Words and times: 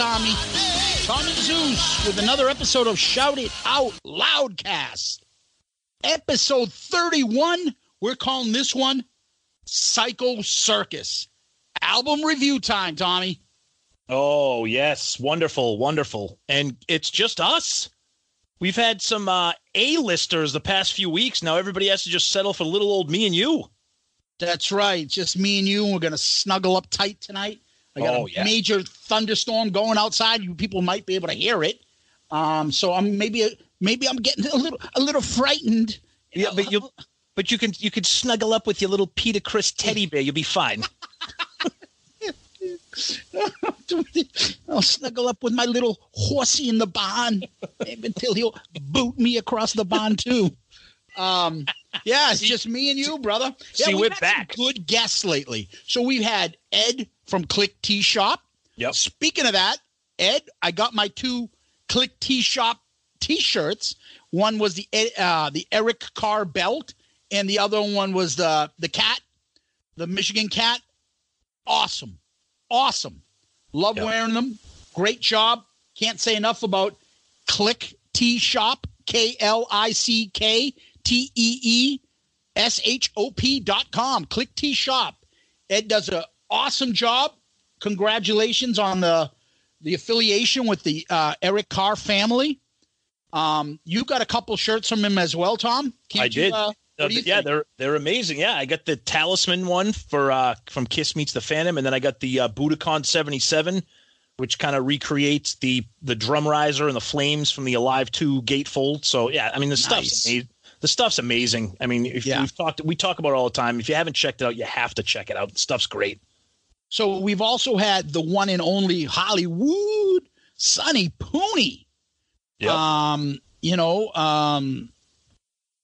Up 0.00 0.20
there, 0.20 0.28
Kiss 0.28 1.06
Army? 1.06 1.06
Tommy 1.06 1.32
Zeus 1.32 2.06
with 2.06 2.18
another 2.18 2.48
episode 2.48 2.86
of 2.86 2.98
Shout 2.98 3.38
It 3.38 3.52
Out 3.64 3.92
Loudcast. 4.06 5.22
Episode 6.04 6.72
31. 6.72 7.74
We're 8.00 8.14
calling 8.14 8.52
this 8.52 8.74
one 8.74 9.04
Psycho 9.66 10.42
Circus. 10.42 11.28
Album 11.82 12.24
review 12.24 12.60
time, 12.60 12.96
Tommy. 12.96 13.40
Oh, 14.08 14.64
yes. 14.64 15.20
Wonderful, 15.20 15.78
wonderful. 15.78 16.38
And 16.48 16.76
it's 16.88 17.10
just 17.10 17.40
us. 17.40 17.90
We've 18.58 18.76
had 18.76 19.00
some 19.00 19.28
uh, 19.28 19.52
A-listers 19.74 20.52
the 20.52 20.60
past 20.60 20.92
few 20.92 21.08
weeks. 21.08 21.42
Now 21.42 21.56
everybody 21.56 21.88
has 21.88 22.02
to 22.04 22.10
just 22.10 22.30
settle 22.30 22.52
for 22.52 22.64
little 22.64 22.90
old 22.90 23.10
me 23.10 23.26
and 23.26 23.34
you. 23.34 23.64
That's 24.38 24.72
right. 24.72 25.06
Just 25.06 25.38
me 25.38 25.58
and 25.58 25.68
you. 25.68 25.86
We're 25.86 25.98
going 25.98 26.12
to 26.12 26.18
snuggle 26.18 26.76
up 26.76 26.88
tight 26.90 27.20
tonight. 27.20 27.60
I 27.96 28.00
got 28.00 28.14
Oh, 28.14 28.26
a 28.26 28.30
yeah. 28.30 28.44
major 28.44 28.82
thunderstorm 28.82 29.70
going 29.70 29.98
outside. 29.98 30.42
You 30.42 30.54
people 30.54 30.82
might 30.82 31.06
be 31.06 31.14
able 31.16 31.28
to 31.28 31.34
hear 31.34 31.64
it. 31.64 31.80
Um, 32.30 32.70
so 32.70 32.92
I'm 32.92 33.18
maybe 33.18 33.58
maybe 33.80 34.08
I'm 34.08 34.16
getting 34.16 34.46
a 34.46 34.56
little 34.56 34.78
a 34.94 35.00
little 35.00 35.22
frightened. 35.22 35.98
Yeah, 36.32 36.50
but 36.54 36.70
you 36.70 36.88
but 37.34 37.50
you 37.50 37.58
can 37.58 37.72
you 37.78 37.90
can 37.90 38.04
snuggle 38.04 38.52
up 38.54 38.66
with 38.66 38.80
your 38.80 38.90
little 38.90 39.08
Peter 39.08 39.40
Criss 39.40 39.72
teddy 39.72 40.06
bear. 40.06 40.20
You'll 40.20 40.34
be 40.34 40.42
fine. 40.42 40.84
I'll 44.68 44.82
snuggle 44.82 45.28
up 45.28 45.42
with 45.42 45.52
my 45.52 45.64
little 45.64 45.98
horsey 46.12 46.68
in 46.68 46.78
the 46.78 46.86
barn 46.86 47.42
until 47.80 48.34
he'll 48.34 48.54
boot 48.82 49.18
me 49.18 49.38
across 49.38 49.72
the 49.72 49.84
barn 49.84 50.16
too. 50.16 50.50
Um, 51.16 51.66
yeah, 52.04 52.30
it's 52.30 52.40
just 52.40 52.68
me 52.68 52.90
and 52.90 52.98
you, 52.98 53.18
brother. 53.18 53.54
Yeah, 53.74 53.86
See, 53.86 53.94
we've 53.94 54.00
we're 54.02 54.10
had 54.10 54.20
back. 54.20 54.56
Good 54.56 54.86
guests 54.86 55.24
lately. 55.24 55.68
So 55.86 56.02
we've 56.02 56.22
had 56.22 56.56
Ed 56.72 57.08
from 57.30 57.44
Klick 57.44 57.80
Tee 57.80 58.02
Shop. 58.02 58.40
Yep. 58.76 58.94
Speaking 58.94 59.46
of 59.46 59.52
that, 59.52 59.76
Ed, 60.18 60.42
I 60.60 60.70
got 60.70 60.92
my 60.94 61.08
two 61.08 61.48
Klick 61.88 62.18
Tee 62.20 62.42
Shop 62.42 62.78
T-shirts. 63.20 63.94
One 64.30 64.58
was 64.58 64.74
the 64.74 64.88
uh, 65.18 65.50
the 65.50 65.66
Eric 65.72 66.04
Carr 66.14 66.44
belt, 66.44 66.94
and 67.30 67.48
the 67.48 67.58
other 67.58 67.80
one 67.80 68.12
was 68.12 68.36
the 68.36 68.70
the 68.78 68.88
cat, 68.88 69.20
the 69.96 70.06
Michigan 70.06 70.48
cat. 70.48 70.80
Awesome, 71.66 72.18
awesome. 72.70 73.22
Love 73.72 73.96
Yep. 73.96 74.04
wearing 74.04 74.34
them. 74.34 74.58
Great 74.94 75.20
job. 75.20 75.64
Can't 75.94 76.18
say 76.20 76.34
enough 76.36 76.62
about 76.62 76.96
Klick 77.46 77.94
Tee 78.12 78.38
Shop. 78.38 78.86
K 79.06 79.36
L 79.40 79.66
I 79.70 79.92
C 79.92 80.28
K 80.28 80.72
T 81.04 81.32
E 81.34 81.58
E 81.62 82.00
S 82.56 82.80
H 82.84 83.10
O 83.16 83.30
P 83.30 83.58
dot 83.60 83.90
com. 83.90 84.24
Klick 84.24 84.54
Tee 84.54 84.72
Shop. 84.74 85.14
Ed 85.68 85.88
does 85.88 86.08
an 86.08 86.22
awesome 86.50 86.92
job. 86.92 87.32
Congratulations 87.80 88.78
on 88.78 89.00
the 89.00 89.30
the 89.82 89.94
affiliation 89.94 90.66
with 90.66 90.82
the 90.82 91.06
uh, 91.08 91.34
Eric 91.40 91.68
Carr 91.70 91.96
family. 91.96 92.60
Um, 93.32 93.78
you 93.84 94.04
got 94.04 94.20
a 94.20 94.26
couple 94.26 94.56
shirts 94.56 94.88
from 94.88 95.04
him 95.04 95.16
as 95.16 95.34
well, 95.34 95.56
Tom. 95.56 95.94
Can't 96.08 96.22
I 96.22 96.24
you, 96.26 96.30
did. 96.30 96.52
uh, 96.52 96.56
Uh, 96.68 96.72
what 97.04 97.08
do 97.08 97.14
you 97.14 97.22
yeah, 97.24 97.36
think? 97.36 97.46
they're 97.46 97.64
they're 97.78 97.94
amazing. 97.94 98.38
Yeah, 98.38 98.54
I 98.56 98.66
got 98.66 98.84
the 98.84 98.96
Talisman 98.96 99.66
one 99.66 99.92
for 99.92 100.30
uh 100.32 100.54
from 100.68 100.86
Kiss 100.86 101.16
Meets 101.16 101.32
the 101.32 101.40
Phantom, 101.40 101.78
and 101.78 101.86
then 101.86 101.94
I 101.94 101.98
got 101.98 102.20
the 102.20 102.40
uh, 102.40 102.48
Budokan 102.48 103.06
seventy 103.06 103.38
seven, 103.38 103.82
which 104.36 104.58
kind 104.58 104.76
of 104.76 104.84
recreates 104.84 105.54
the 105.56 105.84
the 106.02 106.14
drum 106.14 106.46
riser 106.46 106.86
and 106.88 106.96
the 106.96 107.00
flames 107.00 107.50
from 107.50 107.64
the 107.64 107.74
Alive 107.74 108.10
Two 108.10 108.42
gatefold. 108.42 109.04
So 109.06 109.30
yeah, 109.30 109.50
I 109.54 109.58
mean 109.58 109.70
the 109.70 109.76
stuff's 109.78 110.12
Nice. 110.12 110.26
amazing. 110.26 110.48
The 110.80 110.88
stuff's 110.88 111.18
amazing. 111.18 111.76
I 111.80 111.86
mean, 111.86 112.04
if 112.06 112.26
Yeah. 112.26 112.40
we've 112.40 112.54
talked, 112.54 112.80
we 112.84 112.96
talk 112.96 113.18
about 113.18 113.30
it 113.30 113.34
all 113.34 113.44
the 113.44 113.50
time. 113.50 113.80
If 113.80 113.88
you 113.88 113.94
haven't 113.94 114.14
checked 114.16 114.40
it 114.42 114.44
out, 114.46 114.56
you 114.56 114.64
have 114.64 114.94
to 114.94 115.02
check 115.02 115.28
it 115.30 115.36
out. 115.36 115.52
The 115.52 115.58
stuff's 115.58 115.86
great. 115.86 116.20
So 116.90 117.18
we've 117.18 117.40
also 117.40 117.76
had 117.76 118.12
the 118.12 118.20
one 118.20 118.48
and 118.48 118.60
only 118.60 119.04
Hollywood 119.04 120.28
Sonny 120.56 121.08
Pooney. 121.18 121.86
Yep. 122.58 122.70
Um, 122.70 123.38
you 123.62 123.76
know, 123.76 124.10
um, 124.12 124.90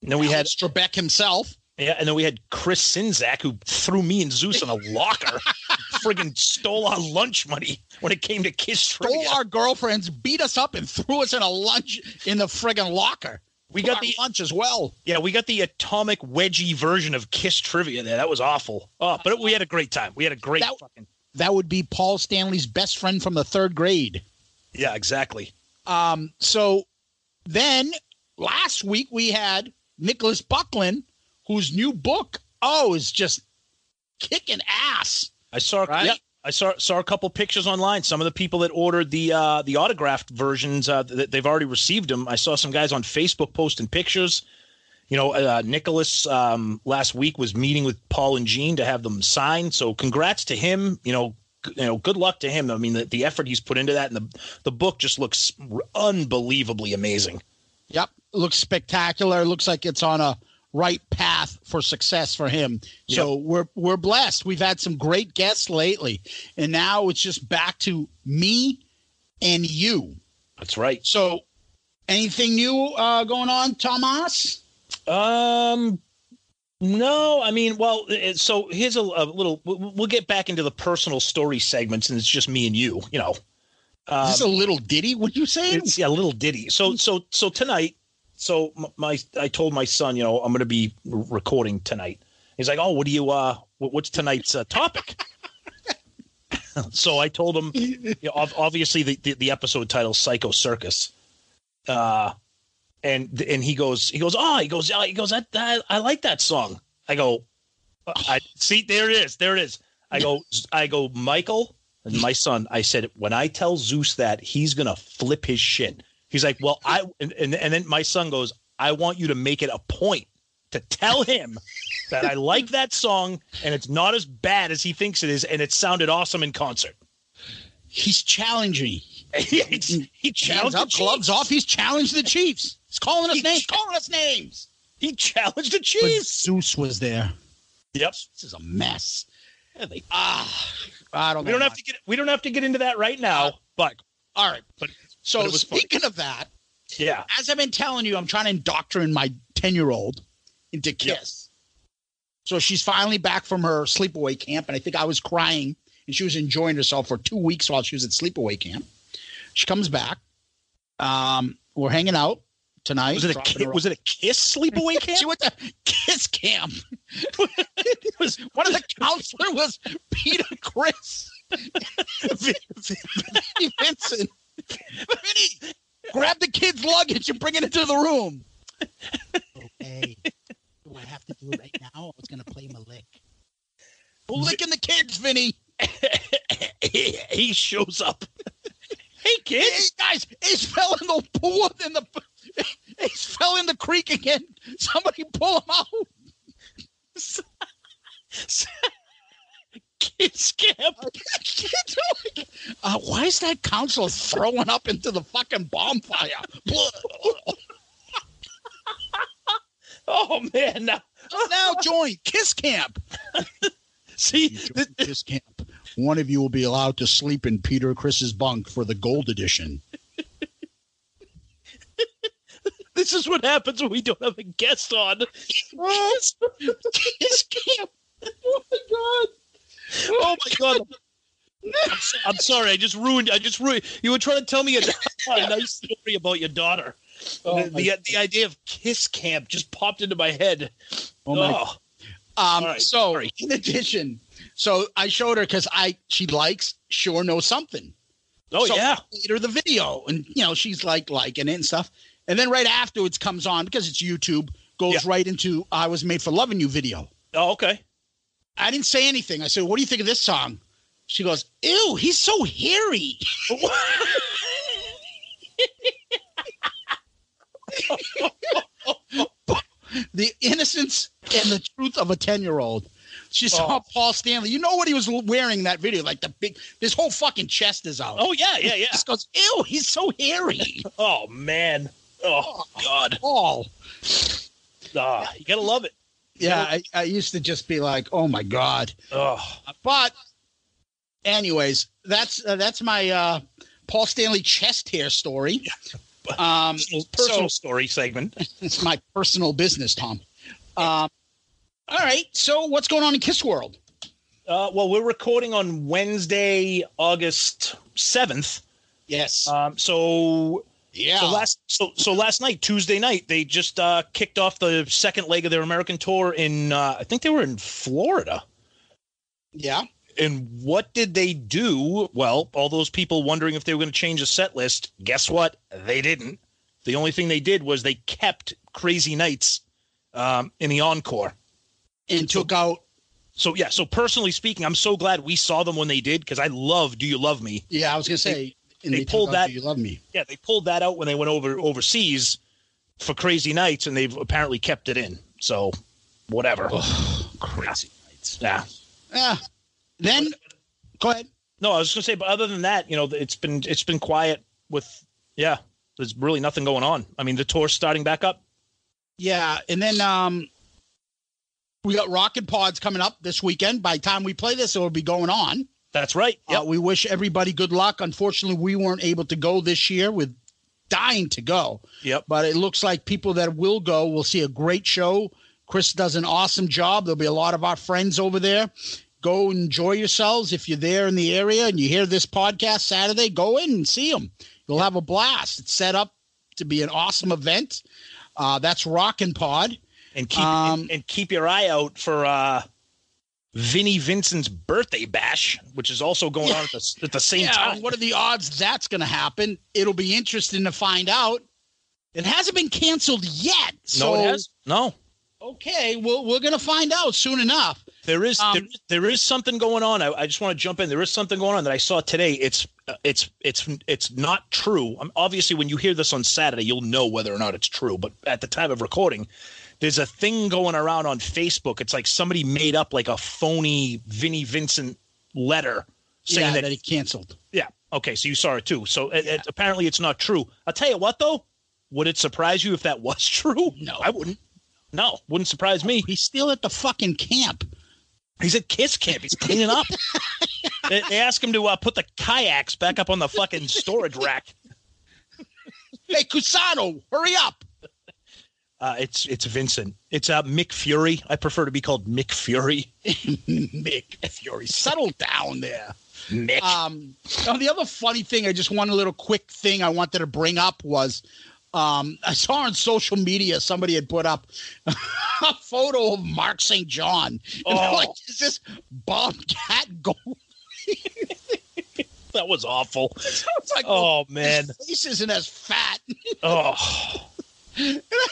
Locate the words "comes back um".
159.66-161.58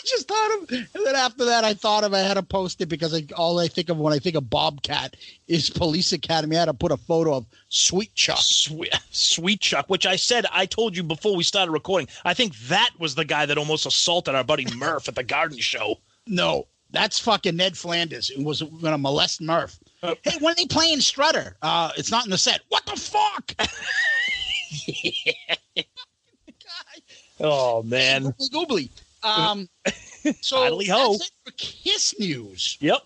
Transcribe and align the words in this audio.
Just 0.05 0.29
thought 0.29 0.63
of, 0.63 0.71
and 0.71 1.07
then 1.07 1.15
after 1.15 1.45
that, 1.47 1.65
I 1.65 1.75
thought 1.75 2.05
of 2.05 2.15
I 2.15 2.21
had 2.21 2.35
to 2.35 2.43
post 2.43 2.81
it 2.81 2.87
because 2.87 3.15
I, 3.15 3.25
all 3.37 3.59
I 3.59 3.69
think 3.69 3.89
of 3.89 3.99
when 3.99 4.13
I 4.13 4.19
think 4.19 4.37
of 4.37 4.49
Bobcat 4.51 5.17
is 5.49 5.71
Police 5.71 6.13
Academy. 6.13 6.57
I 6.57 6.61
had 6.61 6.67
to 6.67 6.75
put 6.75 6.93
a 6.93 6.97
photo 6.97 7.35
of 7.35 7.47
Sweet 7.69 8.15
Chuck. 8.15 8.39
Sweet, 8.41 8.95
sweet 9.11 9.61
Chuck, 9.61 9.89
which 9.89 10.07
I 10.07 10.17
said 10.17 10.47
I 10.53 10.67
told 10.67 10.97
you 10.97 11.03
before 11.03 11.37
we 11.37 11.43
started 11.43 11.73
recording. 11.73 12.09
I 12.25 12.35
think 12.35 12.57
that 12.69 12.91
was 12.99 13.15
the 13.15 13.25
guy 13.25 13.47
that 13.47 13.59
almost 13.59 13.87
assaulted 13.87 14.35
our 14.35 14.45
buddy 14.45 14.67
Murph 14.77 15.09
at 15.09 15.15
the 15.15 15.25
garden 15.25 15.59
show. 15.59 15.97
No, 16.27 16.67
that's 16.91 17.19
fucking 17.19 17.57
Ned 17.57 17.77
Flanders 17.77 18.29
who 18.29 18.45
was 18.45 18.63
going 18.63 18.93
to 18.93 18.99
molest 18.99 19.41
Murph. 19.41 19.79
Uh, 20.03 20.15
hey, 20.23 20.37
when 20.41 20.53
are 20.53 20.57
they 20.57 20.67
playing 20.67 21.01
Strutter? 21.01 21.57
Uh, 21.63 21.91
it's 21.97 22.11
not 22.11 22.25
in 22.25 22.31
the 22.31 22.39
set. 22.39 22.61
What 22.69 22.85
the 22.87 22.97
fuck? 22.97 23.55
Oh 27.41 27.83
man. 27.83 28.35
Googly. 28.53 28.91
Um, 29.25 29.69
so 30.41 30.79
that's 30.79 31.23
it 31.23 31.31
for 31.45 31.51
Kiss 31.57 32.15
news. 32.19 32.77
Yep. 32.81 32.99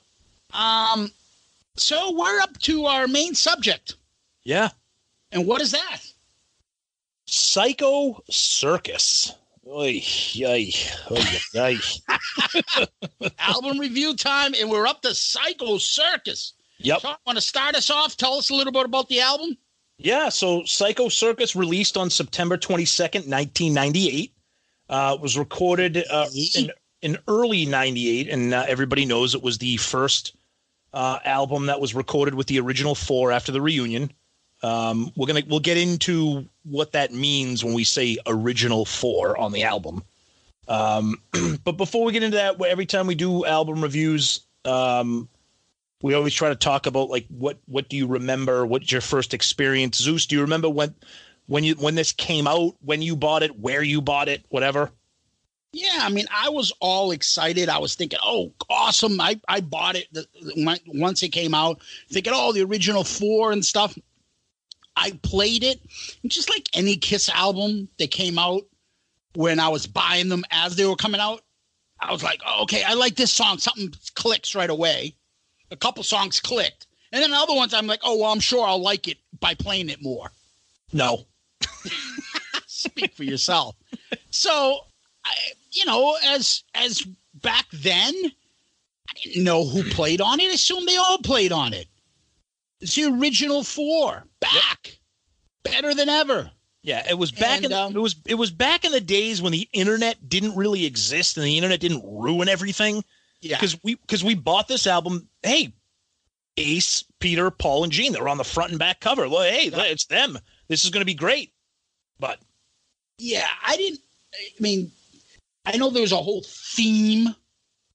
Um, 0.52 1.10
so 1.76 2.12
we're 2.12 2.40
up 2.40 2.58
to 2.60 2.87
our 2.87 3.06
main 3.06 3.34
subject, 3.34 3.94
Yeah. 4.44 4.70
and 5.32 5.46
what 5.46 5.60
is 5.60 5.72
that? 5.72 6.00
Psycho 7.26 8.22
Circus. 8.30 9.32
Oy, 9.66 10.02
oy, 10.42 10.72
oy. 11.56 11.76
Album 13.38 13.78
review 13.78 14.16
time, 14.16 14.54
and 14.58 14.70
we're 14.70 14.87
up 14.87 15.02
to 15.02 15.14
Psycho 15.14 15.76
Circus. 15.76 16.54
Yep. 16.78 17.00
So, 17.02 17.14
want 17.26 17.37
to 17.37 17.42
start 17.42 17.75
us 17.75 17.90
off? 17.90 18.16
Tell 18.16 18.34
us 18.34 18.48
a 18.50 18.54
little 18.54 18.72
bit 18.72 18.87
about 18.87 19.08
the 19.08 19.20
album. 19.20 19.58
Yeah, 19.98 20.30
so 20.30 20.64
Psycho 20.64 21.08
Circus 21.08 21.54
released 21.54 21.96
on 21.96 22.08
September 22.08 22.56
22nd, 22.56 23.28
1998. 23.28 24.32
Uh, 24.88 25.14
it 25.16 25.21
was 25.21 25.37
recorded 25.37 26.02
uh, 26.11 26.26
in, 26.57 26.71
in 27.02 27.18
early 27.28 27.66
98, 27.66 28.28
and 28.28 28.54
uh, 28.54 28.64
everybody 28.66 29.04
knows 29.04 29.35
it 29.35 29.42
was 29.42 29.59
the 29.59 29.76
first 29.76 30.35
uh, 30.92 31.18
album 31.25 31.66
that 31.66 31.80
was 31.80 31.95
recorded 31.95 32.35
with 32.35 32.47
the 32.47 32.59
original 32.61 32.95
four 32.95 33.30
after 33.30 33.52
the 33.52 33.61
reunion. 33.61 34.11
Um, 34.62 35.12
we're 35.16 35.26
gonna 35.26 35.42
we'll 35.47 35.61
get 35.61 35.76
into 35.76 36.49
what 36.64 36.92
that 36.92 37.12
means 37.12 37.64
when 37.64 37.75
we 37.75 37.85
say 37.85 38.16
original 38.26 38.85
four 38.85 39.38
on 39.38 39.52
the 39.52 39.62
album. 39.62 40.02
Um, 40.66 41.23
but 41.64 41.73
before 41.73 42.04
we 42.04 42.12
get 42.12 42.23
into 42.23 42.37
that, 42.37 42.61
every 42.62 42.87
time 42.87 43.07
we 43.07 43.14
do 43.14 43.45
album 43.45 43.83
reviews, 43.83 44.40
um, 44.64 45.28
we 46.02 46.14
always 46.14 46.35
try 46.35 46.49
to 46.49 46.57
talk 46.57 46.87
about 46.87 47.09
like 47.09 47.26
what 47.28 47.59
what 47.66 47.88
do 47.88 47.97
you 47.97 48.07
remember? 48.07 48.66
What's 48.66 48.90
your 48.90 49.00
first 49.00 49.33
experience? 49.35 49.99
Zeus, 49.99 50.26
do 50.26 50.35
you 50.37 50.42
remember 50.42 50.68
when 50.68 50.95
when 51.49 51.64
you 51.64 51.75
when 51.75 51.97
this 51.97 52.12
came 52.12 52.47
out? 52.47 52.76
When 52.81 53.02
you 53.02 53.17
bought 53.17 53.43
it? 53.43 53.59
Where 53.59 53.83
you 53.83 54.00
bought 54.00 54.28
it? 54.28 54.45
Whatever. 54.50 54.93
Yeah, 55.73 55.99
I 56.00 56.09
mean, 56.09 56.26
I 56.31 56.49
was 56.49 56.73
all 56.81 57.11
excited. 57.11 57.69
I 57.69 57.78
was 57.78 57.95
thinking, 57.95 58.19
"Oh, 58.23 58.52
awesome! 58.71 59.21
I 59.21 59.40
I 59.49 59.61
bought 59.61 59.97
it 59.97 60.07
the, 60.12 60.26
once 60.87 61.23
it 61.23 61.31
came 61.31 61.55
out." 61.55 61.81
Thinking, 62.11 62.33
"Oh, 62.35 62.52
the 62.52 62.62
original 62.62 63.02
four 63.05 63.52
and 63.52 63.64
stuff." 63.64 63.99
I 64.97 65.12
played 65.23 65.64
it, 65.64 65.81
and 66.23 66.31
just 66.31 66.50
like 66.50 66.69
any 66.75 66.97
Kiss 66.97 67.28
album 67.28 67.88
that 67.99 68.11
came 68.11 68.38
out 68.38 68.62
when 69.35 69.61
I 69.61 69.69
was 69.69 69.87
buying 69.87 70.28
them 70.28 70.45
as 70.50 70.76
they 70.76 70.85
were 70.85 70.97
coming 70.97 71.21
out. 71.21 71.43
I 72.00 72.12
was 72.12 72.23
like, 72.23 72.40
oh, 72.47 72.62
"Okay, 72.62 72.83
I 72.83 72.95
like 72.95 73.17
this 73.17 73.33
song." 73.33 73.59
Something 73.59 73.93
clicks 74.14 74.55
right 74.55 74.71
away. 74.71 75.14
A 75.71 75.76
couple 75.76 76.02
songs 76.02 76.40
clicked, 76.40 76.87
and 77.12 77.23
then 77.23 77.31
the 77.31 77.37
other 77.37 77.55
ones, 77.55 77.73
I'm 77.73 77.87
like, 77.87 78.00
"Oh, 78.02 78.19
well, 78.19 78.33
I'm 78.33 78.40
sure 78.40 78.67
I'll 78.67 78.83
like 78.83 79.07
it 79.07 79.19
by 79.38 79.55
playing 79.55 79.90
it 79.90 80.02
more." 80.02 80.31
No. 80.93 81.27
speak 82.66 83.14
for 83.14 83.24
yourself. 83.24 83.76
So, 84.30 84.80
I, 85.24 85.30
you 85.72 85.84
know, 85.84 86.16
as 86.24 86.62
as 86.74 87.02
back 87.34 87.66
then, 87.72 88.14
I 88.14 89.20
didn't 89.22 89.44
know 89.44 89.64
who 89.64 89.82
played 89.90 90.20
on 90.20 90.40
it. 90.40 90.50
I 90.50 90.54
assumed 90.54 90.88
they 90.88 90.96
all 90.96 91.18
played 91.18 91.52
on 91.52 91.72
it. 91.72 91.86
It's 92.80 92.94
the 92.94 93.06
original 93.06 93.64
four, 93.64 94.24
back, 94.40 94.98
better 95.64 95.94
than 95.94 96.08
ever. 96.08 96.50
Yeah, 96.82 97.04
it 97.10 97.18
was 97.18 97.32
back 97.32 97.58
And, 97.58 97.66
in 97.66 97.72
um, 97.72 97.96
it 97.96 98.00
was 98.00 98.16
it 98.24 98.36
was 98.36 98.50
back 98.50 98.84
in 98.84 98.92
the 98.92 99.00
days 99.00 99.42
when 99.42 99.52
the 99.52 99.68
internet 99.72 100.28
didn't 100.28 100.56
really 100.56 100.86
exist 100.86 101.36
and 101.36 101.44
the 101.44 101.56
internet 101.56 101.80
didn't 101.80 102.04
ruin 102.04 102.48
everything. 102.48 103.04
Yeah, 103.40 103.56
Because 103.56 103.78
we 103.82 103.96
because 103.96 104.24
we 104.24 104.34
bought 104.34 104.68
this 104.68 104.86
album. 104.86 105.28
Hey, 105.42 105.72
Ace, 106.56 107.04
Peter, 107.20 107.50
Paul, 107.50 107.84
and 107.84 107.92
Gene. 107.92 108.12
They're 108.12 108.28
on 108.28 108.38
the 108.38 108.44
front 108.44 108.70
and 108.70 108.78
back 108.78 109.00
cover. 109.00 109.28
Well, 109.28 109.42
hey, 109.42 109.70
it's 109.72 110.06
them. 110.06 110.38
This 110.68 110.84
is 110.84 110.90
going 110.90 111.00
to 111.00 111.06
be 111.06 111.14
great. 111.14 111.52
But 112.18 112.38
yeah. 113.18 113.48
I 113.66 113.76
didn't. 113.76 114.00
I 114.34 114.62
mean, 114.62 114.92
I 115.64 115.76
know 115.76 115.90
there 115.90 116.02
was 116.02 116.12
a 116.12 116.16
whole 116.16 116.42
theme 116.44 117.34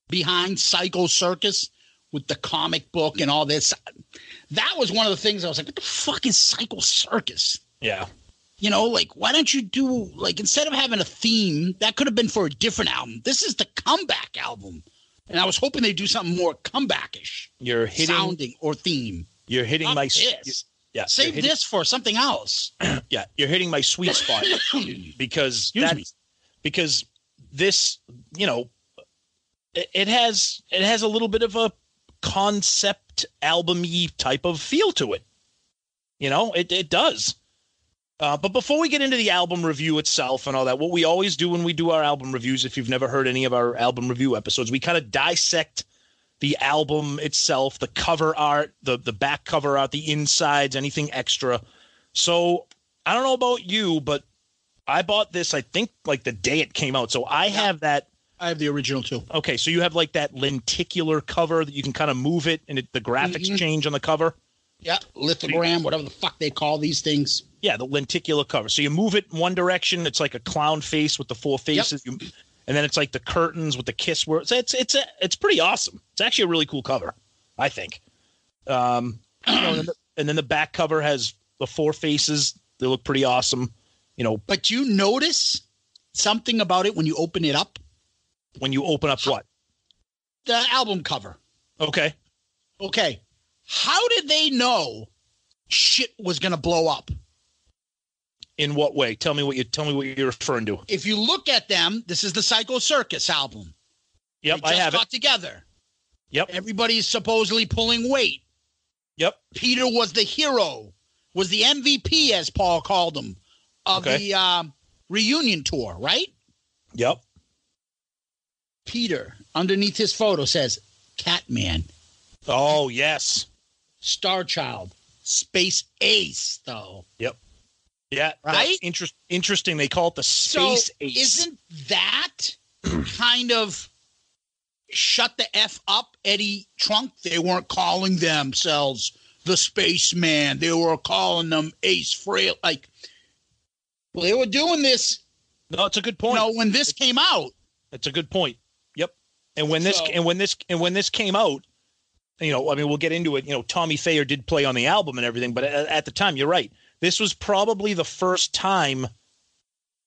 behind 0.09 0.59
Psycho 0.59 1.07
Circus 1.07 1.69
with 2.11 2.27
the 2.27 2.35
comic 2.35 2.91
book 2.91 3.19
and 3.19 3.29
all 3.29 3.45
this. 3.45 3.73
That 4.51 4.75
was 4.77 4.91
one 4.91 5.05
of 5.05 5.11
the 5.11 5.17
things 5.17 5.43
I 5.43 5.47
was 5.47 5.57
like, 5.57 5.67
"What 5.67 5.75
the 5.75 5.81
fuck 5.81 6.25
is 6.25 6.37
Psycho 6.37 6.79
Circus?" 6.79 7.59
yeah, 7.81 8.05
you 8.57 8.69
know, 8.69 8.85
like 8.85 9.15
why 9.15 9.31
don't 9.31 9.53
you 9.53 9.61
do 9.61 10.11
like 10.15 10.39
instead 10.39 10.67
of 10.67 10.73
having 10.73 10.99
a 10.99 11.05
theme, 11.05 11.75
that 11.79 11.95
could 11.95 12.07
have 12.07 12.15
been 12.15 12.29
for 12.29 12.45
a 12.45 12.49
different 12.49 12.95
album. 12.95 13.21
This 13.25 13.43
is 13.43 13.55
the 13.55 13.67
comeback 13.75 14.37
album. 14.37 14.83
And 15.27 15.39
I 15.39 15.45
was 15.45 15.57
hoping 15.57 15.81
they'd 15.81 15.95
do 15.95 16.05
something 16.05 16.35
more 16.35 16.53
comebackish 16.53 17.47
you're 17.59 17.85
hitting 17.85 18.15
sounding 18.15 18.53
or 18.59 18.73
theme. 18.73 19.25
you're 19.47 19.63
hitting 19.63 19.87
Not 19.87 19.95
my 19.95 20.05
this. 20.05 20.65
Yeah. 20.93 21.05
Save 21.05 21.33
hitting- 21.33 21.49
this 21.49 21.63
for 21.63 21.83
something 21.83 22.15
else. 22.15 22.71
Yeah, 23.09 23.25
you're 23.37 23.47
hitting 23.47 23.69
my 23.69 23.81
sweet 23.81 24.15
spot 24.15 24.43
because 25.19 25.71
that, 25.75 25.97
because 26.63 27.05
this, 27.51 27.99
you 28.35 28.47
know, 28.47 28.69
it, 29.75 29.87
it 29.93 30.07
has 30.07 30.63
it 30.71 30.81
has 30.81 31.03
a 31.03 31.07
little 31.07 31.27
bit 31.27 31.43
of 31.43 31.55
a 31.55 31.71
concept 32.21 33.25
albumy 33.43 34.07
type 34.17 34.45
of 34.45 34.59
feel 34.59 34.91
to 34.93 35.13
it. 35.13 35.23
You 36.17 36.31
know, 36.31 36.53
it 36.53 36.71
it 36.71 36.89
does. 36.89 37.35
Uh, 38.19 38.37
but 38.37 38.53
before 38.53 38.79
we 38.79 38.89
get 38.89 39.01
into 39.01 39.17
the 39.17 39.29
album 39.29 39.63
review 39.63 39.97
itself 39.99 40.47
and 40.47 40.55
all 40.55 40.65
that, 40.65 40.79
what 40.79 40.91
we 40.91 41.03
always 41.03 41.35
do 41.35 41.49
when 41.49 41.63
we 41.63 41.73
do 41.73 41.91
our 41.91 42.01
album 42.01 42.31
reviews, 42.31 42.63
if 42.63 42.77
you've 42.77 42.89
never 42.89 43.07
heard 43.07 43.27
any 43.27 43.43
of 43.43 43.53
our 43.53 43.75
album 43.75 44.07
review 44.07 44.37
episodes, 44.37 44.71
we 44.71 44.79
kind 44.79 44.97
of 44.97 45.11
dissect 45.11 45.83
the 46.43 46.57
album 46.59 47.19
itself, 47.21 47.79
the 47.79 47.87
cover 47.87 48.35
art, 48.35 48.73
the 48.83 48.97
the 48.97 49.13
back 49.13 49.45
cover 49.45 49.77
art, 49.77 49.91
the 49.91 50.11
insides, 50.11 50.75
anything 50.75 51.09
extra. 51.13 51.61
So 52.11 52.65
I 53.05 53.13
don't 53.13 53.23
know 53.23 53.33
about 53.33 53.63
you, 53.63 54.01
but 54.01 54.25
I 54.85 55.03
bought 55.03 55.31
this. 55.31 55.53
I 55.53 55.61
think 55.61 55.91
like 56.05 56.23
the 56.25 56.33
day 56.33 56.59
it 56.59 56.73
came 56.73 56.97
out. 56.97 57.11
So 57.11 57.23
I 57.25 57.47
have 57.47 57.79
that. 57.79 58.09
I 58.41 58.49
have 58.49 58.59
the 58.59 58.67
original 58.67 59.01
too. 59.01 59.23
Okay, 59.33 59.55
so 59.55 59.71
you 59.71 59.79
have 59.79 59.95
like 59.95 60.11
that 60.11 60.35
lenticular 60.35 61.21
cover 61.21 61.63
that 61.63 61.73
you 61.73 61.81
can 61.81 61.93
kind 61.93 62.11
of 62.11 62.17
move 62.17 62.45
it, 62.45 62.59
and 62.67 62.77
it, 62.77 62.91
the 62.91 62.99
graphics 62.99 63.49
Mhm. 63.49 63.57
change 63.57 63.85
on 63.85 63.93
the 63.93 64.01
cover. 64.01 64.35
Yeah, 64.81 64.97
lithogram, 65.15 65.81
whatever 65.81 66.03
the 66.03 66.09
fuck 66.09 66.39
they 66.39 66.49
call 66.49 66.77
these 66.77 66.99
things. 66.99 67.43
Yeah, 67.61 67.77
the 67.77 67.85
lenticular 67.85 68.43
cover. 68.43 68.67
So 68.67 68.81
you 68.81 68.89
move 68.89 69.15
it 69.15 69.27
in 69.31 69.39
one 69.39 69.55
direction, 69.55 70.05
it's 70.05 70.19
like 70.19 70.35
a 70.35 70.39
clown 70.41 70.81
face 70.81 71.17
with 71.17 71.29
the 71.29 71.35
four 71.35 71.57
faces. 71.57 72.03
You, 72.05 72.19
and 72.67 72.75
then 72.75 72.85
it's 72.85 72.97
like 72.97 73.11
the 73.11 73.19
curtains 73.19 73.77
with 73.77 73.85
the 73.85 73.93
kiss 73.93 74.25
words. 74.27 74.51
It's 74.51 74.73
it's 74.73 74.95
a, 74.95 75.03
it's 75.21 75.35
pretty 75.35 75.59
awesome. 75.59 76.01
It's 76.13 76.21
actually 76.21 76.45
a 76.45 76.47
really 76.47 76.65
cool 76.65 76.83
cover, 76.83 77.13
I 77.57 77.69
think. 77.69 78.01
Um, 78.67 79.19
you 79.47 79.53
know, 79.55 79.69
and, 79.69 79.77
then 79.77 79.85
the, 79.85 79.93
and 80.17 80.29
then 80.29 80.35
the 80.35 80.43
back 80.43 80.73
cover 80.73 81.01
has 81.01 81.33
the 81.59 81.67
four 81.67 81.93
faces. 81.93 82.57
They 82.79 82.87
look 82.87 83.03
pretty 83.03 83.23
awesome. 83.23 83.73
You 84.17 84.23
know, 84.23 84.37
But 84.37 84.69
you 84.69 84.85
notice 84.85 85.61
something 86.13 86.61
about 86.61 86.85
it 86.85 86.95
when 86.95 87.05
you 87.05 87.15
open 87.15 87.45
it 87.45 87.55
up? 87.55 87.79
when 88.59 88.73
you 88.73 88.83
open 88.85 89.09
up 89.09 89.19
what? 89.25 89.45
The 90.45 90.61
album 90.71 91.03
cover. 91.03 91.37
Okay. 91.79 92.13
Okay. 92.79 93.21
How 93.65 94.07
did 94.09 94.27
they 94.27 94.49
know 94.49 95.07
shit 95.67 96.13
was 96.19 96.39
going 96.39 96.51
to 96.51 96.57
blow 96.57 96.87
up? 96.87 97.09
In 98.57 98.75
what 98.75 98.95
way? 98.95 99.15
Tell 99.15 99.33
me 99.33 99.41
what 99.43 99.55
you 99.57 99.63
tell 99.63 99.85
me 99.85 99.93
what 99.93 100.05
you're 100.05 100.27
referring 100.27 100.65
to. 100.67 100.79
If 100.87 101.05
you 101.05 101.17
look 101.19 101.49
at 101.49 101.67
them, 101.67 102.03
this 102.05 102.23
is 102.23 102.33
the 102.33 102.43
Psycho 102.43 102.77
Circus 102.79 103.29
album. 103.29 103.73
Yep, 104.43 104.59
I 104.63 104.73
have 104.75 104.93
it. 104.93 105.09
together. 105.09 105.63
Yep. 106.29 106.49
Everybody's 106.51 107.07
supposedly 107.07 107.65
pulling 107.65 108.09
weight. 108.11 108.41
Yep. 109.17 109.35
Peter 109.55 109.85
was 109.85 110.13
the 110.13 110.21
hero, 110.23 110.93
was 111.33 111.49
the 111.49 111.61
MVP, 111.61 112.31
as 112.31 112.49
Paul 112.49 112.81
called 112.81 113.15
him, 113.17 113.37
of 113.85 114.05
Okay. 114.05 114.17
the 114.17 114.33
um, 114.33 114.73
reunion 115.09 115.63
tour, 115.63 115.95
right? 115.99 116.27
Yep. 116.93 117.19
Peter, 118.85 119.35
underneath 119.55 119.97
his 119.97 120.13
photo, 120.13 120.45
says 120.45 120.79
Catman, 121.17 121.85
Oh 122.47 122.89
yes. 122.89 123.45
Star 123.99 124.43
Child, 124.43 124.93
Space 125.23 125.85
Ace, 126.01 126.59
though. 126.65 127.05
Yep. 127.19 127.37
Yeah. 128.15 128.33
Right? 128.43 128.77
Interest, 128.81 129.13
interesting. 129.29 129.77
They 129.77 129.87
call 129.87 130.09
it 130.09 130.15
the 130.15 130.23
space 130.23 130.85
so 130.87 130.91
ace. 131.01 131.39
isn't 131.39 131.59
that 131.89 132.55
kind 133.17 133.51
of 133.51 133.89
shut 134.89 135.35
the 135.37 135.57
f 135.57 135.79
up 135.87 136.15
eddie 136.23 136.67
trunk 136.77 137.11
they 137.23 137.39
weren't 137.39 137.67
calling 137.67 138.17
themselves 138.17 139.17
the 139.45 139.57
spaceman 139.57 140.59
they 140.59 140.71
were 140.71 140.97
calling 140.97 141.49
them 141.49 141.71
ace 141.81 142.13
Frehley 142.13 142.53
like 142.63 142.87
well 144.13 144.23
they 144.23 144.33
were 144.35 144.45
doing 144.45 144.83
this 144.83 145.19
no, 145.71 145.85
it's 145.87 145.97
a 145.97 146.01
good 146.01 146.13
you 146.13 146.17
point. 146.17 146.35
know 146.35 146.51
when 146.53 146.71
this 146.71 146.91
came 146.93 147.17
out 147.17 147.51
It's 147.91 148.05
a 148.05 148.11
good 148.11 148.29
point. 148.29 148.57
Yep. 148.95 149.15
And 149.57 149.69
when 149.69 149.81
this 149.81 149.97
So- 149.97 150.05
and 150.05 150.23
when 150.25 150.37
this 150.37 150.55
and 150.69 150.79
when 150.79 150.93
this 150.93 151.09
came 151.09 151.35
out, 151.35 151.65
you 152.39 152.51
know, 152.51 152.69
I 152.69 152.75
mean, 152.75 152.87
we'll 152.87 152.97
get 152.97 153.11
into 153.11 153.35
it. 153.37 153.45
You 153.45 153.51
know, 153.51 153.63
Tommy 153.63 153.97
Thayer 153.97 154.25
did 154.25 154.45
play 154.45 154.65
on 154.65 154.75
the 154.75 154.85
album 154.85 155.17
and 155.17 155.25
everything, 155.25 155.53
but 155.53 155.63
at, 155.63 155.87
at 155.87 156.05
the 156.05 156.11
time, 156.11 156.37
you're 156.37 156.47
right. 156.47 156.71
This 157.03 157.19
was 157.19 157.33
probably 157.33 157.93
the 157.93 158.05
first 158.05 158.53
time 158.53 159.07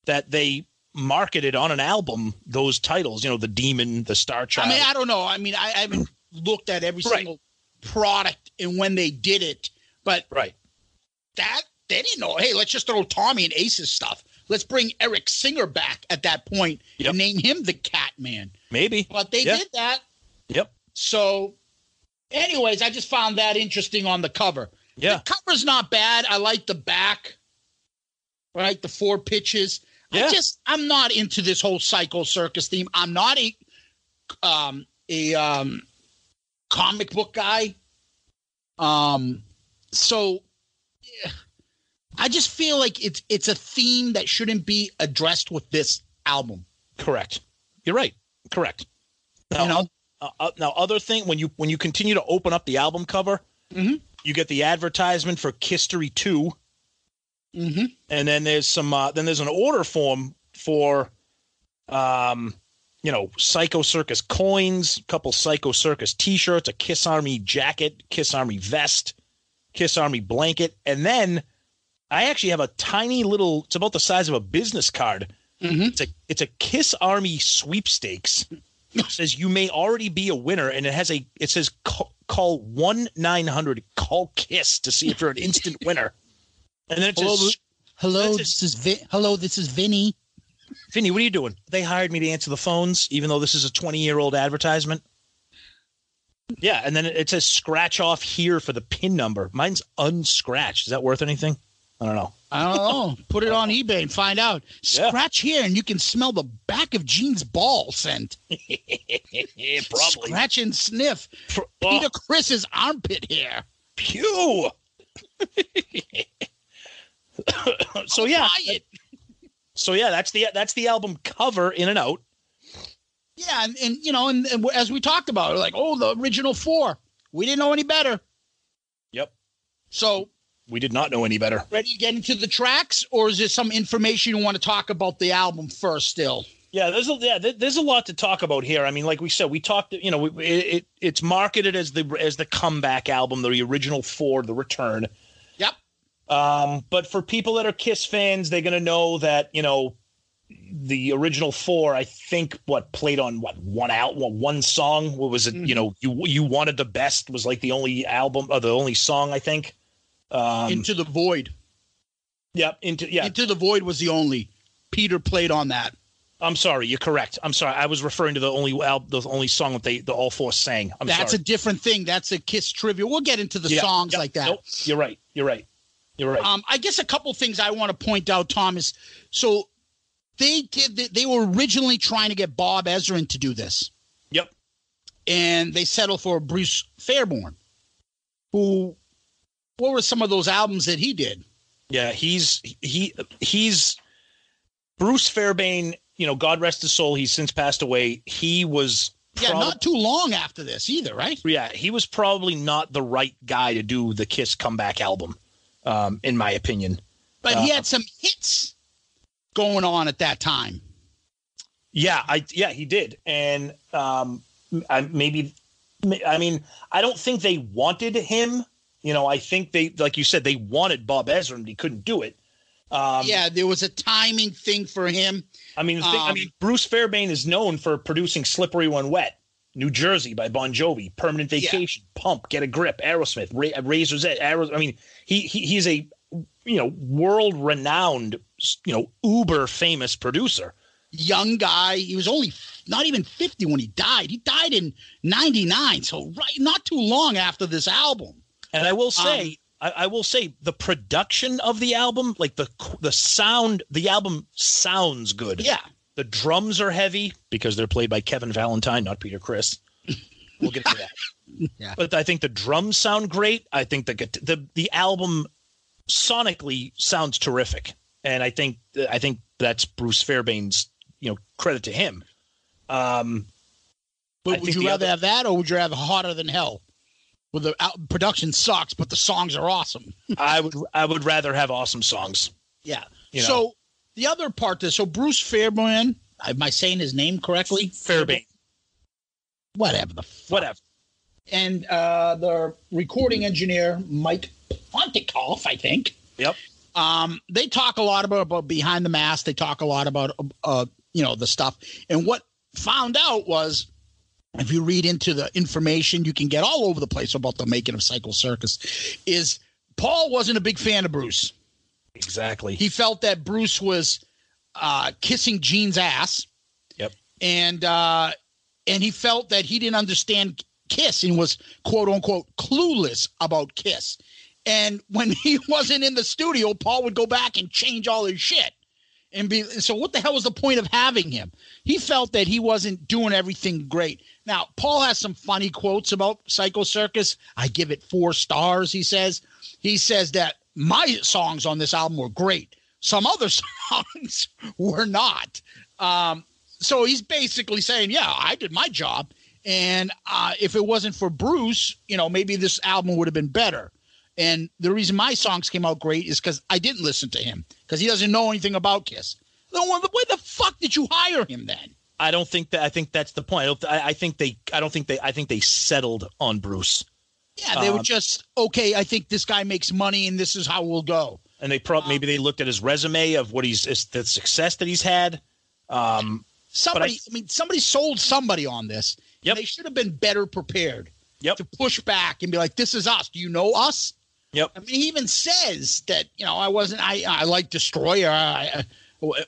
that 0.06 0.30
they 0.30 0.64
marketed 0.94 1.54
on 1.54 1.70
an 1.70 1.78
album 1.78 2.32
those 2.46 2.78
titles. 2.78 3.22
You 3.22 3.28
know, 3.28 3.36
the 3.36 3.46
Demon, 3.48 4.04
the 4.04 4.14
Star 4.14 4.46
Child. 4.46 4.68
i 4.68 4.70
mean 4.72 4.82
i 4.82 4.94
don't 4.94 5.06
know 5.06 5.22
i 5.22 5.36
mean 5.36 5.54
i, 5.54 5.66
I 5.76 5.80
haven't 5.80 6.08
looked 6.32 6.70
at 6.70 6.82
every 6.84 7.02
Right. 7.04 7.16
single 7.16 7.38
product 7.82 8.50
and 8.58 8.78
when 8.78 8.94
they 8.94 9.10
did 9.10 9.42
it 9.42 9.68
but 10.04 10.24
right. 10.30 10.54
that 11.36 11.60
they 11.90 12.00
didn't 12.00 12.18
know. 12.20 12.36
Hey, 12.36 12.54
let's 12.54 12.70
just 12.72 12.86
throw 12.86 13.02
Tommy 13.02 13.44
and 13.44 13.52
Ace's 13.54 13.92
stuff. 13.92 14.24
Let's 14.48 14.64
bring 14.64 14.90
Eric 14.98 15.28
Singer 15.28 15.66
back 15.66 16.06
at 16.08 16.22
that 16.22 16.46
point 16.46 16.80
Yep. 16.96 17.10
and 17.10 17.18
name 17.18 17.38
him 17.38 17.62
the 17.62 17.74
Cat 17.74 18.12
Man. 18.18 18.50
Maybe. 18.70 19.06
But 19.10 19.30
they 19.32 19.42
Yeah. 19.42 19.58
did 19.58 19.68
that. 19.74 20.00
Yep. 20.48 20.72
So, 20.94 21.56
anyways, 22.30 22.80
I 22.80 22.88
just 22.88 23.08
found 23.10 23.36
that 23.36 23.56
interesting 23.58 24.06
on 24.06 24.22
the 24.22 24.30
cover. 24.30 24.70
Yeah. 24.96 25.18
The 25.24 25.34
cover's 25.34 25.64
not 25.64 25.90
bad. 25.90 26.24
I 26.28 26.38
like 26.38 26.66
the 26.66 26.74
back. 26.74 27.36
Right, 28.54 28.80
the 28.80 28.88
four 28.88 29.18
pitches. 29.18 29.80
Yeah. 30.10 30.26
I 30.26 30.30
just 30.30 30.60
I'm 30.66 30.88
not 30.88 31.12
into 31.12 31.42
this 31.42 31.60
whole 31.60 31.78
Psycho 31.78 32.22
Circus 32.22 32.68
theme. 32.68 32.88
I'm 32.94 33.12
not 33.12 33.38
a 33.38 33.54
um 34.42 34.86
a 35.10 35.34
um 35.34 35.82
comic 36.70 37.10
book 37.10 37.34
guy. 37.34 37.74
Um 38.78 39.42
so 39.92 40.40
yeah, 41.02 41.32
I 42.18 42.28
just 42.28 42.50
feel 42.50 42.78
like 42.78 43.04
it's 43.04 43.22
it's 43.28 43.48
a 43.48 43.54
theme 43.54 44.14
that 44.14 44.28
shouldn't 44.28 44.64
be 44.64 44.90
addressed 45.00 45.50
with 45.50 45.68
this 45.70 46.02
album. 46.24 46.64
Correct. 46.98 47.40
You're 47.84 47.94
right. 47.96 48.14
Correct. 48.50 48.86
Now, 49.50 49.62
You 49.62 49.68
know? 49.68 49.88
uh, 50.22 50.28
uh, 50.40 50.50
now 50.58 50.70
other 50.76 50.98
thing 50.98 51.26
when 51.26 51.38
you 51.38 51.50
when 51.56 51.68
you 51.68 51.76
continue 51.76 52.14
to 52.14 52.24
open 52.24 52.52
up 52.54 52.64
the 52.64 52.78
album 52.78 53.04
cover, 53.04 53.42
Mhm. 53.74 54.00
You 54.26 54.34
get 54.34 54.48
the 54.48 54.64
advertisement 54.64 55.38
for 55.38 55.52
Kisstory 55.52 56.12
Two. 56.14 56.52
Mm-hmm. 57.54 57.84
and 58.10 58.28
then 58.28 58.44
there's 58.44 58.66
some 58.66 58.92
uh, 58.92 59.12
then 59.12 59.24
there's 59.24 59.40
an 59.40 59.48
order 59.48 59.82
form 59.82 60.34
for 60.52 61.08
um 61.88 62.52
you 63.02 63.10
know 63.10 63.30
psycho 63.38 63.80
circus 63.80 64.20
coins 64.20 64.98
a 64.98 65.04
couple 65.04 65.32
psycho 65.32 65.72
circus 65.72 66.12
t-shirts 66.12 66.68
a 66.68 66.74
kiss 66.74 67.06
army 67.06 67.38
jacket 67.38 68.02
kiss 68.10 68.34
army 68.34 68.58
vest 68.58 69.14
kiss 69.72 69.96
army 69.96 70.20
blanket 70.20 70.76
and 70.84 71.06
then 71.06 71.42
i 72.10 72.24
actually 72.24 72.50
have 72.50 72.60
a 72.60 72.66
tiny 72.76 73.24
little 73.24 73.62
it's 73.64 73.76
about 73.76 73.92
the 73.94 74.00
size 74.00 74.28
of 74.28 74.34
a 74.34 74.40
business 74.40 74.90
card 74.90 75.32
Mhm. 75.62 75.88
it's 75.88 76.00
a 76.02 76.06
it's 76.28 76.42
a 76.42 76.46
kiss 76.58 76.92
army 77.00 77.38
sweepstakes 77.38 78.44
says 79.04 79.38
you 79.38 79.48
may 79.48 79.68
already 79.68 80.08
be 80.08 80.28
a 80.28 80.34
winner 80.34 80.68
and 80.68 80.86
it 80.86 80.94
has 80.94 81.10
a 81.10 81.26
it 81.40 81.50
says 81.50 81.70
call, 81.84 82.14
call 82.28 82.64
1-900 82.66 83.82
call 83.96 84.32
kiss 84.36 84.78
to 84.80 84.90
see 84.90 85.10
if 85.10 85.20
you're 85.20 85.30
an 85.30 85.36
instant 85.36 85.76
winner 85.84 86.14
and 86.88 87.02
then 87.02 87.10
it 87.10 87.18
Hello, 87.18 87.36
says 87.36 87.56
Hello, 87.98 88.36
this 88.36 88.62
is 88.62 89.04
hello, 89.10 89.36
this 89.36 89.56
is 89.56 89.68
Vinny. 89.68 90.14
Vinny, 90.92 91.10
what 91.10 91.20
are 91.20 91.24
you 91.24 91.30
doing? 91.30 91.56
They 91.70 91.80
hired 91.80 92.12
me 92.12 92.20
to 92.20 92.28
answer 92.28 92.50
the 92.50 92.56
phones, 92.56 93.08
even 93.10 93.30
though 93.30 93.38
this 93.38 93.54
is 93.54 93.64
a 93.64 93.72
20 93.72 93.98
year 93.98 94.18
old 94.18 94.34
advertisement. 94.34 95.02
Yeah, 96.58 96.82
and 96.84 96.94
then 96.94 97.06
it 97.06 97.30
says 97.30 97.46
scratch 97.46 97.98
off 97.98 98.20
here 98.20 98.60
for 98.60 98.74
the 98.74 98.82
pin 98.82 99.16
number. 99.16 99.48
Mine's 99.54 99.80
unscratched. 99.96 100.86
Is 100.86 100.90
that 100.90 101.02
worth 101.02 101.22
anything? 101.22 101.56
I 102.00 102.06
don't 102.06 102.14
know. 102.14 102.32
I 102.52 102.62
don't 102.64 102.76
know. 102.76 103.16
Put 103.28 103.42
it 103.42 103.52
on 103.52 103.70
eBay 103.70 104.02
and 104.02 104.12
find 104.12 104.38
out. 104.38 104.62
Yeah. 104.82 105.08
Scratch 105.08 105.40
here, 105.40 105.64
and 105.64 105.76
you 105.76 105.82
can 105.82 105.98
smell 105.98 106.32
the 106.32 106.44
back 106.66 106.94
of 106.94 107.04
Gene's 107.04 107.42
ball 107.42 107.90
scent. 107.92 108.36
yeah, 108.48 109.80
probably. 109.90 110.28
Scratch 110.28 110.58
and 110.58 110.74
sniff. 110.74 111.28
Pr- 111.48 111.60
Peter 111.80 112.06
oh, 112.06 112.18
Chris's 112.26 112.66
armpit 112.72 113.30
hair. 113.30 113.64
pew. 113.96 114.70
so 118.06 118.24
yeah, 118.26 118.42
Buy 118.42 118.58
it. 118.66 118.86
so 119.74 119.94
yeah, 119.94 120.10
that's 120.10 120.30
the 120.30 120.46
that's 120.54 120.74
the 120.74 120.88
album 120.88 121.18
cover 121.24 121.70
in 121.70 121.88
and 121.88 121.98
out. 121.98 122.20
Yeah, 123.36 123.64
and, 123.64 123.76
and 123.82 123.96
you 124.02 124.12
know, 124.12 124.28
and, 124.28 124.46
and 124.46 124.66
as 124.72 124.90
we 124.90 125.00
talked 125.00 125.28
about, 125.28 125.56
like, 125.58 125.74
oh, 125.76 125.98
the 125.98 126.16
original 126.20 126.54
four. 126.54 126.98
We 127.32 127.44
didn't 127.44 127.58
know 127.58 127.72
any 127.74 127.82
better. 127.82 128.18
Yep, 129.12 129.30
So, 129.90 130.30
we 130.68 130.80
did 130.80 130.92
not 130.92 131.10
know 131.10 131.24
any 131.24 131.38
better. 131.38 131.64
ready 131.70 131.92
to 131.92 131.98
get 131.98 132.14
into 132.14 132.34
the 132.34 132.46
tracks, 132.46 133.04
or 133.10 133.28
is 133.28 133.38
there 133.38 133.48
some 133.48 133.70
information 133.70 134.36
you 134.36 134.42
want 134.42 134.56
to 134.56 134.60
talk 134.60 134.90
about 134.90 135.18
the 135.18 135.32
album 135.32 135.68
first? 135.68 136.10
Still, 136.10 136.44
Yeah, 136.72 136.90
there's 136.90 137.08
a 137.08 137.14
yeah, 137.14 137.38
there's 137.38 137.76
a 137.76 137.82
lot 137.82 138.06
to 138.06 138.14
talk 138.14 138.42
about 138.42 138.64
here. 138.64 138.84
I 138.84 138.90
mean, 138.90 139.04
like 139.04 139.20
we 139.20 139.28
said, 139.28 139.50
we 139.50 139.60
talked. 139.60 139.92
You 139.92 140.10
know, 140.10 140.26
it, 140.26 140.34
it 140.40 140.86
it's 141.00 141.22
marketed 141.22 141.76
as 141.76 141.92
the 141.92 142.04
as 142.20 142.36
the 142.36 142.44
comeback 142.44 143.08
album, 143.08 143.42
the 143.42 143.62
original 143.62 144.02
four, 144.02 144.42
the 144.42 144.54
return. 144.54 145.06
yep. 145.56 145.74
Um, 146.28 146.84
but 146.90 147.06
for 147.06 147.22
people 147.22 147.54
that 147.54 147.66
are 147.66 147.72
Kiss 147.72 148.04
fans, 148.04 148.50
they're 148.50 148.60
gonna 148.62 148.80
know 148.80 149.18
that 149.18 149.50
you 149.52 149.62
know 149.62 149.96
the 150.50 151.12
original 151.12 151.52
four. 151.52 151.94
I 151.94 152.04
think 152.04 152.58
what 152.66 152.92
played 152.92 153.20
on 153.20 153.40
what 153.40 153.56
one 153.58 153.90
out 153.90 154.16
one, 154.16 154.38
one 154.40 154.62
song. 154.62 155.16
What 155.16 155.30
was 155.30 155.46
it? 155.46 155.54
You 155.54 155.74
know, 155.74 155.94
you 156.00 156.20
you 156.26 156.42
wanted 156.42 156.76
the 156.76 156.84
best 156.84 157.30
was 157.30 157.46
like 157.46 157.60
the 157.60 157.72
only 157.72 158.04
album 158.04 158.48
or 158.50 158.60
the 158.60 158.74
only 158.74 158.94
song. 158.94 159.32
I 159.32 159.38
think. 159.38 159.76
Um, 160.30 160.72
Into 160.72 160.94
the 160.94 161.04
Void. 161.04 161.50
yeah, 162.54 162.72
into 162.82 163.10
yeah. 163.10 163.26
Into 163.26 163.46
the 163.46 163.54
Void 163.54 163.82
was 163.82 163.98
the 163.98 164.08
only. 164.08 164.48
Peter 164.90 165.18
played 165.18 165.50
on 165.50 165.68
that. 165.68 165.94
I'm 166.40 166.56
sorry, 166.56 166.86
you're 166.86 166.98
correct. 166.98 167.38
I'm 167.42 167.52
sorry. 167.52 167.74
I 167.74 167.86
was 167.86 168.02
referring 168.02 168.34
to 168.34 168.40
the 168.40 168.50
only 168.52 168.78
al- 168.82 169.00
the 169.00 169.22
only 169.26 169.48
song 169.48 169.72
that 169.74 169.82
they 169.82 170.00
the 170.00 170.12
all 170.12 170.30
four 170.30 170.52
sang. 170.52 170.92
I'm 171.00 171.06
That's 171.06 171.30
sorry. 171.32 171.40
a 171.40 171.44
different 171.44 171.80
thing. 171.80 172.04
That's 172.04 172.30
a 172.32 172.38
Kiss 172.38 172.70
trivia. 172.72 173.06
We'll 173.06 173.20
get 173.22 173.40
into 173.40 173.58
the 173.58 173.68
Yeah, 173.70 173.80
songs 173.80 174.14
like 174.14 174.34
that. 174.34 174.46
Nope, 174.48 174.60
you're 174.84 174.98
right. 174.98 175.18
You're 175.34 175.46
right. 175.46 175.66
You're 176.18 176.32
right. 176.32 176.44
Um, 176.44 176.62
I 176.68 176.78
guess 176.78 176.98
a 176.98 177.04
couple 177.04 177.32
things 177.34 177.58
I 177.60 177.70
want 177.70 177.98
to 177.98 178.04
point 178.06 178.28
out, 178.30 178.48
Thomas. 178.48 178.92
So 179.30 179.68
they 180.38 180.62
did. 180.62 180.96
They 181.14 181.24
were 181.26 181.46
originally 181.50 181.98
trying 181.98 182.28
to 182.30 182.34
get 182.34 182.56
Bob 182.56 182.86
Ezrin 182.86 183.28
to 183.28 183.38
do 183.38 183.54
this. 183.54 183.90
yep. 184.30 184.50
and 185.26 185.72
they 185.72 185.84
settled 185.84 186.20
for 186.20 186.38
Bruce 186.40 186.84
Fairbairn, 187.00 187.56
who, 188.52 188.94
what 189.78 189.92
were 189.92 190.02
some 190.02 190.22
of 190.22 190.30
those 190.30 190.48
albums 190.48 190.86
that 190.86 190.98
he 190.98 191.12
did? 191.12 191.44
Yeah, 191.88 192.12
he's 192.12 192.60
he 192.82 193.14
he's 193.40 193.96
Bruce 194.98 195.28
Fairbairn. 195.28 195.94
You 196.16 196.26
know, 196.26 196.34
God 196.34 196.60
rest 196.60 196.82
his 196.82 196.92
soul. 196.92 197.14
He's 197.14 197.32
since 197.32 197.52
passed 197.52 197.82
away. 197.82 198.22
He 198.26 198.64
was 198.64 199.10
Yeah, 199.40 199.50
prob- 199.50 199.60
not 199.60 199.80
too 199.82 199.94
long 199.94 200.32
after 200.32 200.64
this 200.64 200.88
either, 200.88 201.14
right? 201.14 201.38
yeah, 201.44 201.68
he 201.72 201.90
was 201.90 202.06
probably 202.06 202.54
not 202.54 202.92
the 202.92 203.02
right 203.02 203.34
guy 203.44 203.74
to 203.74 203.82
do 203.82 204.14
the 204.14 204.24
Kiss 204.26 204.54
comeback 204.54 205.00
album, 205.00 205.36
um, 205.84 206.20
in 206.22 206.36
my 206.36 206.50
opinion. 206.52 207.00
But 207.42 207.58
he 207.58 207.70
Uh, 207.70 207.74
had 207.74 207.86
some 207.86 208.02
hits 208.20 208.74
going 209.54 209.84
on 209.84 210.08
at 210.08 210.18
that 210.18 210.40
time. 210.40 210.80
Yeah, 211.92 212.22
I 212.28 212.44
yeah 212.50 212.70
he 212.72 212.84
did, 212.84 213.18
and 213.26 213.74
um, 213.92 214.42
I, 214.90 215.02
maybe 215.02 215.54
I 216.26 216.36
mean 216.38 216.64
I 216.90 217.00
don't 217.00 217.18
think 217.18 217.42
they 217.42 217.58
wanted 217.58 218.16
him. 218.16 218.64
You 219.06 219.14
know, 219.14 219.28
I 219.28 219.38
think 219.38 219.70
they 219.70 219.90
like 219.90 220.16
you 220.16 220.24
said 220.24 220.42
they 220.42 220.56
wanted 220.56 221.06
Bob 221.06 221.28
Ezrin, 221.28 221.60
but 221.60 221.68
he 221.68 221.76
couldn't 221.76 222.04
do 222.04 222.22
it. 222.22 222.36
Um, 222.90 223.24
yeah, 223.24 223.48
there 223.48 223.68
was 223.68 223.84
a 223.84 223.88
timing 223.88 224.50
thing 224.50 224.84
for 224.84 225.06
him. 225.06 225.44
I 225.76 225.84
mean, 225.84 225.98
thing, 226.02 226.10
I 226.10 226.30
Um, 226.30 226.34
mean, 226.34 226.50
Bruce 226.58 226.84
Fairbairn 226.84 227.30
is 227.30 227.46
known 227.46 227.78
for 227.78 227.98
producing 227.98 228.44
"Slippery 228.44 228.88
When 228.88 229.08
Wet," 229.10 229.38
"New 229.76 229.90
Jersey" 229.90 230.34
by 230.34 230.48
Bon 230.48 230.74
Jovi, 230.74 231.14
"Permanent 231.14 231.52
Yeah. 231.52 231.60
Vacation," 231.70 232.02
"Pump," 232.16 232.48
"Get 232.48 232.64
a 232.64 232.66
Grip," 232.66 233.00
Aerosmith, 233.00 233.50
Ra- 233.52 233.80
"Razor's 233.80 234.24
Edge." 234.24 234.40
Aeros- 234.40 234.74
I 234.74 234.78
mean, 234.78 234.98
he, 235.24 235.42
he 235.42 235.60
he's 235.60 235.86
a 235.86 236.08
you 236.64 236.76
know 236.76 236.86
world 236.98 237.54
renowned 237.54 238.40
you 238.84 238.92
know 238.92 239.12
uber 239.22 239.68
famous 239.68 240.16
producer. 240.16 240.74
Young 241.12 241.58
guy. 241.58 241.98
He 241.98 242.16
was 242.16 242.26
only 242.26 242.52
not 242.88 243.06
even 243.06 243.22
50 243.22 243.66
when 243.66 243.78
he 243.78 243.86
died. 243.86 244.30
He 244.32 244.38
died 244.38 244.74
in 244.74 244.94
99. 245.22 246.02
So, 246.02 246.32
right, 246.36 246.58
not 246.58 246.84
too 246.84 247.00
long 247.00 247.36
after 247.36 247.66
this 247.66 247.86
album. 247.86 248.42
And 248.76 248.86
I 248.86 248.92
will 248.92 249.06
Um, 249.06 249.10
say, 249.12 249.58
I, 249.80 249.90
I 249.96 250.06
will 250.06 250.22
say, 250.22 250.54
the 250.62 250.72
production 250.72 251.60
of 251.60 251.80
the 251.80 251.94
album, 251.94 252.34
like 252.38 252.56
the 252.56 252.68
the 253.00 253.12
sound, 253.12 253.82
the 253.90 254.08
album 254.08 254.46
sounds 254.52 255.32
good. 255.32 255.60
Yeah. 255.60 255.80
The 256.14 256.24
drums 256.24 256.80
are 256.80 256.90
heavy 256.90 257.32
because 257.50 257.76
they're 257.76 257.86
played 257.86 258.08
by 258.10 258.20
Kevin 258.22 258.50
Valentine, 258.52 259.04
not 259.04 259.20
Peter 259.20 259.38
Criss. 259.38 259.78
We'll 260.60 260.70
get 260.70 260.86
into 260.86 260.98
that. 260.98 261.10
Yeah. 261.78 261.94
But 261.96 262.12
I 262.12 262.22
think 262.22 262.40
the 262.40 262.48
drums 262.48 262.96
sound 262.98 263.30
great. 263.30 263.66
I 263.72 263.84
think 263.84 264.06
the 264.06 264.14
the 264.42 264.66
the 264.74 264.90
album 264.92 265.46
sonically 266.10 266.92
sounds 266.96 267.38
terrific, 267.38 267.94
and 268.24 268.42
I 268.42 268.50
think 268.50 268.78
I 269.10 269.18
think 269.18 269.38
that's 269.58 269.84
Bruce 269.84 270.22
Fairbairn's 270.22 270.90
you 271.20 271.30
know 271.30 271.38
credit 271.56 271.84
to 271.84 271.92
him. 271.92 272.24
Um, 272.88 273.46
I 273.48 274.50
But 274.50 274.60
would 274.62 274.74
you 274.74 274.80
rather 274.86 274.94
other- 275.04 275.06
have 275.06 275.20
that 275.20 275.46
or 275.46 275.56
would 275.56 275.70
you 275.70 275.76
rather 275.76 275.94
have 275.96 276.04
Hotter 276.06 276.34
Than 276.34 276.48
Hell? 276.48 276.82
Well, 277.56 277.62
the 277.62 277.74
out- 277.80 278.10
production 278.10 278.52
sucks, 278.52 278.92
but 278.92 279.08
the 279.08 279.16
songs 279.16 279.56
are 279.56 279.70
awesome. 279.70 280.12
I 280.38 280.60
would 280.60 280.74
I 280.92 281.06
would 281.06 281.24
rather 281.24 281.54
have 281.54 281.70
awesome 281.70 282.02
songs. 282.02 282.50
Yeah. 282.84 283.04
You 283.32 283.40
know. 283.40 283.46
So 283.48 283.72
the 284.14 284.26
other 284.26 284.50
part 284.50 284.82
is 284.84 284.94
so 284.94 285.06
Bruce 285.06 285.40
Fairbairn, 285.40 286.16
am 286.46 286.62
I 286.62 286.68
saying 286.68 286.98
his 286.98 287.14
name 287.14 287.38
correctly? 287.38 287.88
Fairbairn, 287.88 288.42
Whatever 289.74 290.12
the 290.12 290.22
fuck. 290.22 290.50
whatever. 290.50 290.78
And 291.50 291.86
uh, 291.86 292.34
the 292.34 292.74
recording 292.92 293.46
engineer, 293.46 294.02
Mike 294.10 294.50
Plotnikoff, 294.92 295.66
I 295.66 295.76
think. 295.76 296.14
Yep. 296.36 296.56
Um, 296.94 297.40
they 297.50 297.68
talk 297.68 297.96
a 297.96 298.02
lot 298.02 298.26
about, 298.26 298.40
about 298.42 298.68
behind 298.68 299.02
the 299.04 299.08
mask. 299.10 299.46
They 299.46 299.54
talk 299.54 299.80
a 299.80 299.86
lot 299.86 300.06
about, 300.08 300.32
uh, 300.62 300.84
you 301.14 301.22
know, 301.22 301.36
the 301.36 301.46
stuff. 301.46 301.76
And 302.10 302.26
what 302.26 302.42
found 302.74 303.16
out 303.18 303.46
was 303.48 303.86
if 304.58 304.72
you 304.72 304.82
read 304.82 305.04
into 305.04 305.34
the 305.34 305.50
information 305.54 306.24
you 306.24 306.32
can 306.32 306.48
get 306.48 306.64
all 306.64 306.84
over 306.84 307.00
the 307.00 307.06
place 307.06 307.34
about 307.34 307.58
the 307.58 307.66
making 307.66 307.94
of 307.94 308.02
Psycho 308.02 308.30
Circus, 308.30 309.18
is 309.26 309.58
Paul 309.96 310.30
wasn't 310.30 310.58
a 310.58 310.60
big 310.60 310.78
fan 310.78 311.04
of 311.04 311.12
Bruce. 311.12 311.52
Exactly. 312.14 312.74
He 312.74 312.88
felt 312.88 313.20
that 313.22 313.44
Bruce 313.44 313.80
was 313.80 314.24
uh, 314.74 315.12
kissing 315.20 315.60
Gene's 315.60 315.98
ass. 315.98 316.46
Yep. 316.96 317.12
And 317.40 317.84
uh, 317.84 318.32
and 318.86 319.02
he 319.02 319.10
felt 319.10 319.50
that 319.50 319.64
he 319.64 319.78
didn't 319.78 319.96
understand 319.96 320.64
Kiss 320.88 321.24
and 321.24 321.36
was 321.36 321.58
quote 321.84 322.08
unquote 322.08 322.46
clueless 322.56 323.28
about 323.40 323.74
Kiss. 323.74 324.18
And 324.64 325.00
when 325.10 325.30
he 325.30 325.58
wasn't 325.68 326.04
in 326.04 326.14
the 326.14 326.24
studio, 326.24 326.74
Paul 326.74 327.04
would 327.04 327.14
go 327.14 327.26
back 327.26 327.56
and 327.56 327.70
change 327.70 328.08
all 328.08 328.24
his 328.24 328.40
shit. 328.40 328.72
And 329.32 329.48
be 329.48 329.64
so 329.64 329.94
what 329.94 330.12
the 330.12 330.20
hell 330.20 330.34
was 330.34 330.44
the 330.44 330.50
point 330.50 330.78
of 330.78 330.86
having 330.86 331.30
him? 331.30 331.52
He 331.84 331.98
felt 331.98 332.32
that 332.32 332.46
he 332.46 332.60
wasn't 332.60 333.06
doing 333.06 333.32
everything 333.32 333.88
great. 333.88 334.22
Now, 334.46 334.68
Paul 334.76 335.02
has 335.02 335.18
some 335.18 335.34
funny 335.34 335.68
quotes 335.68 336.12
about 336.12 336.38
Psycho 336.46 336.84
Circus. 336.84 337.36
I 337.56 337.68
give 337.68 337.90
it 337.90 338.02
four 338.04 338.32
stars, 338.32 338.92
he 338.92 339.02
says. 339.02 339.42
He 339.80 339.96
says 339.96 340.32
that 340.32 340.54
my 340.76 341.18
songs 341.22 341.66
on 341.66 341.78
this 341.78 341.92
album 341.92 342.16
were 342.16 342.28
great. 342.28 342.76
Some 343.00 343.26
other 343.26 343.48
songs 343.90 344.48
were 344.78 345.06
not. 345.06 345.60
Um, 345.98 346.44
so 346.78 347.04
he's 347.04 347.22
basically 347.22 347.80
saying, 347.80 348.10
yeah, 348.12 348.32
I 348.38 348.54
did 348.54 348.72
my 348.72 348.88
job. 348.88 349.32
And 349.64 350.12
uh, 350.30 350.52
if 350.60 350.76
it 350.76 350.86
wasn't 350.86 351.16
for 351.16 351.28
Bruce, 351.28 351.96
you 352.06 352.16
know, 352.16 352.28
maybe 352.28 352.54
this 352.54 352.78
album 352.84 353.16
would 353.16 353.26
have 353.26 353.34
been 353.34 353.48
better. 353.48 353.90
And 354.38 354.70
the 354.78 354.92
reason 354.92 355.16
my 355.16 355.34
songs 355.34 355.70
came 355.70 355.84
out 355.84 355.98
great 355.98 356.26
is 356.26 356.40
because 356.40 356.62
I 356.70 356.78
didn't 356.78 357.02
listen 357.02 357.30
to 357.30 357.38
him 357.38 357.64
because 357.84 357.98
he 357.98 358.06
doesn't 358.06 358.30
know 358.30 358.50
anything 358.50 358.76
about 358.76 359.06
Kiss. 359.06 359.36
No, 359.72 359.84
why 359.86 360.00
the 360.28 360.36
fuck 360.36 360.78
did 360.78 360.94
you 360.94 361.08
hire 361.10 361.44
him 361.48 361.66
then? 361.66 361.95
I 362.18 362.30
don't 362.30 362.48
think 362.48 362.70
that. 362.70 362.82
I 362.82 362.88
think 362.88 363.12
that's 363.12 363.32
the 363.32 363.42
point. 363.42 363.62
I, 363.64 363.66
don't- 363.66 363.84
I 363.84 364.12
think 364.12 364.38
they. 364.38 364.58
I 364.72 364.80
don't 364.80 364.92
think 364.92 365.06
they. 365.06 365.18
I 365.22 365.32
think 365.32 365.48
they 365.48 365.60
settled 365.60 366.28
on 366.40 366.60
Bruce, 366.60 367.04
Yeah, 367.56 367.80
they 367.80 367.90
were 367.90 367.98
Um, 367.98 368.04
just 368.04 368.44
okay. 368.56 368.94
I 368.94 369.04
think 369.04 369.28
this 369.28 369.44
guy 369.44 369.64
makes 369.64 369.92
money, 369.92 370.26
and 370.26 370.38
this 370.40 370.56
is 370.56 370.66
how 370.66 370.82
we'll 370.82 371.02
go. 371.02 371.40
and 371.60 371.70
they 371.72 371.78
probably 371.78 372.08
maybe 372.10 372.26
they 372.26 372.38
looked 372.38 372.60
at 372.60 372.66
his 372.66 372.82
resume 372.82 373.34
of 373.34 373.52
what 373.52 373.64
he's 373.64 373.86
is 373.86 374.06
the 374.06 374.24
success 374.24 374.76
that 374.76 374.88
he's 374.88 375.02
had. 375.02 375.40
Um, 375.88 376.44
Somebody, 376.68 377.12
I- 377.14 377.30
I, 377.30 377.32
mean, 377.32 377.48
somebody 377.48 377.80
sold 377.80 378.18
somebody 378.20 378.66
on 378.66 378.86
this. 378.88 379.16
Yep. 379.42 379.56
they 379.56 379.64
should 379.64 379.84
have 379.86 379.94
been 379.94 380.10
better 380.10 380.44
prepared. 380.46 381.10
Yep. 381.40 381.56
To 381.58 381.64
push 381.64 382.00
back 382.00 382.42
and 382.42 382.50
be 382.52 382.58
like, 382.58 382.76
"This 382.76 382.94
is 382.94 383.06
us. 383.06 383.28
Do 383.28 383.38
you 383.38 383.48
know 383.50 383.72
us?" 383.72 384.14
Yep. 384.52 384.72
I 384.74 384.78
mean, 384.80 384.88
he 384.88 385.08
even 385.08 385.28
says 385.28 386.02
that 386.08 386.24
you 386.36 386.46
know 386.46 386.56
I 386.56 386.68
wasn't. 386.68 387.02
I 387.02 387.24
I 387.28 387.44
like 387.44 387.68
Destroyer. 387.70 388.30
I, 388.30 388.70
I, 388.74 388.84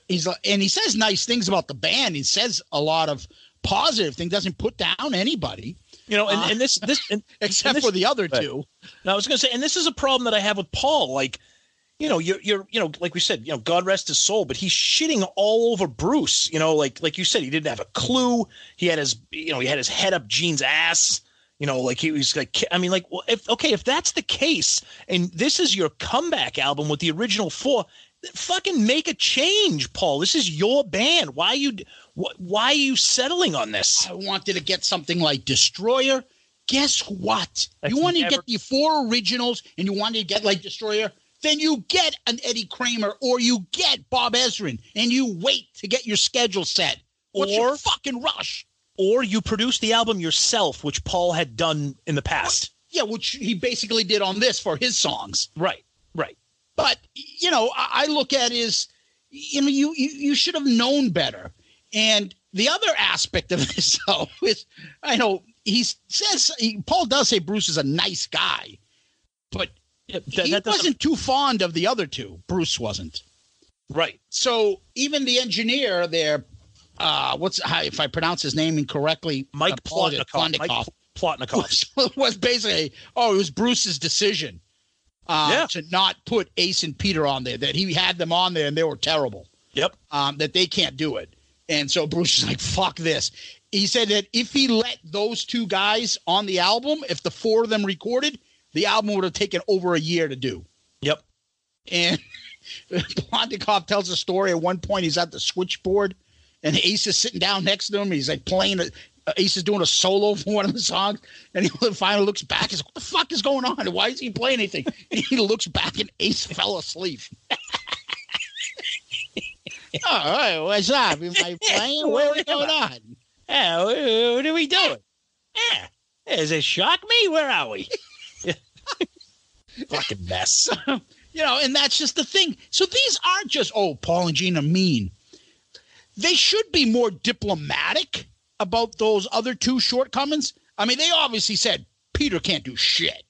he's 0.07 0.27
like- 0.27 0.37
and 0.45 0.61
he 0.61 0.67
says 0.67 0.95
nice 0.95 1.25
things 1.25 1.47
about 1.47 1.67
the 1.67 1.73
band. 1.73 2.15
He 2.15 2.23
says 2.23 2.61
a 2.71 2.81
lot 2.81 3.09
of 3.09 3.27
positive 3.63 4.15
things. 4.15 4.31
Doesn't 4.31 4.57
put 4.57 4.77
down 4.77 5.13
anybody 5.13 5.75
you 6.07 6.17
know, 6.17 6.27
and, 6.27 6.39
Uh, 6.41 6.47
and 6.49 6.59
this 6.61 6.75
this 6.79 6.99
and, 7.11 7.21
except 7.41 7.67
and 7.67 7.75
this- 7.77 7.85
for 7.85 7.91
the 7.91 8.05
other 8.05 8.27
Right. 8.31 8.41
two. 8.41 8.63
Now 9.05 9.11
I 9.13 9.15
was 9.15 9.27
going 9.27 9.37
to 9.37 9.45
say, 9.45 9.53
and 9.53 9.61
this 9.61 9.75
is 9.75 9.85
a 9.85 9.91
problem 9.91 10.23
that 10.25 10.33
I 10.33 10.39
have 10.39 10.57
with 10.57 10.71
Paul. 10.71 11.13
Like, 11.13 11.37
you 11.99 12.09
know, 12.09 12.17
you're, 12.17 12.39
you're, 12.41 12.65
you 12.71 12.79
know, 12.79 12.91
like 12.99 13.13
we 13.13 13.19
said, 13.19 13.45
you 13.45 13.51
know, 13.51 13.59
God 13.59 13.85
rest 13.85 14.07
his 14.07 14.17
soul, 14.17 14.45
but 14.45 14.57
he's 14.57 14.71
shitting 14.71 15.29
all 15.35 15.71
over 15.73 15.85
Bruce. 15.85 16.49
You 16.51 16.57
know, 16.57 16.73
like, 16.75 17.03
like 17.03 17.17
you 17.19 17.25
said, 17.25 17.43
he 17.43 17.49
didn't 17.51 17.67
have 17.67 17.79
a 17.81 17.85
clue. 17.93 18.47
He 18.77 18.87
had 18.87 18.97
his, 18.97 19.17
you 19.31 19.51
know, 19.51 19.59
he 19.59 19.67
had 19.67 19.77
his 19.77 19.89
head 19.89 20.13
up 20.13 20.25
Gene's 20.27 20.61
ass. 20.63 21.21
You 21.59 21.67
know, 21.67 21.81
like 21.81 21.99
he 21.99 22.11
was 22.11 22.35
like, 22.37 22.63
I 22.71 22.77
mean, 22.77 22.89
like, 22.89 23.05
well, 23.11 23.23
if 23.27 23.47
okay, 23.49 23.73
if 23.73 23.83
that's 23.83 24.13
the 24.13 24.21
case, 24.21 24.81
and 25.09 25.25
this 25.33 25.59
is 25.59 25.75
your 25.75 25.89
comeback 25.89 26.57
album 26.57 26.87
with 26.87 27.01
the 27.01 27.11
original 27.11 27.49
four, 27.49 27.85
fucking 28.33 28.85
make 28.85 29.07
a 29.07 29.13
change, 29.13 29.91
Paul. 29.93 30.19
This 30.19 30.35
is 30.35 30.49
your 30.49 30.83
band. 30.83 31.35
Why 31.35 31.47
are 31.49 31.55
you, 31.55 31.73
wh- 32.15 32.37
why 32.39 32.65
are 32.65 32.73
you 32.73 32.95
settling 32.95 33.55
on 33.55 33.71
this? 33.71 34.07
I 34.09 34.13
wanted 34.13 34.53
to 34.53 34.59
get 34.61 34.83
something 34.83 35.19
like 35.19 35.45
Destroyer. 35.45 36.23
Guess 36.67 37.09
what? 37.09 37.67
That's 37.81 37.93
you 37.95 38.01
wanted 38.01 38.17
to 38.17 38.23
never- 38.23 38.35
get 38.35 38.45
the 38.45 38.57
four 38.57 39.07
originals 39.07 39.63
and 39.77 39.87
you 39.87 39.93
wanted 39.93 40.19
to 40.19 40.25
get 40.25 40.43
like 40.43 40.61
Destroyer. 40.61 41.11
Then 41.41 41.59
you 41.59 41.85
get 41.87 42.15
an 42.27 42.37
Eddie 42.43 42.65
Kramer 42.65 43.15
or 43.21 43.39
you 43.39 43.65
get 43.71 44.09
Bob 44.09 44.33
Ezrin 44.33 44.79
and 44.95 45.11
you 45.11 45.37
wait 45.41 45.73
to 45.75 45.87
get 45.87 46.05
your 46.05 46.17
schedule 46.17 46.65
set. 46.65 46.99
What's 47.31 47.53
your 47.53 47.69
Or- 47.69 47.77
fucking 47.77 48.21
rush? 48.21 48.65
Or 48.97 49.23
you 49.23 49.39
produce 49.39 49.77
the 49.79 49.93
album 49.93 50.19
yourself, 50.19 50.83
which 50.83 51.01
Paul 51.05 51.31
had 51.31 51.55
done 51.55 51.95
in 52.05 52.15
the 52.15 52.21
past. 52.21 52.71
Yeah, 52.89 53.03
which 53.03 53.29
he 53.29 53.53
basically 53.53 54.03
did 54.03 54.21
on 54.21 54.39
this 54.41 54.59
for 54.59 54.75
his 54.75 54.97
songs. 54.97 55.47
Right, 55.55 55.85
right. 56.13 56.37
But 56.81 56.97
you 57.13 57.51
know, 57.51 57.71
I, 57.75 58.03
I 58.03 58.05
look 58.07 58.33
at 58.33 58.51
is 58.51 58.87
you 59.29 59.61
know, 59.61 59.67
you, 59.67 59.93
you 59.95 60.09
you 60.09 60.35
should 60.35 60.55
have 60.55 60.65
known 60.65 61.09
better. 61.11 61.51
And 61.93 62.33
the 62.53 62.69
other 62.69 62.87
aspect 62.97 63.51
of 63.51 63.59
this, 63.75 63.99
though, 64.07 64.27
is 64.43 64.65
I 65.03 65.17
know 65.17 65.43
he 65.65 65.83
says 66.07 66.51
he, 66.57 66.81
Paul 66.85 67.05
does 67.05 67.29
say 67.29 67.39
Bruce 67.39 67.69
is 67.69 67.77
a 67.77 67.83
nice 67.83 68.25
guy, 68.27 68.77
but 69.51 69.69
Yeah, 70.07 70.19
he 70.25 70.51
that- 70.51 70.63
that 70.63 70.69
wasn't 70.71 70.99
too 70.99 71.15
fond 71.15 71.61
of 71.61 71.73
the 71.73 71.85
other 71.87 72.07
two. 72.07 72.41
Bruce 72.47 72.79
wasn't. 72.79 73.21
right. 73.91 74.19
So 74.29 74.81
even 74.95 75.25
the 75.25 75.39
engineer 75.39 76.07
there, 76.07 76.45
uh, 76.99 77.37
what's 77.37 77.59
if 77.65 77.99
I 77.99 78.07
pronounce 78.07 78.41
his 78.41 78.55
name 78.55 78.77
incorrectly, 78.77 79.47
Mike 79.53 79.79
apologize, 79.85 80.23
Plotnikoff. 80.33 80.59
Mike 80.59 80.87
Plotnikoff. 81.15 81.85
was, 81.95 82.11
was 82.15 82.37
basically 82.37 82.93
oh 83.15 83.33
it 83.33 83.37
was 83.37 83.49
Bruce's 83.51 83.99
decision 83.99 84.59
uh, 85.29 85.49
Yeah. 85.53 85.67
to 85.67 85.83
not 85.89 86.17
put 86.25 86.49
Ace 86.57 86.83
and 86.83 86.97
Peter 86.97 87.25
on 87.25 87.45
there 87.45 87.57
that 87.57 87.75
he 87.75 87.93
had 87.93 88.17
them 88.17 88.33
on 88.33 88.53
there 88.53 88.67
and 88.67 88.75
they 88.75 88.83
were 88.83 88.97
terrible 88.97 89.47
Yep. 89.73 89.95
um, 90.11 90.37
that 90.39 90.51
they 90.53 90.65
can't 90.67 90.97
do 90.97 91.15
it 91.17 91.33
and 91.69 91.89
so 91.89 92.05
Bruce 92.05 92.39
is 92.39 92.47
like 92.47 92.59
fuck 92.59 92.97
this 92.97 93.31
he 93.71 93.85
said 93.85 94.07
that 94.09 94.25
if 94.33 94.51
he 94.51 94.67
let 94.67 94.97
those 95.03 95.45
two 95.45 95.67
guys 95.67 96.17
on 96.25 96.47
the 96.47 96.57
album, 96.57 97.03
if 97.07 97.21
the 97.21 97.29
four 97.29 97.63
of 97.63 97.69
them 97.69 97.85
recorded, 97.85 98.39
the 98.73 98.87
album 98.87 99.13
would 99.13 99.23
have 99.23 99.33
taken 99.33 99.61
over 99.67 99.93
a 99.93 99.99
year 99.99 100.27
to 100.27 100.35
do. 100.35 100.65
Yep. 101.01 101.21
And 101.91 102.19
Plotnikoff 102.91 103.85
tells 103.85 104.09
a 104.09 104.15
story. 104.15 104.49
At 104.49 104.61
one 104.61 104.79
point, 104.79 105.03
he's 105.03 105.19
at 105.19 105.31
the 105.31 105.39
switchboard, 105.39 106.15
and 106.63 106.75
Ace 106.77 107.05
is 107.05 107.17
sitting 107.17 107.39
down 107.39 107.63
next 107.63 107.89
to 107.89 107.99
him. 108.01 108.11
He's 108.11 108.29
like 108.29 108.43
playing. 108.45 108.79
A, 109.27 109.31
uh, 109.31 109.33
Ace 109.37 109.57
is 109.57 109.63
doing 109.63 109.81
a 109.81 109.85
solo 109.85 110.35
for 110.35 110.53
one 110.53 110.65
of 110.65 110.73
the 110.73 110.79
songs, 110.79 111.19
and 111.53 111.65
he 111.65 111.69
finally 111.93 112.25
looks 112.25 112.41
back. 112.41 112.69
He's 112.69 112.79
like, 112.79 112.87
"What 112.87 112.95
the 112.95 113.01
fuck 113.01 113.31
is 113.31 113.41
going 113.41 113.65
on? 113.65 113.91
Why 113.93 114.09
is 114.09 114.19
he 114.19 114.29
playing 114.29 114.59
anything?" 114.59 114.85
And 115.11 115.19
he 115.29 115.37
looks 115.37 115.67
back, 115.67 115.99
and 115.99 116.11
Ace 116.19 116.45
fell 116.45 116.77
asleep. 116.77 117.21
oh, 120.05 120.65
what's 120.65 120.89
up? 120.89 121.21
Am 121.21 121.33
I 121.37 121.57
playing? 121.61 122.11
what 122.11 122.35
What's 122.35 122.43
going 122.43 122.69
on? 122.69 122.97
Yeah, 123.47 123.83
what, 123.83 123.97
what 123.97 124.45
are 124.45 124.53
we 124.53 124.67
doing? 124.67 124.97
Yeah, 125.55 125.87
does 126.35 126.51
it 126.51 126.63
shock 126.63 126.99
me? 127.07 127.27
Where 127.29 127.49
are 127.49 127.69
we? 127.69 127.89
Fucking 129.89 130.25
mess. 130.25 130.69
You 131.31 131.43
know, 131.43 131.59
and 131.61 131.75
that's 131.75 131.97
just 131.97 132.15
the 132.15 132.23
thing. 132.23 132.57
So 132.69 132.85
these 132.85 133.19
aren't 133.25 133.47
just, 133.47 133.71
oh, 133.75 133.95
Paul 133.95 134.27
and 134.27 134.35
Gene 134.35 134.57
are 134.57 134.61
mean. 134.61 135.11
They 136.17 136.33
should 136.33 136.71
be 136.71 136.85
more 136.85 137.11
diplomatic 137.11 138.25
about 138.59 138.97
those 138.97 139.27
other 139.31 139.55
two 139.55 139.79
shortcomings. 139.79 140.53
I 140.77 140.85
mean, 140.85 140.97
they 140.97 141.09
obviously 141.11 141.55
said 141.55 141.85
Peter 142.13 142.39
can't 142.39 142.63
do 142.63 142.75
shit. 142.75 143.23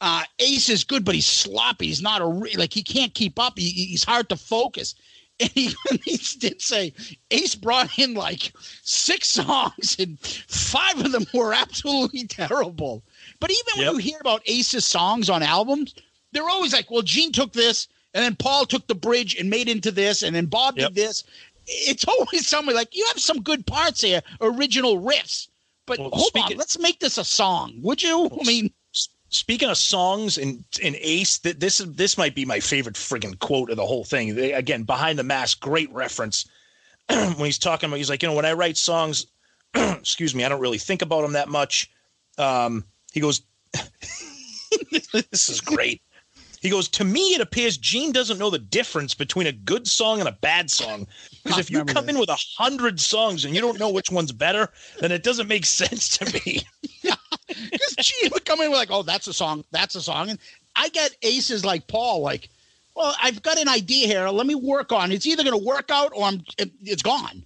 Uh, 0.00 0.22
Ace 0.38 0.68
is 0.68 0.84
good, 0.84 1.04
but 1.04 1.14
he's 1.14 1.26
sloppy. 1.26 1.86
He's 1.86 2.02
not 2.02 2.20
a 2.20 2.26
re- 2.26 2.56
like 2.56 2.72
he 2.72 2.82
can't 2.82 3.14
keep 3.14 3.38
up. 3.38 3.58
He, 3.58 3.70
he's 3.70 4.04
hard 4.04 4.28
to 4.30 4.36
focus. 4.36 4.94
And 5.40 5.50
he, 5.50 5.74
he 6.04 6.16
did 6.38 6.62
say 6.62 6.92
Ace 7.32 7.56
brought 7.56 7.98
in 7.98 8.14
like 8.14 8.52
six 8.84 9.26
songs, 9.30 9.96
and 9.98 10.16
five 10.20 11.00
of 11.04 11.10
them 11.10 11.26
were 11.34 11.52
absolutely 11.52 12.24
terrible. 12.28 13.02
But 13.40 13.50
even 13.50 13.64
Yep. 13.82 13.86
when 13.86 13.94
you 13.96 14.10
hear 14.12 14.18
about 14.20 14.42
Ace's 14.46 14.86
songs 14.86 15.28
on 15.28 15.42
albums, 15.42 15.92
they're 16.30 16.48
always 16.48 16.72
like, 16.72 16.88
well, 16.88 17.02
Gene 17.02 17.32
took 17.32 17.52
this, 17.52 17.88
and 18.14 18.22
then 18.24 18.36
Paul 18.36 18.64
took 18.64 18.86
the 18.86 18.94
bridge 18.94 19.34
and 19.34 19.50
made 19.50 19.68
into 19.68 19.90
this, 19.90 20.22
and 20.22 20.36
then 20.36 20.46
Bob 20.46 20.78
Yep. 20.78 20.90
did 20.90 20.94
this. 20.94 21.24
It's 21.66 22.04
always 22.06 22.46
somebody 22.46 22.76
like, 22.76 22.94
you 22.94 23.04
have 23.08 23.20
some 23.20 23.42
good 23.42 23.66
parts 23.66 24.00
here, 24.02 24.22
original 24.40 25.00
riffs. 25.00 25.48
But 25.86 25.98
Well, 25.98 26.10
hold 26.12 26.30
on, 26.36 26.56
let's 26.56 26.78
make 26.78 27.00
this 27.00 27.18
a 27.18 27.24
song, 27.24 27.74
would 27.82 28.02
you? 28.02 28.30
I 28.40 28.44
mean, 28.44 28.70
Speaking 29.34 29.68
of 29.68 29.76
songs 29.76 30.38
and 30.38 30.64
and 30.80 30.94
Ace, 31.00 31.38
th- 31.38 31.58
this 31.58 31.78
this 31.78 32.16
might 32.16 32.36
be 32.36 32.44
my 32.44 32.60
favorite 32.60 32.94
friggin' 32.94 33.36
quote 33.40 33.68
of 33.68 33.76
the 33.76 33.84
whole 33.84 34.04
thing. 34.04 34.36
They, 34.36 34.52
again, 34.52 34.84
behind 34.84 35.18
the 35.18 35.24
mask, 35.24 35.58
great 35.58 35.92
reference. 35.92 36.48
when 37.08 37.34
he's 37.38 37.58
talking 37.58 37.88
about, 37.88 37.96
he's 37.96 38.08
like, 38.08 38.22
you 38.22 38.28
know, 38.28 38.34
when 38.36 38.44
I 38.44 38.52
write 38.52 38.76
songs, 38.76 39.26
excuse 39.74 40.36
me, 40.36 40.44
I 40.44 40.48
don't 40.48 40.60
really 40.60 40.78
think 40.78 41.02
about 41.02 41.22
them 41.22 41.32
that 41.32 41.48
much. 41.48 41.90
Um, 42.38 42.84
he 43.12 43.18
goes, 43.18 43.42
this 45.12 45.48
is 45.48 45.60
great. 45.60 46.00
He 46.60 46.70
goes, 46.70 46.88
to 46.90 47.04
me, 47.04 47.34
it 47.34 47.40
appears 47.40 47.76
Gene 47.76 48.12
doesn't 48.12 48.38
know 48.38 48.50
the 48.50 48.58
difference 48.60 49.14
between 49.14 49.48
a 49.48 49.52
good 49.52 49.88
song 49.88 50.20
and 50.20 50.28
a 50.28 50.32
bad 50.32 50.70
song. 50.70 51.08
Because 51.44 51.58
if 51.58 51.70
you 51.70 51.84
come 51.84 52.06
that. 52.06 52.14
in 52.14 52.18
with 52.18 52.30
a 52.30 52.38
hundred 52.56 52.98
songs 52.98 53.44
and 53.44 53.54
you 53.54 53.60
don't 53.60 53.78
know 53.78 53.90
which 53.90 54.10
one's 54.10 54.32
better, 54.32 54.70
then 55.00 55.12
it 55.12 55.22
doesn't 55.22 55.46
make 55.46 55.66
sense 55.66 56.16
to 56.18 56.24
me. 56.32 56.62
because 57.02 57.96
Gene 58.00 58.30
would 58.32 58.44
come 58.44 58.60
in 58.62 58.70
with 58.70 58.78
like, 58.78 58.90
oh, 58.90 59.02
that's 59.02 59.26
a 59.26 59.32
song, 59.32 59.64
that's 59.70 59.94
a 59.94 60.02
song. 60.02 60.30
And 60.30 60.38
I 60.74 60.88
get 60.88 61.14
aces 61.22 61.64
like 61.64 61.86
Paul, 61.86 62.22
like, 62.22 62.48
well, 62.96 63.14
I've 63.22 63.42
got 63.42 63.58
an 63.58 63.68
idea 63.68 64.06
here. 64.06 64.28
Let 64.28 64.46
me 64.46 64.54
work 64.54 64.92
on 64.92 65.12
it. 65.12 65.16
It's 65.16 65.26
either 65.26 65.44
going 65.44 65.58
to 65.58 65.64
work 65.66 65.90
out 65.90 66.12
or 66.14 66.24
I'm, 66.24 66.42
it, 66.58 66.70
it's 66.82 67.02
gone. 67.02 67.44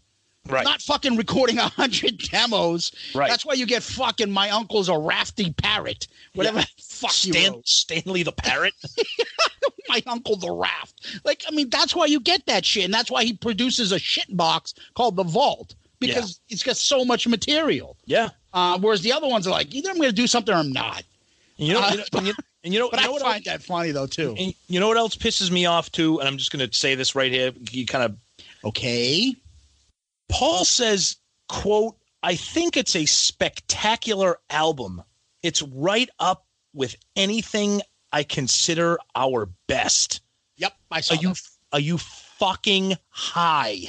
Right. 0.48 0.64
Not 0.64 0.80
fucking 0.80 1.16
recording 1.16 1.58
a 1.58 1.68
hundred 1.68 2.18
demos. 2.18 2.92
Right. 3.14 3.28
That's 3.28 3.44
why 3.44 3.54
you 3.54 3.66
get 3.66 3.82
fucking 3.82 4.30
my 4.30 4.48
uncle's 4.50 4.88
a 4.88 4.96
rafty 4.96 5.52
parrot. 5.52 6.06
Whatever 6.34 6.60
Yeah. 6.60 6.64
fuck 6.78 7.24
you 7.24 7.34
wrote. 7.34 7.68
Stanley 7.68 8.22
the 8.22 8.32
parrot. 8.32 8.74
my 9.88 10.02
uncle 10.06 10.36
the 10.36 10.50
raft. 10.50 11.20
Like, 11.24 11.44
I 11.48 11.52
mean, 11.52 11.70
that's 11.70 11.94
why 11.94 12.06
you 12.06 12.20
get 12.20 12.46
that 12.46 12.64
shit, 12.64 12.84
and 12.84 12.94
that's 12.94 13.10
why 13.10 13.24
he 13.24 13.32
produces 13.32 13.92
a 13.92 13.98
shit 13.98 14.34
box 14.36 14.74
called 14.94 15.16
the 15.16 15.24
Vault 15.24 15.74
because 16.00 16.40
it's 16.48 16.62
got 16.62 16.76
so 16.76 17.04
much 17.04 17.26
material. 17.26 17.96
yeah. 18.06 18.28
Uh, 18.54 18.78
whereas 18.78 19.02
the 19.02 19.12
other 19.12 19.28
ones 19.28 19.46
are 19.46 19.50
like, 19.50 19.74
either 19.74 19.90
I'm 19.90 19.96
going 19.96 20.08
to 20.08 20.14
do 20.14 20.26
something 20.26 20.54
or 20.54 20.58
I'm 20.58 20.72
not. 20.72 21.02
And 21.58 21.68
you 21.68 21.74
know, 21.74 21.80
Uh, 21.80 21.90
you 21.90 21.96
know, 21.98 22.04
and 22.14 22.26
you, 22.26 22.34
and 22.64 22.74
you 22.74 22.80
know, 22.80 22.88
But 22.90 23.00
you 23.00 23.06
know 23.06 23.10
I 23.10 23.12
what 23.12 23.22
find 23.22 23.44
that 23.44 23.62
funny 23.62 23.90
though 23.90 24.06
too. 24.06 24.34
And 24.38 24.54
you 24.68 24.80
know 24.80 24.88
what 24.88 24.96
else 24.96 25.16
pisses 25.16 25.50
me 25.50 25.66
off 25.66 25.92
too? 25.92 26.18
And 26.18 26.26
I'm 26.26 26.38
just 26.38 26.50
going 26.50 26.66
to 26.66 26.76
say 26.76 26.94
this 26.94 27.14
right 27.14 27.30
here. 27.30 27.52
You 27.70 27.84
kind 27.84 28.04
of 28.04 28.16
Okay. 28.64 29.36
Paul 30.30 30.64
says, 30.64 31.16
"quote 31.48 31.96
I 32.22 32.34
think 32.36 32.76
it's 32.76 32.96
a 32.96 33.06
spectacular 33.06 34.38
album. 34.50 35.02
It's 35.42 35.62
right 35.62 36.08
up 36.18 36.46
with 36.74 36.96
anything 37.16 37.82
I 38.12 38.22
consider 38.22 38.98
our 39.14 39.48
best." 39.66 40.20
Yep, 40.56 40.74
I 40.90 41.00
saw 41.00 41.14
Are 41.14 41.18
you 41.20 41.28
that. 41.30 41.42
are 41.72 41.80
you 41.80 41.98
fucking 41.98 42.96
high? 43.10 43.82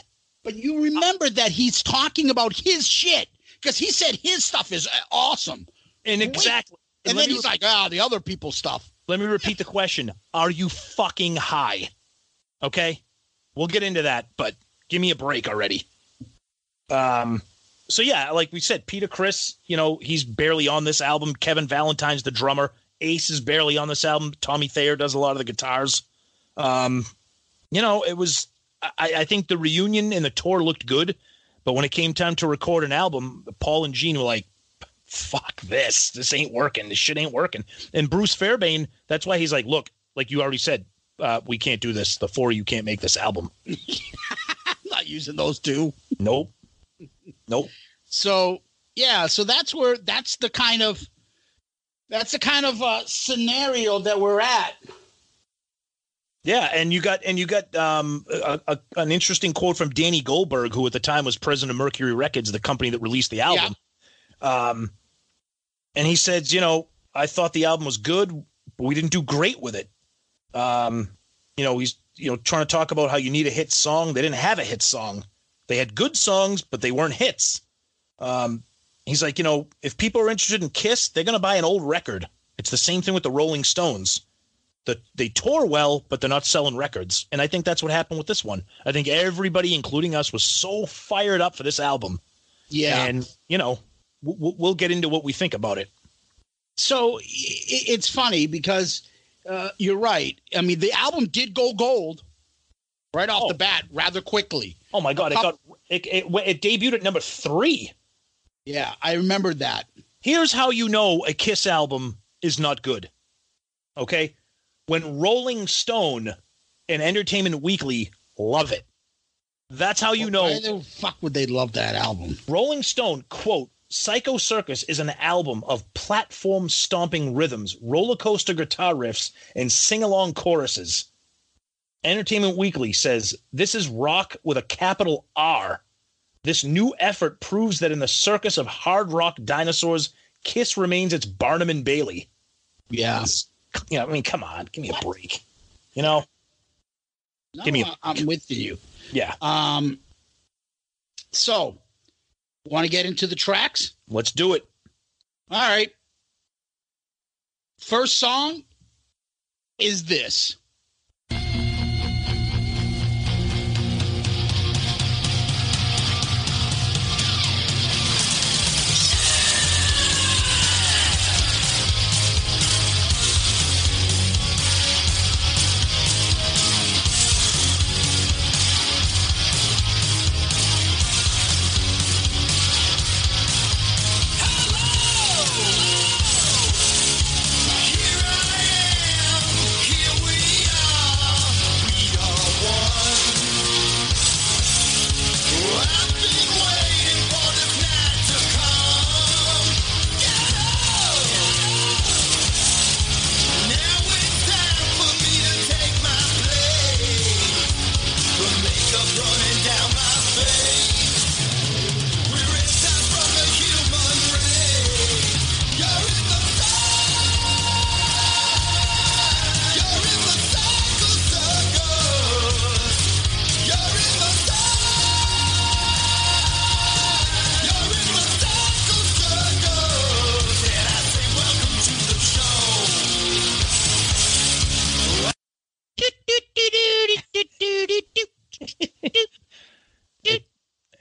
But 0.44 0.56
you 0.56 0.84
remember 0.84 1.30
that 1.30 1.52
he's 1.52 1.84
talking 1.84 2.30
about 2.30 2.54
his 2.56 2.88
shit 2.88 3.28
because 3.62 3.78
he 3.78 3.92
said 3.92 4.16
his 4.16 4.46
stuff 4.46 4.72
is 4.72 4.88
uh, 4.88 4.92
awesome, 5.12 5.68
And 6.06 6.22
Wait. 6.22 6.30
exactly. 6.30 6.78
and 7.06 7.18
then 7.18 7.30
he's 7.30 7.44
re- 7.44 7.50
like, 7.50 7.62
ah, 7.64 7.88
the 7.90 8.00
other 8.00 8.20
people's 8.20 8.56
stuff. 8.56 8.90
let 9.08 9.20
me 9.20 9.26
repeat 9.26 9.58
the 9.58 9.64
question. 9.66 10.12
Are 10.34 10.50
you 10.50 10.70
fucking 10.70 11.36
high? 11.36 11.90
Okay? 12.64 13.02
We'll 13.56 13.68
get 13.68 13.84
into 13.84 14.04
that, 14.04 14.28
but 14.38 14.56
give 14.88 15.02
me 15.02 15.12
a 15.12 15.16
break 15.16 15.48
already. 15.50 15.84
Um 16.90 17.42
so 17.90 18.02
yeah, 18.04 18.32
like 18.32 18.52
we 18.54 18.60
said, 18.60 18.86
Peter 18.86 19.08
Criss, 19.08 19.56
you 19.66 19.76
know, 19.76 19.98
he's 20.02 20.24
barely 20.24 20.68
on 20.68 20.84
this 20.84 21.02
album. 21.02 21.34
Kevin 21.36 21.68
Valentine's 21.68 22.22
the 22.24 22.32
drummer. 22.32 22.72
Ace 23.02 23.30
is 23.30 23.42
barely 23.42 23.78
on 23.78 23.88
this 23.88 24.06
album. 24.06 24.34
Tommy 24.42 24.68
Thayer 24.68 24.96
does 24.96 25.14
a 25.14 25.20
lot 25.20 25.32
of 25.32 25.38
the 25.38 25.44
guitars. 25.44 26.04
Um, 26.58 27.06
you 27.72 27.82
know, 27.82 28.04
it 28.04 28.14
was 28.18 28.48
I, 28.82 29.14
I 29.18 29.26
think 29.26 29.48
the 29.48 29.58
reunion 29.58 30.14
and 30.14 30.24
the 30.24 30.30
tour 30.30 30.64
looked 30.64 30.86
good, 30.86 31.16
but 31.64 31.74
when 31.74 31.86
it 31.86 31.92
came 31.92 32.14
time 32.14 32.36
to 32.36 32.48
record 32.48 32.84
an 32.84 32.92
album, 32.92 33.46
Paul 33.60 33.86
and 33.86 33.94
Gene 33.94 34.18
were 34.18 34.24
like, 34.24 34.46
fuck 35.06 35.60
this. 35.62 36.12
This 36.12 36.34
ain't 36.34 36.54
working. 36.54 36.90
This 36.90 36.98
shit 36.98 37.18
ain't 37.18 37.34
working. 37.34 37.64
And 37.94 38.10
Bruce 38.10 38.34
Fairbairn, 38.34 38.88
that's 39.08 39.26
why 39.26 39.38
he's 39.38 39.52
like, 39.52 39.66
look, 39.66 39.90
like 40.16 40.32
you 40.32 40.42
already 40.42 40.58
said, 40.58 40.86
uh, 41.20 41.42
we 41.46 41.58
can't 41.58 41.82
do 41.82 41.94
this. 41.94 42.18
The 42.18 42.28
four 42.28 42.52
of 42.52 42.58
you 42.58 42.64
can't 42.64 42.86
make 42.86 43.02
this 43.02 43.18
album. 43.18 43.52
Not 44.86 45.08
using 45.08 45.36
those 45.36 45.60
two. 45.60 45.94
Nope. 46.20 46.52
Nope. 47.48 47.70
So 48.06 48.62
yeah, 48.96 49.28
so 49.28 49.44
that's 49.44 49.74
where 49.74 49.98
that's 49.98 50.38
the 50.38 50.50
kind 50.50 50.82
of 50.82 51.02
that's 52.10 52.32
the 52.32 52.40
kind 52.40 52.66
of 52.66 52.82
uh, 52.82 53.02
scenario 53.06 54.00
that 54.00 54.20
we're 54.20 54.42
at. 54.42 54.74
Yeah, 56.44 56.70
and 56.74 56.94
you 56.94 57.02
got 57.02 57.20
and 57.26 57.38
you 57.38 57.46
got 57.46 57.76
um, 57.76 58.26
a, 58.32 58.60
a, 58.68 58.80
an 58.96 59.12
interesting 59.12 59.54
quote 59.54 59.78
from 59.78 59.90
Danny 59.90 60.22
Goldberg, 60.22 60.74
who 60.74 60.86
at 60.88 60.94
the 60.94 61.00
time 61.00 61.26
was 61.26 61.38
president 61.38 61.72
of 61.72 61.78
Mercury 61.78 62.14
Records, 62.14 62.52
the 62.52 62.60
company 62.60 62.90
that 62.92 63.02
released 63.02 63.30
the 63.30 63.42
album. 63.42 63.76
Um, 64.42 64.92
and 65.96 66.08
he 66.08 66.16
says, 66.16 66.54
you 66.54 66.62
know, 66.62 66.88
I 67.14 67.28
thought 67.28 67.54
the 67.54 67.66
album 67.66 67.86
was 67.86 67.98
good, 67.98 68.30
but 68.78 68.84
we 68.84 68.96
didn't 68.96 69.12
do 69.12 69.22
great 69.22 69.62
with 69.62 69.76
it. 69.76 69.90
Um, 70.54 71.10
you 71.58 71.66
know, 71.66 71.78
he's 71.78 71.98
you 72.16 72.32
know 72.32 72.38
trying 72.38 72.66
to 72.66 72.72
talk 72.72 72.92
about 72.92 73.10
how 73.10 73.18
you 73.18 73.32
need 73.32 73.48
a 73.48 73.52
hit 73.52 73.72
song. 73.72 74.14
They 74.14 74.22
didn't 74.22 74.36
have 74.36 74.60
a 74.60 74.64
hit 74.64 74.82
song. 74.82 75.26
They 75.68 75.78
had 75.78 75.94
good 75.94 76.16
songs, 76.16 76.62
but 76.62 76.82
they 76.82 76.92
weren't 76.92 77.14
hits. 77.14 77.62
Um, 78.18 78.64
he's 79.10 79.22
like, 79.24 79.38
you 79.38 79.44
know, 79.44 79.68
if 79.82 79.98
people 79.98 80.22
are 80.22 80.30
interested 80.30 80.62
in 80.64 80.70
Kiss, 80.70 81.10
they're 81.10 81.24
going 81.24 81.34
to 81.34 81.40
buy 81.40 81.56
an 81.56 81.66
old 81.66 81.84
record. 81.88 82.28
It's 82.58 82.72
the 82.72 82.78
same 82.78 83.02
thing 83.02 83.14
with 83.14 83.24
the 83.24 83.32
Rolling 83.32 83.64
Stones. 83.64 84.22
The, 84.86 85.00
they 85.16 85.30
tour 85.30 85.66
well, 85.66 86.06
but 86.10 86.22
they're 86.22 86.30
not 86.30 86.46
selling 86.46 86.76
records. 86.76 87.28
And 87.32 87.42
I 87.42 87.48
think 87.48 87.66
that's 87.66 87.84
what 87.84 87.92
happened 87.92 88.18
with 88.18 88.28
this 88.28 88.44
one. 88.46 88.64
I 88.86 88.92
think 88.92 89.08
everybody, 89.08 89.76
including 89.76 90.16
us, 90.16 90.32
was 90.34 90.44
so 90.44 90.86
fired 90.86 91.42
up 91.42 91.56
for 91.56 91.64
this 91.64 91.80
album. 91.80 92.20
Yeah. 92.70 93.04
And, 93.06 93.30
you 93.48 93.58
know, 93.58 93.80
we'll, 94.24 94.56
we'll 94.58 94.76
get 94.76 94.92
into 94.92 95.10
what 95.10 95.24
we 95.24 95.34
think 95.34 95.54
about 95.54 95.78
it. 95.78 95.90
so 96.78 97.20
it's 97.22 98.10
funny 98.10 98.48
because 98.48 99.04
uh, 99.48 99.70
you're 99.78 99.98
right. 99.98 100.40
I 100.56 100.62
mean, 100.62 100.80
the 100.80 100.92
album 100.94 101.26
did 101.26 101.54
go 101.54 101.74
gold 101.74 102.24
right 103.14 103.30
off 103.30 103.44
Oh. 103.46 103.48
the 103.50 103.56
bat 103.56 103.84
rather 103.92 104.22
quickly. 104.22 104.76
Oh 104.94 105.02
my 105.02 105.14
God! 105.14 105.32
It 105.32 105.36
got 105.36 105.60
it, 105.90 106.06
it, 106.08 106.26
it 106.46 106.62
debuted 106.62 106.94
at 106.94 107.04
number 107.04 107.20
three. 107.20 107.92
Yeah, 108.70 108.94
I 109.02 109.14
remembered 109.14 109.58
that. 109.60 109.88
Here's 110.22 110.54
how 110.54 110.70
you 110.70 110.90
know 110.90 111.26
a 111.26 111.34
Kiss 111.34 111.66
album 111.66 112.20
is 112.44 112.60
not 112.60 112.84
good. 112.84 113.10
Okay, 113.98 114.36
when 114.86 115.18
Rolling 115.20 115.66
Stone 115.66 116.36
and 116.88 117.02
Entertainment 117.02 117.64
Weekly 117.64 118.12
love 118.38 118.72
it. 118.72 118.86
That's 119.72 120.00
how 120.00 120.14
you 120.14 120.30
know 120.30 120.44
Why 120.44 120.60
the 120.60 120.86
fuck 120.86 121.18
would 121.22 121.34
they 121.34 121.48
love 121.48 121.72
that 121.74 121.96
album? 121.96 122.38
Rolling 122.48 122.84
Stone, 122.84 123.26
quote, 123.30 123.72
Psycho 123.90 124.38
Circus 124.38 124.84
is 124.84 125.00
an 125.00 125.10
album 125.20 125.64
of 125.64 125.92
platform 125.96 126.70
stomping 126.70 127.34
rhythms, 127.34 127.76
roller 127.82 128.16
coaster 128.16 128.54
guitar 128.54 128.94
riffs, 128.94 129.32
and 129.56 129.72
sing 129.72 130.04
along 130.04 130.36
choruses. 130.36 131.06
Entertainment 132.04 132.56
Weekly 132.56 132.94
says 132.94 133.36
this 133.52 133.74
is 133.74 133.88
rock 133.88 134.36
with 134.44 134.58
a 134.58 134.62
capital 134.62 135.26
R. 135.36 135.82
This 136.44 136.64
new 136.64 136.94
effort 137.00 137.40
proves 137.42 137.80
that 137.80 137.92
in 137.92 138.00
the 138.00 138.08
circus 138.08 138.58
of 138.58 138.66
hard 138.68 139.12
rock 139.12 139.38
dinosaurs, 139.44 140.10
Kiss 140.44 140.78
remains 140.78 141.14
its 141.14 141.26
Barnum 141.26 141.70
and 141.70 141.84
Bailey. 141.84 142.30
Yeah. 142.90 143.26
Yeah, 143.90 144.04
I 144.04 144.08
mean, 144.08 144.24
come 144.24 144.44
on, 144.44 144.68
give 144.72 144.82
me 144.82 144.90
a 144.90 145.06
break. 145.06 145.44
You 145.94 146.02
know? 146.02 146.24
No, 147.54 147.64
Give 147.64 147.74
me 147.74 147.84
a- 147.84 147.98
I'm 148.04 148.26
with 148.26 148.50
you. 148.50 148.78
Yeah. 149.12 149.36
Um, 149.42 150.00
so, 151.32 151.78
want 152.66 152.86
to 152.86 152.92
get 152.92 153.06
into 153.06 153.28
the 153.28 153.36
tracks? 153.36 153.94
Let's 154.08 154.32
do 154.32 154.54
it. 154.54 154.68
All 155.52 155.70
right. 155.70 155.92
First 157.80 158.18
song 158.18 158.64
is 159.78 160.04
this. 160.06 160.58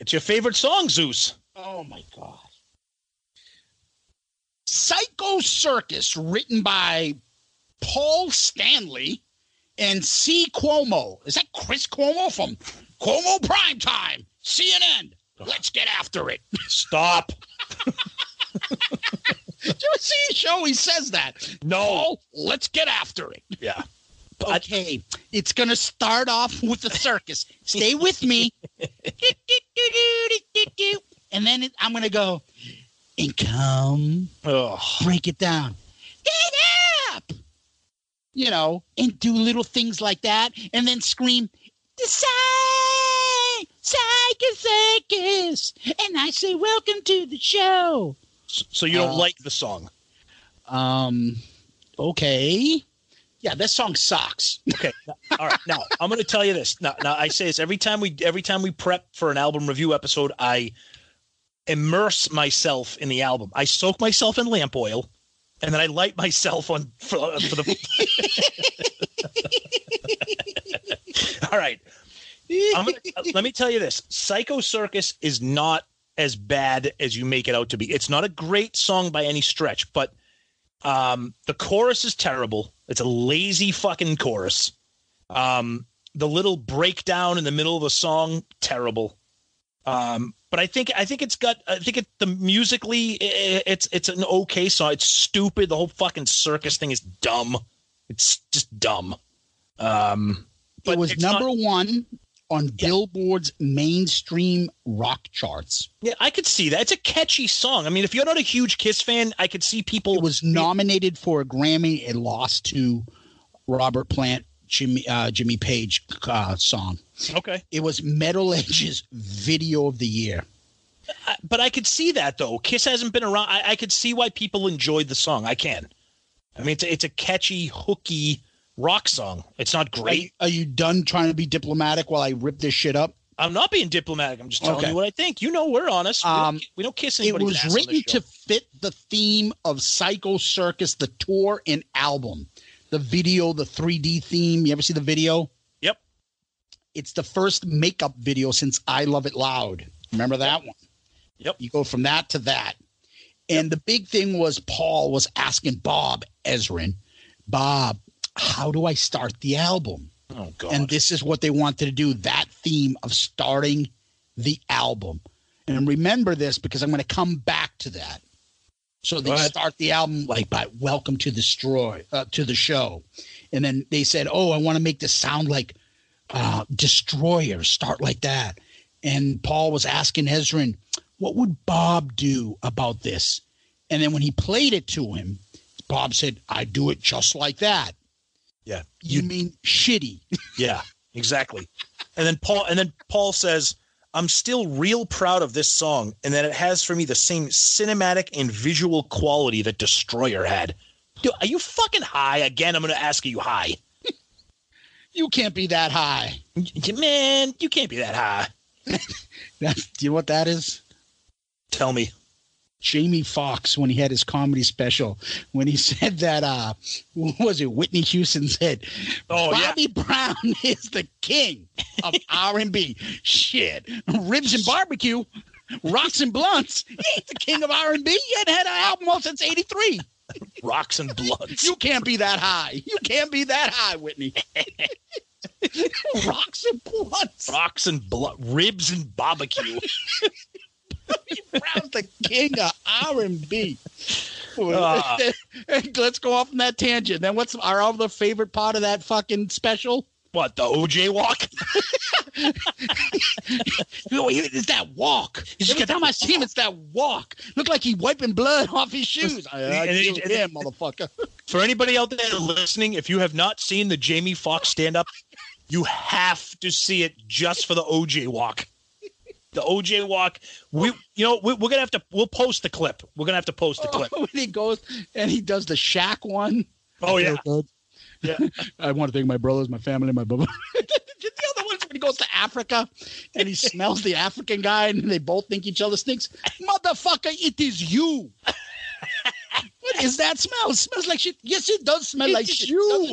It's 0.09 0.13
your 0.15 0.21
favorite 0.23 0.57
song, 0.57 0.89
Zeus. 0.89 1.35
Oh 1.55 1.85
my 1.85 2.03
god. 2.17 2.39
Psycho 4.67 5.41
Circus, 5.41 6.17
written 6.17 6.63
by 6.63 7.15
Paul 7.83 8.31
Stanley 8.31 9.23
and 9.77 10.03
C. 10.03 10.47
Cuomo. 10.55 11.19
Is 11.27 11.35
that 11.35 11.53
Chris 11.55 11.87
Cuomo 11.87 12.33
from 12.33 12.57
Cuomo 13.03 13.39
Primetime? 13.41 14.25
CNN. 14.43 15.13
Let's 15.41 15.69
get 15.69 15.89
after 16.01 16.31
it. 16.31 16.41
Stop. 16.69 17.33
Did 19.61 19.83
you 19.83 19.95
see 19.99 20.27
a 20.31 20.35
show? 20.35 20.65
He 20.65 20.73
says 20.73 21.11
that. 21.11 21.55
No. 21.63 21.85
Paul, 21.85 22.23
let's 22.33 22.69
get 22.69 22.89
after 22.89 23.31
it. 23.31 23.43
Yeah. 23.61 23.83
Okay, 24.47 25.03
it's 25.33 25.53
gonna 25.53 25.77
start 25.77 26.29
off 26.29 26.63
with 26.63 26.81
the 26.81 26.91
circus. 26.91 27.45
Stay 27.65 27.95
with 27.95 28.23
me. 28.23 28.51
and 31.33 31.47
then 31.47 31.63
it, 31.65 31.73
I'm 31.81 31.93
gonna 31.93 32.09
go 32.09 32.43
and 33.19 33.37
come 33.37 34.29
Ugh. 34.45 34.79
break 35.03 35.27
it 35.29 35.39
down. 35.39 35.75
Get 36.25 36.55
up! 37.15 37.33
You 38.33 38.51
know, 38.51 38.85
and 38.97 39.19
do 39.19 39.33
little 39.33 39.65
things 39.65 40.01
like 40.01 40.21
that, 40.23 40.51
and 40.73 40.87
then 40.87 41.01
scream, 41.01 41.51
the 41.97 42.07
psycho 43.81 44.55
circus. 44.55 45.73
And 46.05 46.17
I 46.17 46.31
say, 46.31 46.55
welcome 46.55 47.03
to 47.05 47.27
the 47.27 47.39
show. 47.39 48.17
So 48.47 48.87
you 48.87 48.99
don't 48.99 49.11
Uh, 49.11 49.17
like 49.17 49.37
the 49.39 49.51
song? 49.51 49.91
Um, 50.67 51.37
okay. 51.99 52.85
Yeah, 53.41 53.55
that 53.55 53.71
song 53.71 53.95
sucks. 53.95 54.61
Okay. 54.75 54.93
All 55.39 55.47
right. 55.47 55.59
Now 55.67 55.81
I'm 56.01 56.09
going 56.09 56.21
to 56.21 56.27
tell 56.27 56.45
you 56.45 56.53
this. 56.53 56.81
Now, 56.81 56.95
now 57.03 57.15
I 57.15 57.29
say 57.29 57.47
this 57.47 57.59
every 57.59 57.77
time 57.77 58.01
we 58.01 58.15
every 58.23 58.43
time 58.43 58.63
we 58.63 58.71
prep 58.71 59.07
for 59.13 59.31
an 59.31 59.37
album 59.37 59.67
review 59.67 59.95
episode. 59.95 60.33
I 60.39 60.73
immerse 61.67 62.31
myself 62.31 62.97
in 62.99 63.09
the 63.09 63.23
album. 63.23 63.51
I 63.55 63.65
soak 63.65 64.01
myself 64.01 64.39
in 64.39 64.47
lamp 64.47 64.75
oil, 64.75 65.09
and 65.63 65.73
then 65.73 65.81
I 65.81 65.87
light 65.87 66.17
myself 66.17 66.71
on 66.71 66.91
for, 66.99 67.19
for 67.41 67.57
the. 67.57 67.77
All 71.53 71.59
right. 71.59 71.81
Gonna, 72.75 72.93
let 73.35 73.45
me 73.45 73.53
tell 73.53 73.71
you 73.71 73.79
this: 73.79 74.03
Psycho 74.09 74.61
Circus 74.61 75.15
is 75.21 75.43
not 75.43 75.85
as 76.17 76.35
bad 76.35 76.93
as 76.99 77.17
you 77.17 77.25
make 77.25 77.47
it 77.47 77.55
out 77.55 77.69
to 77.71 77.77
be. 77.77 77.93
It's 77.93 78.09
not 78.09 78.25
a 78.25 78.29
great 78.29 78.77
song 78.77 79.11
by 79.11 79.25
any 79.25 79.41
stretch, 79.41 79.93
but 79.93 80.15
um, 80.83 81.35
the 81.47 81.55
chorus 81.55 82.05
is 82.05 82.15
terrible. 82.15 82.73
It's 82.89 83.01
a 83.01 83.05
lazy 83.05 83.71
fucking 83.71 84.17
chorus. 84.17 84.73
Um, 85.31 85.87
the 86.15 86.27
little 86.29 86.57
breakdown 86.57 87.39
in 87.39 87.45
the 87.45 87.51
middle 87.53 87.77
of 87.77 87.83
a 87.83 87.91
song, 87.91 88.45
terrible. 88.61 89.17
Um, 89.85 90.35
but 90.51 90.59
I 90.61 90.67
think 90.67 90.91
I 90.97 91.05
think 91.05 91.23
it's 91.23 91.37
got 91.37 91.57
I 91.67 91.79
think 91.79 91.99
it 91.99 92.07
the 92.19 92.27
musically 92.27 93.15
i- 93.21 93.63
it's 93.67 93.89
it's 93.93 94.09
an 94.09 94.25
okay 94.25 94.69
song. 94.69 94.93
It's 94.93 95.05
stupid. 95.05 95.69
The 95.69 95.77
whole 95.77 95.89
fucking 95.89 96.27
circus 96.27 96.77
thing 96.79 96.91
is 96.91 97.01
dumb. 97.01 97.57
It's 98.09 98.41
just 98.51 98.79
dumb. 98.81 99.15
Um, 99.79 100.47
it 100.85 100.99
was 100.99 101.17
number 101.19 101.47
not- 101.47 101.59
one 101.59 102.07
on 102.51 102.69
Billboard's 102.69 103.53
mainstream 103.61 104.71
rock 104.87 105.21
charts. 105.33 105.89
Yeah, 106.01 106.15
I 106.21 106.31
could 106.31 106.47
see 106.47 106.69
that. 106.71 106.81
It's 106.81 106.93
a 106.93 106.97
catchy 106.97 107.47
song. 107.47 107.87
I 107.87 107.91
mean, 107.91 108.05
if 108.05 108.15
you're 108.15 108.25
not 108.25 108.39
a 108.39 108.43
huge 108.43 108.79
Kiss 108.79 109.01
fan, 109.03 109.35
I 109.39 109.47
could 109.49 109.63
see 109.63 109.83
people. 109.83 110.15
It 110.15 110.23
was 110.23 110.43
nominated 110.43 111.19
for 111.19 111.41
a 111.41 111.45
Grammy. 111.45 112.09
It 112.09 112.17
lost 112.17 112.65
to 112.67 113.05
Robert 113.67 114.09
Plant, 114.09 114.47
Jimmy 114.67 115.07
uh, 115.09 115.31
Jimmy 115.31 115.57
Page 115.59 116.05
uh, 116.27 116.57
song. 116.57 116.99
okay, 117.37 117.63
It 117.71 117.83
was 117.83 118.03
Metal 118.03 118.55
Edge's 118.55 119.03
video 119.13 119.87
of 119.87 119.99
the 119.99 120.07
year. 120.07 120.43
I- 121.27 121.37
but 121.47 121.61
I 121.61 121.69
could 121.71 121.87
see 121.87 122.13
that 122.13 122.39
though. 122.39 122.59
Kiss 122.59 122.85
hasn't 122.85 123.13
been 123.13 123.25
around. 123.25 123.49
I, 123.49 123.63
I 123.73 123.77
could 123.77 123.93
see 123.93 124.15
why 124.15 124.31
people 124.31 124.67
enjoyed 124.69 125.09
the 125.09 125.15
song. 125.15 125.45
I 125.45 125.55
can. 125.55 125.89
I 126.57 126.61
mean, 126.63 126.71
it's 126.71 126.83
a, 126.83 126.93
it's 126.93 127.05
a 127.05 127.09
catchy, 127.09 127.67
hooky 127.67 128.43
rock 128.79 129.09
song. 129.09 129.45
It's 129.59 129.75
not 129.75 129.91
great. 129.91 130.33
are 130.41 130.49
you 130.49 130.65
done 130.65 131.05
trying 131.05 131.29
to 131.29 131.35
be 131.35 131.45
diplomatic 131.45 132.11
while 132.11 132.23
I 132.23 132.31
rip 132.31 132.59
this 132.59 132.73
shit 132.73 132.97
up? 132.97 133.15
I'm 133.37 133.53
not 133.53 133.71
being 133.71 133.89
diplomatic. 133.89 134.41
I'm 134.41 134.49
just 134.49 134.63
telling 134.63 134.79
Okay. 134.79 134.89
you 134.89 134.95
what 134.95 135.05
I 135.05 135.11
think. 135.11 135.43
You 135.43 135.53
know, 135.53 135.69
we're 135.69 135.89
honest. 135.89 136.25
We, 136.25 136.31
Um, 136.31 136.55
don't, 136.57 136.67
we 136.77 136.83
don't 136.83 136.97
kiss 136.97 137.21
anybody. 137.21 137.45
It 137.45 137.47
was 137.47 137.75
written 137.75 138.03
to 138.09 138.21
fit 138.21 138.67
the 138.81 138.91
theme 138.91 139.53
of 139.65 139.81
Psycho 139.83 140.39
Circus, 140.39 140.95
the 140.95 141.07
tour 141.19 141.63
and 141.67 141.85
album. 141.95 142.49
The 142.91 142.99
video, 142.99 143.53
the 143.53 143.65
3D 143.65 144.25
theme. 144.25 144.67
You 144.67 144.73
ever 144.73 144.83
see 144.83 144.93
the 144.95 145.01
video? 145.01 145.51
Yep. 145.83 145.99
It's 146.95 147.13
the 147.13 147.23
first 147.23 147.67
makeup 147.67 148.15
video 148.19 148.51
since 148.51 148.81
I 148.89 149.05
Love 149.05 149.27
It 149.27 149.35
Loud. 149.37 149.87
Remember 150.11 150.37
that 150.39 150.65
one? 150.65 150.75
Yep. 151.39 151.57
You 151.59 151.71
go 151.71 151.85
from 151.85 152.03
that 152.05 152.31
to 152.31 152.39
that. 152.41 152.75
And 153.49 153.71
the 153.71 153.77
big 153.77 154.09
thing 154.09 154.39
was 154.39 154.59
Paul 154.59 155.13
was 155.13 155.29
asking 155.37 155.77
Bob 155.77 156.25
Ezrin, 156.45 156.95
Bob, 157.47 157.99
how 158.39 158.71
do 158.71 158.87
I 158.87 158.95
start 158.95 159.41
the 159.41 159.57
album? 159.57 160.11
Oh 160.35 160.53
God. 160.59 160.73
And 160.73 160.89
this 160.89 161.11
is 161.11 161.23
what 161.23 161.41
they 161.41 161.51
wanted 161.51 161.87
to 161.87 161.93
do 161.93 162.15
that 162.15 162.47
theme 162.49 162.97
of 163.03 163.13
starting 163.13 163.89
the 164.37 164.59
album. 164.69 165.21
And 165.67 165.87
remember 165.87 166.35
this 166.35 166.59
because 166.59 166.83
I'm 166.83 166.91
going 166.91 167.03
to 167.03 167.15
come 167.15 167.37
back 167.37 167.77
to 167.79 167.91
that. 167.91 168.23
So 169.03 169.21
they 169.21 169.37
start 169.37 169.77
the 169.79 169.93
album 169.93 170.27
like 170.27 170.51
by 170.51 170.67
"Welcome 170.81 171.17
to 171.19 171.31
the 171.31 171.37
Destroy" 171.37 172.05
uh, 172.13 172.25
to 172.33 172.45
the 172.45 172.55
show, 172.55 173.05
and 173.53 173.65
then 173.65 173.87
they 173.91 174.05
said, 174.05 174.27
"Oh, 174.31 174.51
I 174.51 174.59
want 174.59 174.77
to 174.77 174.83
make 174.83 174.99
this 174.99 175.15
sound 175.15 175.49
like 175.49 175.75
uh, 176.31 176.65
Destroyer." 176.75 177.63
Start 177.63 178.01
like 178.01 178.23
that. 178.23 178.59
And 179.03 179.43
Paul 179.43 179.71
was 179.73 179.87
asking 179.87 180.27
Ezrin, 180.27 180.77
"What 181.19 181.37
would 181.37 181.65
Bob 181.65 182.17
do 182.17 182.59
about 182.63 183.01
this?" 183.01 183.41
And 183.89 184.03
then 184.03 184.13
when 184.13 184.23
he 184.23 184.33
played 184.33 184.73
it 184.73 184.89
to 184.89 185.15
him, 185.15 185.39
Bob 185.87 186.13
said, 186.13 186.41
"I 186.49 186.65
do 186.65 186.91
it 186.91 187.01
just 187.01 187.35
like 187.35 187.59
that." 187.59 187.93
Yeah. 188.69 188.83
You 189.03 189.23
mean 189.23 189.53
shitty? 189.65 190.21
Yeah. 190.59 190.83
Exactly. 191.15 191.67
and 192.17 192.27
then 192.27 192.37
Paul 192.37 192.65
and 192.67 192.79
then 192.79 192.93
Paul 193.09 193.33
says, 193.33 193.77
I'm 194.13 194.29
still 194.29 194.67
real 194.67 195.07
proud 195.07 195.43
of 195.43 195.53
this 195.53 195.69
song 195.69 196.15
and 196.23 196.35
that 196.35 196.45
it 196.45 196.53
has 196.53 196.83
for 196.85 196.95
me 196.95 197.05
the 197.05 197.15
same 197.15 197.47
cinematic 197.49 198.29
and 198.39 198.51
visual 198.51 199.05
quality 199.05 199.63
that 199.63 199.79
Destroyer 199.79 200.45
had. 200.45 200.75
Dude, 201.23 201.33
are 201.41 201.47
you 201.47 201.59
fucking 201.59 202.03
high? 202.03 202.39
Again, 202.39 202.77
I'm 202.77 202.83
going 202.83 202.95
to 202.95 203.03
ask 203.03 203.25
you 203.25 203.41
high. 203.41 203.75
You 205.13 205.29
can't 205.31 205.55
be 205.55 205.67
that 205.69 205.91
high. 205.91 206.39
Man, 206.95 207.55
you 207.59 207.69
can't 207.69 207.91
be 207.91 207.97
that 207.97 208.15
high. 208.15 208.47
Do 208.87 209.73
you 210.01 210.11
know 210.11 210.15
what 210.15 210.29
that 210.29 210.47
is? 210.47 210.83
Tell 211.73 211.93
me. 211.93 212.11
Jamie 212.81 213.23
Foxx 213.23 213.77
when 213.77 213.91
he 213.91 214.01
had 214.01 214.11
his 214.11 214.23
comedy 214.25 214.63
special 214.63 215.19
when 215.53 215.67
he 215.67 215.77
said 215.89 216.19
that 216.19 216.45
uh 216.45 216.75
what 217.15 217.35
was 217.41 217.61
it 217.61 217.73
Whitney 217.73 218.01
Houston 218.03 218.47
said 218.49 218.85
Oh, 219.31 219.51
yeah. 219.53 219.69
Bobby 219.69 219.87
Brown 219.89 220.37
is 220.63 220.91
the 220.91 221.07
king 221.21 221.67
of 222.05 222.15
R&B 222.31 222.97
shit 223.23 223.89
ribs 224.23 224.55
and 224.55 224.65
barbecue 224.65 225.25
rocks 225.83 226.21
and 226.21 226.33
blunts 226.33 226.85
he 226.89 226.97
ain't 227.17 227.27
the 227.27 227.35
king 227.35 227.63
of 227.63 227.71
R&B 227.71 228.11
he 228.11 228.35
hadn't 228.37 228.55
had 228.55 228.67
an 228.67 228.73
album 228.73 229.09
out 229.09 229.23
since 229.23 229.43
83 229.43 230.01
Rocks 230.63 230.99
and 230.99 231.15
blunts. 231.17 231.65
you 231.65 231.75
can't 231.77 232.05
be 232.05 232.17
that 232.19 232.39
high 232.39 232.83
you 232.85 232.99
can't 233.05 233.31
be 233.33 233.45
that 233.45 233.71
high 233.73 233.97
Whitney 233.97 234.35
rocks 236.27 236.65
and 236.65 236.83
blunts 236.85 237.49
Rocks 237.51 237.87
and 237.87 238.09
blunt. 238.11 238.39
Ribs 238.41 238.91
and 238.91 239.15
barbecue. 239.17 239.79
Brown's 241.51 241.91
the 241.91 242.07
king 242.25 242.59
of 242.59 242.73
R 243.05 243.23
and 243.23 243.49
B. 243.49 243.79
Ah. 244.61 245.19
Let's 245.97 246.19
go 246.19 246.33
off 246.33 246.51
on 246.51 246.59
that 246.59 246.79
tangent. 246.79 247.23
Then 247.23 247.35
what's 247.35 247.55
our 247.55 247.83
other 247.83 248.09
favorite 248.09 248.53
part 248.53 248.75
of 248.77 248.83
that 248.83 249.03
fucking 249.03 249.51
special? 249.51 250.07
what, 250.33 250.57
the 250.57 250.63
OJ 250.63 251.11
walk? 251.11 251.49
It's 254.11 254.67
that 254.67 254.89
walk. 254.95 255.43
Every 255.61 255.87
time 255.87 256.05
I 256.05 256.13
see 256.13 256.35
him, 256.35 256.43
it's 256.43 256.55
that 256.55 256.75
walk. 256.93 257.35
Look 257.57 257.69
like 257.69 257.83
he 257.83 257.95
wiping 257.95 258.33
blood 258.33 258.69
off 258.73 258.93
his 258.93 259.07
shoes. 259.07 259.47
I, 259.53 259.59
I 259.59 259.87
And 259.87 260.31
him, 260.31 260.51
motherfucker. 260.51 261.09
For 261.49 261.61
anybody 261.61 261.99
out 261.99 262.11
there 262.11 262.39
listening, 262.39 262.95
if 262.95 263.11
you 263.11 263.19
have 263.19 263.35
not 263.35 263.59
seen 263.61 263.89
the 263.89 263.97
Jamie 263.97 264.35
Foxx 264.35 264.69
stand 264.69 264.97
up, 264.97 265.07
you 265.69 265.85
have 265.85 266.49
to 266.61 266.71
see 266.71 267.03
it 267.03 267.15
just 267.27 267.67
for 267.67 267.75
the 267.75 267.83
OJ 267.83 268.29
walk. 268.29 268.67
The 269.59 269.65
OJ 269.65 270.07
walk. 270.07 270.39
We, 270.71 270.91
oh. 270.91 270.95
you 271.17 271.25
know, 271.25 271.41
we, 271.43 271.53
we're 271.55 271.69
gonna 271.69 271.81
have 271.81 271.91
to. 271.91 272.03
We'll 272.13 272.29
post 272.29 272.63
the 272.63 272.71
clip. 272.71 273.03
We're 273.17 273.27
gonna 273.27 273.39
have 273.39 273.45
to 273.47 273.53
post 273.53 273.83
the 273.83 273.89
oh, 273.89 273.91
clip. 273.91 274.13
when 274.17 274.29
he 274.33 274.47
goes 274.47 274.81
and 275.17 275.29
he 275.29 275.41
does 275.41 275.67
the 275.67 275.75
shack 275.75 276.25
one. 276.25 276.65
Oh 277.03 277.17
yeah, 277.17 277.35
Yeah. 278.23 278.39
I 278.79 278.93
want 278.93 279.13
to 279.13 279.19
thank 279.19 279.27
my 279.27 279.37
brothers, 279.37 279.69
my 279.69 279.79
family, 279.79 280.13
my 280.13 280.23
brother. 280.23 280.47
the 280.75 281.31
other 281.57 281.67
one's 281.67 281.83
when 281.83 281.95
he 281.95 281.99
goes 281.99 282.19
to 282.19 282.27
Africa 282.33 282.89
and 283.35 283.49
he 283.49 283.57
smells 283.57 284.03
the 284.03 284.15
African 284.15 284.61
guy 284.61 284.87
and 284.87 285.11
they 285.11 285.19
both 285.19 285.49
think 285.49 285.67
each 285.67 285.83
other 285.83 285.97
stinks. 285.97 286.29
Motherfucker, 286.63 287.33
it 287.33 287.61
is 287.61 287.93
you. 287.93 288.31
what 289.81 290.05
is 290.05 290.19
that 290.19 290.39
smell? 290.39 290.71
It 290.71 290.77
smells 290.77 291.09
like 291.09 291.19
shit. 291.19 291.35
Yes, 291.43 291.69
it 291.69 291.85
does 291.85 292.07
smell 292.07 292.33
like 292.33 292.47
shit. 292.47 292.69
you. 292.69 293.13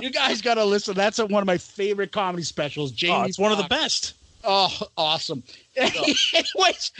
You 0.00 0.10
guys 0.10 0.42
got 0.42 0.54
to 0.54 0.64
listen. 0.64 0.94
That's 0.94 1.18
one 1.18 1.42
of 1.42 1.46
my 1.46 1.58
favorite 1.58 2.12
comedy 2.12 2.42
specials. 2.42 2.92
Jamie 2.92 3.14
oh, 3.14 3.22
it's 3.22 3.38
one 3.38 3.52
of 3.52 3.58
the 3.58 3.64
best. 3.64 4.14
Oh, 4.44 4.72
awesome. 4.96 5.42
Anyways, 5.76 6.92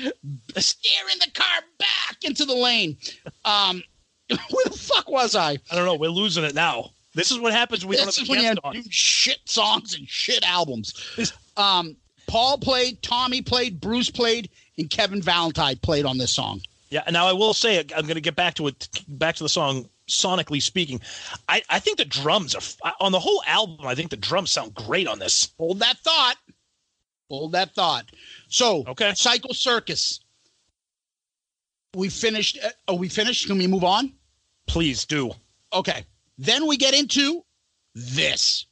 steering 0.56 1.18
the 1.20 1.30
car 1.32 1.62
back 1.78 2.16
into 2.24 2.44
the 2.44 2.54
lane. 2.54 2.96
Um, 3.44 3.82
where 4.28 4.64
the 4.64 4.76
fuck 4.76 5.08
was 5.08 5.36
I? 5.36 5.52
I 5.70 5.74
don't 5.74 5.84
know. 5.84 5.94
We're 5.94 6.08
losing 6.08 6.44
it 6.44 6.54
now. 6.54 6.90
This 7.14 7.30
is 7.30 7.38
what 7.38 7.52
happens 7.52 7.84
when 7.84 7.90
we 7.90 7.96
this 7.96 8.16
don't 8.16 8.26
have 8.26 8.28
when 8.28 8.40
you 8.40 8.46
have 8.46 8.58
on. 8.62 8.82
shit 8.90 9.38
songs 9.46 9.94
and 9.94 10.06
shit 10.08 10.46
albums. 10.46 11.32
Um, 11.56 11.96
Paul 12.26 12.58
played, 12.58 13.00
Tommy 13.02 13.40
played, 13.40 13.80
Bruce 13.80 14.10
played, 14.10 14.50
and 14.76 14.90
Kevin 14.90 15.22
Valentine 15.22 15.76
played 15.78 16.04
on 16.04 16.18
this 16.18 16.32
song. 16.32 16.60
Yeah. 16.90 17.02
Now 17.10 17.26
I 17.26 17.32
will 17.32 17.54
say 17.54 17.78
I'm 17.78 18.02
going 18.02 18.16
to 18.16 18.20
get 18.20 18.36
back 18.36 18.54
to 18.54 18.66
it. 18.66 18.88
Back 19.08 19.36
to 19.36 19.44
the 19.44 19.48
song. 19.48 19.88
Sonically 20.08 20.62
speaking, 20.62 21.00
I, 21.48 21.62
I 21.68 21.78
think 21.80 21.98
the 21.98 22.04
drums 22.04 22.54
are 22.82 22.94
on 23.00 23.12
the 23.12 23.18
whole 23.20 23.42
album. 23.46 23.86
I 23.86 23.94
think 23.96 24.10
the 24.10 24.16
drums 24.16 24.50
sound 24.52 24.74
great 24.74 25.08
on 25.08 25.18
this. 25.18 25.52
Hold 25.58 25.80
that 25.80 25.98
thought. 25.98 26.36
Hold 27.28 27.52
that 27.52 27.74
thought. 27.74 28.06
So, 28.48 28.84
Okay. 28.86 29.12
Psycho 29.16 29.52
Circus. 29.52 30.20
We 31.94 32.08
finished. 32.08 32.58
uh, 32.62 32.68
Are 32.88 32.96
we 32.96 33.08
finished? 33.08 33.46
Can 33.48 33.58
we 33.58 33.66
move 33.66 33.82
on? 33.84 34.12
Please 34.68 35.04
do. 35.06 35.32
Okay. 35.72 36.04
Then 36.38 36.66
we 36.68 36.76
get 36.76 36.94
into 36.94 37.44
this. 37.94 38.66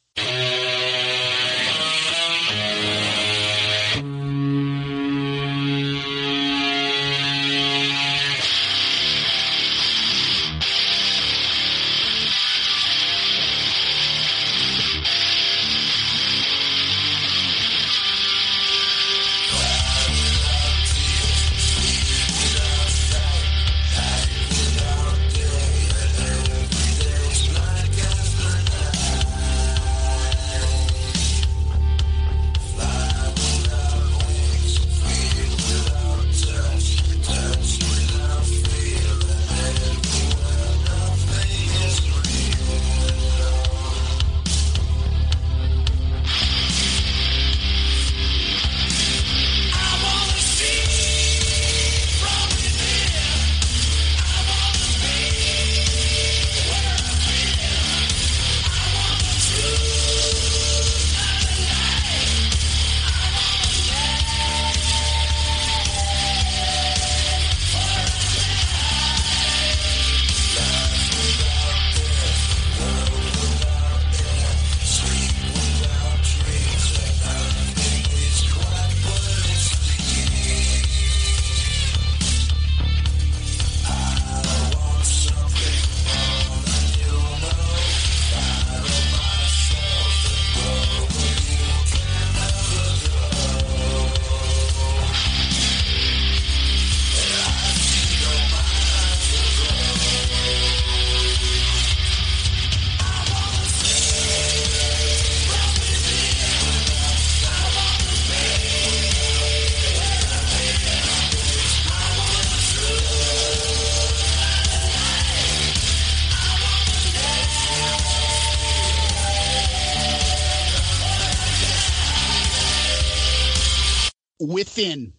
Within, 124.85 125.13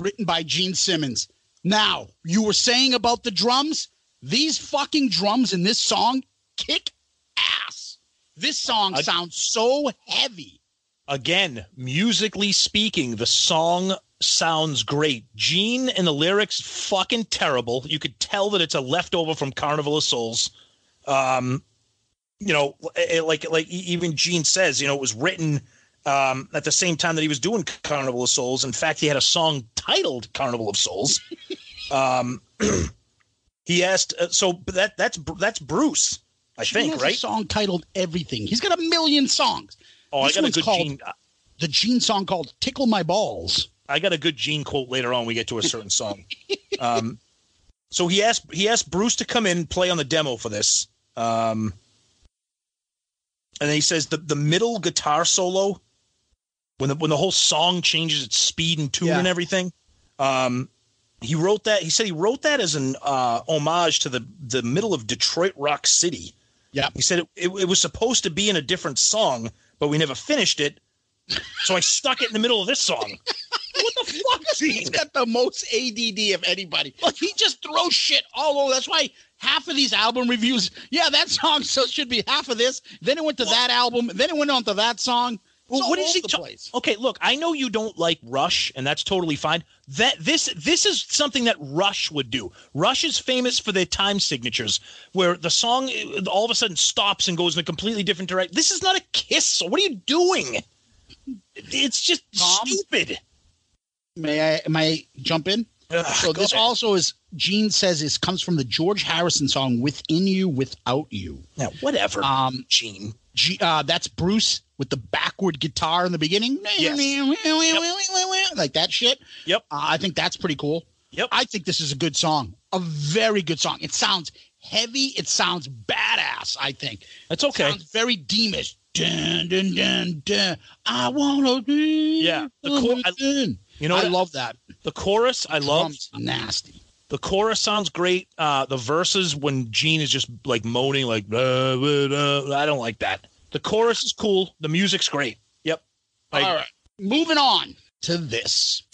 written 0.00 0.24
by 0.24 0.42
Gene 0.42 0.74
Simmons. 0.74 1.28
Now, 1.62 2.08
you 2.24 2.42
were 2.42 2.52
saying 2.52 2.92
about 2.92 3.22
the 3.22 3.30
drums, 3.30 3.88
these 4.20 4.58
fucking 4.58 5.10
drums 5.10 5.52
in 5.52 5.62
this 5.62 5.78
song 5.78 6.24
kick 6.56 6.90
ass. 7.36 7.98
This 8.36 8.58
song 8.58 8.96
sounds 8.96 9.36
so 9.36 9.92
heavy. 10.08 10.60
Again, 11.06 11.64
musically 11.76 12.50
speaking, 12.50 13.14
the 13.14 13.26
song 13.26 13.94
sounds 14.20 14.82
great. 14.82 15.24
Gene 15.36 15.88
and 15.90 16.04
the 16.04 16.12
lyrics 16.12 16.60
fucking 16.60 17.26
terrible. 17.26 17.84
You 17.86 18.00
could 18.00 18.18
tell 18.18 18.50
that 18.50 18.60
it's 18.60 18.74
a 18.74 18.80
leftover 18.80 19.36
from 19.36 19.52
Carnival 19.52 19.96
of 19.96 20.02
Souls. 20.02 20.50
Um, 21.06 21.62
you 22.40 22.52
know, 22.52 22.74
it, 22.96 23.24
like 23.24 23.48
like 23.48 23.68
even 23.68 24.16
Gene 24.16 24.42
says, 24.42 24.80
you 24.80 24.88
know, 24.88 24.96
it 24.96 25.00
was 25.00 25.14
written 25.14 25.60
um, 26.06 26.48
at 26.54 26.64
the 26.64 26.72
same 26.72 26.96
time 26.96 27.14
that 27.16 27.22
he 27.22 27.28
was 27.28 27.38
doing 27.40 27.64
Carnival 27.82 28.22
of 28.24 28.30
Souls. 28.30 28.64
In 28.64 28.72
fact, 28.72 29.00
he 29.00 29.06
had 29.06 29.16
a 29.16 29.20
song 29.20 29.64
titled 29.74 30.32
Carnival 30.32 30.68
of 30.68 30.76
Souls. 30.76 31.20
um, 31.90 32.40
he 33.64 33.84
asked, 33.84 34.14
uh, 34.20 34.28
so 34.28 34.60
that 34.66 34.96
that's 34.96 35.18
that's 35.38 35.58
Bruce, 35.58 36.18
I 36.58 36.64
think, 36.64 36.92
has 36.92 37.02
a 37.02 37.04
right? 37.04 37.14
song 37.14 37.46
titled 37.46 37.86
Everything. 37.94 38.46
He's 38.46 38.60
got 38.60 38.78
a 38.78 38.82
million 38.82 39.28
songs. 39.28 39.76
Oh, 40.12 40.26
This 40.26 40.36
I 40.36 40.40
got 40.40 40.50
a 40.50 40.52
good 40.52 40.64
called- 40.64 40.78
Gene. 40.86 40.98
The 41.60 41.68
Gene 41.68 42.00
song 42.00 42.26
called 42.26 42.52
Tickle 42.60 42.86
My 42.86 43.04
Balls. 43.04 43.68
I 43.88 43.98
got 44.00 44.12
a 44.12 44.18
good 44.18 44.36
Gene 44.36 44.64
quote 44.64 44.88
later 44.88 45.14
on. 45.14 45.26
We 45.26 45.34
get 45.34 45.46
to 45.48 45.58
a 45.58 45.62
certain 45.62 45.90
song. 46.00 46.24
Um, 46.80 47.18
so 47.90 48.08
he 48.08 48.22
asked 48.22 48.52
he 48.52 48.68
asked 48.68 48.90
Bruce 48.90 49.16
to 49.16 49.24
come 49.24 49.46
in 49.46 49.58
and 49.58 49.70
play 49.70 49.90
on 49.90 49.96
the 49.96 50.04
demo 50.04 50.36
for 50.36 50.48
this. 50.48 50.88
Um, 51.16 51.72
and 53.60 53.68
then 53.68 53.74
he 53.76 53.80
says 53.80 54.06
the 54.06 54.16
the 54.16 54.34
middle 54.34 54.78
guitar 54.80 55.24
solo 55.24 55.80
when 56.82 56.88
the 56.88 56.96
when 56.96 57.10
the 57.10 57.16
whole 57.16 57.30
song 57.30 57.80
changes 57.80 58.24
its 58.24 58.36
speed 58.36 58.80
and 58.80 58.92
tune 58.92 59.06
Yeah. 59.06 59.20
and 59.20 59.28
everything. 59.28 59.72
Um, 60.18 60.68
he 61.20 61.36
wrote 61.36 61.62
that. 61.62 61.80
He 61.80 61.90
said 61.90 62.06
he 62.06 62.12
wrote 62.12 62.42
that 62.42 62.58
as 62.58 62.74
an 62.74 62.96
uh, 63.02 63.42
homage 63.46 64.00
to 64.00 64.08
the 64.08 64.26
the 64.48 64.62
middle 64.64 64.92
of 64.92 65.06
Detroit 65.06 65.52
Rock 65.56 65.86
City. 65.86 66.34
Yeah. 66.72 66.88
He 66.92 67.00
said 67.00 67.20
it, 67.20 67.28
it, 67.36 67.48
it 67.60 67.68
was 67.68 67.80
supposed 67.80 68.24
to 68.24 68.30
be 68.30 68.50
in 68.50 68.56
a 68.56 68.60
different 68.60 68.98
song, 68.98 69.52
but 69.78 69.88
we 69.88 69.98
never 69.98 70.16
finished 70.16 70.58
it. 70.58 70.80
So 71.62 71.76
I 71.76 71.80
stuck 71.80 72.20
it 72.20 72.26
in 72.26 72.32
the 72.32 72.40
middle 72.40 72.60
of 72.60 72.66
this 72.66 72.80
song. 72.80 73.16
what 73.76 73.94
the 73.94 74.12
fuck, 74.12 74.42
He's 74.58 74.90
got 74.90 75.12
the 75.12 75.24
most 75.24 75.64
ADD 75.72 76.34
of 76.34 76.42
anybody. 76.44 76.96
Like 77.00 77.14
he 77.14 77.32
just 77.36 77.62
throws 77.62 77.94
shit 77.94 78.24
all 78.34 78.58
over. 78.58 78.74
That's 78.74 78.88
why 78.88 79.08
half 79.36 79.68
of 79.68 79.76
these 79.76 79.92
album 79.92 80.28
reviews, 80.28 80.72
yeah, 80.90 81.08
that 81.10 81.28
song 81.28 81.62
so 81.62 81.86
should 81.86 82.08
be 82.08 82.24
half 82.26 82.48
of 82.48 82.58
this. 82.58 82.82
Then 83.02 83.18
it 83.18 83.24
went 83.24 83.38
to 83.38 83.44
that 83.44 83.70
album. 83.70 84.10
Then 84.12 84.30
it 84.30 84.36
went 84.36 84.50
on 84.50 84.64
to 84.64 84.74
that 84.74 84.98
song. 84.98 85.38
Well, 85.72 85.80
It's 85.80 85.88
what 85.88 85.98
all 85.98 86.04
is 86.04 86.10
over 86.10 86.14
he? 86.18 86.20
the 86.20 86.60
ta- 86.72 86.78
okay, 86.78 86.96
look, 86.96 87.16
I 87.22 87.34
know 87.34 87.54
you 87.54 87.70
don't 87.70 87.96
like 87.98 88.18
Rush, 88.22 88.70
and 88.76 88.86
that's 88.86 89.02
totally 89.02 89.36
fine. 89.36 89.64
That 89.88 90.16
this 90.20 90.50
this 90.54 90.84
is 90.84 91.00
something 91.08 91.44
that 91.44 91.56
Rush 91.58 92.10
would 92.10 92.28
do. 92.30 92.52
Rush 92.74 93.04
is 93.04 93.18
famous 93.18 93.58
for 93.58 93.72
their 93.72 93.86
time 93.86 94.20
signatures, 94.20 94.80
where 95.12 95.34
the 95.34 95.48
song 95.48 95.88
uh, 95.90 96.28
all 96.30 96.44
of 96.44 96.50
a 96.50 96.54
sudden 96.54 96.76
stops 96.76 97.26
and 97.26 97.38
goes 97.38 97.56
in 97.56 97.60
a 97.60 97.64
completely 97.64 98.02
different 98.02 98.28
direction. 98.28 98.54
This 98.54 98.70
is 98.70 98.82
not 98.82 98.98
a 98.98 99.02
kiss. 99.12 99.46
So 99.46 99.66
what 99.66 99.80
are 99.80 99.84
you 99.84 99.94
doing? 100.04 100.62
It's 101.54 102.02
just 102.02 102.22
Tom? 102.36 102.66
stupid. 102.66 103.18
May 104.16 104.56
I 104.56 104.68
may 104.68 104.92
I 104.92 105.06
jump 105.22 105.48
in? 105.48 105.64
Ugh, 105.90 106.04
So 106.06 106.32
this 106.34 106.52
ahead. 106.52 106.62
also 106.62 106.94
is 106.94 107.14
Gene 107.36 107.70
says 107.70 108.00
this 108.00 108.18
comes 108.18 108.42
from 108.42 108.56
the 108.56 108.64
George 108.64 109.02
Harrison 109.04 109.48
song 109.48 109.80
"Within 109.80 110.26
You, 110.26 110.48
Without 110.50 111.06
You." 111.10 111.42
yeah, 111.54 111.68
whatever, 111.80 112.22
Um, 112.22 112.66
Gene. 112.68 113.14
G, 113.34 113.58
uh, 113.60 113.82
that's 113.82 114.08
Bruce 114.08 114.60
with 114.78 114.90
the 114.90 114.96
backward 114.96 115.58
guitar 115.60 116.04
in 116.06 116.12
the 116.12 116.18
beginning, 116.18 116.58
Yes. 116.78 116.98
like 118.56 118.72
that 118.74 118.92
shit. 118.92 119.20
Yep. 119.46 119.64
Uh, 119.70 119.80
I 119.88 119.96
think 119.96 120.14
that's 120.14 120.36
pretty 120.36 120.56
cool. 120.56 120.84
Yep. 121.10 121.28
I 121.32 121.44
think 121.44 121.64
this 121.64 121.80
is 121.80 121.92
a 121.92 121.96
good 121.96 122.16
song, 122.16 122.54
a 122.72 122.78
very 122.78 123.42
good 123.42 123.60
song. 123.60 123.78
It 123.80 123.92
sounds 123.92 124.32
heavy. 124.62 125.06
It 125.16 125.28
sounds 125.28 125.68
badass. 125.68 126.56
I 126.60 126.72
think 126.72 127.04
That's 127.28 127.44
okay. 127.44 127.70
sounds 127.70 127.90
very 127.90 128.16
Deemish. 128.16 128.76
Dun, 128.94 129.48
dun, 129.48 129.74
dun, 129.74 130.22
dun. 130.26 130.58
I 130.84 131.08
wanna 131.08 131.62
be. 131.62 132.22
Yeah, 132.22 132.48
the 132.62 132.68
chor- 132.80 133.00
I- 133.04 133.56
You 133.78 133.88
know 133.88 133.96
I 133.96 134.02
love 134.08 134.32
that. 134.32 134.56
the 134.82 134.92
chorus. 134.92 135.46
I 135.48 135.58
love. 135.58 135.94
Nasty. 136.14 136.81
The 137.12 137.18
chorus 137.18 137.60
sounds 137.60 137.90
great. 137.90 138.28
Uh, 138.38 138.64
the 138.64 138.78
verses 138.78 139.36
when 139.36 139.70
Gene 139.70 140.00
is 140.00 140.08
just 140.08 140.30
like 140.46 140.64
moaning, 140.64 141.04
like 141.04 141.26
"Blah, 141.26 141.76
blah, 141.76 142.08
blah," 142.08 142.56
I 142.56 142.64
don't 142.64 142.78
like 142.78 142.98
that. 143.00 143.26
The 143.50 143.60
chorus 143.60 144.02
is 144.02 144.14
cool. 144.14 144.54
The 144.60 144.70
music's 144.70 145.10
great. 145.10 145.36
Yep. 145.64 145.82
I- 146.32 146.40
All 146.42 146.54
right, 146.54 146.66
moving 146.98 147.36
on 147.36 147.74
to 148.00 148.16
this. 148.16 148.84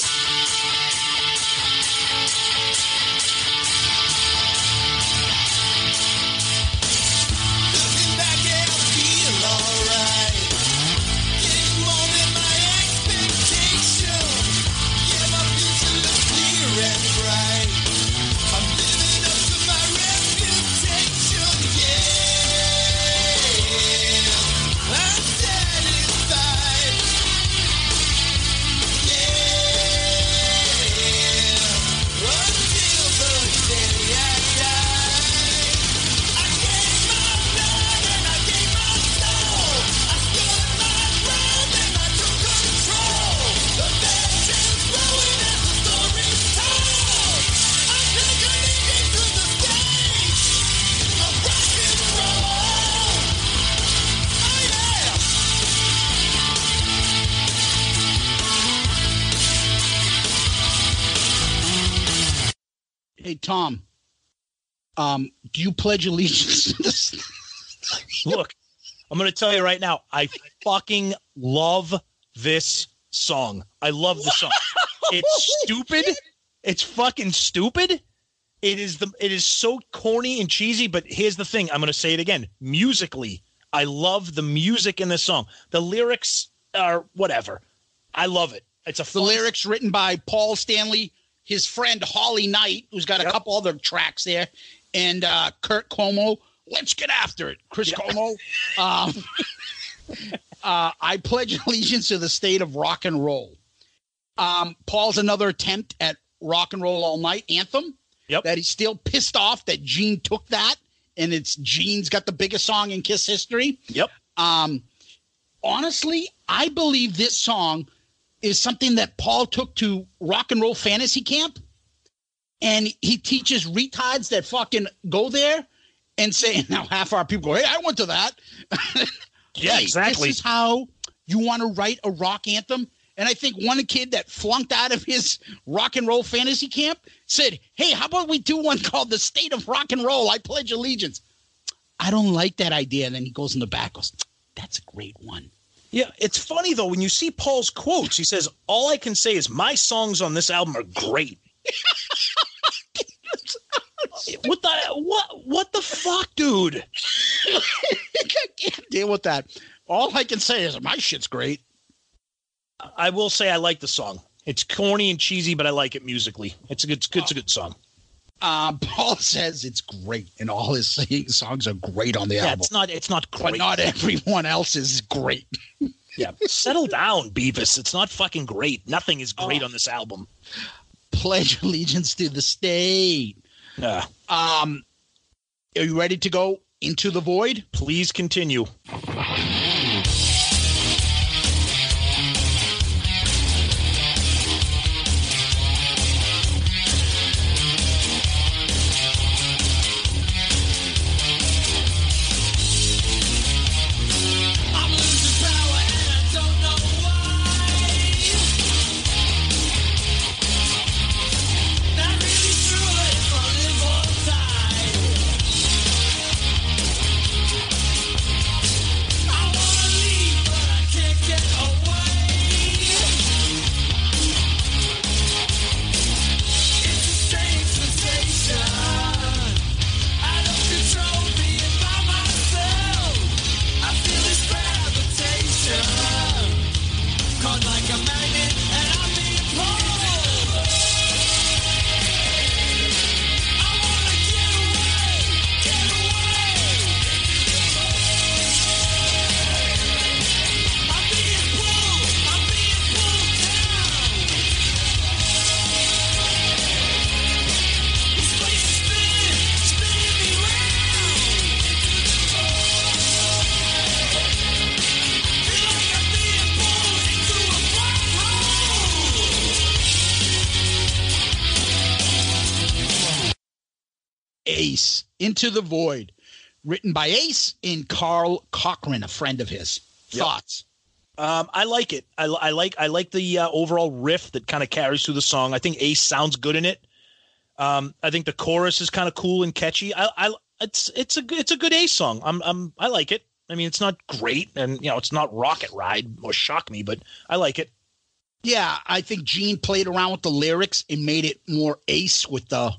Hey 63.28 63.34
Tom, 63.34 63.82
um, 64.96 65.30
do 65.52 65.60
you 65.60 65.70
pledge 65.70 66.06
allegiance 66.06 66.72
to 66.72 66.82
this? 66.82 67.30
Look, 68.24 68.54
I'm 69.10 69.18
going 69.18 69.30
to 69.30 69.36
tell 69.36 69.54
you 69.54 69.62
right 69.62 69.78
now. 69.78 70.00
I 70.10 70.30
fucking 70.64 71.12
love 71.36 71.92
this 72.36 72.88
song. 73.10 73.66
I 73.82 73.90
love 73.90 74.16
the 74.16 74.30
song. 74.30 74.50
It's 75.12 75.58
stupid. 75.62 76.06
It's 76.62 76.82
fucking 76.82 77.32
stupid. 77.32 78.00
It 78.62 78.78
is 78.78 78.96
the. 78.96 79.12
It 79.20 79.30
is 79.30 79.44
so 79.44 79.78
corny 79.92 80.40
and 80.40 80.48
cheesy. 80.48 80.86
But 80.86 81.04
here's 81.06 81.36
the 81.36 81.44
thing. 81.44 81.70
I'm 81.70 81.80
going 81.80 81.88
to 81.88 81.92
say 81.92 82.14
it 82.14 82.20
again. 82.20 82.48
Musically, 82.62 83.42
I 83.74 83.84
love 83.84 84.36
the 84.36 84.42
music 84.42 85.02
in 85.02 85.10
this 85.10 85.22
song. 85.22 85.48
The 85.68 85.82
lyrics 85.82 86.48
are 86.74 87.04
whatever. 87.12 87.60
I 88.14 88.24
love 88.24 88.54
it. 88.54 88.64
It's 88.86 89.00
a 89.00 89.12
The 89.12 89.20
lyrics 89.20 89.66
written 89.66 89.90
by 89.90 90.16
Paul 90.16 90.56
Stanley, 90.56 91.12
his 91.48 91.64
friend 91.66 92.04
Holly 92.04 92.46
Knight, 92.46 92.84
who's 92.92 93.06
got 93.06 93.20
a 93.20 93.24
Yep. 93.24 93.32
couple 93.32 93.56
other 93.56 93.72
tracks 93.72 94.22
there, 94.24 94.46
and 94.92 95.24
uh, 95.24 95.50
Curt 95.62 95.88
Cuomo. 95.88 96.36
Let's 96.70 96.92
get 96.92 97.08
after 97.08 97.48
it, 97.48 97.56
Chris 97.70 97.90
Cuomo. 97.90 98.36
Um, 98.78 99.14
uh, 100.62 100.92
I 101.00 101.16
pledge 101.16 101.58
allegiance 101.66 102.08
to 102.08 102.18
the 102.18 102.28
state 102.28 102.60
of 102.60 102.76
rock 102.76 103.06
and 103.06 103.24
roll. 103.24 103.54
Um, 104.36 104.76
Paul's 104.86 105.16
another 105.16 105.48
attempt 105.48 105.96
at 106.00 106.16
rock 106.42 106.74
and 106.74 106.82
roll 106.82 107.02
all 107.02 107.16
night 107.16 107.44
anthem. 107.48 107.94
Yep. 108.28 108.44
That 108.44 108.58
he's 108.58 108.68
still 108.68 108.94
pissed 108.94 109.34
off 109.36 109.64
that 109.64 109.82
Gene 109.82 110.20
took 110.20 110.46
that, 110.48 110.74
and 111.16 111.32
it's 111.32 111.56
Gene's 111.56 112.10
got 112.10 112.26
the 112.26 112.32
biggest 112.32 112.66
song 112.66 112.90
in 112.90 113.00
Kiss 113.00 113.24
history. 113.26 113.78
Yep. 113.88 114.10
Um, 114.36 114.82
honestly, 115.64 116.28
I 116.46 116.68
believe 116.68 117.16
this 117.16 117.38
song 117.38 117.88
is 118.42 118.60
something 118.60 118.94
that 118.96 119.16
Paul 119.16 119.46
took 119.46 119.74
to 119.76 120.06
rock 120.20 120.52
and 120.52 120.60
roll 120.60 120.74
fantasy 120.74 121.22
camp, 121.22 121.58
and 122.60 122.88
he 123.02 123.16
teaches 123.16 123.66
retards 123.66 124.28
that 124.30 124.44
fucking 124.44 124.86
go 125.08 125.28
there 125.28 125.66
and 126.16 126.34
say, 126.34 126.64
now 126.68 126.84
half 126.84 127.12
our 127.12 127.24
people 127.24 127.52
go, 127.52 127.58
hey, 127.58 127.64
I 127.66 127.80
went 127.84 127.96
to 127.98 128.06
that. 128.06 128.32
Yeah, 129.60 129.76
Hey, 129.76 129.82
exactly. 129.82 130.28
This 130.28 130.38
is 130.38 130.42
how 130.42 130.86
you 131.26 131.38
want 131.38 131.62
to 131.62 131.72
write 131.72 131.98
a 132.04 132.10
rock 132.10 132.46
anthem. 132.46 132.88
And 133.16 133.28
I 133.28 133.34
think 133.34 133.56
one 133.56 133.84
kid 133.86 134.12
that 134.12 134.30
flunked 134.30 134.72
out 134.72 134.94
of 134.94 135.02
his 135.02 135.38
rock 135.66 135.96
and 135.96 136.06
roll 136.06 136.22
fantasy 136.22 136.68
camp 136.68 137.00
said, 137.26 137.58
Hey, 137.74 137.90
how 137.92 138.06
about 138.06 138.28
we 138.28 138.38
do 138.38 138.56
one 138.58 138.78
called 138.78 139.10
The 139.10 139.18
State 139.18 139.52
of 139.52 139.66
Rock 139.66 139.90
and 139.90 140.04
Roll? 140.04 140.30
I 140.30 140.38
pledge 140.38 140.70
allegiance. 140.70 141.20
I 141.98 142.12
don't 142.12 142.32
like 142.32 142.56
that 142.58 142.72
idea. 142.72 143.06
And 143.06 143.14
then 143.14 143.24
he 143.24 143.30
goes 143.30 143.54
in 143.54 143.60
the 143.60 143.66
back, 143.66 143.94
goes, 143.94 144.12
That's 144.54 144.78
a 144.78 144.82
great 144.82 145.16
one. 145.18 145.50
Yeah, 145.90 146.10
it's 146.18 146.38
funny 146.38 146.74
though 146.74 146.86
when 146.86 147.00
you 147.00 147.08
see 147.08 147.30
Paul's 147.30 147.70
quotes. 147.70 148.16
He 148.16 148.24
says, 148.24 148.48
"All 148.66 148.88
I 148.88 148.96
can 148.96 149.14
say 149.14 149.34
is 149.34 149.48
my 149.48 149.74
songs 149.74 150.20
on 150.20 150.34
this 150.34 150.50
album 150.50 150.76
are 150.76 150.82
great." 150.82 151.38
what 154.44 154.62
the 154.62 154.68
what 154.94 155.46
what 155.46 155.72
the 155.72 155.80
fuck, 155.82 156.28
dude? 156.36 156.84
I 157.46 157.60
can't 158.58 158.90
deal 158.90 159.08
with 159.08 159.22
that. 159.22 159.46
All 159.86 160.14
I 160.16 160.24
can 160.24 160.40
say 160.40 160.64
is 160.64 160.80
my 160.80 160.96
shit's 160.96 161.26
great. 161.26 161.60
I 162.96 163.10
will 163.10 163.30
say 163.30 163.50
I 163.50 163.56
like 163.56 163.80
the 163.80 163.88
song. 163.88 164.20
It's 164.44 164.64
corny 164.64 165.10
and 165.10 165.18
cheesy, 165.18 165.54
but 165.54 165.66
I 165.66 165.70
like 165.70 165.94
it 165.94 166.04
musically. 166.04 166.54
It's 166.68 166.84
a 166.84 166.86
good, 166.86 166.98
it's 166.98 167.08
it's 167.14 167.30
a 167.30 167.34
good 167.34 167.50
song. 167.50 167.74
Um, 168.40 168.78
Paul 168.82 169.16
says 169.16 169.64
it's 169.64 169.80
great, 169.80 170.28
and 170.38 170.48
all 170.50 170.74
his 170.74 170.98
songs 171.28 171.66
are 171.66 171.74
great 171.74 172.16
on 172.16 172.28
the 172.28 172.36
Yeah, 172.36 172.46
album. 172.46 172.60
it's 172.60 172.72
not, 172.72 172.90
it's 172.90 173.10
not 173.10 173.26
but 173.30 173.56
not 173.58 173.78
everyone 173.80 174.46
else 174.46 174.76
is 174.76 175.00
great. 175.00 175.46
yeah, 176.16 176.30
settle 176.46 176.86
down, 176.86 177.30
Beavis. 177.30 177.78
It's 177.78 177.92
not 177.94 178.10
fucking 178.10 178.46
great. 178.46 178.86
Nothing 178.88 179.20
is 179.20 179.32
great 179.32 179.62
on 179.62 179.72
this 179.72 179.88
album. 179.88 180.26
Pledge 181.10 181.62
allegiance 181.62 182.14
to 182.16 182.28
the 182.28 182.42
state. 182.42 183.36
Yeah. 183.76 184.04
Um, 184.28 184.82
are 185.76 185.82
you 185.84 185.98
ready 185.98 186.16
to 186.16 186.30
go 186.30 186.58
into 186.80 187.10
the 187.10 187.20
void? 187.20 187.64
Please 187.72 188.12
continue. 188.12 188.66
Into 275.28 275.50
the 275.50 275.60
Void, 275.60 276.10
written 276.64 276.94
by 276.94 277.06
Ace 277.08 277.54
and 277.62 277.86
Karl 277.86 278.46
Cochran, 278.50 279.02
a 279.02 279.08
friend 279.08 279.42
of 279.42 279.48
his. 279.50 279.80
Yep. 280.10 280.22
Thoughts? 280.24 280.64
Um, 281.18 281.50
I 281.52 281.64
like 281.64 281.92
it. 281.92 282.06
I, 282.16 282.24
I 282.24 282.50
like 282.50 282.74
I 282.78 282.86
like 282.86 283.10
the 283.10 283.38
uh, 283.40 283.50
overall 283.50 283.90
riff 283.90 284.32
that 284.32 284.46
kind 284.46 284.62
of 284.62 284.70
carries 284.70 285.04
through 285.04 285.14
the 285.14 285.20
song. 285.20 285.52
I 285.52 285.58
think 285.58 285.76
Ace 285.80 286.00
sounds 286.00 286.36
good 286.36 286.56
in 286.56 286.64
it. 286.64 286.82
Um, 287.58 287.92
I 288.02 288.08
think 288.08 288.24
the 288.24 288.32
chorus 288.32 288.80
is 288.80 288.88
kind 288.88 289.06
of 289.06 289.14
cool 289.16 289.42
and 289.42 289.54
catchy. 289.54 289.94
I, 289.94 290.08
I 290.16 290.34
it's 290.62 290.90
it's 290.96 291.18
a 291.18 291.22
good- 291.22 291.40
it's 291.40 291.50
a 291.52 291.56
good 291.56 291.74
Ace 291.74 291.92
song. 291.92 292.22
I'm 292.24 292.40
I'm 292.42 292.72
I 292.78 292.88
like 292.88 293.12
it. 293.12 293.24
I 293.50 293.54
mean, 293.54 293.66
it's 293.66 293.80
not 293.80 293.96
great, 294.06 294.48
and 294.56 294.80
you 294.80 294.88
know, 294.88 294.96
it's 294.96 295.12
not 295.12 295.34
Rocket 295.34 295.70
Ride 295.72 296.16
or 296.22 296.32
Shock 296.32 296.70
Me, 296.70 296.82
but 296.82 297.00
I 297.28 297.36
like 297.36 297.58
it. 297.58 297.70
Yeah, 298.44 298.78
I 298.86 299.00
think 299.02 299.24
Gene 299.24 299.58
played 299.58 299.88
around 299.88 300.12
with 300.12 300.22
the 300.22 300.30
lyrics 300.30 300.84
and 300.88 301.04
made 301.04 301.24
it 301.26 301.40
more 301.48 301.78
Ace 301.88 302.26
with 302.28 302.48
the 302.48 302.72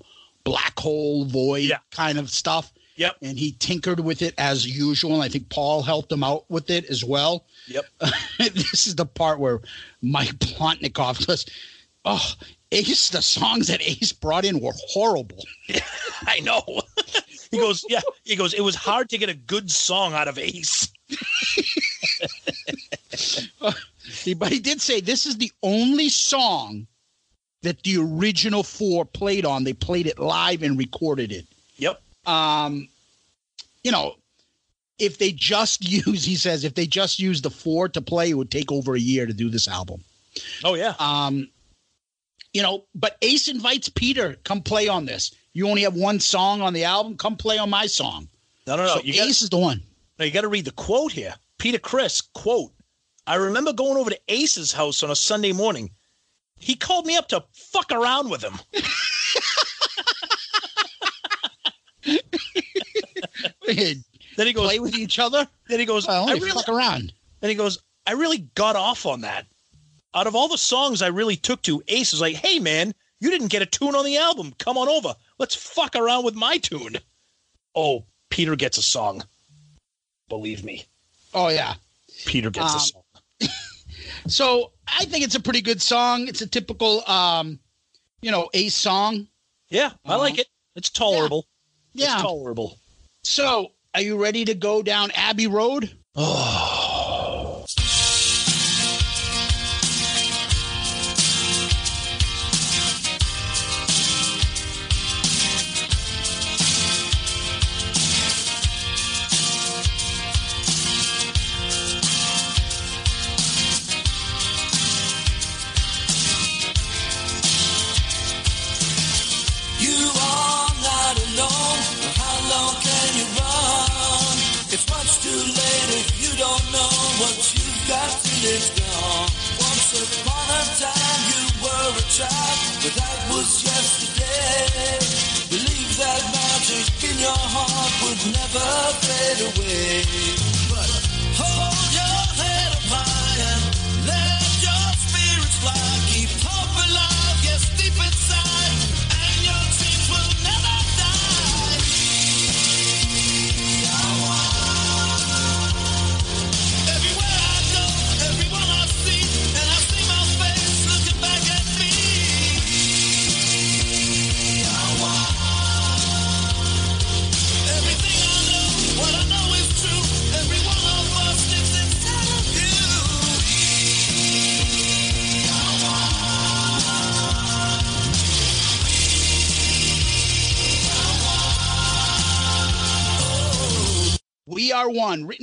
black 0.49 0.79
hole 0.79 1.25
void 1.25 1.63
Yeah. 1.69 1.77
kind 1.91 2.17
of 2.17 2.29
stuff. 2.29 2.71
Yep. 2.95 3.17
And 3.21 3.37
he 3.39 3.51
tinkered 3.53 3.99
with 4.01 4.21
it 4.21 4.33
as 4.37 4.65
usual. 4.67 5.13
And 5.13 5.23
I 5.23 5.29
think 5.29 5.49
Paul 5.49 5.81
helped 5.83 6.11
him 6.11 6.23
out 6.23 6.49
with 6.49 6.69
it 6.69 6.85
as 6.85 7.03
well. 7.03 7.45
Yep. 7.67 7.85
this 8.39 8.87
is 8.87 8.95
the 8.95 9.05
part 9.05 9.39
where 9.39 9.61
Mike 10.01 10.37
Plotnikoff 10.39 11.25
goes, 11.25 11.45
Oh, 12.03 12.33
Ace, 12.71 13.09
the 13.09 13.21
songs 13.21 13.67
that 13.67 13.81
Ace 13.81 14.11
brought 14.11 14.43
in 14.45 14.59
were 14.59 14.73
horrible. 14.89 15.43
I 16.27 16.39
know. 16.41 16.61
he 17.51 17.57
goes, 17.57 17.83
yeah. 17.89 18.01
He 18.23 18.35
goes. 18.35 18.53
It 18.53 18.61
was 18.61 18.75
hard 18.75 19.09
to 19.09 19.17
get 19.17 19.29
a 19.29 19.33
good 19.33 19.69
song 19.71 20.13
out 20.13 20.27
of 20.27 20.37
Ace. 20.37 20.91
He- 24.23 24.33
But 24.33 24.51
he 24.51 24.59
did 24.59 24.81
say 24.81 24.99
this 25.01 25.25
is 25.25 25.37
the 25.37 25.51
only 25.63 26.09
song 26.09 26.87
that 27.61 27.83
the 27.83 27.97
original 27.97 28.63
four 28.63 29.05
played 29.05 29.45
on. 29.45 29.63
They 29.63 29.73
played 29.73 30.07
it 30.07 30.19
live 30.19 30.63
and 30.63 30.77
recorded 30.77 31.31
it. 31.31 31.45
Yep. 31.77 32.01
Um, 32.25 32.87
you 33.83 33.91
know, 33.91 34.15
if 34.97 35.17
they 35.17 35.31
just 35.31 35.87
use, 35.89 36.23
he 36.23 36.35
says, 36.35 36.63
if 36.63 36.75
they 36.75 36.85
just 36.85 37.19
use 37.19 37.41
the 37.41 37.49
four 37.49 37.89
to 37.89 38.01
play, 38.01 38.29
it 38.29 38.35
would 38.35 38.51
take 38.51 38.71
over 38.71 38.95
a 38.95 38.99
year 38.99 39.25
to 39.25 39.33
do 39.33 39.49
this 39.49 39.67
album. 39.67 40.03
Oh 40.63 40.75
yeah. 40.75 40.93
Um, 40.99 41.49
you 42.53 42.61
know, 42.61 42.85
but 42.95 43.17
Ace 43.21 43.47
invites 43.47 43.89
Peter, 43.89 44.35
come 44.43 44.61
play 44.61 44.87
on 44.87 45.05
this. 45.05 45.33
You 45.53 45.67
only 45.67 45.83
have 45.83 45.95
one 45.95 46.19
song 46.19 46.61
on 46.61 46.73
the 46.73 46.83
album, 46.85 47.17
come 47.17 47.35
play 47.35 47.57
on 47.57 47.69
my 47.69 47.87
song. 47.87 48.27
No, 48.67 48.75
no, 48.75 48.83
no. 48.83 48.95
so 48.95 49.01
you 49.01 49.15
got 49.15 49.27
Ace 49.27 49.41
is 49.41 49.49
the 49.49 49.57
one. 49.57 49.81
Now 50.17 50.25
you 50.25 50.31
got 50.31 50.41
to 50.41 50.47
read 50.47 50.65
the 50.65 50.71
quote 50.71 51.11
here. 51.11 51.33
Peter 51.57 51.79
Criss 51.79 52.21
quote. 52.21 52.71
I 53.27 53.35
remember 53.35 53.73
going 53.73 53.97
over 53.97 54.09
to 54.09 54.19
Ace's 54.27 54.71
house 54.71 55.03
on 55.03 55.11
a 55.11 55.15
Sunday 55.15 55.51
morning. 55.51 55.91
He 56.59 56.75
called 56.75 57.05
me 57.05 57.15
up 57.15 57.27
to 57.29 57.43
fuck 57.53 57.91
around 57.91 58.29
with 58.29 58.43
him. 58.43 58.59
Then 64.39 64.47
he 64.47 64.53
goes. 64.53 64.65
play 64.67 64.79
with 64.79 64.95
each 64.95 65.19
other. 65.19 65.47
Then 65.67 65.79
he 65.79 65.85
goes. 65.85 66.07
Well, 66.07 66.29
I 66.29 66.33
really, 66.33 66.51
fuck 66.51 66.69
around. 66.69 67.11
then 67.41 67.49
he 67.49 67.55
goes. 67.55 67.79
I 68.07 68.13
really 68.13 68.39
got 68.55 68.75
off 68.75 69.05
on 69.05 69.21
that. 69.21 69.45
Out 70.15 70.27
of 70.27 70.35
all 70.35 70.47
the 70.47 70.57
songs 70.57 71.01
I 71.01 71.07
really 71.07 71.35
took 71.35 71.61
to, 71.63 71.83
Ace 71.89 72.13
is 72.13 72.21
like, 72.21 72.35
"Hey 72.35 72.57
man, 72.59 72.93
you 73.19 73.29
didn't 73.29 73.47
get 73.49 73.61
a 73.61 73.65
tune 73.65 73.95
on 73.95 74.05
the 74.05 74.17
album. 74.17 74.53
Come 74.57 74.77
on 74.77 74.87
over. 74.87 75.13
Let's 75.37 75.55
fuck 75.55 75.95
around 75.95 76.23
with 76.25 76.35
my 76.35 76.57
tune." 76.57 76.95
Oh, 77.75 78.05
Peter 78.29 78.55
gets 78.55 78.77
a 78.77 78.81
song. 78.81 79.23
Believe 80.29 80.63
me, 80.63 80.85
Oh 81.33 81.49
yeah. 81.49 81.75
Peter 82.25 82.49
gets 82.49 82.71
a 82.73 82.77
Um, 82.77 82.79
song. 82.79 82.98
So 84.29 84.71
I 84.87 85.05
think 85.05 85.23
it's 85.23 85.35
a 85.35 85.39
pretty 85.39 85.61
good 85.61 85.81
song. 85.81 86.27
It's 86.27 86.41
a 86.41 86.47
typical, 86.47 87.07
um, 87.09 87.59
you 88.21 88.31
know, 88.31 88.49
Ace 88.53 88.75
song. 88.75 89.27
Yeah, 89.69 89.91
I 90.05 90.15
like 90.15 90.39
it. 90.39 90.47
It's 90.75 90.89
tolerable. 90.89 91.45
Yeah. 91.93 92.13
It's 92.13 92.21
tolerable. 92.21 92.77
So 93.23 93.71
are 93.93 94.01
you 94.01 94.21
ready 94.21 94.45
to 94.45 94.55
go 94.55 94.81
down 94.81 95.11
Abbey 95.11 95.47
Road? 95.47 95.95
Oh. 96.15 96.68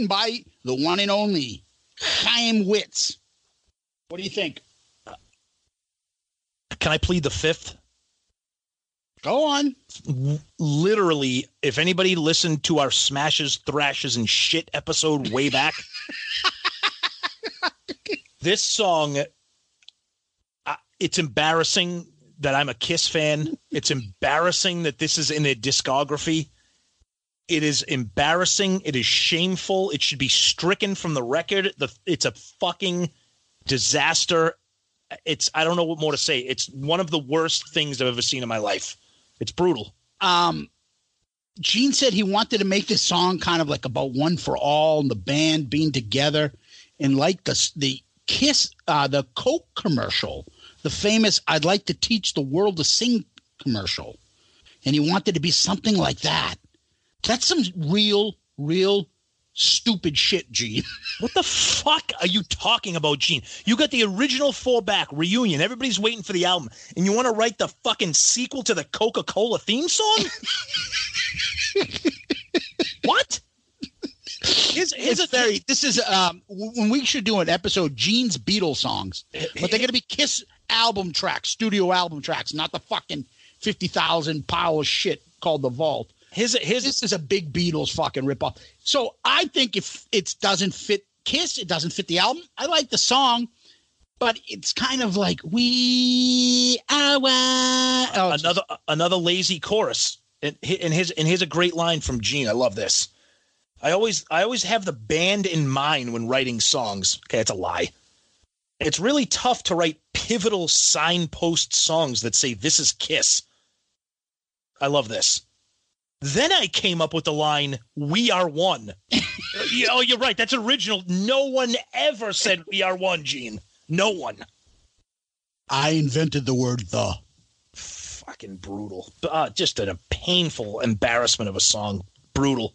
Written 0.06 0.44
by 0.44 0.44
the 0.64 0.74
one 0.74 1.00
and 1.00 1.10
only 1.10 1.64
Chaim 2.00 2.64
Witz. 2.64 3.18
What 4.08 4.18
do 4.18 4.22
you 4.22 4.30
think? 4.30 4.60
Can 6.78 6.92
I 6.92 6.98
plead 6.98 7.22
the 7.22 7.30
fifth? 7.30 7.76
Go 9.22 9.44
on. 9.44 9.74
Literally, 10.58 11.46
if 11.62 11.78
anybody 11.78 12.14
listened 12.14 12.62
to 12.64 12.78
our 12.78 12.90
smashes, 12.90 13.56
thrashes, 13.56 14.16
and 14.16 14.28
shit 14.28 14.70
episode 14.72 15.30
way 15.30 15.48
back, 15.48 15.74
this 18.40 18.62
song, 18.62 19.18
uh, 20.66 20.76
it's 21.00 21.18
embarrassing 21.18 22.06
that 22.38 22.54
I'm 22.54 22.68
a 22.68 22.74
Kiss 22.74 23.08
fan. 23.08 23.56
It's 23.70 23.90
embarrassing 23.90 24.84
that 24.84 24.98
this 24.98 25.18
is 25.18 25.32
in 25.32 25.42
their 25.42 25.54
discography. 25.54 26.50
It 27.48 27.62
is 27.62 27.82
embarrassing. 27.82 28.82
It 28.84 28.96
is 28.96 29.06
shameful. 29.06 29.90
It 29.90 30.02
should 30.02 30.18
be 30.18 30.28
stricken 30.28 30.94
from 30.94 31.14
the 31.14 31.22
record. 31.22 31.72
The 31.78 31.92
it's 32.04 32.24
a 32.24 32.32
fucking 32.32 33.10
disaster. 33.66 34.54
It's 35.24 35.48
I 35.54 35.62
don't 35.62 35.76
know 35.76 35.84
what 35.84 36.00
more 36.00 36.12
to 36.12 36.18
say. 36.18 36.40
It's 36.40 36.68
one 36.68 36.98
of 36.98 37.10
the 37.10 37.18
worst 37.18 37.72
things 37.72 38.00
I've 38.00 38.08
ever 38.08 38.22
seen 38.22 38.42
in 38.42 38.48
my 38.48 38.58
life. 38.58 38.96
It's 39.38 39.52
brutal. 39.52 39.94
Um, 40.20 40.68
Gene 41.60 41.92
said 41.92 42.12
he 42.12 42.22
wanted 42.22 42.58
to 42.58 42.64
make 42.64 42.88
this 42.88 43.02
song 43.02 43.38
kind 43.38 43.62
of 43.62 43.68
like 43.68 43.84
about 43.84 44.12
one 44.12 44.36
for 44.36 44.58
all 44.58 45.00
and 45.00 45.10
the 45.10 45.14
band 45.14 45.70
being 45.70 45.92
together, 45.92 46.52
and 46.98 47.16
like 47.16 47.44
the 47.44 47.70
the 47.76 48.02
Kiss, 48.26 48.70
uh, 48.88 49.06
the 49.06 49.22
Coke 49.36 49.68
commercial, 49.76 50.46
the 50.82 50.90
famous 50.90 51.40
"I'd 51.46 51.64
like 51.64 51.86
to 51.86 51.94
teach 51.94 52.34
the 52.34 52.40
world 52.40 52.76
to 52.78 52.84
sing" 52.84 53.24
commercial, 53.62 54.18
and 54.84 54.94
he 54.94 55.10
wanted 55.10 55.34
to 55.34 55.40
be 55.40 55.52
something 55.52 55.96
like 55.96 56.20
that. 56.20 56.56
That's 57.26 57.46
some 57.46 57.62
real, 57.76 58.36
real 58.56 59.08
stupid 59.52 60.16
shit, 60.16 60.50
Gene. 60.52 60.82
What 61.20 61.32
the 61.32 61.42
fuck 61.42 62.12
are 62.20 62.26
you 62.26 62.42
talking 62.42 62.94
about, 62.94 63.20
Gene? 63.20 63.40
You 63.64 63.74
got 63.74 63.90
the 63.90 64.04
original 64.04 64.52
four 64.52 64.82
back 64.82 65.08
reunion. 65.10 65.62
Everybody's 65.62 65.98
waiting 65.98 66.22
for 66.22 66.34
the 66.34 66.44
album, 66.44 66.68
and 66.94 67.06
you 67.06 67.12
want 67.12 67.24
to 67.24 67.32
write 67.32 67.56
the 67.56 67.68
fucking 67.68 68.12
sequel 68.12 68.62
to 68.64 68.74
the 68.74 68.84
Coca 68.84 69.22
Cola 69.22 69.58
theme 69.58 69.88
song? 69.88 70.26
what? 73.04 73.40
Here's, 74.42 74.94
here's 74.94 75.20
It's 75.20 75.32
a 75.32 75.36
very. 75.36 75.60
This 75.66 75.84
is 75.84 75.98
um 76.06 76.42
when 76.48 76.90
we 76.90 77.06
should 77.06 77.24
do 77.24 77.40
an 77.40 77.48
episode 77.48 77.96
Gene's 77.96 78.36
Beatles 78.36 78.76
songs, 78.76 79.24
but 79.32 79.70
they're 79.70 79.80
gonna 79.80 79.92
be 79.92 80.04
Kiss 80.06 80.44
album 80.68 81.14
tracks, 81.14 81.48
studio 81.48 81.92
album 81.92 82.20
tracks, 82.20 82.52
not 82.52 82.72
the 82.72 82.78
fucking 82.78 83.24
fifty 83.58 83.86
thousand 83.86 84.46
pile 84.46 84.80
of 84.80 84.86
shit 84.86 85.22
called 85.40 85.62
the 85.62 85.70
Vault. 85.70 86.12
Here's 86.30 86.56
his 86.58 86.84
This 86.84 87.02
is 87.02 87.12
a 87.12 87.18
big 87.18 87.52
Beatles 87.52 87.94
fucking 87.94 88.24
ripoff. 88.24 88.58
So 88.78 89.16
I 89.24 89.46
think 89.46 89.76
if 89.76 90.06
it 90.12 90.34
doesn't 90.40 90.74
fit 90.74 91.06
Kiss, 91.24 91.58
it 91.58 91.66
doesn't 91.66 91.92
fit 91.92 92.06
the 92.06 92.18
album. 92.18 92.44
I 92.56 92.66
like 92.66 92.90
the 92.90 92.98
song, 92.98 93.48
but 94.18 94.38
it's 94.46 94.72
kind 94.72 95.02
of 95.02 95.16
like 95.16 95.40
we 95.42 96.78
are. 96.90 97.18
Oh, 98.14 98.30
another 98.38 98.62
another 98.88 99.16
lazy 99.16 99.58
chorus. 99.58 100.18
And, 100.42 100.56
his 100.62 101.10
and 101.12 101.26
here's 101.26 101.42
a 101.42 101.46
great 101.46 101.74
line 101.74 102.00
from 102.00 102.20
Gene. 102.20 102.48
I 102.48 102.52
love 102.52 102.74
this. 102.74 103.08
I 103.82 103.90
always 103.92 104.24
I 104.30 104.42
always 104.42 104.62
have 104.62 104.84
the 104.84 104.92
band 104.92 105.46
in 105.46 105.68
mind 105.68 106.12
when 106.12 106.28
writing 106.28 106.60
songs. 106.60 107.18
Okay, 107.26 107.40
it's 107.40 107.50
a 107.50 107.54
lie. 107.54 107.90
It's 108.78 109.00
really 109.00 109.26
tough 109.26 109.62
to 109.64 109.74
write 109.74 110.00
pivotal 110.12 110.68
signpost 110.68 111.74
songs 111.74 112.20
that 112.22 112.34
say 112.34 112.54
this 112.54 112.78
is 112.78 112.92
Kiss. 112.92 113.42
I 114.80 114.88
love 114.88 115.08
this. 115.08 115.42
Then 116.20 116.52
I 116.52 116.66
came 116.66 117.00
up 117.02 117.12
with 117.12 117.24
the 117.24 117.32
line 117.32 117.78
"We 117.94 118.30
are 118.30 118.48
one." 118.48 118.92
Yeah, 119.10 119.88
oh, 119.90 120.00
you're 120.00 120.18
right. 120.18 120.36
That's 120.36 120.54
original. 120.54 121.02
No 121.06 121.46
one 121.46 121.74
ever 121.92 122.32
said 122.32 122.64
"We 122.70 122.82
are 122.82 122.96
one," 122.96 123.24
Gene. 123.24 123.60
No 123.88 124.10
one. 124.10 124.38
I 125.68 125.90
invented 125.90 126.46
the 126.46 126.54
word 126.54 126.80
the. 126.90 127.14
fucking 127.74 128.56
brutal. 128.56 129.12
Uh, 129.22 129.50
just 129.50 129.78
a 129.78 129.98
painful 130.10 130.80
embarrassment 130.80 131.48
of 131.48 131.56
a 131.56 131.60
song. 131.60 132.02
Brutal. 132.34 132.74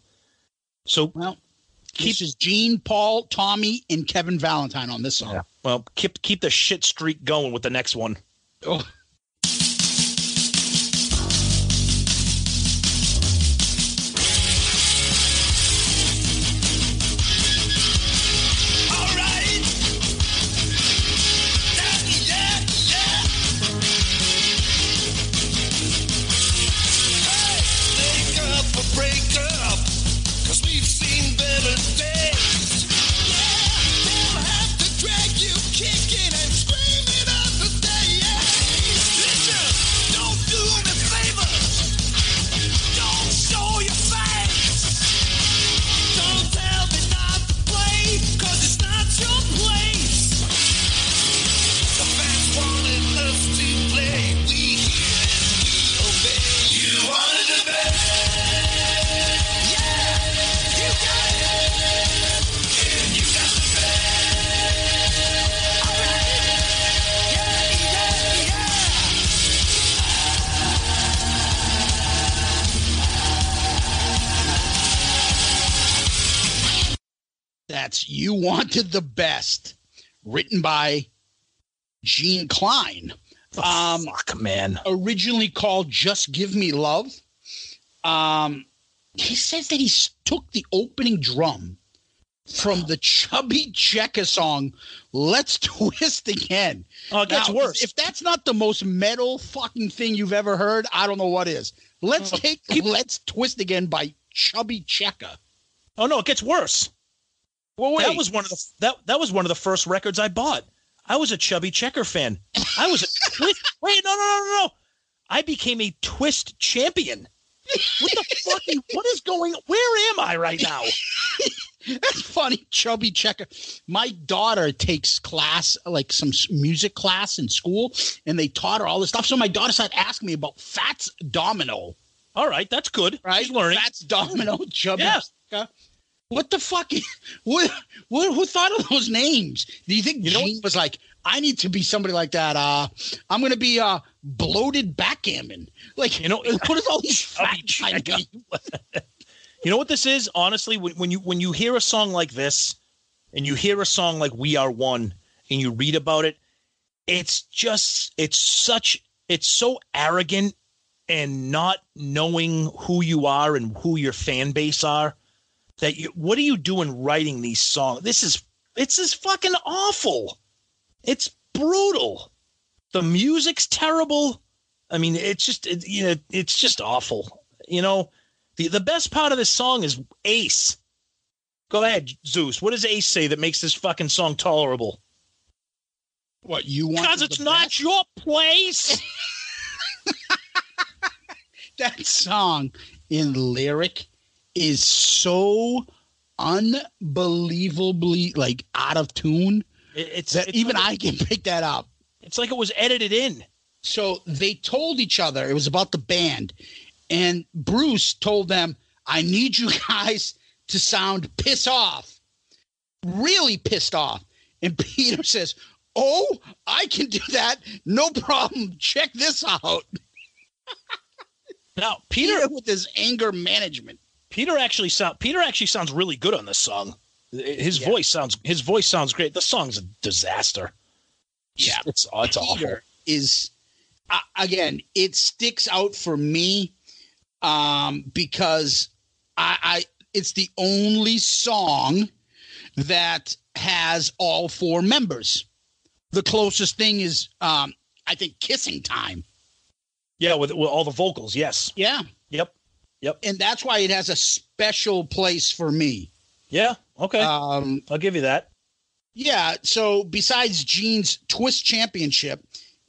So, 0.86 1.12
Well, 1.14 1.38
keep 1.94 2.10
this 2.10 2.20
is 2.22 2.34
Gene, 2.34 2.78
Paul, 2.78 3.24
Tommy, 3.24 3.82
and 3.88 4.06
Kevin 4.06 4.38
Valentine 4.38 4.90
on 4.90 5.02
this 5.02 5.16
song. 5.16 5.42
well, 5.64 5.84
keep 5.94 6.20
keep 6.22 6.40
the 6.40 6.50
shit 6.50 6.84
streak 6.84 7.24
going 7.24 7.52
with 7.52 7.62
the 7.62 7.70
next 7.70 7.96
one. 7.96 8.16
Oh. 8.66 8.82
Wanted 78.42 78.92
the 78.92 79.00
Best, 79.02 79.74
written 80.24 80.60
by 80.62 81.06
Gene 82.04 82.48
Klein. 82.48 83.12
Um, 83.62 84.04
Fuck, 84.04 84.40
man. 84.40 84.80
originally 84.86 85.48
called 85.48 85.90
Just 85.90 86.32
Give 86.32 86.54
Me 86.54 86.72
Love. 86.72 87.12
Um, 88.04 88.64
he 89.16 89.34
says 89.34 89.68
that 89.68 89.78
he 89.78 89.90
took 90.24 90.50
the 90.52 90.66
opening 90.72 91.20
drum 91.20 91.76
from 92.52 92.82
the 92.88 92.96
Chubby 92.96 93.70
Checker 93.72 94.24
song 94.24 94.72
Let's 95.12 95.58
Twist 95.60 96.26
Again. 96.28 96.84
Oh, 97.12 97.22
it 97.22 97.28
gets 97.28 97.48
Now, 97.48 97.54
worse. 97.54 97.82
If 97.82 97.94
that's 97.94 98.22
not 98.22 98.44
the 98.44 98.54
most 98.54 98.84
metal 98.84 99.38
fucking 99.38 99.90
thing 99.90 100.14
you've 100.14 100.32
ever 100.32 100.56
heard, 100.56 100.86
I 100.92 101.06
don't 101.06 101.18
know 101.18 101.28
what 101.28 101.46
is. 101.46 101.72
Let's 102.00 102.32
Oh, 102.32 102.36
take 102.38 102.60
Let's 102.82 103.20
Twist 103.26 103.60
Again 103.60 103.86
by 103.86 104.14
Chubby 104.32 104.80
Checker. 104.80 105.36
oh 105.98 106.06
no, 106.06 106.18
it 106.20 106.24
gets 106.24 106.42
worse. 106.42 106.90
Well, 107.82 107.94
wait. 107.96 108.06
That 108.06 108.14
was 108.16 108.30
one 108.30 108.44
of 108.44 108.50
the 108.50 108.64
that 108.78 108.94
that 109.06 109.18
was 109.18 109.32
one 109.32 109.44
of 109.44 109.48
the 109.48 109.56
first 109.56 109.88
records 109.88 110.20
I 110.20 110.28
bought. 110.28 110.62
I 111.04 111.16
was 111.16 111.32
a 111.32 111.36
Chubby 111.36 111.72
Checker 111.72 112.04
fan. 112.04 112.38
I 112.78 112.86
was 112.86 113.02
a 113.02 113.30
twist. 113.32 113.74
Wait, 113.82 114.00
no, 114.04 114.10
no, 114.10 114.16
no, 114.16 114.44
no, 114.44 114.62
no. 114.66 114.70
I 115.28 115.42
became 115.42 115.80
a 115.80 115.92
twist 116.00 116.56
champion. 116.60 117.26
What 118.00 118.12
the 118.12 118.24
fucking? 118.50 118.84
What 118.92 119.04
is 119.06 119.20
going? 119.20 119.54
Where 119.66 120.10
am 120.12 120.20
I 120.20 120.36
right 120.36 120.62
now? 120.62 120.82
That's 121.88 122.22
funny, 122.22 122.64
chubby 122.70 123.10
checker. 123.10 123.46
My 123.88 124.10
daughter 124.26 124.70
takes 124.70 125.18
class, 125.18 125.76
like 125.84 126.12
some 126.12 126.30
music 126.50 126.94
class 126.94 127.40
in 127.40 127.48
school, 127.48 127.92
and 128.26 128.38
they 128.38 128.46
taught 128.46 128.80
her 128.80 128.86
all 128.86 129.00
this 129.00 129.08
stuff. 129.08 129.26
So 129.26 129.36
my 129.36 129.48
daughter 129.48 129.72
started 129.72 129.98
asking 129.98 130.26
me 130.28 130.34
about 130.34 130.60
Fats 130.60 131.10
Domino, 131.32 131.94
All 132.36 132.48
right, 132.48 132.70
that's 132.70 132.88
good. 132.90 133.18
right? 133.24 133.42
She's 133.44 133.50
learning. 133.50 133.78
Fats 133.80 133.98
Domino, 133.98 134.58
chubby 134.70 135.02
Yeah. 135.02 135.20
checker. 135.50 135.68
What 136.32 136.50
the 136.50 136.58
fuck? 136.58 136.90
What, 137.44 137.70
what? 138.08 138.34
Who 138.34 138.46
thought 138.46 138.78
of 138.78 138.88
those 138.88 139.08
names? 139.08 139.66
Do 139.86 139.94
you 139.94 140.02
think 140.02 140.24
You 140.24 140.32
know 140.32 140.40
Gene 140.40 140.60
was 140.62 140.74
like, 140.76 140.98
I 141.24 141.40
need 141.40 141.58
to 141.58 141.68
be 141.68 141.82
somebody 141.82 142.14
like 142.14 142.30
that? 142.32 142.56
Uh, 142.56 142.88
I'm 143.28 143.40
going 143.40 143.52
to 143.52 143.58
be 143.58 143.78
uh, 143.80 144.00
bloated 144.22 144.96
backgammon. 144.96 145.68
Like, 145.96 146.20
You 146.20 146.28
know- 146.28 146.42
what 146.66 146.78
is 146.78 146.86
all 146.86 147.00
these 147.00 147.20
fat 147.22 147.58
Chubby 147.66 148.00
guy 148.00 148.16
checker. 148.18 149.06
You 149.64 149.70
know 149.70 149.76
what 149.76 149.88
this 149.88 150.06
is? 150.06 150.28
Honestly, 150.34 150.76
when, 150.76 150.94
when 150.94 151.10
you 151.10 151.18
when 151.20 151.40
you 151.40 151.52
hear 151.52 151.76
a 151.76 151.80
song 151.80 152.12
like 152.12 152.32
this, 152.32 152.74
and 153.32 153.46
you 153.46 153.54
hear 153.54 153.80
a 153.80 153.86
song 153.86 154.18
like 154.18 154.32
"We 154.34 154.56
Are 154.56 154.70
One," 154.70 155.14
and 155.50 155.60
you 155.60 155.70
read 155.70 155.94
about 155.94 156.24
it, 156.24 156.36
it's 157.06 157.42
just 157.42 158.12
it's 158.16 158.38
such 158.38 159.02
it's 159.28 159.48
so 159.48 159.78
arrogant 159.94 160.54
and 161.08 161.52
not 161.52 161.78
knowing 161.94 162.70
who 162.80 163.02
you 163.04 163.26
are 163.26 163.54
and 163.54 163.76
who 163.78 163.96
your 163.96 164.12
fan 164.12 164.50
base 164.52 164.82
are. 164.82 165.14
That 165.82 165.96
you 165.96 166.08
what 166.14 166.38
are 166.38 166.42
you 166.42 166.56
doing 166.56 167.02
writing 167.02 167.42
these 167.42 167.60
songs? 167.60 168.02
This 168.02 168.22
is 168.22 168.42
it's 168.76 168.98
is 168.98 169.12
fucking 169.12 169.54
awful. 169.66 170.38
It's 171.02 171.30
brutal. 171.52 172.32
The 172.92 173.02
music's 173.02 173.66
terrible. 173.66 174.40
I 174.90 174.98
mean, 174.98 175.16
it's 175.16 175.44
just 175.44 175.66
it, 175.66 175.86
you 175.86 176.04
know, 176.04 176.14
it's 176.30 176.56
just 176.58 176.80
awful. 176.80 177.44
You 177.66 177.82
know, 177.82 178.10
the 178.56 178.68
the 178.68 178.80
best 178.80 179.10
part 179.10 179.32
of 179.32 179.38
this 179.38 179.50
song 179.50 179.82
is 179.82 180.00
Ace. 180.24 180.76
Go 181.68 181.82
ahead, 181.82 182.10
Zeus. 182.24 182.62
What 182.62 182.70
does 182.70 182.84
Ace 182.84 183.06
say 183.06 183.26
that 183.26 183.40
makes 183.40 183.60
this 183.60 183.74
fucking 183.74 184.10
song 184.10 184.36
tolerable? 184.36 185.00
What 186.42 186.64
you 186.64 186.86
want? 186.86 187.00
Because 187.00 187.22
it's 187.22 187.40
not 187.40 187.64
best? 187.64 187.80
your 187.80 188.02
place. 188.16 189.02
that 191.78 192.06
song 192.06 192.70
in 193.10 193.32
lyric 193.32 194.06
is 194.54 194.82
so 194.84 195.84
unbelievably 196.38 198.32
like 198.36 198.64
out 198.74 198.96
of 198.96 199.12
tune 199.14 199.64
It- 199.94 200.08
it's 200.14 200.32
that 200.32 200.48
it's 200.48 200.56
even 200.58 200.76
like, 200.76 200.84
I 200.84 200.96
can 200.96 201.16
pick 201.26 201.44
that 201.44 201.62
up. 201.62 201.88
It's 202.22 202.38
like 202.38 202.50
it 202.50 202.56
was 202.56 202.72
edited 202.76 203.12
in. 203.12 203.44
So 203.82 204.22
they 204.26 204.54
told 204.54 205.00
each 205.00 205.18
other 205.20 205.48
it 205.48 205.54
was 205.54 205.66
about 205.66 205.90
the 205.92 205.98
band, 205.98 206.52
and 207.10 207.44
Bruce 207.52 208.14
told 208.14 208.48
them, 208.48 208.76
"I 209.06 209.22
need 209.22 209.58
you 209.58 209.70
guys 209.88 210.34
to 210.68 210.78
sound 210.78 211.36
piss 211.36 211.66
off, 211.66 212.20
really 213.04 213.56
pissed 213.56 213.94
off." 213.94 214.24
And 214.62 214.78
Peter 214.94 215.24
says, 215.24 215.56
"Oh, 215.96 216.38
I 216.66 216.86
can 216.86 217.06
do 217.06 217.18
that, 217.32 217.56
no 217.84 218.08
problem. 218.10 218.76
Check 218.78 219.12
this 219.14 219.42
out." 219.44 219.84
Now, 221.76 222.02
Peter 222.08 222.34
Peter 222.36 222.48
with 222.54 222.66
his 222.66 222.86
anger 222.96 223.32
management. 223.32 223.98
Peter 224.32 224.56
actually 224.58 224.88
sound 224.88 225.18
Peter 225.20 225.40
actually 225.40 225.66
sounds 225.68 225.92
really 225.92 226.16
good 226.16 226.34
on 226.34 226.44
this 226.46 226.58
song. 226.58 226.96
His 227.30 227.78
Yeah. 227.80 227.88
voice 227.88 228.08
sounds 228.08 228.36
his 228.44 228.60
voice 228.62 228.86
sounds 228.86 229.12
great. 229.12 229.34
The 229.34 229.40
song's 229.40 229.78
a 229.78 229.82
disaster. 230.00 230.72
Yeah. 231.54 231.78
it's 231.86 232.06
it's 232.12 232.36
awful. 232.36 232.56
Peter 232.56 232.82
is 233.06 233.50
uh, 234.10 234.18
again 234.36 234.80
it 234.94 235.14
sticks 235.14 235.68
out 235.68 235.94
for 235.94 236.16
me 236.16 236.72
um 237.42 238.04
because 238.14 238.88
I, 239.36 239.58
I 239.62 239.84
it's 240.14 240.32
the 240.32 240.48
only 240.56 241.18
song 241.18 242.08
that 242.76 243.36
has 243.56 244.12
all 244.18 244.48
four 244.48 244.80
members 244.82 245.44
the 246.12 246.22
closest 246.22 246.76
thing 246.78 247.00
is 247.00 247.28
um 247.40 247.74
i 248.06 248.14
think 248.14 248.38
kissing 248.40 248.80
time 248.82 249.24
Yeah, 250.18 250.34
with, 250.36 250.52
with 250.52 250.68
all 250.68 250.84
the 250.84 250.90
vocals. 250.90 251.34
Yes. 251.36 251.70
yeah 251.76 252.00
Yep. 252.30 252.54
Yep. 253.02 253.18
and 253.24 253.38
that's 253.38 253.64
why 253.64 253.80
it 253.80 253.90
has 253.90 254.08
a 254.08 254.16
special 254.16 255.04
place 255.04 255.50
for 255.50 255.70
me 255.70 256.10
Yeah. 256.48 256.74
Okay. 256.98 257.20
um 257.20 257.82
I'll 257.90 257.98
give 257.98 258.14
you 258.14 258.22
that. 258.22 258.48
Yeah. 259.14 259.56
So 259.62 260.04
besides 260.04 260.64
Gene's 260.64 261.18
Twist 261.28 261.64
Championship 261.64 262.42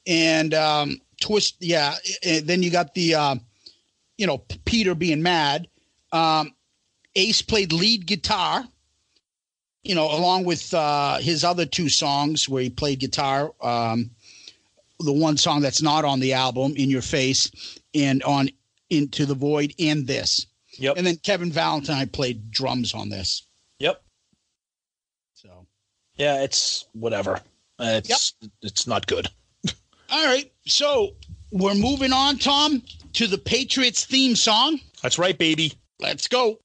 and 0.08 0.54
um, 0.54 1.02
Twist, 1.22 1.56
yeah, 1.60 1.96
and 2.24 2.46
then 2.48 2.62
you 2.64 2.70
got 2.70 2.94
the, 2.94 3.16
uh, 3.16 3.36
you 4.18 4.28
know, 4.28 4.38
Peter 4.66 4.96
being 4.96 5.22
mad. 5.22 5.68
Um, 6.12 6.54
Ace 7.16 7.42
played 7.42 7.72
lead 7.74 8.06
guitar, 8.06 8.66
you 9.84 9.96
know, 9.96 10.06
along 10.16 10.44
with 10.46 10.74
uh, 10.74 11.18
his 11.18 11.44
other 11.44 11.66
two 11.66 11.90
songs 11.90 12.48
where 12.48 12.64
he 12.64 12.70
played 12.70 13.00
guitar. 13.00 13.52
Um, 13.62 14.12
the 15.00 15.14
one 15.14 15.38
song 15.38 15.62
that's 15.62 15.82
not 15.82 16.06
on 16.06 16.20
the 16.20 16.34
album, 16.34 16.74
In 16.78 16.90
Your 16.90 17.02
Face, 17.02 17.52
and 17.94 18.24
on 18.24 18.50
Into 18.98 19.26
the 19.26 19.36
Void, 19.36 19.74
and 19.80 20.08
this. 20.08 20.48
Yep. 20.78 20.98
And 20.98 21.06
then 21.06 21.18
Kevin 21.18 21.52
Valentine 21.52 22.08
played 22.10 22.52
drums 22.52 22.94
on 22.94 23.10
this. 23.10 23.46
Yep. 23.80 24.02
So. 25.34 25.68
Yeah. 26.16 26.44
It's 26.44 26.86
whatever. 26.94 27.40
It's 27.80 28.34
it's 28.62 28.88
not 28.88 29.08
good. 29.08 29.28
All 30.10 30.26
right. 30.26 30.52
So 30.66 31.16
we're 31.52 31.76
moving 31.76 32.14
on, 32.14 32.38
Tom, 32.38 32.82
to 33.14 33.28
the 33.28 33.38
Patriots 33.38 34.06
theme 34.06 34.36
song. 34.36 34.80
That's 35.02 35.20
right, 35.20 35.38
baby. 35.38 35.74
Let's 36.00 36.28
go. 36.28 36.60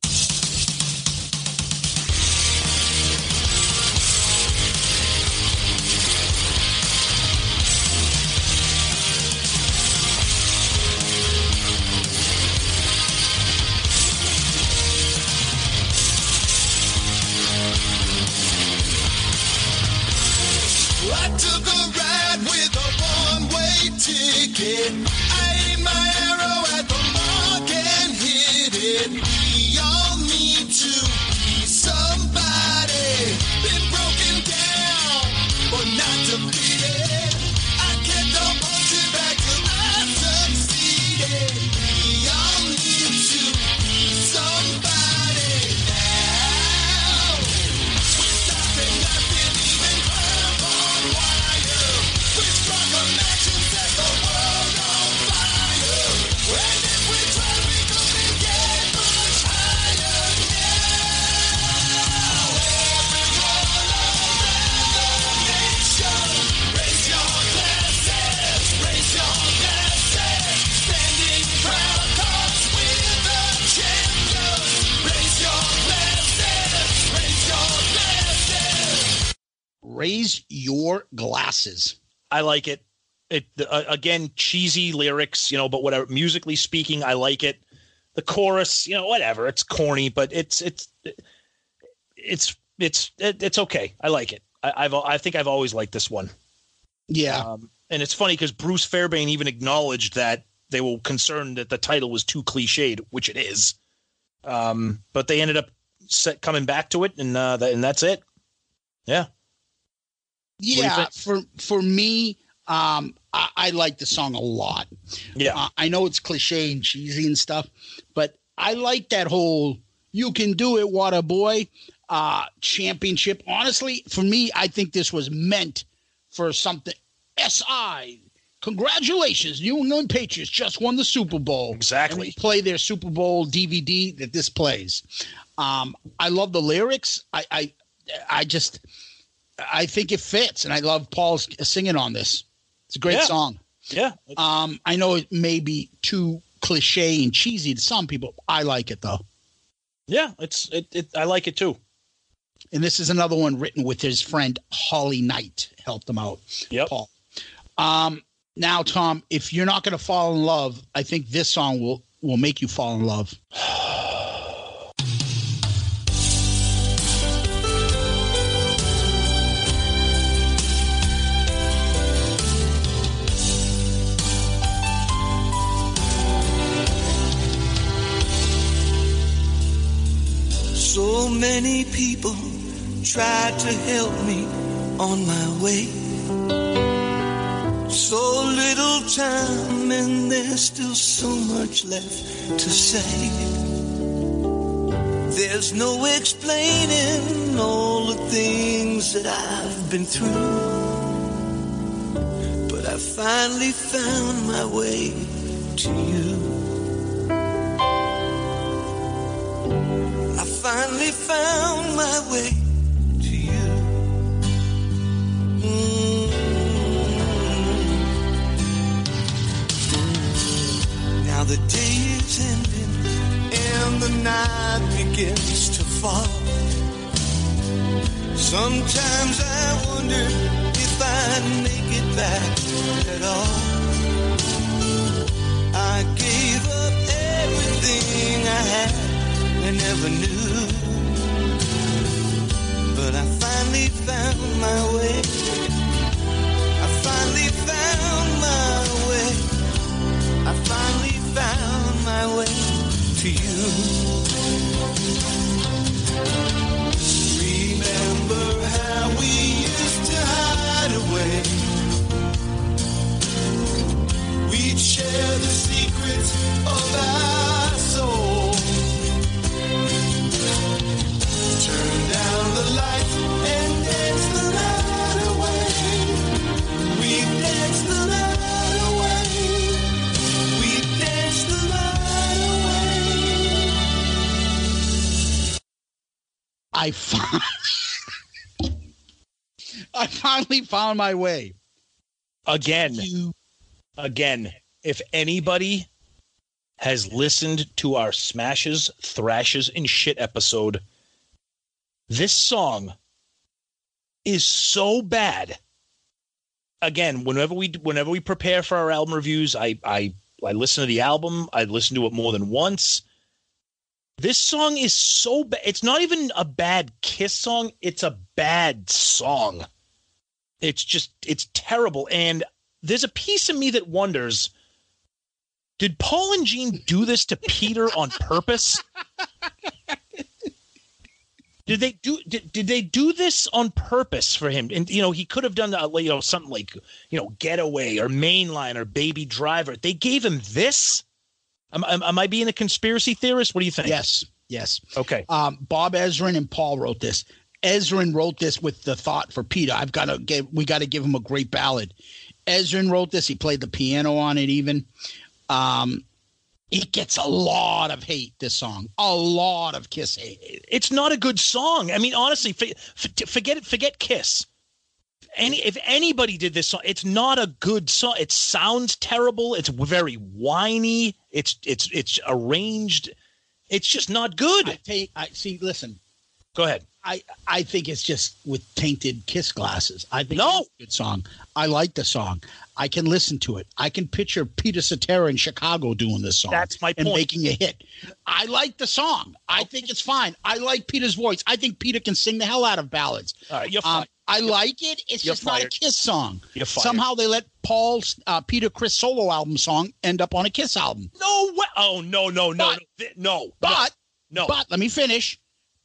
Raise 79.99 80.44
your 80.49 81.07
glasses. 81.14 81.99
I 82.30 82.42
like 82.42 82.68
it. 82.68 82.84
It 83.30 83.44
uh, 83.68 83.84
again 83.88 84.30
cheesy 84.36 84.92
lyrics, 84.92 85.51
you 85.51 85.59
know, 85.59 85.68
but 85.68 85.82
whatever. 85.82 86.07
Musically 86.07 86.57
speaking, 86.57 87.03
I 87.05 87.12
like 87.14 87.42
it. 87.42 87.59
The 88.14 88.22
chorus, 88.22 88.86
you 88.86 88.94
know, 88.94 89.07
whatever. 89.07 89.46
It's 89.46 89.62
corny, 89.62 90.09
but 90.09 90.32
it's 90.32 90.62
it's 90.62 90.88
it's 92.16 92.57
it's 92.78 93.12
it's 93.18 93.59
okay. 93.59 93.94
I 94.01 94.09
like 94.09 94.32
it. 94.32 94.42
I, 94.62 94.72
I've 94.76 94.94
I 94.94 95.18
think 95.18 95.36
I've 95.36 95.49
always 95.49 95.74
liked 95.74 95.92
this 95.92 96.11
one. 96.11 96.30
Yeah. 97.09 97.38
Um, 97.38 97.70
and 97.90 98.03
it's 98.03 98.14
funny 98.14 98.34
because 98.34 98.53
Bruce 98.53 98.84
Fairbairn 98.84 99.28
even 99.28 99.46
acknowledged 99.46 100.14
that 100.14 100.44
they 100.70 100.80
were 100.80 100.99
concerned 100.99 101.57
that 101.59 101.70
the 101.70 101.78
title 101.78 102.11
was 102.11 102.24
too 102.24 102.42
cliched, 102.42 103.01
which 103.11 103.28
it 103.28 103.36
is. 103.36 103.74
Um, 104.44 105.03
but 105.12 105.26
they 105.26 105.40
ended 105.40 105.57
up 105.57 105.70
set, 106.07 106.40
coming 106.42 106.64
back 106.64 106.90
to 106.90 107.05
it, 107.05 107.18
and 107.18 107.36
uh, 107.36 107.57
that, 107.57 107.72
and 107.72 107.82
that's 107.82 108.03
it. 108.03 108.22
Yeah. 109.07 109.26
Yeah. 110.59 111.06
For 111.12 111.40
for 111.59 111.82
me, 111.82 112.36
um, 112.66 113.14
I, 113.32 113.48
I 113.56 113.70
like 113.70 113.98
the 113.98 114.06
song 114.06 114.34
a 114.34 114.40
lot. 114.40 114.86
Yeah. 115.34 115.52
Uh, 115.56 115.68
I 115.76 115.88
know 115.88 116.06
it's 116.06 116.20
cliche 116.20 116.72
and 116.72 116.82
cheesy 116.82 117.26
and 117.26 117.38
stuff, 117.38 117.68
but 118.14 118.36
I 118.56 118.74
like 118.74 119.09
that 119.11 119.26
whole 119.26 119.78
"you 120.12 120.32
can 120.32 120.52
do 120.52 120.78
it, 120.78 120.90
water 120.90 121.22
boy" 121.22 121.68
uh, 122.09 122.46
championship. 122.61 123.42
Honestly, 123.46 124.02
for 124.09 124.22
me, 124.22 124.50
I 124.54 124.68
think 124.68 124.92
this 124.92 125.12
was 125.12 125.30
meant 125.30 125.84
for 126.30 126.52
something. 126.52 126.94
Si, 127.46 128.22
congratulations, 128.62 129.61
New 129.61 129.78
England 129.78 130.11
Patriots 130.11 130.50
just 130.50 130.80
won 130.80 130.96
the 130.96 131.04
Super 131.04 131.38
Bowl. 131.38 131.74
Exactly. 131.74 132.32
Play 132.36 132.61
their 132.61 132.78
Super 132.78 133.11
Bowl 133.11 133.46
DVD 133.46 134.16
that 134.18 134.32
this 134.32 134.48
plays. 134.48 135.02
Um, 135.56 135.94
I 136.18 136.28
love 136.28 136.52
the 136.52 136.61
lyrics. 136.61 137.22
I, 137.32 137.44
I, 137.50 137.72
I 138.30 138.44
just, 138.44 138.80
I 139.59 139.86
think 139.86 140.12
it 140.12 140.20
fits, 140.20 140.64
and 140.64 140.72
I 140.72 140.80
love 140.80 141.11
Paul's 141.11 141.48
singing 141.66 141.96
on 141.96 142.12
this. 142.12 142.44
It's 142.86 142.96
a 142.96 143.00
great 143.00 143.14
Yeah. 143.14 143.24
song. 143.24 143.59
Yeah. 143.90 144.12
Um, 144.36 144.80
I 144.84 144.96
know 144.96 145.14
it 145.14 145.30
may 145.32 145.61
be 145.61 145.90
too 146.02 146.42
cliche 146.61 147.22
and 147.22 147.32
cheesy 147.32 147.74
to 147.74 147.80
some 147.80 148.06
people. 148.06 148.34
I 148.48 148.62
like 148.62 148.90
it 148.90 149.00
though. 149.00 149.20
Yeah. 150.06 150.32
It's 150.38 150.68
it, 150.70 150.86
it. 150.92 151.09
I 151.16 151.24
like 151.24 151.46
it 151.46 151.56
too. 151.56 151.76
And 152.72 152.82
this 152.84 153.00
is 153.00 153.09
another 153.11 153.36
one 153.36 153.59
written 153.59 153.84
with 153.84 154.00
his 154.02 154.20
friend 154.20 154.59
Holly 154.72 155.22
Knight. 155.22 155.70
Helped 155.84 156.09
him 156.09 156.18
out. 156.18 156.38
Yep. 156.70 156.88
Paul. 156.88 157.11
Um, 157.78 158.22
now, 158.56 158.82
Tom, 158.82 159.22
if 159.30 159.52
you're 159.52 159.66
not 159.66 159.84
going 159.84 159.96
to 159.96 160.04
fall 160.04 160.34
in 160.34 160.42
love, 160.42 160.82
I 160.94 161.02
think 161.02 161.28
this 161.28 161.48
song 161.48 161.80
will 161.80 162.02
will 162.20 162.36
make 162.36 162.61
you 162.61 162.68
fall 162.68 162.94
in 162.96 163.04
love. 163.04 163.34
tried 183.49 183.59
to 183.61 183.72
help 183.72 184.12
me 184.26 184.44
on 184.99 185.26
my 185.26 185.62
way. 185.62 185.84
So 187.88 188.20
little 188.44 189.01
time, 189.09 189.90
and 189.90 190.30
there's 190.30 190.64
still 190.64 190.94
so 190.94 191.28
much 191.55 191.84
left 191.84 192.59
to 192.59 192.70
say. 192.70 193.30
There's 195.38 195.72
no 195.72 196.05
explaining 196.05 197.59
all 197.59 198.07
the 198.07 198.18
things 198.30 199.12
that 199.14 199.26
I've 199.26 199.90
been 199.90 200.05
through. 200.05 200.28
But 202.68 202.86
I 202.86 202.96
finally 202.99 203.72
found 203.72 204.46
my 204.46 204.64
way 204.66 205.14
to 205.76 205.90
you. 206.12 206.28
I 210.38 210.44
finally 210.44 211.12
found 211.12 211.96
my 211.96 212.32
way 212.32 212.67
night 224.28 224.82
begins 224.96 225.62
to 225.76 225.82
fall. 226.00 226.32
Sometimes 228.52 229.36
I 229.62 229.66
wonder 229.88 230.24
if 230.84 230.94
I'd 231.20 231.46
make 231.66 231.90
it 232.00 232.08
back 232.22 232.54
at 233.14 233.22
all. 233.34 233.58
I 235.94 235.96
gave 236.24 236.62
up 236.84 236.94
everything 237.42 238.36
I 238.60 238.62
had 238.74 238.94
and 239.66 239.74
never 239.86 240.10
knew. 240.22 240.56
But 242.98 243.12
I 243.22 243.24
finally 243.44 243.88
found 244.06 244.40
my 244.66 244.80
way. 244.96 245.18
I 246.84 246.88
finally 247.06 247.50
found 247.68 248.28
my 248.48 248.74
way. 249.08 249.30
I 250.50 250.52
finally 250.72 251.18
found 251.36 251.94
my 252.10 252.24
way 252.38 252.52
to 253.20 253.28
you. 253.28 254.17
I 286.78 286.92
found. 286.92 287.42
I 289.94 290.06
finally 290.06 290.60
found 290.60 290.96
my 290.96 291.12
way. 291.12 291.54
Again, 292.46 292.94
You 292.94 293.32
again, 293.96 294.52
if 294.84 295.02
anybody 295.12 295.88
has 296.76 297.12
listened 297.12 297.76
to 297.78 297.96
our 297.96 298.12
smashes, 298.12 298.90
thrashes, 299.02 299.68
and 299.74 299.90
shit 299.90 300.20
episode, 300.20 300.80
this 302.08 302.32
song 302.32 302.94
is 304.24 304.44
so 304.44 305.02
bad. 305.02 305.58
Again, 306.80 307.24
whenever 307.24 307.54
we 307.54 307.72
whenever 307.82 308.10
we 308.10 308.20
prepare 308.20 308.62
for 308.62 308.76
our 308.76 308.92
album 308.92 309.14
reviews, 309.14 309.56
I 309.56 309.80
I 309.82 310.14
I 310.46 310.52
listen 310.52 310.82
to 310.82 310.86
the 310.86 311.00
album. 311.00 311.48
I 311.52 311.64
listen 311.64 311.96
to 311.96 312.06
it 312.06 312.12
more 312.12 312.30
than 312.30 312.50
once. 312.50 313.02
This 314.18 314.36
song 314.36 314.76
is 314.76 314.92
so 314.92 315.44
bad. 315.44 315.60
It's 315.64 315.84
not 315.84 316.00
even 316.00 316.32
a 316.34 316.44
bad 316.44 316.90
Kiss 317.02 317.32
song. 317.32 317.70
It's 317.80 318.02
a 318.02 318.18
bad 318.34 318.90
song. 318.90 319.64
It's 320.60 320.84
just 320.84 321.12
it's 321.24 321.48
terrible. 321.54 322.08
And 322.10 322.42
there's 322.82 323.04
a 323.04 323.08
piece 323.08 323.48
of 323.48 323.56
me 323.56 323.70
that 323.70 323.86
wonders 323.86 324.50
did 325.78 326.00
Paul 326.00 326.32
and 326.32 326.44
Gene 326.44 326.82
do 326.86 327.04
this 327.04 327.24
to 327.26 327.36
Peter 327.36 327.86
on 327.96 328.10
purpose? 328.10 328.82
Did 331.66 331.80
they 331.80 331.92
do 331.92 332.18
did, 332.26 332.50
did 332.50 332.66
they 332.66 332.80
do 332.80 333.12
this 333.12 333.46
on 333.52 333.70
purpose 333.70 334.34
for 334.34 334.48
him? 334.48 334.70
And 334.72 334.88
you 334.88 335.02
know, 335.02 335.12
he 335.12 335.26
could 335.26 335.44
have 335.44 335.54
done 335.54 335.74
uh, 335.74 335.88
you 335.98 336.08
know 336.08 336.20
something 336.20 336.50
like, 336.50 336.74
you 337.10 337.18
know, 337.18 337.28
Getaway 337.38 337.98
or 337.98 338.08
Mainline 338.08 338.76
or 338.76 338.86
Baby 338.86 339.26
Driver. 339.26 339.76
They 339.76 339.92
gave 339.92 340.24
him 340.24 340.40
this? 340.50 341.04
Am, 341.72 341.84
am, 341.84 342.02
am 342.02 342.18
I 342.18 342.26
being 342.26 342.48
a 342.48 342.52
conspiracy 342.52 343.14
theorist? 343.14 343.54
What 343.54 343.60
do 343.60 343.66
you 343.66 343.72
think? 343.72 343.88
yes, 343.88 344.24
yes. 344.48 344.80
Okay. 344.96 345.24
Um, 345.28 345.58
Bob 345.60 345.94
Ezrin 345.94 346.36
and 346.36 346.50
Paul 346.50 346.78
wrote 346.78 347.00
this. 347.00 347.24
Ezrin 347.62 348.14
wrote 348.14 348.38
this 348.38 348.62
with 348.62 348.82
the 348.84 348.96
thought 348.96 349.32
for 349.32 349.42
Peter. 349.42 349.72
I've 349.74 349.92
got 349.92 350.06
to 350.06 350.18
give. 350.18 350.46
We 350.52 350.64
got 350.64 350.80
to 350.80 350.86
give 350.86 351.04
him 351.04 351.14
a 351.14 351.20
great 351.20 351.50
ballad. 351.50 351.92
Ezrin 352.46 352.90
wrote 352.90 353.10
this. 353.10 353.26
He 353.26 353.34
played 353.34 353.60
the 353.60 353.68
piano 353.68 354.16
on 354.16 354.38
it. 354.38 354.48
Even. 354.48 354.86
Um, 355.48 356.04
it 356.70 356.92
gets 356.92 357.16
a 357.16 357.26
lot 357.26 357.90
of 357.90 358.02
hate. 358.02 358.34
This 358.38 358.54
song, 358.54 358.88
a 358.98 359.14
lot 359.14 359.74
of 359.74 359.90
Kiss 359.90 360.16
hate. 360.16 360.64
it's 360.68 360.90
not 360.90 361.12
a 361.12 361.16
good 361.16 361.38
song. 361.38 361.90
I 361.90 361.98
mean, 361.98 362.14
honestly, 362.14 362.52
for, 362.52 362.66
for, 362.94 363.08
forget 363.26 363.56
it. 363.56 363.64
Forget 363.64 363.98
Kiss. 363.98 364.46
Any 365.36 365.58
if 365.58 365.76
anybody 365.84 366.36
did 366.36 366.54
this 366.54 366.68
song, 366.68 366.80
it's 366.84 367.04
not 367.04 367.38
a 367.38 367.46
good 367.60 367.88
song. 367.90 368.14
It 368.18 368.32
sounds 368.32 368.96
terrible. 368.96 369.54
It's 369.54 369.68
very 369.68 370.14
whiny. 370.14 371.16
It's 371.30 371.58
it's 371.64 371.88
it's 371.92 372.18
arranged. 372.26 373.10
It's 373.68 373.86
just 373.86 374.08
not 374.10 374.36
good. 374.36 374.68
I 374.68 374.78
take. 374.82 375.10
I 375.14 375.26
see. 375.26 375.58
Listen, 375.60 376.00
Go 376.58 376.64
ahead. 376.64 376.84
I 377.09 377.22
I 377.46 377.62
think 377.62 377.88
it's 377.88 378.02
just 378.02 378.36
with 378.44 378.62
tainted 378.74 379.22
Kiss 379.26 379.50
glasses. 379.52 380.06
I 380.12 380.24
think 380.24 380.38
No. 380.38 380.61
it's 380.61 380.68
a 380.68 380.82
good 380.84 380.92
song. 380.92 381.26
I 381.56 381.64
like 381.66 381.94
the 381.94 382.04
song. 382.04 382.42
I 382.76 382.86
can 382.88 383.06
listen 383.06 383.38
to 383.40 383.56
it. 383.56 383.66
I 383.78 383.88
can 383.90 384.06
picture 384.06 384.44
Peter 384.44 384.82
Cetera 384.82 385.28
in 385.30 385.36
Chicago 385.36 385.94
doing 385.94 386.20
this 386.22 386.38
song. 386.38 386.50
That's 386.52 386.80
my 386.82 386.92
and 386.98 387.06
point. 387.06 387.16
making 387.18 387.46
a 387.46 387.52
hit. 387.52 387.82
I 388.26 388.44
like 388.44 388.76
the 388.78 388.86
song. 388.86 389.34
I 389.48 389.64
think 389.64 389.88
it's 389.90 390.00
fine. 390.02 390.36
I 390.44 390.59
like 390.59 390.86
Peter's 390.86 391.14
voice. 391.14 391.42
I 391.46 391.56
think 391.56 391.78
Peter 391.78 391.98
can 391.98 392.14
sing 392.14 392.36
the 392.38 392.44
hell 392.46 392.64
out 392.64 392.78
of 392.78 392.90
ballads. 392.90 393.34
All 393.50 393.59
right, 393.61 393.70
you're 393.70 393.82
Um, 393.84 394.00
fine. 394.02 394.06
I 394.30 394.40
like 394.40 394.82
it. 394.82 395.00
It's 395.09 395.24
You're 395.24 395.32
just 395.34 395.46
not 395.46 395.64
a. 395.64 395.68
Kiss 395.68 395.96
song. 395.96 396.42
You're 396.52 396.66
fired. 396.66 396.82
Somehow 396.82 397.14
they 397.14 397.26
let 397.26 397.46
Paul's 397.62 398.20
uh, 398.26 398.42
Peter 398.42 398.68
Criss 398.68 398.92
solo 398.94 399.32
album 399.32 399.56
song 399.56 399.90
end 400.02 400.20
up 400.20 400.34
on 400.34 400.44
a 400.44 400.50
Kiss 400.50 400.76
album. 400.76 401.11
no 401.18 401.52
way. 401.56 401.66
Oh 401.76 402.02
no 402.02 402.28
no 402.28 402.52
no 402.52 402.76
But- 402.76 402.82
no 402.98 403.06
no 403.16 403.52
But 403.61 403.94
no. 404.30 404.46
but 404.46 404.70
let 404.70 404.78
me 404.78 404.88
finish. 404.90 405.38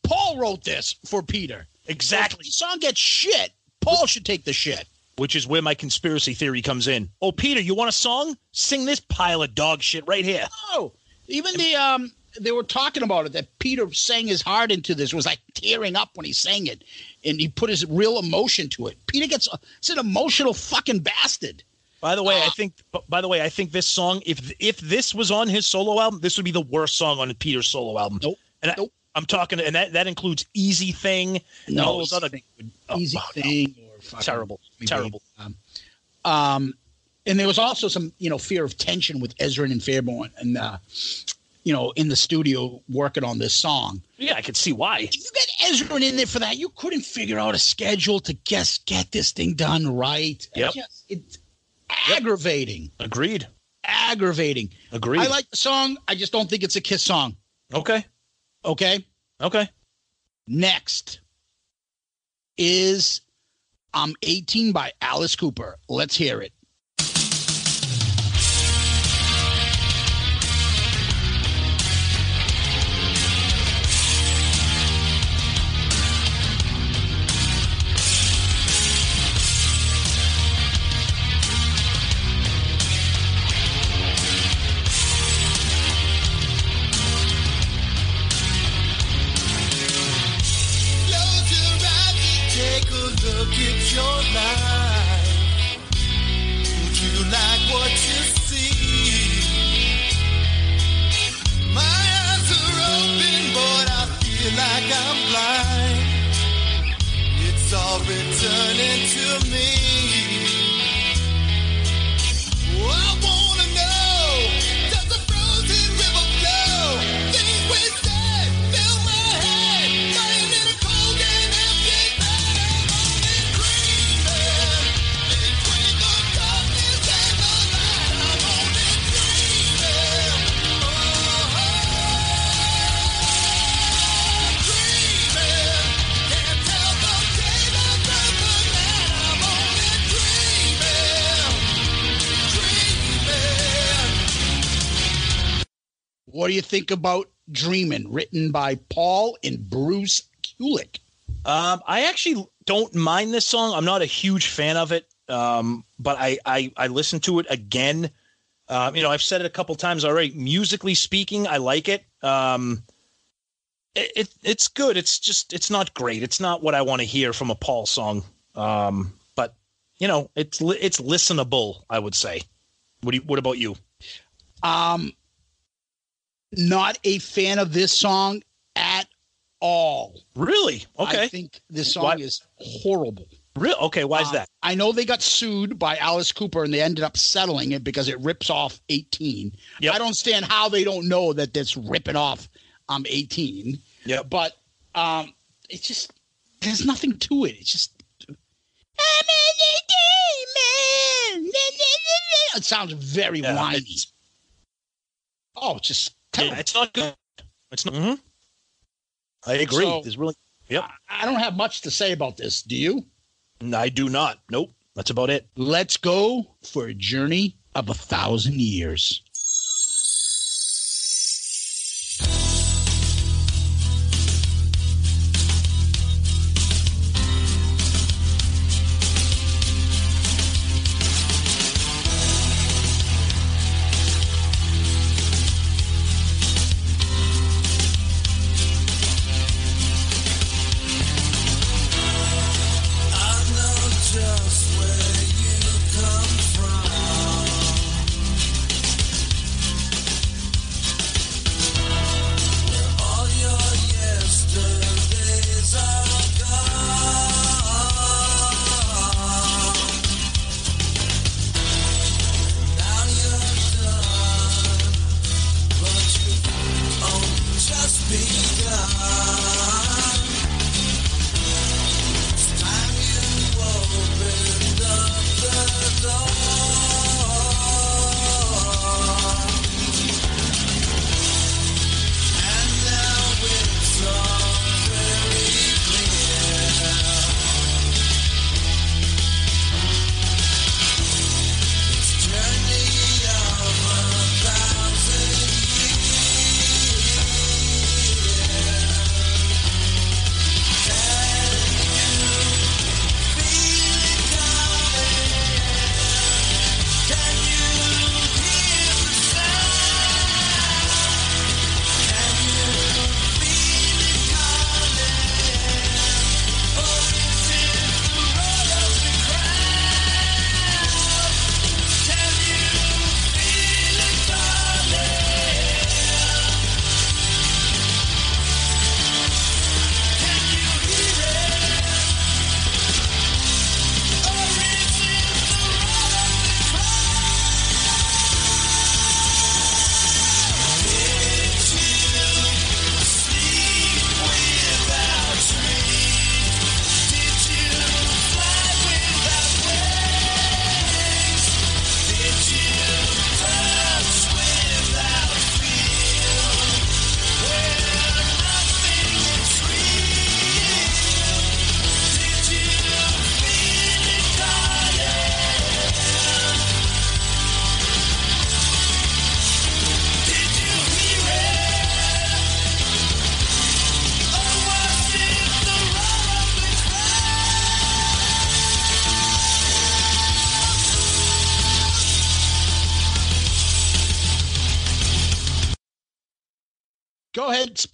Paul 0.03 0.37
wrote 0.37 0.63
this 0.63 0.95
for 1.05 1.21
Peter. 1.23 1.67
exactly. 1.87 2.39
If 2.41 2.45
the 2.47 2.51
song 2.51 2.79
gets 2.79 2.99
shit. 2.99 3.51
Paul 3.81 4.05
should 4.05 4.25
take 4.25 4.45
the 4.45 4.53
shit. 4.53 4.85
Which 5.17 5.35
is 5.35 5.45
where 5.45 5.61
my 5.61 5.73
conspiracy 5.75 6.33
theory 6.33 6.61
comes 6.61 6.87
in. 6.87 7.09
Oh, 7.21 7.31
Peter, 7.31 7.59
you 7.61 7.75
want 7.75 7.89
a 7.89 7.93
song? 7.93 8.35
Sing 8.51 8.85
this 8.85 8.99
pile 8.99 9.43
of 9.43 9.53
dog 9.53 9.81
shit 9.83 10.03
right 10.07 10.23
here. 10.25 10.47
Oh, 10.71 10.91
even 11.27 11.53
the 11.55 11.75
um, 11.75 12.11
they 12.39 12.51
were 12.51 12.63
talking 12.63 13.03
about 13.03 13.25
it 13.27 13.33
that 13.33 13.47
Peter 13.59 13.93
sang 13.93 14.25
his 14.25 14.41
heart 14.41 14.71
into 14.71 14.95
this 14.95 15.13
was 15.13 15.25
like 15.27 15.39
tearing 15.53 15.95
up 15.95 16.09
when 16.15 16.25
he 16.25 16.33
sang 16.33 16.65
it, 16.67 16.83
and 17.23 17.39
he 17.39 17.47
put 17.47 17.69
his 17.69 17.85
real 17.85 18.17
emotion 18.17 18.69
to 18.69 18.87
it. 18.87 18.97
Peter 19.05 19.27
gets 19.27 19.47
it's 19.77 19.89
an 19.89 19.99
emotional 19.99 20.53
fucking 20.53 20.99
bastard. 20.99 21.63
By 22.01 22.15
the 22.15 22.23
way, 22.23 22.41
I 22.41 22.47
Uh, 22.47 22.51
think. 22.51 22.73
By 23.07 23.21
the 23.21 23.27
way, 23.27 23.41
I 23.43 23.49
think 23.49 23.71
this 23.71 23.87
song, 23.87 24.23
if 24.25 24.51
if 24.59 24.79
this 24.79 25.13
was 25.13 25.29
on 25.29 25.47
his 25.47 25.67
solo 25.67 26.01
album, 26.01 26.21
this 26.21 26.37
would 26.37 26.43
be 26.45 26.51
the 26.51 26.61
worst 26.61 26.95
song 26.97 27.19
on 27.19 27.31
Peter's 27.35 27.67
solo 27.67 27.99
album. 27.99 28.19
Nope. 28.23 28.39
And 28.63 28.71
I, 28.71 28.75
Nope. 28.77 28.91
I'm 29.15 29.25
talking, 29.25 29.59
and 29.59 29.75
that 29.75 29.93
that 29.93 30.07
includes 30.07 30.45
Easy 30.53 30.91
Thing. 30.91 31.41
and 31.67 31.79
all 31.79 31.97
those 31.99 32.13
other 32.13 32.29
Oh, 32.89 32.97
easy 32.97 33.17
no. 33.17 33.41
thing 33.41 33.75
or 34.11 34.21
Terrible, 34.21 34.59
terrible. 34.85 35.21
Um, 35.39 35.55
um, 36.25 36.73
and 37.25 37.39
there 37.39 37.47
was 37.47 37.57
also 37.59 37.87
some 37.87 38.11
you 38.19 38.29
know 38.29 38.37
fear 38.37 38.63
of 38.63 38.77
tension 38.77 39.19
with 39.19 39.37
Ezrin 39.37 39.71
and 39.71 39.81
Fairbairn, 39.83 40.31
and 40.37 40.57
uh, 40.57 40.77
you 41.63 41.71
know 41.73 41.91
in 41.95 42.09
the 42.09 42.15
studio 42.15 42.81
working 42.89 43.23
on 43.23 43.37
this 43.39 43.53
song. 43.53 44.01
Yeah, 44.17 44.33
I 44.35 44.41
could 44.41 44.57
see 44.57 44.73
why. 44.73 44.99
If 44.99 45.15
you 45.15 45.29
got 45.33 45.71
Ezrin 45.71 46.01
in 46.01 46.15
there 46.17 46.25
for 46.25 46.39
that, 46.39 46.57
you 46.57 46.69
couldn't 46.69 47.01
figure 47.05 47.39
out 47.39 47.55
a 47.55 47.59
schedule 47.59 48.19
to 48.21 48.33
guess 48.33 48.79
get 48.79 49.11
this 49.11 49.31
thing 49.31 49.53
done 49.53 49.95
right. 49.95 50.45
Yep. 50.55 50.73
Just- 50.73 51.05
it's 51.09 51.37
aggravating. 52.09 52.91
Agreed. 52.99 53.47
Aggravating. 53.83 54.69
Agreed. 54.91 55.21
I 55.21 55.27
like 55.27 55.49
the 55.49 55.57
song. 55.57 55.97
I 56.07 56.15
just 56.15 56.31
don't 56.31 56.49
think 56.49 56.63
it's 56.63 56.75
a 56.75 56.81
Kiss 56.81 57.03
song. 57.03 57.35
Okay. 57.73 58.05
Okay. 58.65 59.05
Okay. 59.41 59.69
Next 60.47 61.21
is 62.57 63.21
I'm 63.93 64.13
18 64.23 64.71
by 64.71 64.91
Alice 65.01 65.35
Cooper. 65.35 65.77
Let's 65.89 66.15
hear 66.15 66.41
it. 66.41 66.53
Think 146.63 146.91
about 146.91 147.29
Dreamin', 147.51 148.11
written 148.11 148.51
by 148.51 148.75
Paul 148.89 149.37
and 149.43 149.69
Bruce 149.69 150.23
Kulick? 150.41 150.99
Um, 151.45 151.81
I 151.87 152.05
actually 152.05 152.45
don't 152.65 152.95
mind 152.95 153.33
this 153.33 153.45
song. 153.45 153.73
I'm 153.73 153.85
not 153.85 154.01
a 154.01 154.05
huge 154.05 154.47
fan 154.47 154.77
of 154.77 154.91
it, 154.91 155.07
um, 155.27 155.83
but 155.99 156.17
I, 156.19 156.37
I 156.45 156.71
I 156.77 156.87
listened 156.87 157.23
to 157.23 157.39
it 157.39 157.47
again. 157.49 158.09
Um, 158.69 158.95
you 158.95 159.03
know, 159.03 159.11
I've 159.11 159.21
said 159.21 159.41
it 159.41 159.45
a 159.45 159.49
couple 159.49 159.75
times 159.75 160.05
already. 160.05 160.31
Musically 160.31 160.95
speaking, 160.95 161.47
I 161.47 161.57
like 161.57 161.89
it. 161.89 162.05
Um, 162.21 162.83
it, 163.93 164.11
it 164.15 164.33
it's 164.43 164.67
good. 164.67 164.95
It's 164.95 165.19
just 165.19 165.51
it's 165.53 165.69
not 165.69 165.93
great. 165.93 166.23
It's 166.23 166.39
not 166.39 166.63
what 166.63 166.75
I 166.75 166.81
want 166.81 167.01
to 167.01 167.05
hear 167.05 167.33
from 167.33 167.51
a 167.51 167.55
Paul 167.55 167.85
song. 167.85 168.23
Um, 168.55 169.13
but 169.35 169.53
you 169.99 170.07
know, 170.07 170.29
it's 170.35 170.61
it's 170.61 171.01
listenable. 171.01 171.83
I 171.89 171.99
would 171.99 172.15
say. 172.15 172.41
What 173.01 173.11
do 173.11 173.17
you, 173.17 173.23
What 173.23 173.39
about 173.39 173.57
you? 173.57 173.75
Um, 174.63 175.11
not 176.57 176.97
a 177.03 177.19
fan 177.19 177.59
of 177.59 177.73
this 177.73 177.91
song 177.91 178.41
at 178.75 179.07
all. 179.59 180.21
Really? 180.35 180.85
Okay. 180.99 181.23
I 181.23 181.27
think 181.27 181.59
this 181.69 181.93
song 181.93 182.03
Why- 182.03 182.15
is 182.15 182.41
horrible. 182.57 183.27
Real? 183.55 183.75
Okay. 183.81 184.03
Why 184.03 184.21
is 184.21 184.27
Uh, 184.29 184.33
that? 184.33 184.49
I 184.63 184.73
know 184.73 184.91
they 184.91 185.05
got 185.05 185.21
sued 185.21 185.77
by 185.77 185.95
Alice 185.97 186.31
Cooper 186.31 186.63
and 186.63 186.73
they 186.73 186.81
ended 186.81 187.03
up 187.03 187.15
settling 187.17 187.71
it 187.71 187.83
because 187.83 188.07
it 188.07 188.19
rips 188.21 188.49
off 188.49 188.81
18. 188.89 189.55
Yep. 189.79 189.93
I 189.93 189.97
don't 189.99 190.07
understand 190.07 190.45
how 190.45 190.69
they 190.69 190.83
don't 190.83 191.07
know 191.07 191.33
that 191.33 191.53
that's 191.53 191.77
ripping 191.77 192.15
off 192.15 192.49
um 192.89 193.05
18. 193.07 193.79
Yeah. 194.05 194.23
But 194.23 194.53
um 194.95 195.33
it's 195.69 195.87
just 195.87 196.11
there's 196.61 196.83
nothing 196.85 197.17
to 197.19 197.45
it. 197.45 197.55
It's 197.59 197.71
just 197.71 197.91
it 202.55 202.63
sounds 202.63 202.93
very 202.93 203.39
Yeah, 203.41 203.55
whiny. 203.55 203.77
it's- 203.77 204.07
Oh, 205.55 205.77
just 205.79 206.13
terrible. 206.33 206.55
Yeah, 206.55 206.59
it's 206.59 206.73
not 206.73 206.93
good. 206.93 207.15
It's 207.71 207.85
not. 207.85 207.95
Mm-hmm. 207.95 208.13
I 209.49 209.53
agree. 209.55 209.85
So- 209.85 210.01
There's 210.01 210.17
really. 210.17 210.35
Yep. 210.69 210.85
I 211.09 211.25
don't 211.25 211.39
have 211.39 211.55
much 211.57 211.81
to 211.81 211.91
say 211.91 212.11
about 212.13 212.37
this. 212.37 212.61
Do 212.61 212.75
you? 212.75 213.05
I 213.73 213.89
do 213.89 214.09
not. 214.09 214.39
Nope. 214.49 214.71
That's 214.95 215.09
about 215.09 215.29
it. 215.29 215.47
Let's 215.55 215.97
go 215.97 216.55
for 216.63 216.85
a 216.87 216.93
journey 216.93 217.57
of 217.75 217.89
a 217.89 217.93
thousand 217.93 218.59
years. 218.61 219.22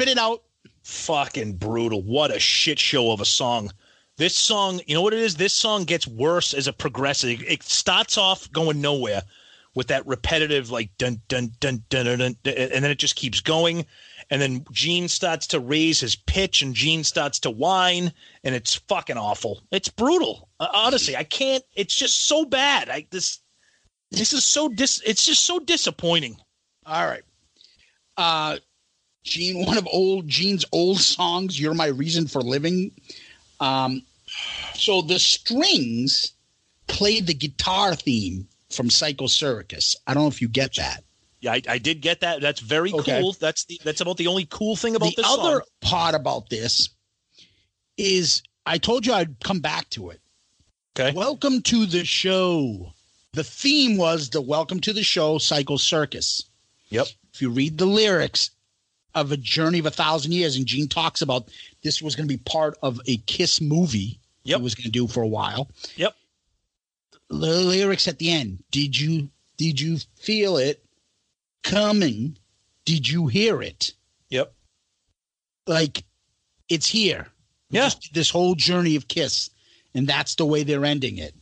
It 0.09 0.17
out. 0.17 0.43
Fucking 0.83 1.53
brutal. 1.53 2.01
What 2.01 2.35
a 2.35 2.39
shit 2.39 2.79
show 2.79 3.11
of 3.11 3.21
a 3.21 3.25
song. 3.25 3.71
This 4.17 4.35
song, 4.35 4.81
you 4.85 4.95
know 4.95 5.01
what 5.01 5.13
it 5.13 5.19
is? 5.19 5.35
This 5.35 5.53
song 5.53 5.85
gets 5.85 6.07
worse 6.07 6.53
as 6.53 6.67
it 6.67 6.77
progresses. 6.77 7.41
It 7.47 7.63
starts 7.63 8.17
off 8.17 8.51
going 8.51 8.81
nowhere 8.81 9.21
with 9.75 9.87
that 9.87 10.05
repetitive 10.05 10.71
like 10.71 10.89
dun 10.97 11.21
dun 11.27 11.51
dun 11.59 11.83
dun 11.89 12.05
dun, 12.05 12.17
dun, 12.17 12.35
dun 12.43 12.53
and 12.55 12.83
then 12.83 12.91
it 12.91 12.97
just 12.97 13.15
keeps 13.15 13.39
going 13.39 13.85
and 14.29 14.41
then 14.41 14.65
Gene 14.71 15.07
starts 15.07 15.47
to 15.47 15.59
raise 15.59 15.99
his 15.99 16.15
pitch, 16.15 16.61
and 16.61 16.75
Gene 16.75 17.03
starts 17.03 17.39
to 17.39 17.49
whine, 17.49 18.13
and 18.43 18.53
it's 18.53 18.75
fucking 18.75 19.17
awful. 19.17 19.63
It's 19.71 19.89
brutal. 19.89 20.49
Uh, 20.59 20.67
honestly, 20.71 21.15
I 21.15 21.23
can't. 21.23 21.63
It's 21.75 21.95
just 21.95 22.27
so 22.27 22.45
bad. 22.45 22.89
I 22.89 23.07
this 23.09 23.39
this 24.11 24.33
is 24.33 24.45
so 24.45 24.69
dis. 24.69 25.01
It's 25.05 25.25
just 25.25 25.45
so 25.45 25.59
disappointing. 25.59 26.37
All 26.85 27.07
right. 27.07 27.23
Uh 28.17 28.57
Gene, 29.23 29.65
one 29.65 29.77
of 29.77 29.87
old 29.91 30.27
Gene's 30.27 30.65
old 30.71 30.99
songs, 30.99 31.59
You're 31.59 31.73
My 31.73 31.87
Reason 31.87 32.27
for 32.27 32.41
Living. 32.41 32.91
Um 33.59 34.03
so 34.75 35.01
the 35.01 35.19
strings 35.19 36.33
played 36.87 37.27
the 37.27 37.33
guitar 37.33 37.95
theme 37.95 38.47
from 38.69 38.89
Psycho 38.89 39.27
Circus. 39.27 39.95
I 40.07 40.13
don't 40.13 40.23
know 40.23 40.29
if 40.29 40.41
you 40.41 40.47
get 40.47 40.75
that. 40.75 41.03
Yeah, 41.41 41.53
I, 41.53 41.61
I 41.67 41.77
did 41.77 42.01
get 42.01 42.21
that. 42.21 42.41
That's 42.41 42.59
very 42.59 42.91
Okay. 42.93 43.21
cool. 43.21 43.33
That's 43.33 43.65
the 43.65 43.79
that's 43.83 44.01
about 44.01 44.17
the 44.17 44.27
only 44.27 44.45
cool 44.45 44.75
thing 44.75 44.95
about 44.95 45.15
the 45.15 45.21
this 45.21 45.25
The 45.25 45.31
other 45.41 45.51
song. 45.59 45.61
part 45.81 46.15
about 46.15 46.49
this 46.49 46.89
is 47.97 48.41
I 48.65 48.77
told 48.77 49.05
you 49.05 49.13
I'd 49.13 49.39
come 49.41 49.59
back 49.59 49.89
to 49.91 50.09
it. 50.11 50.21
Okay. 50.97 51.15
Welcome 51.15 51.61
to 51.63 51.85
the 51.85 52.05
show. 52.05 52.93
The 53.33 53.43
theme 53.43 53.97
was 53.97 54.29
the 54.29 54.41
Welcome 54.41 54.79
to 54.81 54.93
the 54.93 55.03
Show 55.03 55.37
Psycho 55.37 55.77
Circus. 55.77 56.43
Yep. 56.89 57.07
If 57.33 57.41
you 57.41 57.49
read 57.51 57.77
the 57.77 57.85
lyrics 57.85 58.51
of 59.15 59.31
A 59.31 59.37
Journey 59.37 59.79
of 59.79 59.85
a 59.85 59.91
Thousand 59.91 60.31
Years, 60.31 60.55
and 60.55 60.65
Gene 60.65 60.87
talks 60.87 61.21
about 61.21 61.49
this 61.83 62.01
was 62.01 62.15
going 62.15 62.27
to 62.27 62.33
be 62.33 62.41
part 62.45 62.77
of 62.81 62.99
a 63.07 63.17
Kiss 63.17 63.59
movie 63.61 64.19
Yep. 64.43 64.59
he 64.59 64.63
was 64.63 64.75
going 64.75 64.85
to 64.85 64.89
do 64.91 65.07
for 65.07 65.21
a 65.21 65.27
while. 65.27 65.69
Yep. 65.95 66.15
The 67.29 67.35
lyrics 67.35 68.07
at 68.07 68.17
the 68.19 68.31
end. 68.31 68.63
Did 68.71 68.97
you 68.99 69.29
did 69.57 69.79
you 69.79 69.97
feel 70.15 70.57
it 70.57 70.83
coming? 71.63 72.37
Did 72.85 73.07
you 73.07 73.27
hear 73.27 73.61
it? 73.61 73.93
Yep. 74.29 74.53
like 75.67 76.03
it's 76.69 76.87
here. 76.87 77.27
Yeah. 77.69 77.81
Just 77.83 78.13
this 78.13 78.29
whole 78.29 78.55
journey 78.55 78.95
of 78.95 79.07
Kiss, 79.07 79.49
and 79.93 80.07
that's 80.07 80.35
the 80.35 80.45
way 80.45 80.63
they're 80.63 80.85
ending 80.85 81.17
it. 81.17 81.35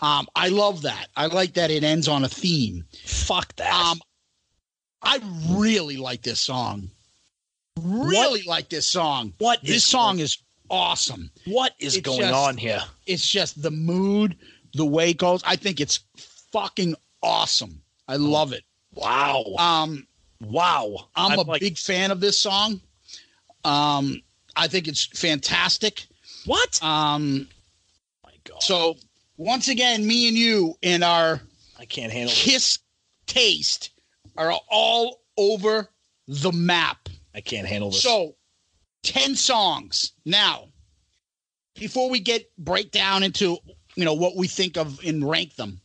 Um, 0.00 0.26
I 0.34 0.48
love 0.48 0.82
that. 0.82 1.08
I 1.16 1.26
like 1.26 1.54
that 1.54 1.70
it 1.70 1.84
ends 1.84 2.08
on 2.08 2.24
a 2.24 2.28
theme. 2.28 2.84
Fuck 3.06 3.54
that. 3.56 3.72
Um, 3.72 4.00
I 5.02 5.20
really 5.50 5.96
like 5.96 6.22
this 6.22 6.40
song. 6.40 6.90
Really 7.82 8.42
like 8.42 8.68
this 8.68 8.86
song. 8.86 9.32
What 9.38 9.60
This 9.62 9.76
is 9.76 9.84
song 9.84 10.20
is 10.20 10.38
awesome. 10.70 11.30
what 11.46 11.72
is 11.78 11.96
it's 11.96 12.04
going 12.06 12.20
just- 12.20 12.34
on 12.34 12.56
here? 12.56 12.80
It's 13.06 13.26
just 13.28 13.60
the 13.60 13.70
mood, 13.70 14.36
the 14.74 14.84
way 14.86 15.10
it 15.10 15.18
goes. 15.18 15.42
I 15.44 15.56
think 15.56 15.80
it's 15.80 16.00
fucking 16.52 16.94
awesome. 17.22 17.82
I 18.06 18.16
love 18.16 18.52
it. 18.52 18.62
Wow. 18.94 19.44
Um, 19.58 20.06
wow. 20.40 21.08
I'm, 21.16 21.38
a 21.38 21.42
like, 21.42 21.60
big 21.60 21.76
fan 21.78 22.10
of 22.12 22.20
this 22.20 22.38
song. 22.38 22.80
Um, 23.64 24.22
I 24.54 24.68
think 24.68 24.86
it's 24.86 25.06
fantastic. 25.06 26.06
what? 26.46 26.80
Um, 26.82 27.48
my 28.22 28.30
God. 28.44 28.62
So 28.62 28.96
once 29.36 29.66
again, 29.68 30.06
me 30.06 30.28
and 30.28 30.36
you 30.36 30.76
in 30.82 31.02
our 31.02 31.40
I 31.78 31.86
can't 31.86 32.12
handle 32.12 32.28
this. 32.30 32.42
kiss 32.44 32.78
taste 33.26 33.90
are 34.36 34.52
all 34.70 35.22
over 35.36 35.88
the 36.28 36.52
map. 36.52 37.08
I 37.34 37.40
can't 37.40 37.66
handle 37.66 37.90
this. 37.90 38.02
So 38.02 38.36
10 39.04 39.36
songs. 39.36 40.12
Now, 40.24 40.68
before 41.74 42.08
we 42.08 42.20
get 42.20 42.50
break 42.56 42.90
down 42.90 43.22
into 43.22 43.58
you 43.96 44.04
know 44.04 44.14
what 44.14 44.36
we 44.36 44.46
think 44.48 44.76
of 44.76 45.00
and 45.04 45.28
rank 45.28 45.56
them, 45.56 45.80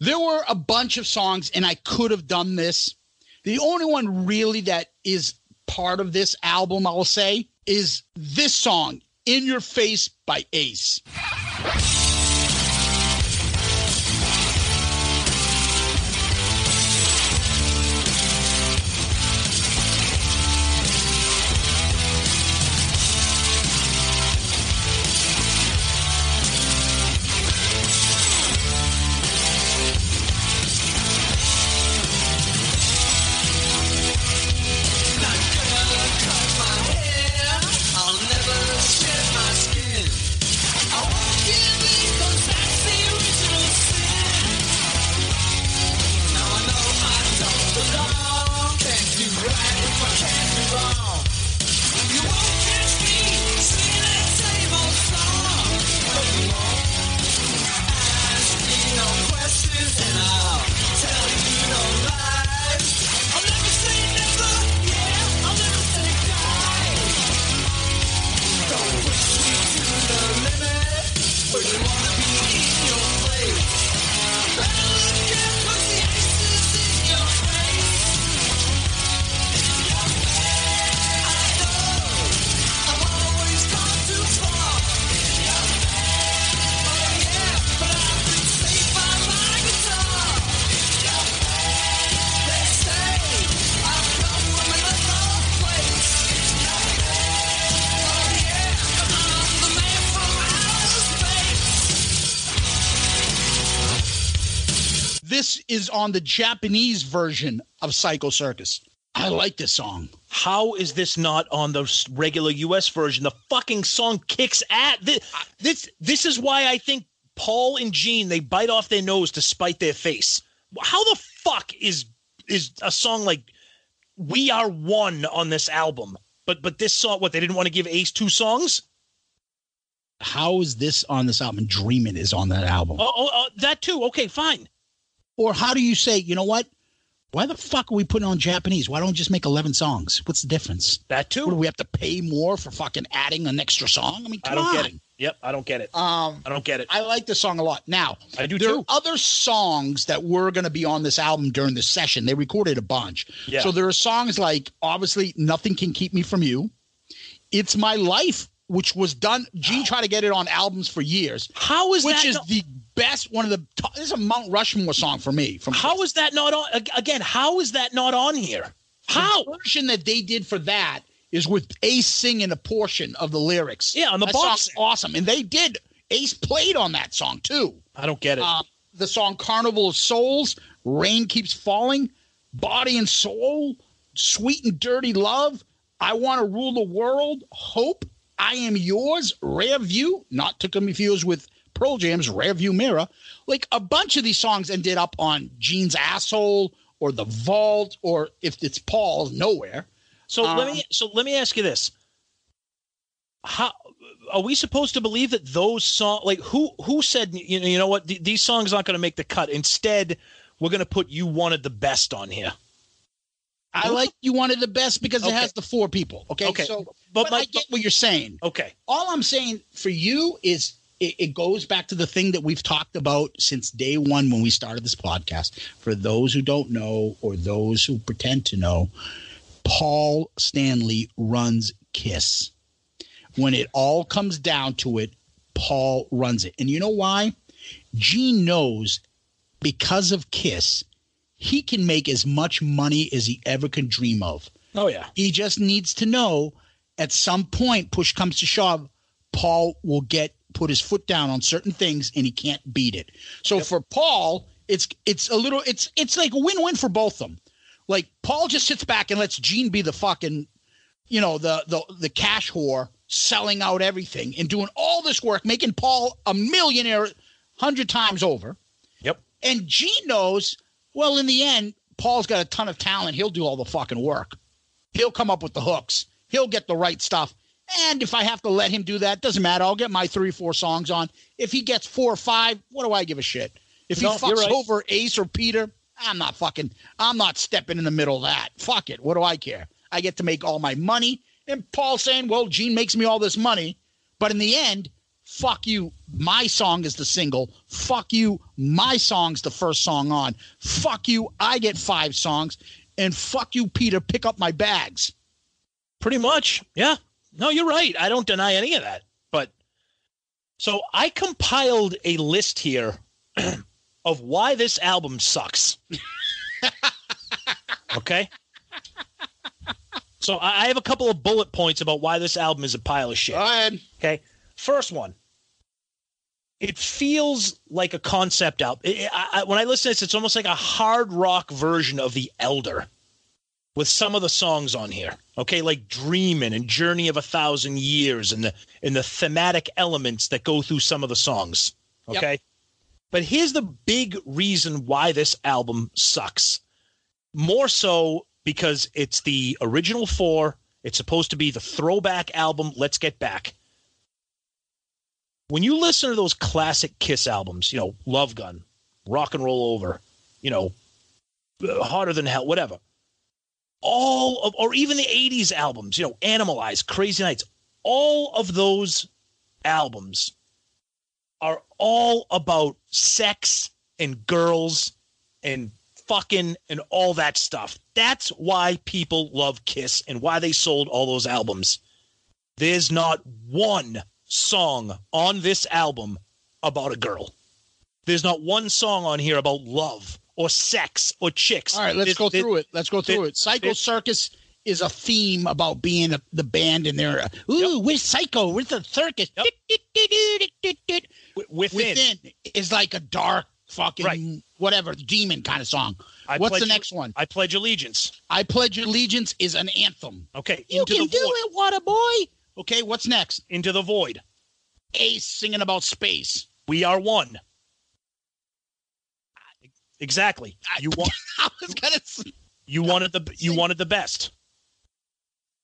there 0.00 0.18
were 0.18 0.42
a 0.48 0.54
bunch 0.54 0.96
of 0.96 1.06
songs, 1.06 1.50
and 1.54 1.64
I 1.64 1.74
could 1.74 2.10
have 2.10 2.26
done 2.26 2.56
this. 2.56 2.94
The 3.44 3.58
only 3.58 3.84
one 3.84 4.26
really 4.26 4.62
that 4.62 4.88
is 5.04 5.34
part 5.66 6.00
of 6.00 6.12
this 6.12 6.36
album, 6.42 6.86
I 6.86 6.90
will 6.90 7.04
say, 7.04 7.48
is 7.66 8.02
this 8.16 8.54
song, 8.54 9.00
In 9.26 9.44
Your 9.44 9.60
Face 9.60 10.08
by 10.26 10.44
Ace. 10.52 11.00
On 106.04 106.12
the 106.12 106.20
Japanese 106.20 107.02
version 107.02 107.62
of 107.80 107.94
Psycho 107.94 108.28
Circus. 108.28 108.82
I 109.14 109.28
like 109.28 109.56
this 109.56 109.72
song. 109.72 110.10
How 110.28 110.74
is 110.74 110.92
this 110.92 111.16
not 111.16 111.46
on 111.50 111.72
the 111.72 111.90
regular 112.12 112.50
U.S. 112.50 112.88
version? 112.90 113.24
The 113.24 113.32
fucking 113.48 113.84
song 113.84 114.22
kicks 114.26 114.62
at 114.68 114.96
this. 115.00 115.20
This, 115.60 115.88
this 116.00 116.26
is 116.26 116.38
why 116.38 116.66
I 116.66 116.76
think 116.76 117.06
Paul 117.36 117.78
and 117.78 117.90
Gene 117.90 118.28
they 118.28 118.40
bite 118.40 118.68
off 118.68 118.90
their 118.90 119.00
nose 119.00 119.30
to 119.30 119.40
spite 119.40 119.80
their 119.80 119.94
face. 119.94 120.42
How 120.82 121.02
the 121.04 121.18
fuck 121.42 121.72
is 121.80 122.04
is 122.48 122.72
a 122.82 122.90
song 122.90 123.24
like 123.24 123.44
"We 124.16 124.50
Are 124.50 124.68
One" 124.68 125.24
on 125.24 125.48
this 125.48 125.70
album? 125.70 126.18
But 126.44 126.60
but 126.60 126.78
this 126.78 126.92
song, 126.92 127.20
what 127.20 127.32
they 127.32 127.40
didn't 127.40 127.56
want 127.56 127.66
to 127.66 127.72
give 127.72 127.86
Ace 127.86 128.12
two 128.12 128.28
songs? 128.28 128.82
How 130.20 130.60
is 130.60 130.76
this 130.76 131.02
on 131.04 131.24
this 131.26 131.40
album? 131.40 131.66
Dreamin' 131.66 132.16
is 132.16 132.34
on 132.34 132.50
that 132.50 132.64
album. 132.64 132.98
Oh, 133.00 133.12
oh, 133.16 133.30
oh 133.32 133.48
that 133.58 133.80
too. 133.80 134.04
Okay, 134.04 134.26
fine. 134.26 134.68
Or 135.36 135.52
how 135.52 135.74
do 135.74 135.82
you 135.82 135.94
say, 135.94 136.18
you 136.18 136.34
know 136.34 136.44
what? 136.44 136.66
Why 137.32 137.46
the 137.46 137.56
fuck 137.56 137.90
are 137.90 137.96
we 137.96 138.04
putting 138.04 138.28
on 138.28 138.38
Japanese? 138.38 138.88
Why 138.88 139.00
don't 139.00 139.08
we 139.08 139.12
just 139.14 139.30
make 139.30 139.44
11 139.44 139.74
songs? 139.74 140.22
What's 140.24 140.42
the 140.42 140.46
difference? 140.48 141.00
That 141.08 141.16
What, 141.16 141.30
do 141.30 141.46
too. 141.46 141.54
we 141.56 141.66
have 141.66 141.74
to 141.78 141.84
pay 141.84 142.20
more 142.20 142.56
for 142.56 142.70
fucking 142.70 143.06
adding 143.10 143.48
an 143.48 143.58
extra 143.58 143.88
song? 143.88 144.22
I 144.24 144.28
mean, 144.28 144.40
I 144.44 144.54
don't 144.54 144.64
on. 144.66 144.74
get 144.74 144.86
it. 144.86 144.94
Yep, 145.18 145.36
I 145.42 145.50
don't 145.50 145.66
get 145.66 145.80
it. 145.80 145.94
Um, 145.94 146.42
I 146.46 146.50
don't 146.50 146.64
get 146.64 146.78
it. 146.80 146.86
I 146.90 147.00
like 147.00 147.26
the 147.26 147.34
song 147.34 147.58
a 147.58 147.64
lot. 147.64 147.82
Now, 147.88 148.18
I 148.38 148.46
do 148.46 148.56
there 148.56 148.68
too. 148.70 148.78
are 148.80 148.84
other 148.96 149.16
songs 149.16 150.06
that 150.06 150.22
were 150.22 150.52
going 150.52 150.64
to 150.64 150.70
be 150.70 150.84
on 150.84 151.02
this 151.02 151.18
album 151.18 151.50
during 151.50 151.74
the 151.74 151.82
session. 151.82 152.24
They 152.24 152.34
recorded 152.34 152.78
a 152.78 152.82
bunch. 152.82 153.26
Yeah. 153.48 153.62
So 153.62 153.72
there 153.72 153.86
are 153.88 153.92
songs 153.92 154.38
like, 154.38 154.70
obviously, 154.80 155.34
Nothing 155.36 155.74
Can 155.74 155.92
Keep 155.92 156.14
Me 156.14 156.22
From 156.22 156.42
You. 156.44 156.70
It's 157.50 157.76
My 157.76 157.96
Life, 157.96 158.48
which 158.68 158.94
was 158.94 159.12
done. 159.14 159.44
Gene 159.56 159.84
tried 159.84 160.02
to 160.02 160.08
get 160.08 160.22
it 160.24 160.30
on 160.32 160.46
albums 160.48 160.88
for 160.88 161.00
years, 161.00 161.50
How 161.54 161.94
is 161.94 162.02
that? 162.02 162.06
which 162.08 162.16
that? 162.22 162.26
is 162.28 162.34
not- 162.36 162.46
the 162.46 162.62
best, 162.94 163.32
one 163.32 163.44
of 163.44 163.50
the, 163.50 163.64
top, 163.76 163.94
this 163.94 164.06
is 164.06 164.12
a 164.12 164.16
Mount 164.16 164.50
Rushmore 164.50 164.94
song 164.94 165.18
for 165.18 165.32
me. 165.32 165.58
From 165.58 165.74
how 165.74 166.02
is 166.02 166.12
that 166.14 166.34
not 166.34 166.52
on? 166.52 166.66
Again, 166.96 167.20
how 167.20 167.60
is 167.60 167.72
that 167.72 167.94
not 167.94 168.14
on 168.14 168.36
here? 168.36 168.72
How? 169.06 169.44
The 169.44 169.58
version 169.58 169.86
that 169.88 170.04
they 170.04 170.22
did 170.22 170.46
for 170.46 170.58
that 170.60 171.00
is 171.32 171.48
with 171.48 171.70
Ace 171.82 172.06
singing 172.06 172.52
a 172.52 172.56
portion 172.56 173.14
of 173.16 173.30
the 173.30 173.40
lyrics. 173.40 173.94
Yeah, 173.94 174.10
on 174.10 174.20
the 174.20 174.26
that 174.26 174.32
box 174.32 174.68
awesome. 174.76 175.14
And 175.14 175.26
they 175.26 175.42
did. 175.42 175.78
Ace 176.10 176.34
played 176.34 176.76
on 176.76 176.92
that 176.92 177.12
song 177.12 177.40
too. 177.42 177.74
I 177.96 178.06
don't 178.06 178.20
get 178.20 178.38
it. 178.38 178.44
Uh, 178.44 178.62
the 178.94 179.06
song 179.06 179.36
Carnival 179.36 179.88
of 179.88 179.96
Souls, 179.96 180.56
Rain 180.84 181.26
Keeps 181.26 181.52
Falling, 181.52 182.10
Body 182.52 182.98
and 182.98 183.08
Soul, 183.08 183.74
Sweet 184.14 184.64
and 184.64 184.78
Dirty 184.78 185.12
Love, 185.12 185.64
I 186.00 186.12
Want 186.12 186.40
to 186.40 186.46
Rule 186.46 186.74
the 186.74 186.84
World, 186.84 187.44
Hope, 187.50 188.04
I 188.38 188.54
Am 188.54 188.76
Yours, 188.76 189.34
Rare 189.42 189.78
View, 189.78 190.24
not 190.30 190.60
to 190.60 190.68
confuse 190.68 191.24
with 191.24 191.48
Pearl 191.74 191.98
Jam's 191.98 192.28
Rare 192.30 192.54
View 192.54 192.72
Mirror. 192.72 193.08
Like 193.46 193.66
a 193.72 193.80
bunch 193.80 194.16
of 194.16 194.24
these 194.24 194.38
songs 194.38 194.70
ended 194.70 194.96
up 194.96 195.14
on 195.18 195.50
Gene's 195.58 195.94
Asshole 195.94 196.72
or 197.00 197.12
The 197.12 197.24
Vault, 197.24 197.96
or 198.02 198.30
if 198.40 198.62
it's 198.62 198.78
Paul's, 198.78 199.32
Nowhere. 199.32 199.86
So 200.26 200.42
let 200.42 200.68
Um, 200.68 200.74
me 200.74 200.84
so 200.90 201.10
let 201.12 201.26
me 201.26 201.36
ask 201.36 201.56
you 201.56 201.62
this: 201.62 201.90
How 203.44 203.72
are 204.32 204.40
we 204.42 204.54
supposed 204.54 204.94
to 204.94 205.00
believe 205.00 205.30
that 205.32 205.44
those 205.46 205.84
songs? 205.84 206.22
Like 206.24 206.40
who 206.40 206.70
who 206.84 207.02
said 207.02 207.34
you 207.34 207.60
know 207.60 207.66
you 207.66 207.78
know 207.78 207.88
what 207.88 208.08
Th- 208.08 208.22
these 208.22 208.42
songs 208.42 208.72
aren't 208.72 208.86
going 208.86 208.94
to 208.94 209.00
make 209.00 209.16
the 209.16 209.24
cut? 209.24 209.50
Instead, 209.50 210.16
we're 210.60 210.70
going 210.70 210.78
to 210.80 210.86
put 210.86 211.10
"You 211.10 211.26
Wanted 211.26 211.62
the 211.62 211.70
Best" 211.70 212.14
on 212.14 212.30
here. 212.30 212.52
I 213.76 213.88
like 213.88 214.10
You 214.22 214.32
Wanted 214.32 214.60
the 214.60 214.68
Best 214.68 215.02
because 215.02 215.26
it 215.26 215.32
has 215.32 215.52
the 215.52 215.60
four 215.60 215.88
people. 215.88 216.26
Okay. 216.30 216.46
Okay. 216.46 216.64
So, 216.64 216.84
But 217.12 217.24
but, 217.24 217.30
my- 217.32 217.38
I 217.38 217.44
get 217.44 217.64
what 217.70 217.80
you're 217.80 217.90
saying. 217.90 218.38
Okay, 218.42 218.72
all 218.86 219.10
I'm 219.10 219.22
saying 219.22 219.60
for 219.72 219.88
you 219.90 220.38
is 220.42 220.74
it, 221.04 221.14
it 221.18 221.34
goes 221.34 221.66
back 221.66 221.88
to 221.88 221.94
the 221.94 222.06
thing 222.06 222.32
that 222.32 222.42
we've 222.42 222.62
talked 222.62 222.96
about 222.96 223.30
since 223.38 223.70
day 223.70 223.96
one 223.96 224.30
when 224.30 224.42
we 224.42 224.50
started 224.50 224.84
this 224.84 224.94
podcast. 224.94 225.58
For 225.78 225.94
those 225.94 226.32
who 226.32 226.42
don't 226.42 226.70
know 226.70 227.16
or 227.20 227.36
those 227.36 227.84
who 227.84 227.98
pretend 227.98 228.46
to 228.46 228.56
know, 228.56 228.90
Paul 229.64 230.30
Stanley 230.38 231.10
runs 231.16 231.72
Kiss. 231.92 232.50
When 233.36 233.54
it 233.54 233.66
all 233.72 234.04
comes 234.04 234.38
down 234.38 234.74
to 234.74 234.98
it, 234.98 235.12
Paul 235.54 236.08
runs 236.10 236.44
it. 236.44 236.54
And 236.58 236.68
you 236.68 236.80
know 236.80 236.88
why? 236.88 237.34
Gene 237.94 238.44
knows 238.44 239.00
because 239.60 240.12
of 240.12 240.30
Kiss, 240.30 240.84
he 241.36 241.62
can 241.62 241.86
make 241.86 242.08
as 242.08 242.26
much 242.26 242.62
money 242.62 243.08
as 243.12 243.26
he 243.26 243.40
ever 243.46 243.68
can 243.68 243.88
dream 243.88 244.22
of. 244.22 244.50
oh 244.74 244.88
yeah, 244.88 245.06
He 245.14 245.30
just 245.30 245.58
needs 245.58 245.94
to 245.94 246.06
know 246.06 246.52
at 246.98 247.12
some 247.12 247.44
point, 247.44 247.90
push 247.90 248.12
comes 248.12 248.38
to 248.38 248.46
shove, 248.46 248.88
Paul 249.32 249.74
will 249.82 250.02
get 250.02 250.34
put 250.54 250.70
his 250.70 250.80
foot 250.80 251.06
down 251.06 251.30
on 251.30 251.42
certain 251.42 251.72
things 251.72 252.10
and 252.16 252.24
he 252.24 252.32
can't 252.32 252.72
beat 252.72 252.94
it. 252.94 253.10
So 253.42 253.60
for 253.60 253.80
Paul, 253.80 254.46
it's 254.68 254.88
it's 255.04 255.28
a 255.28 255.36
little 255.36 255.62
it's 255.66 255.90
it's 255.96 256.16
like 256.16 256.32
a 256.32 256.38
win-win 256.38 256.76
for 256.76 256.88
both 256.88 257.14
of 257.14 257.28
them. 257.28 257.38
Like 257.88 258.06
Paul 258.22 258.48
just 258.48 258.66
sits 258.66 258.84
back 258.84 259.10
and 259.10 259.20
lets 259.20 259.36
Gene 259.36 259.68
be 259.68 259.82
the 259.82 259.92
fucking, 259.92 260.46
you 261.08 261.20
know, 261.20 261.38
the 261.38 261.64
the 261.68 261.82
the 262.00 262.08
cash 262.08 262.50
whore 262.50 262.88
selling 263.08 263.60
out 263.60 263.82
everything 263.82 264.34
and 264.38 264.48
doing 264.48 264.68
all 264.74 265.02
this 265.02 265.22
work, 265.22 265.44
making 265.44 265.74
Paul 265.74 266.18
a 266.24 266.32
millionaire 266.32 267.08
hundred 267.58 267.88
times 267.88 268.22
over. 268.22 268.56
Yep. 269.00 269.20
And 269.42 269.66
Gene 269.66 270.06
knows, 270.06 270.56
well, 270.94 271.18
in 271.18 271.26
the 271.26 271.42
end, 271.42 271.74
Paul's 271.98 272.26
got 272.26 272.40
a 272.40 272.48
ton 272.48 272.68
of 272.68 272.78
talent. 272.78 273.14
He'll 273.14 273.30
do 273.30 273.44
all 273.44 273.56
the 273.56 273.64
fucking 273.64 274.02
work. 274.02 274.32
He'll 274.92 275.10
come 275.10 275.30
up 275.30 275.42
with 275.42 275.52
the 275.52 275.60
hooks. 275.60 276.06
He'll 276.28 276.48
get 276.48 276.66
the 276.66 276.76
right 276.76 277.00
stuff. 277.00 277.34
And 277.88 278.02
if 278.02 278.14
I 278.14 278.22
have 278.24 278.42
to 278.42 278.48
let 278.50 278.70
him 278.70 278.82
do 278.82 278.98
that, 278.98 279.20
doesn't 279.20 279.42
matter. 279.42 279.64
I'll 279.64 279.74
get 279.76 279.90
my 279.90 280.06
three, 280.06 280.30
four 280.30 280.52
songs 280.54 280.90
on. 280.90 281.08
If 281.38 281.50
he 281.52 281.62
gets 281.62 281.86
four 281.86 282.12
or 282.12 282.16
five, 282.16 282.58
what 282.70 282.84
do 282.84 282.92
I 282.92 283.04
give 283.04 283.18
a 283.18 283.22
shit? 283.22 283.52
If 283.88 283.98
he 283.98 284.04
No, 284.04 284.12
fucks 284.12 284.36
right. 284.36 284.50
over 284.50 284.84
Ace 284.88 285.18
or 285.18 285.24
Peter, 285.24 285.70
I'm 285.98 286.18
not 286.18 286.34
fucking, 286.34 286.70
I'm 286.98 287.16
not 287.16 287.38
stepping 287.38 287.78
in 287.78 287.84
the 287.84 287.90
middle 287.90 288.16
of 288.16 288.22
that. 288.22 288.50
Fuck 288.58 288.90
it. 288.90 289.00
What 289.00 289.14
do 289.14 289.22
I 289.22 289.36
care? 289.36 289.66
I 289.92 290.00
get 290.00 290.16
to 290.18 290.22
make 290.24 290.44
all 290.44 290.58
my 290.58 290.74
money. 290.74 291.22
And 291.48 291.70
Paul 291.72 291.98
saying, 291.98 292.28
well, 292.28 292.46
Gene 292.46 292.74
makes 292.74 292.96
me 292.96 293.04
all 293.04 293.18
this 293.18 293.36
money. 293.36 293.78
But 294.18 294.30
in 294.30 294.38
the 294.38 294.56
end, 294.56 294.88
fuck 295.24 295.66
you. 295.66 295.92
My 296.12 296.46
song 296.46 296.84
is 296.84 296.96
the 296.96 297.04
single. 297.04 297.50
Fuck 297.68 298.12
you. 298.12 298.40
My 298.56 298.96
song's 298.96 299.42
the 299.42 299.50
first 299.50 299.82
song 299.82 300.10
on. 300.12 300.34
Fuck 300.60 301.08
you. 301.08 301.32
I 301.40 301.58
get 301.58 301.76
five 301.78 302.14
songs. 302.14 302.58
And 302.98 303.14
fuck 303.14 303.54
you, 303.54 303.66
Peter. 303.68 304.00
Pick 304.00 304.24
up 304.26 304.38
my 304.38 304.52
bags. 304.52 305.12
pretty 306.00 306.18
much. 306.18 306.62
Yeah, 306.74 306.96
no, 307.36 307.50
you're 307.50 307.66
right. 307.66 307.94
I 307.98 308.08
don't 308.08 308.26
deny 308.26 308.54
any 308.54 308.74
of 308.74 308.82
that. 308.82 309.02
But 309.32 309.50
so 310.58 310.80
I 310.92 311.08
compiled 311.08 311.96
a 312.04 312.16
list 312.16 312.58
here 312.58 312.96
of 314.04 314.20
why 314.20 314.54
this 314.54 314.78
album 314.80 315.18
sucks. 315.18 315.78
okay. 317.96 318.28
So 320.20 320.38
I 320.40 320.68
have 320.68 320.78
a 320.78 320.82
couple 320.82 321.10
of 321.10 321.22
bullet 321.22 321.52
points 321.52 321.80
about 321.82 322.00
why 322.00 322.18
this 322.18 322.36
album 322.36 322.64
is 322.64 322.74
a 322.74 322.78
pile 322.78 323.10
of 323.10 323.18
shit. 323.18 323.34
Go 323.34 323.42
ahead. 323.42 323.78
Okay. 323.98 324.22
First 324.56 324.90
one. 324.90 325.14
It 326.60 326.78
feels 326.78 327.60
like 327.68 327.92
a 327.92 327.98
concept 327.98 328.62
album. 328.62 328.82
I, 328.86 329.28
I, 329.32 329.44
when 329.44 329.58
I 329.58 329.64
listen 329.64 329.82
to 329.82 329.88
this, 329.90 330.02
it's 330.02 330.14
almost 330.14 330.36
like 330.36 330.46
a 330.46 330.54
hard 330.54 331.12
rock 331.12 331.50
version 331.50 332.00
of 332.00 332.14
The 332.14 332.32
Elder 332.38 332.86
with 333.76 333.88
some 333.88 334.14
of 334.14 334.22
the 334.22 334.28
songs 334.30 334.74
on 334.74 334.90
here. 334.90 335.14
Okay, 335.36 335.62
like 335.62 335.88
dreaming 335.88 336.52
and 336.52 336.68
Journey 336.68 337.08
of 337.08 337.16
a 337.16 337.22
Thousand 337.22 337.78
Years 337.78 338.32
and 338.32 338.44
the 338.44 338.54
and 338.82 338.94
the 338.94 339.02
thematic 339.02 339.68
elements 339.76 340.28
that 340.28 340.44
go 340.44 340.62
through 340.62 340.80
some 340.80 341.02
of 341.02 341.08
the 341.08 341.16
songs. 341.16 341.72
Yep. 342.08 342.16
Okay. 342.16 342.40
But 343.10 343.24
here's 343.24 343.52
the 343.52 343.62
big 343.62 344.16
reason 344.26 344.86
why 344.86 345.12
this 345.12 345.36
album 345.44 345.90
sucks. 345.94 346.60
More 347.32 347.68
so 347.68 348.26
because 348.44 348.88
it's 348.94 349.22
the 349.22 349.56
original 349.60 350.06
four. 350.06 350.56
It's 350.82 350.98
supposed 350.98 351.30
to 351.30 351.36
be 351.36 351.50
the 351.50 351.60
throwback 351.60 352.36
album. 352.36 352.72
Let's 352.76 352.98
get 352.98 353.18
back. 353.18 353.54
When 355.48 355.62
you 355.62 355.78
listen 355.78 356.10
to 356.10 356.16
those 356.16 356.34
classic 356.34 356.98
Kiss 356.98 357.26
albums, 357.26 357.72
you 357.72 357.78
know, 357.78 357.94
Love 358.06 358.34
Gun, 358.34 358.62
Rock 359.06 359.34
and 359.34 359.44
Roll 359.44 359.74
Over, 359.74 360.00
you 360.40 360.50
know, 360.50 360.72
Harder 361.62 362.12
Than 362.12 362.26
Hell, 362.26 362.46
whatever. 362.46 362.78
All 363.86 364.42
of, 364.42 364.54
or 364.56 364.72
even 364.74 364.96
the 364.96 365.04
80s 365.04 365.52
albums, 365.52 365.98
you 365.98 366.06
know, 366.06 366.16
Animalize, 366.22 366.84
Crazy 366.84 367.22
Nights, 367.22 367.44
all 367.82 368.32
of 368.34 368.54
those 368.54 369.06
albums 369.64 370.32
are 371.42 371.62
all 371.76 372.26
about 372.30 372.76
sex 372.88 373.70
and 373.98 374.26
girls 374.26 374.92
and 375.42 375.70
fucking 376.06 376.56
and 376.70 376.80
all 376.88 377.12
that 377.14 377.36
stuff. 377.36 377.78
That's 377.94 378.30
why 378.30 378.78
people 378.86 379.30
love 379.32 379.64
Kiss 379.66 380.02
and 380.08 380.22
why 380.22 380.38
they 380.38 380.52
sold 380.52 380.88
all 380.88 381.06
those 381.06 381.26
albums. 381.26 381.80
There's 382.56 382.90
not 382.90 383.20
one 383.46 384.02
song 384.24 384.98
on 385.12 385.40
this 385.40 385.66
album 385.70 386.18
about 386.62 386.92
a 386.92 386.96
girl. 386.96 387.34
There's 388.06 388.24
not 388.24 388.42
one 388.42 388.70
song 388.70 389.04
on 389.04 389.18
here 389.18 389.36
about 389.38 389.62
love 389.62 390.18
or 390.36 390.48
sex 390.50 391.12
or 391.20 391.30
chicks. 391.30 391.74
All 391.76 391.82
right, 391.82 391.94
let's 391.96 392.06
There's- 392.06 392.18
go 392.18 392.28
through 392.30 392.56
it. 392.56 392.66
Let's 392.72 392.88
go 392.88 393.00
through 393.02 393.16
there- 393.16 393.26
it. 393.26 393.36
Psycho 393.36 393.72
Circus 393.72 394.30
is 394.64 394.80
a 394.80 394.88
theme 394.88 395.46
about 395.46 395.82
being 395.82 396.12
a, 396.14 396.20
the 396.32 396.42
band 396.44 396.86
in 396.86 396.96
there. 396.96 397.28
Ooh, 397.50 397.80
we're 397.80 397.98
Psycho. 397.98 398.48
We're 398.48 398.64
the 398.64 398.82
circus. 398.82 399.30
Yep. 399.36 399.46
within. 401.50 401.78
Within 401.78 402.18
is 402.54 402.72
like 402.72 402.94
a 402.94 403.00
dark 403.00 403.46
fucking 403.68 404.06
Right. 404.06 404.20
whatever 404.58 404.94
demon 404.94 405.42
kind 405.42 405.60
of 405.60 405.68
song. 405.68 405.96
I 406.28 406.38
What's 406.38 406.60
the 406.60 406.66
next 406.66 406.92
one? 406.92 407.12
I 407.16 407.24
pledge 407.24 407.54
allegiance. 407.54 408.12
I 408.30 408.42
Pledge 408.42 408.78
Allegiance 408.78 409.34
is 409.38 409.54
an 409.54 409.68
anthem. 409.70 410.28
Okay, 410.34 410.64
You 410.68 410.80
into 410.80 410.94
can 410.94 411.02
the 411.04 411.08
do 411.10 411.18
void. 411.18 411.32
it, 411.36 411.52
water 411.54 411.80
boy. 411.80 412.14
Okay, 412.58 412.82
what's 412.82 413.06
next? 413.06 413.40
Into 413.50 413.72
the 413.72 413.82
void. 413.82 414.20
Ace 414.94 415.26
singing 415.26 415.60
about 415.60 415.82
space. 415.82 416.46
We 416.68 416.84
are 416.84 417.00
one. 417.00 417.38
Exactly. 420.04 420.56
You 420.80 420.90
want 420.96 421.10
I 421.38 421.48
was 421.62 421.74
gonna 421.74 421.96
s- 421.96 422.22
you 422.66 422.82
wanted 422.82 423.10
the 423.12 423.26
you 423.38 423.54
wanted 423.54 423.78
the 423.78 423.86
best. 423.86 424.30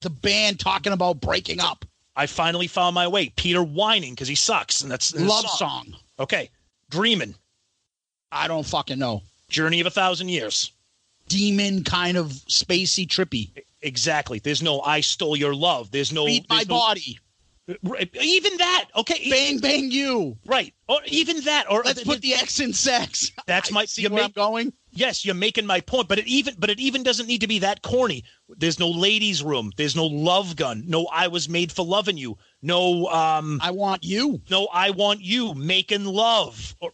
the 0.00 0.08
band 0.10 0.58
talking 0.58 0.92
about 0.94 1.20
breaking 1.20 1.60
up. 1.60 1.84
I 2.16 2.26
finally 2.26 2.66
found 2.66 2.94
my 2.94 3.06
way. 3.06 3.28
Peter 3.36 3.62
whining 3.62 4.14
because 4.14 4.28
he 4.28 4.34
sucks, 4.34 4.80
and 4.80 4.90
that's 4.90 5.14
Love 5.14 5.48
song. 5.50 5.94
Okay, 6.18 6.50
dreaming. 6.88 7.34
I 8.32 8.48
don't 8.48 8.66
fucking 8.66 8.98
know. 8.98 9.22
Journey 9.50 9.80
of 9.80 9.86
a 9.86 9.90
thousand 9.90 10.28
years. 10.30 10.72
Demon 11.28 11.84
kind 11.84 12.16
of 12.16 12.28
spacey 12.28 13.06
trippy. 13.06 13.50
Exactly. 13.82 14.38
There's 14.38 14.62
no 14.62 14.80
I 14.80 15.00
stole 15.02 15.36
your 15.36 15.54
love. 15.54 15.90
There's 15.90 16.12
no 16.12 16.24
Read 16.24 16.46
my 16.48 16.64
no- 16.66 16.74
body. 16.74 17.18
Even 18.20 18.56
that. 18.58 18.86
Okay. 18.96 19.28
Bang 19.30 19.58
bang 19.58 19.90
you. 19.90 20.38
Right. 20.46 20.74
Or 20.88 20.98
even 21.06 21.40
that. 21.42 21.70
Or 21.70 21.82
Let's 21.84 22.04
put 22.04 22.20
the 22.20 22.34
X 22.34 22.60
in 22.60 22.72
sex. 22.72 23.30
That's 23.46 23.70
my- 23.72 23.84
see 23.84 24.06
where 24.08 24.16
make- 24.16 24.24
I'm 24.26 24.32
going. 24.32 24.72
yes, 24.92 25.24
you're 25.24 25.34
making 25.34 25.66
my 25.66 25.80
point, 25.80 26.08
but 26.08 26.18
it 26.18 26.26
even 26.26 26.54
but 26.58 26.70
it 26.70 26.80
even 26.80 27.02
doesn't 27.02 27.26
need 27.26 27.40
to 27.42 27.46
be 27.48 27.60
that 27.60 27.82
corny. 27.82 28.24
There's 28.48 28.78
no 28.78 28.88
ladies' 28.90 29.42
room. 29.42 29.72
There's 29.76 29.96
no 29.96 30.06
love 30.06 30.56
gun. 30.56 30.84
No, 30.86 31.06
I 31.12 31.28
was 31.28 31.48
made 31.48 31.70
for 31.72 31.84
loving 31.84 32.16
you. 32.16 32.36
No, 32.62 33.06
um, 33.08 33.60
I 33.62 33.70
want 33.70 34.04
you. 34.04 34.40
no, 34.50 34.68
I 34.72 34.90
want 34.90 35.20
you 35.20 35.54
making 35.54 36.04
love 36.04 36.74
or 36.80 36.92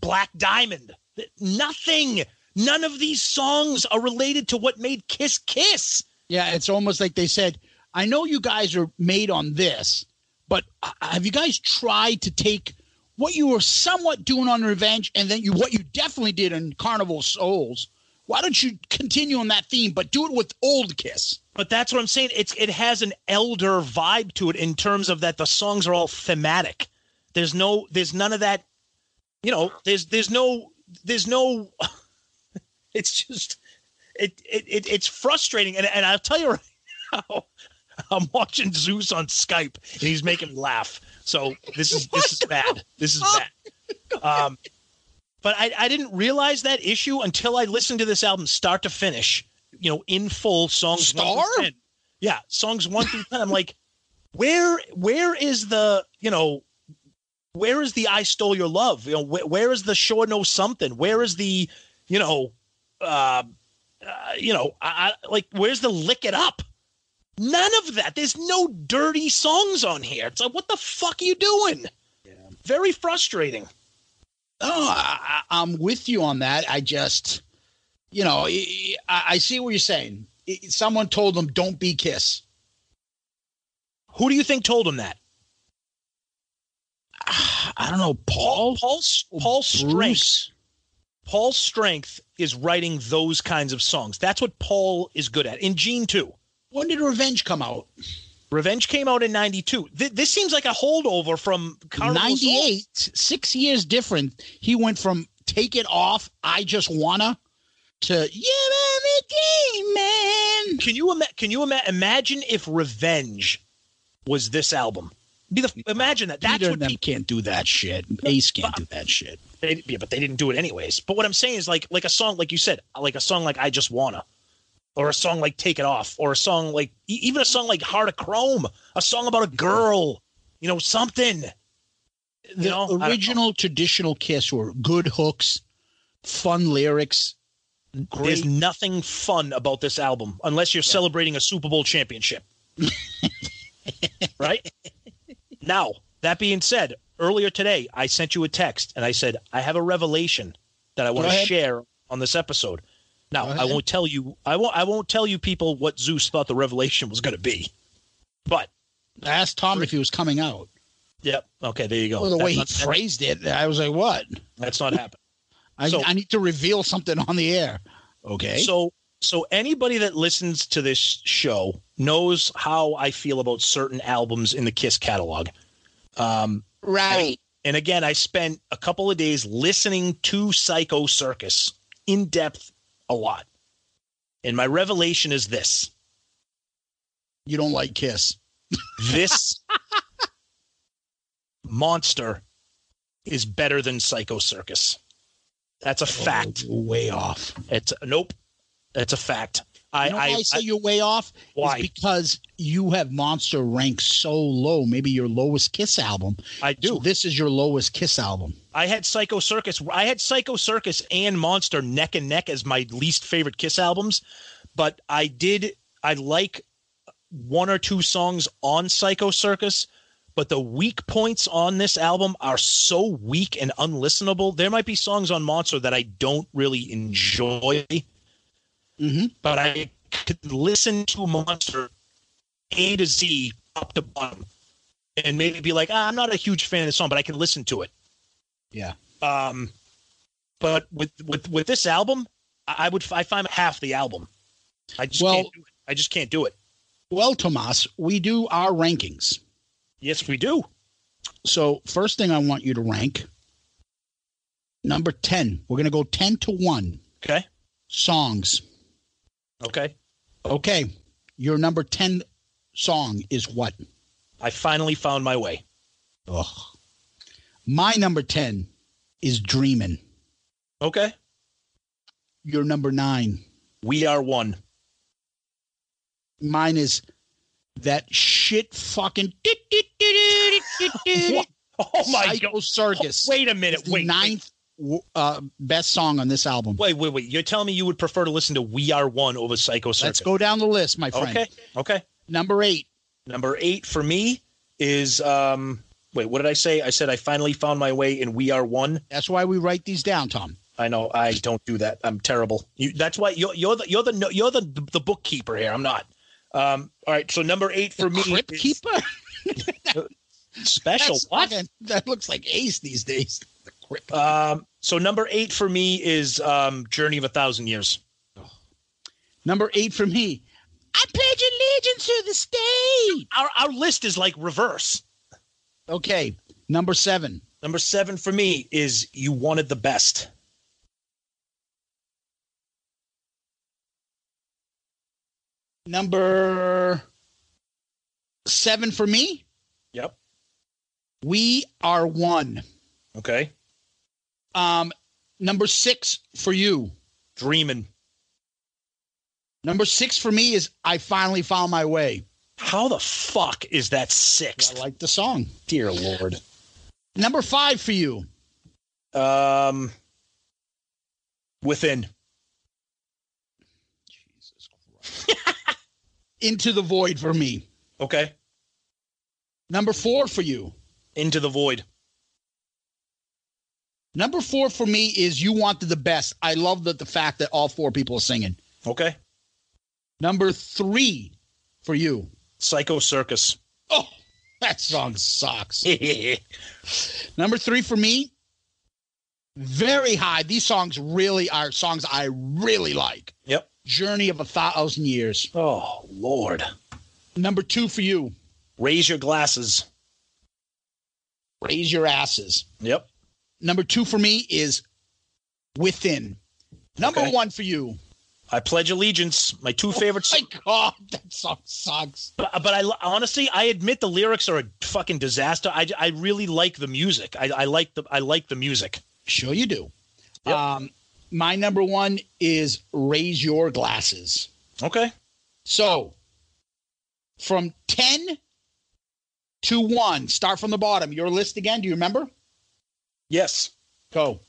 Black 0.00 0.30
Diamond. 0.36 0.92
Nothing. 1.40 2.22
None 2.54 2.84
of 2.84 2.98
these 2.98 3.22
songs 3.22 3.86
are 3.86 4.00
related 4.00 4.48
to 4.48 4.56
what 4.58 4.78
made 4.78 5.06
Kiss 5.08 5.38
Kiss. 5.38 6.02
Yeah, 6.28 6.50
it's 6.50 6.68
almost 6.68 7.00
like 7.00 7.14
they 7.14 7.26
said, 7.26 7.58
I 7.94 8.06
know 8.06 8.24
you 8.24 8.40
guys 8.40 8.74
are 8.76 8.90
made 8.98 9.30
on 9.30 9.54
this, 9.54 10.06
but 10.52 10.64
uh, 10.82 10.90
have 11.00 11.24
you 11.24 11.32
guys 11.32 11.58
tried 11.58 12.20
to 12.20 12.30
take 12.30 12.74
what 13.16 13.34
you 13.34 13.46
were 13.46 13.60
somewhat 13.60 14.22
doing 14.22 14.48
on 14.48 14.62
Revenge 14.62 15.10
and 15.14 15.30
then 15.30 15.40
you 15.40 15.50
what 15.54 15.72
you 15.72 15.78
definitely 15.78 16.32
did 16.32 16.52
in 16.52 16.74
Carnival 16.74 17.22
Souls 17.22 17.88
Why 18.26 18.42
don't 18.42 18.62
you 18.62 18.78
continue 18.90 19.38
on 19.38 19.48
that 19.48 19.64
theme, 19.64 19.92
but 19.92 20.10
do 20.10 20.26
it 20.26 20.32
with 20.32 20.52
old 20.60 20.98
Kiss? 20.98 21.38
But 21.54 21.70
that's 21.70 21.90
what 21.90 22.00
I'm 22.00 22.06
saying. 22.06 22.32
It's 22.36 22.54
it 22.58 22.68
has 22.68 23.00
an 23.00 23.14
elder 23.28 23.80
vibe 23.80 24.34
to 24.34 24.50
it 24.50 24.56
in 24.56 24.74
terms 24.74 25.08
of 25.08 25.20
that 25.20 25.38
the 25.38 25.46
songs 25.46 25.86
are 25.86 25.94
all 25.94 26.06
thematic. 26.06 26.86
There's 27.32 27.54
no 27.54 27.86
there's 27.90 28.12
none 28.12 28.34
of 28.34 28.40
that, 28.40 28.62
you 29.42 29.52
know, 29.52 29.72
there's 29.86 30.04
there's 30.04 30.30
no 30.30 30.70
there's 31.02 31.26
no 31.26 31.70
it's 32.92 33.24
just 33.24 33.56
it 34.16 34.42
it, 34.44 34.64
it 34.68 34.86
it's 34.86 35.06
frustrating 35.06 35.78
and, 35.78 35.86
and 35.86 36.04
I'll 36.04 36.18
tell 36.18 36.38
you 36.38 36.50
right 36.50 36.60
now, 37.30 37.46
I'm 38.10 38.28
watching 38.32 38.72
Zeus 38.72 39.12
on 39.12 39.26
Skype 39.26 39.76
and 39.92 40.02
he's 40.02 40.24
making 40.24 40.50
me 40.50 40.54
laugh. 40.56 41.00
So 41.24 41.54
this 41.76 41.92
is 41.92 42.08
this 42.08 42.32
is 42.32 42.40
bad. 42.40 42.84
This 42.98 43.14
is 43.14 43.22
bad. 43.22 44.22
Um 44.22 44.58
but 45.42 45.56
I, 45.58 45.72
I 45.76 45.88
didn't 45.88 46.16
realize 46.16 46.62
that 46.62 46.84
issue 46.84 47.20
until 47.20 47.56
I 47.56 47.64
listened 47.64 47.98
to 47.98 48.04
this 48.04 48.22
album 48.22 48.46
start 48.46 48.82
to 48.82 48.90
finish, 48.90 49.44
you 49.78 49.90
know, 49.90 50.04
in 50.06 50.28
full 50.28 50.68
songs. 50.68 51.08
Star? 51.08 51.44
through 51.56 51.64
10. 51.64 51.72
Yeah, 52.20 52.38
songs 52.46 52.86
one 52.86 53.06
through 53.06 53.24
ten. 53.30 53.40
I'm 53.40 53.50
like, 53.50 53.74
where 54.34 54.78
where 54.94 55.34
is 55.34 55.68
the 55.68 56.06
you 56.20 56.30
know 56.30 56.62
where 57.52 57.82
is 57.82 57.92
the 57.92 58.06
I 58.06 58.22
stole 58.22 58.56
your 58.56 58.68
love? 58.68 59.06
You 59.06 59.14
know, 59.14 59.22
where, 59.22 59.44
where 59.44 59.72
is 59.72 59.82
the 59.82 59.96
sure 59.96 60.26
know 60.26 60.44
something? 60.44 60.96
Where 60.96 61.22
is 61.22 61.34
the 61.34 61.68
you 62.06 62.18
know 62.20 62.52
uh, 63.00 63.42
uh 64.06 64.32
you 64.38 64.52
know 64.52 64.76
I, 64.80 65.12
I 65.24 65.28
like 65.28 65.46
where's 65.50 65.80
the 65.80 65.88
lick 65.88 66.24
it 66.24 66.32
up? 66.32 66.62
None 67.38 67.72
of 67.78 67.94
that. 67.94 68.14
There's 68.14 68.36
no 68.36 68.68
dirty 68.68 69.28
songs 69.28 69.84
on 69.84 70.02
here. 70.02 70.26
It's 70.26 70.40
like 70.40 70.52
what 70.52 70.68
the 70.68 70.76
fuck 70.76 71.20
are 71.20 71.24
you 71.24 71.34
doing? 71.34 71.86
Very 72.64 72.92
frustrating. 72.92 73.66
Oh, 74.60 74.94
I, 74.96 75.42
I'm 75.50 75.78
with 75.78 76.08
you 76.08 76.22
on 76.22 76.38
that. 76.40 76.64
I 76.70 76.80
just, 76.80 77.42
you 78.10 78.22
know, 78.22 78.46
I, 78.46 78.96
I 79.08 79.38
see 79.38 79.58
what 79.58 79.70
you're 79.70 79.78
saying. 79.80 80.26
Someone 80.68 81.08
told 81.08 81.34
them, 81.34 81.48
"Don't 81.48 81.78
be 81.78 81.94
Kiss." 81.94 82.42
Who 84.14 84.28
do 84.28 84.34
you 84.34 84.44
think 84.44 84.64
told 84.64 84.86
him 84.86 84.98
that? 84.98 85.16
I 87.26 87.88
don't 87.90 87.98
know, 87.98 88.14
Paul. 88.14 88.76
Paul's 88.76 89.24
oh, 89.32 89.40
Paul's 89.40 89.66
strength. 89.66 89.92
Bruce? 89.92 90.52
Paul's 91.24 91.56
strength 91.56 92.20
is 92.38 92.54
writing 92.54 93.00
those 93.04 93.40
kinds 93.40 93.72
of 93.72 93.82
songs. 93.82 94.18
That's 94.18 94.40
what 94.40 94.58
Paul 94.58 95.10
is 95.14 95.28
good 95.28 95.46
at. 95.46 95.60
In 95.60 95.74
Gene 95.74 96.06
too. 96.06 96.32
When 96.72 96.88
did 96.88 97.00
Revenge 97.00 97.44
come 97.44 97.62
out? 97.62 97.86
Revenge 98.50 98.88
came 98.88 99.08
out 99.08 99.22
in 99.22 99.32
'92. 99.32 99.88
Th- 99.96 100.12
this 100.12 100.30
seems 100.30 100.52
like 100.52 100.64
a 100.64 100.68
holdover 100.68 101.38
from 101.38 101.78
Carnival 101.90 102.32
of 102.32 102.38
Souls. 102.38 102.42
98, 102.42 103.10
six 103.14 103.54
years 103.54 103.84
different. 103.84 104.42
He 104.60 104.74
went 104.74 104.98
from 104.98 105.26
Take 105.46 105.74
It 105.74 105.86
Off, 105.88 106.30
I 106.42 106.64
Just 106.64 106.88
Wanna, 106.90 107.38
to 108.02 108.14
Man 108.14 108.28
the 108.28 109.22
Game 109.28 109.94
Man. 109.94 110.78
Can 110.78 110.96
you 110.96 111.12
ima- 111.12 111.32
can 111.36 111.50
you 111.50 111.62
ima- 111.62 111.82
imagine 111.86 112.42
if 112.48 112.66
Revenge 112.68 113.64
was 114.26 114.50
this 114.50 114.72
album? 114.72 115.12
Be 115.52 115.60
the 115.60 115.72
imagine 115.86 116.28
that. 116.28 116.40
That's 116.40 116.58
Peter 116.58 116.70
what 116.70 116.80
people, 116.80 117.00
can't 117.00 117.26
do 117.26 117.42
that 117.42 117.66
shit. 117.66 118.06
Ace 118.24 118.50
can't 118.50 118.74
do 118.74 118.86
that 118.86 119.08
shit. 119.08 119.38
they, 119.60 119.82
yeah, 119.86 119.98
but 119.98 120.10
they 120.10 120.18
didn't 120.18 120.36
do 120.36 120.50
it 120.50 120.56
anyways. 120.56 121.00
But 121.00 121.16
what 121.16 121.26
I'm 121.26 121.32
saying 121.34 121.56
is 121.56 121.68
like 121.68 121.86
like 121.90 122.04
a 122.04 122.08
song 122.10 122.36
like 122.36 122.52
you 122.52 122.58
said, 122.58 122.80
like 122.98 123.14
a 123.14 123.20
song 123.20 123.44
like 123.44 123.58
I 123.58 123.70
Just 123.70 123.90
Wanna, 123.90 124.24
or 124.94 125.08
a 125.08 125.14
song 125.14 125.40
like 125.40 125.56
Take 125.56 125.78
It 125.78 125.84
Off, 125.84 126.14
or 126.18 126.32
a 126.32 126.36
song 126.36 126.72
like 126.72 126.92
even 127.08 127.42
a 127.42 127.44
song 127.44 127.66
like 127.66 127.82
Heart 127.82 128.08
of 128.10 128.16
Chrome, 128.16 128.66
a 128.94 129.02
song 129.02 129.26
about 129.26 129.44
a 129.44 129.56
girl, 129.56 130.22
you 130.60 130.68
know, 130.68 130.78
something. 130.78 131.40
The 131.40 132.64
You 132.64 132.70
know, 132.70 132.88
don't 132.88 133.00
know. 133.00 133.06
original 133.06 133.52
traditional 133.54 134.14
Kiss 134.14 134.52
were 134.52 134.74
good 134.74 135.06
hooks, 135.06 135.60
fun 136.22 136.70
lyrics, 136.70 137.34
There's 138.22 138.44
nothing 138.44 139.02
fun 139.02 139.52
about 139.52 139.80
this 139.80 139.98
album 139.98 140.40
unless 140.44 140.74
you're 140.74 140.82
celebrating 140.82 141.36
a 141.36 141.40
Super 141.40 141.68
Bowl 141.68 141.84
championship. 141.84 142.42
right? 144.38 144.66
Now, 145.60 145.92
that 146.22 146.38
being 146.38 146.60
said, 146.60 146.94
earlier 147.18 147.50
today, 147.50 147.88
I 147.94 148.06
sent 148.06 148.34
you 148.34 148.44
a 148.44 148.48
text 148.48 148.92
and 148.96 149.04
I 149.04 149.12
said, 149.12 149.36
I 149.52 149.60
have 149.60 149.76
a 149.76 149.82
revelation 149.82 150.56
that 150.96 151.06
I 151.06 151.10
want 151.10 151.30
to 151.30 151.36
share 151.46 151.82
on 152.10 152.18
this 152.18 152.34
episode. 152.34 152.82
Now, 153.32 153.46
I 153.46 153.64
won't 153.64 153.86
tell 153.86 154.06
you 154.06 154.36
I 154.44 154.56
won't 154.56 154.76
I 154.76 154.84
won't 154.84 155.08
tell 155.08 155.26
you 155.26 155.38
people 155.38 155.76
what 155.76 155.98
Zeus 155.98 156.28
thought 156.28 156.48
the 156.48 156.54
revelation 156.54 157.08
was 157.08 157.20
going 157.20 157.34
to 157.34 157.40
be. 157.40 157.68
But 158.44 158.68
I 159.22 159.30
asked 159.30 159.58
Tom 159.58 159.82
if 159.82 159.90
he 159.90 159.98
was 159.98 160.10
coming 160.10 160.40
out. 160.40 160.68
yep, 161.22 161.48
okay, 161.62 161.86
there 161.86 161.98
you 161.98 162.08
go. 162.08 162.22
Well, 162.22 162.30
the 162.30 162.36
That's 162.38 162.44
way 162.44 162.52
he 162.54 162.64
phrased 162.64 163.22
it, 163.22 163.46
I 163.46 163.66
was 163.66 163.78
like, 163.78 163.92
"What? 163.92 164.26
that's 164.56 164.80
not 164.80 164.92
happening. 164.92 165.20
I, 165.78 165.88
So- 165.88 166.02
I 166.04 166.12
need 166.12 166.28
to 166.30 166.38
reveal 166.38 166.82
something 166.82 167.18
on 167.18 167.36
the 167.36 167.56
air." 167.56 167.80
Okay. 168.24 168.58
So 168.58 168.92
so 169.20 169.46
anybody 169.52 169.98
that 169.98 170.16
listens 170.16 170.66
to 170.66 170.82
this 170.82 170.98
show 171.24 171.80
knows 171.96 172.50
how 172.56 172.94
I 172.94 173.12
feel 173.12 173.38
about 173.40 173.62
certain 173.62 174.00
albums 174.00 174.52
in 174.52 174.64
the 174.64 174.72
Kiss 174.72 174.98
catalog. 174.98 175.48
Um, 176.16 176.64
right. 176.82 177.38
and 177.64 177.76
again, 177.76 178.02
I 178.04 178.12
spent 178.14 178.60
a 178.72 178.76
couple 178.76 179.10
of 179.10 179.16
days 179.16 179.46
listening 179.46 180.16
to 180.22 180.50
Psycho 180.52 181.06
Circus 181.06 181.72
in 182.06 182.24
depth 182.26 182.71
a 183.12 183.14
lot. 183.14 183.46
And 184.42 184.56
my 184.56 184.66
revelation 184.66 185.32
is 185.32 185.46
this. 185.46 185.90
You 187.46 187.56
don't 187.56 187.72
like 187.72 187.94
Kiss. 187.94 188.38
This 189.10 189.60
monster 191.64 192.42
is 193.24 193.44
better 193.44 193.82
than 193.82 194.00
Psycho 194.00 194.38
Circus. 194.38 194.98
That's 195.80 196.02
a 196.02 196.04
oh, 196.04 196.24
fact. 196.24 196.64
Oh, 196.68 196.82
way 196.82 197.10
off. 197.10 197.52
It's 197.68 197.92
nope. 198.02 198.32
That's 198.94 199.12
a 199.12 199.16
fact. 199.16 199.62
I, 199.92 200.06
You 200.06 200.10
know 200.12 200.16
why 200.16 200.22
I, 200.22 200.32
I 200.34 200.42
say 200.42 200.56
I- 200.58 200.60
you're 200.60 200.80
way 200.80 201.00
off? 201.00 201.32
Why? 201.54 201.78
It's 201.78 201.88
because 201.88 202.40
you 202.58 202.90
have 202.90 203.12
Monster 203.12 203.62
ranked 203.62 204.02
so 204.02 204.34
low. 204.34 204.84
Maybe 204.86 205.10
your 205.10 205.28
lowest 205.28 205.72
Kiss 205.72 205.98
album. 205.98 206.36
I 206.62 206.72
do. 206.72 206.88
So 206.88 206.98
this 206.98 207.24
is 207.24 207.38
your 207.38 207.50
lowest 207.50 207.92
Kiss 207.92 208.18
album. 208.18 208.54
I 208.74 208.86
had 208.86 209.04
Psycho 209.04 209.38
Circus. 209.40 209.82
I 209.90 210.04
had 210.06 210.20
Psycho 210.20 210.56
Circus 210.56 211.02
and 211.10 211.38
Monster 211.38 211.82
neck 211.82 212.14
and 212.14 212.28
neck 212.28 212.48
as 212.48 212.64
my 212.64 212.86
least 212.90 213.24
favorite 213.24 213.56
Kiss 213.58 213.78
albums, 213.78 214.22
but 214.74 215.00
I 215.08 215.26
did. 215.26 215.72
I 216.02 216.14
like 216.14 216.62
one 217.30 217.68
or 217.70 217.78
two 217.78 218.02
songs 218.02 218.48
on 218.62 218.88
Psycho 218.88 219.30
Circus, 219.30 219.86
but 220.34 220.48
the 220.48 220.60
weak 220.60 221.06
points 221.06 221.46
on 221.48 221.78
this 221.78 221.96
album 221.96 222.34
are 222.40 222.58
so 222.58 223.06
weak 223.20 223.56
and 223.60 223.72
unlistenable. 223.78 224.56
There 224.56 224.70
might 224.70 224.84
be 224.86 224.94
songs 224.94 225.30
on 225.30 225.42
Monster 225.42 225.78
that 225.80 225.94
I 225.94 226.02
don't 226.02 226.48
really 226.54 226.90
enjoy, 226.92 227.86
Mm-hmm. 229.02 229.26
but 229.42 229.58
I 229.58 229.90
could 230.12 230.52
listen 230.52 231.04
to 231.06 231.22
a 231.22 231.26
Monster 231.26 231.90
A 232.76 232.96
to 232.96 233.04
Z, 233.04 233.52
up 233.74 233.92
to 233.94 234.02
bottom, 234.02 234.46
and 235.24 235.36
maybe 235.36 235.60
be 235.60 235.72
like, 235.72 235.88
ah, 235.90 236.06
I'm 236.08 236.14
not 236.14 236.32
a 236.32 236.36
huge 236.36 236.66
fan 236.66 236.82
of 236.82 236.86
the 236.86 236.92
song, 236.92 237.08
but 237.08 237.18
I 237.18 237.22
can 237.22 237.36
listen 237.36 237.64
to 237.64 237.82
it. 237.82 237.90
Yeah. 238.70 238.92
Um, 239.20 239.70
but 240.60 240.86
with 240.92 241.10
with 241.26 241.48
with 241.50 241.66
this 241.66 241.86
album, 241.86 242.26
I 242.68 242.88
would 242.88 243.04
I 243.12 243.24
find 243.24 243.46
half 243.48 243.80
the 243.80 243.94
album. 243.94 244.28
I 244.98 245.06
just 245.06 245.22
Well- 245.22 245.34
can't 245.34 245.52
do 245.54 245.60
it. 245.60 245.66
I 245.88 245.94
just 245.94 246.10
can't 246.10 246.30
do 246.30 246.44
it. 246.44 246.54
Well, 247.10 247.34
Tomas, 247.34 247.88
we 247.96 248.20
do 248.20 248.46
our 248.48 248.70
rankings. 248.70 249.40
Yes, 250.00 250.28
we 250.28 250.36
do. 250.36 250.62
So 251.44 251.82
first 251.86 252.16
thing 252.18 252.30
I 252.30 252.38
want 252.38 252.62
you 252.64 252.72
to 252.74 252.80
rank 252.80 253.26
number 254.84 255.10
10. 255.12 255.64
We're 255.68 255.76
going 255.76 255.84
to 255.84 255.90
go 255.90 256.04
10 256.04 256.36
to 256.38 256.52
1 256.52 257.00
Okay. 257.24 257.44
songs. 257.88 258.62
Okay. 259.64 259.96
Okay. 260.44 260.86
Your 261.36 261.58
number 261.58 261.82
10 261.82 262.22
song 262.74 263.22
is 263.30 263.48
what? 263.48 263.74
I 264.40 264.50
finally 264.50 264.94
found 264.94 265.24
my 265.24 265.36
way. 265.36 265.64
Ugh. 266.28 266.46
My 267.66 267.92
number 267.96 268.22
10 268.22 268.66
is 269.20 269.40
Dreamin'. 269.40 269.98
Okay. 270.80 271.12
Your 272.44 272.64
number 272.64 272.90
9. 272.90 273.38
We 273.84 274.06
are 274.06 274.22
one. 274.22 274.56
Mine 276.40 276.76
is 276.76 277.02
that 277.80 278.12
shit 278.12 278.74
fucking? 278.74 279.32
Oh 281.78 282.12
my 282.12 282.26
Psycho 282.26 282.52
god. 282.52 282.62
Circus. 282.62 283.26
Wait 283.28 283.48
a 283.48 283.54
minute. 283.54 283.80
It's 283.80 283.88
the 283.88 283.94
Wait. 283.94 284.06
ninth 284.06 284.50
uh, 285.14 285.40
best 285.60 285.90
song 285.90 286.18
on 286.18 286.28
this 286.28 286.46
album. 286.46 286.76
Wait, 286.76 286.96
wait, 286.96 287.12
wait. 287.12 287.24
You're 287.24 287.42
telling 287.42 287.66
me 287.66 287.72
you 287.72 287.86
would 287.86 287.98
prefer 287.98 288.24
to 288.24 288.30
listen 288.30 288.54
to 288.54 288.62
We 288.62 288.92
Are 288.92 289.08
One 289.08 289.36
over 289.36 289.56
Psycho 289.56 289.92
Circus? 289.92 290.04
Let's 290.04 290.20
go 290.20 290.38
down 290.38 290.58
the 290.58 290.66
list, 290.66 290.98
my 290.98 291.10
friend. 291.10 291.28
Okay. 291.36 291.46
Okay. 291.76 292.02
Number 292.28 292.62
eight. 292.62 292.86
Number 293.26 293.56
eight 293.60 293.86
for 293.86 294.02
me 294.02 294.42
is 294.78 295.20
um. 295.20 295.82
Wait, 296.14 296.26
what 296.28 296.42
did 296.42 296.48
I 296.48 296.52
say? 296.52 296.82
I 296.82 296.90
said 296.90 297.08
I 297.08 297.16
finally 297.16 297.54
found 297.54 297.80
my 297.80 297.92
way 297.92 298.20
in 298.20 298.34
We 298.34 298.50
Are 298.50 298.64
One. 298.64 299.00
That's 299.10 299.30
why 299.30 299.44
we 299.46 299.56
write 299.58 299.84
these 299.86 300.02
down, 300.02 300.28
Tom. 300.28 300.56
I 300.78 300.88
know 300.88 301.10
I 301.14 301.32
don't 301.32 301.64
do 301.64 301.78
that. 301.78 301.98
I'm 302.04 302.20
terrible. 302.20 302.68
You, 302.76 302.92
that's 302.92 303.18
why 303.18 303.30
you're 303.30 303.54
you're 303.54 303.76
the 303.76 303.88
you're 303.88 304.02
the 304.02 304.28
you're 304.32 304.50
the 304.50 304.62
the 304.92 305.00
bookkeeper 305.00 305.56
here. 305.56 305.72
I'm 305.72 305.82
not. 305.82 306.06
Um. 306.54 306.90
All 307.06 307.14
right. 307.14 307.30
So 307.30 307.42
number 307.42 307.70
eight 307.72 307.94
for 307.94 308.10
me, 308.10 308.22
Crypt 308.22 308.52
Keeper? 308.52 308.90
special. 310.52 311.14
That's 311.14 311.26
What? 311.28 311.50
fucking- 311.50 311.68
that 311.82 312.06
looks 312.06 312.28
like 312.28 312.44
Ace 312.52 312.80
these 312.80 313.04
days. 313.04 313.40
Um. 314.12 314.66
So 314.80 314.98
number 314.98 315.28
eight 315.30 315.52
for 315.52 315.68
me 315.68 316.02
is 316.02 316.40
um 316.40 316.86
Journey 316.88 317.16
of 317.18 317.24
a 317.24 317.28
Thousand 317.28 317.66
Years. 317.68 318.00
Number 319.44 319.70
eight 319.74 319.92
for 319.92 320.06
me. 320.06 320.42
I 320.94 321.04
pledge 321.12 321.42
allegiance 321.42 322.06
to 322.06 322.22
the 322.26 322.34
state. 322.34 323.28
Our 323.36 323.48
our 323.58 323.72
list 323.72 324.04
is 324.04 324.18
like 324.18 324.34
reverse. 324.36 325.02
Okay. 325.88 326.36
Number 326.68 326.94
seven. 326.94 327.40
Number 327.62 327.78
seven 327.78 328.16
for 328.16 328.32
me 328.32 328.68
is 328.70 329.08
you 329.12 329.32
wanted 329.32 329.68
the 329.68 329.76
best. 329.76 330.28
Number 335.86 337.02
seven 338.46 338.90
for 338.90 339.06
me. 339.06 339.44
Yep. 339.92 340.16
We 341.24 341.64
are 341.82 342.06
one. 342.06 342.62
Okay. 343.16 343.52
Um, 344.54 344.92
number 345.40 345.66
six 345.66 346.18
for 346.36 346.52
you. 346.52 346.90
Dreaming. 347.36 347.88
Number 349.64 349.84
six 349.84 350.18
for 350.18 350.32
me 350.32 350.54
is 350.54 350.70
I 350.84 350.98
finally 350.98 351.42
found 351.42 351.70
my 351.70 351.84
way. 351.84 352.24
How 352.58 352.88
the 352.88 352.98
fuck 352.98 353.64
is 353.70 353.90
that 353.90 354.12
six? 354.12 354.74
I 354.74 354.78
like 354.78 354.98
the 354.98 355.08
song. 355.08 355.46
Dear 355.66 355.92
Lord. 355.92 356.36
Number 357.16 357.42
five 357.42 357.80
for 357.80 357.92
you. 357.92 358.24
Um. 359.14 359.90
Within. 361.62 362.06
Jesus 364.08 364.68
Christ. 365.00 365.38
Into 366.40 366.72
the 366.72 366.82
void 366.82 367.20
for 367.20 367.32
me. 367.32 367.66
Okay. 368.00 368.32
Number 369.70 369.92
four 369.92 370.26
for 370.26 370.42
you. 370.42 370.72
Into 371.14 371.40
the 371.40 371.48
void. 371.48 371.84
Number 374.14 374.40
four 374.40 374.68
for 374.68 374.86
me 374.86 375.06
is 375.06 375.42
you 375.42 375.52
wanted 375.52 375.88
the 375.88 375.96
best. 375.96 376.34
I 376.42 376.54
love 376.54 376.84
the, 376.84 376.92
the 376.92 377.06
fact 377.06 377.38
that 377.38 377.48
all 377.50 377.68
four 377.68 377.90
people 377.90 378.16
are 378.16 378.20
singing. 378.20 378.56
Okay. 378.86 379.16
Number 380.20 380.52
three 380.52 381.32
for 381.82 381.94
you. 381.94 382.28
Psycho 382.58 382.98
Circus. 382.98 383.58
Oh, 383.90 384.06
that 384.60 384.80
song 384.80 385.16
sucks. 385.16 385.84
Number 387.36 387.58
three 387.58 387.82
for 387.82 387.96
me, 387.96 388.32
very 389.56 390.14
high. 390.14 390.42
These 390.44 390.64
songs 390.64 390.98
really 390.98 391.50
are 391.50 391.72
songs 391.72 392.04
I 392.10 392.28
really 392.30 392.92
like. 392.92 393.34
Yep. 393.44 393.68
Journey 393.84 394.28
of 394.28 394.40
a 394.40 394.44
Thousand 394.44 395.06
Years. 395.06 395.50
Oh 395.54 396.06
Lord. 396.08 396.62
Number 397.34 397.62
two 397.62 397.88
for 397.88 398.02
you, 398.02 398.32
Raise 398.82 399.08
your 399.08 399.18
glasses. 399.18 399.84
Raise 401.60 401.92
Your 401.92 402.04
Asses. 402.04 402.64
Yep. 402.80 403.06
Number 403.62 403.82
two 403.84 404.04
for 404.04 404.18
me 404.18 404.46
is 404.50 404.82
Within. 405.78 406.36
Number 406.98 407.20
Okay. 407.20 407.32
one 407.32 407.48
for 407.48 407.62
you. 407.62 407.98
I 408.50 408.60
pledge 408.60 408.90
allegiance. 408.90 409.54
My 409.62 409.72
two 409.72 409.92
favorite. 409.92 410.30
Oh 410.30 410.38
my 410.40 410.60
God, 410.64 410.94
that 411.12 411.32
song 411.32 411.56
sucks. 411.64 412.32
But, 412.36 412.50
but 412.62 412.74
I 412.74 412.82
honestly, 413.00 413.48
I 413.48 413.64
admit 413.64 414.00
the 414.00 414.10
lyrics 414.10 414.48
are 414.50 414.58
a 414.58 414.64
fucking 414.82 415.18
disaster. 415.18 415.70
I, 415.74 415.86
I 415.98 416.08
really 416.08 416.46
like 416.46 416.76
the 416.76 416.86
music. 416.88 417.34
I, 417.40 417.48
I 417.56 417.64
like 417.64 417.94
the 417.94 418.02
I 418.10 418.18
like 418.18 418.48
the 418.48 418.56
music. 418.56 419.00
Sure, 419.24 419.54
you 419.54 419.64
do. 419.64 419.90
Yep. 420.44 420.54
Um, 420.54 420.90
my 421.30 421.56
number 421.56 421.82
one 421.82 422.18
is 422.40 422.80
Raise 422.92 423.42
Your 423.42 423.70
Glasses. 423.70 424.48
Okay. 424.82 425.10
So 425.64 426.12
from 427.38 427.72
10 427.88 428.36
to 429.62 429.80
1, 429.80 430.28
start 430.28 430.58
from 430.60 430.70
the 430.70 430.78
bottom. 430.78 431.12
Your 431.12 431.30
list 431.30 431.56
again. 431.56 431.80
Do 431.80 431.88
you 431.88 431.94
remember? 431.94 432.28
Yes. 433.28 433.70
Go. 434.12 434.40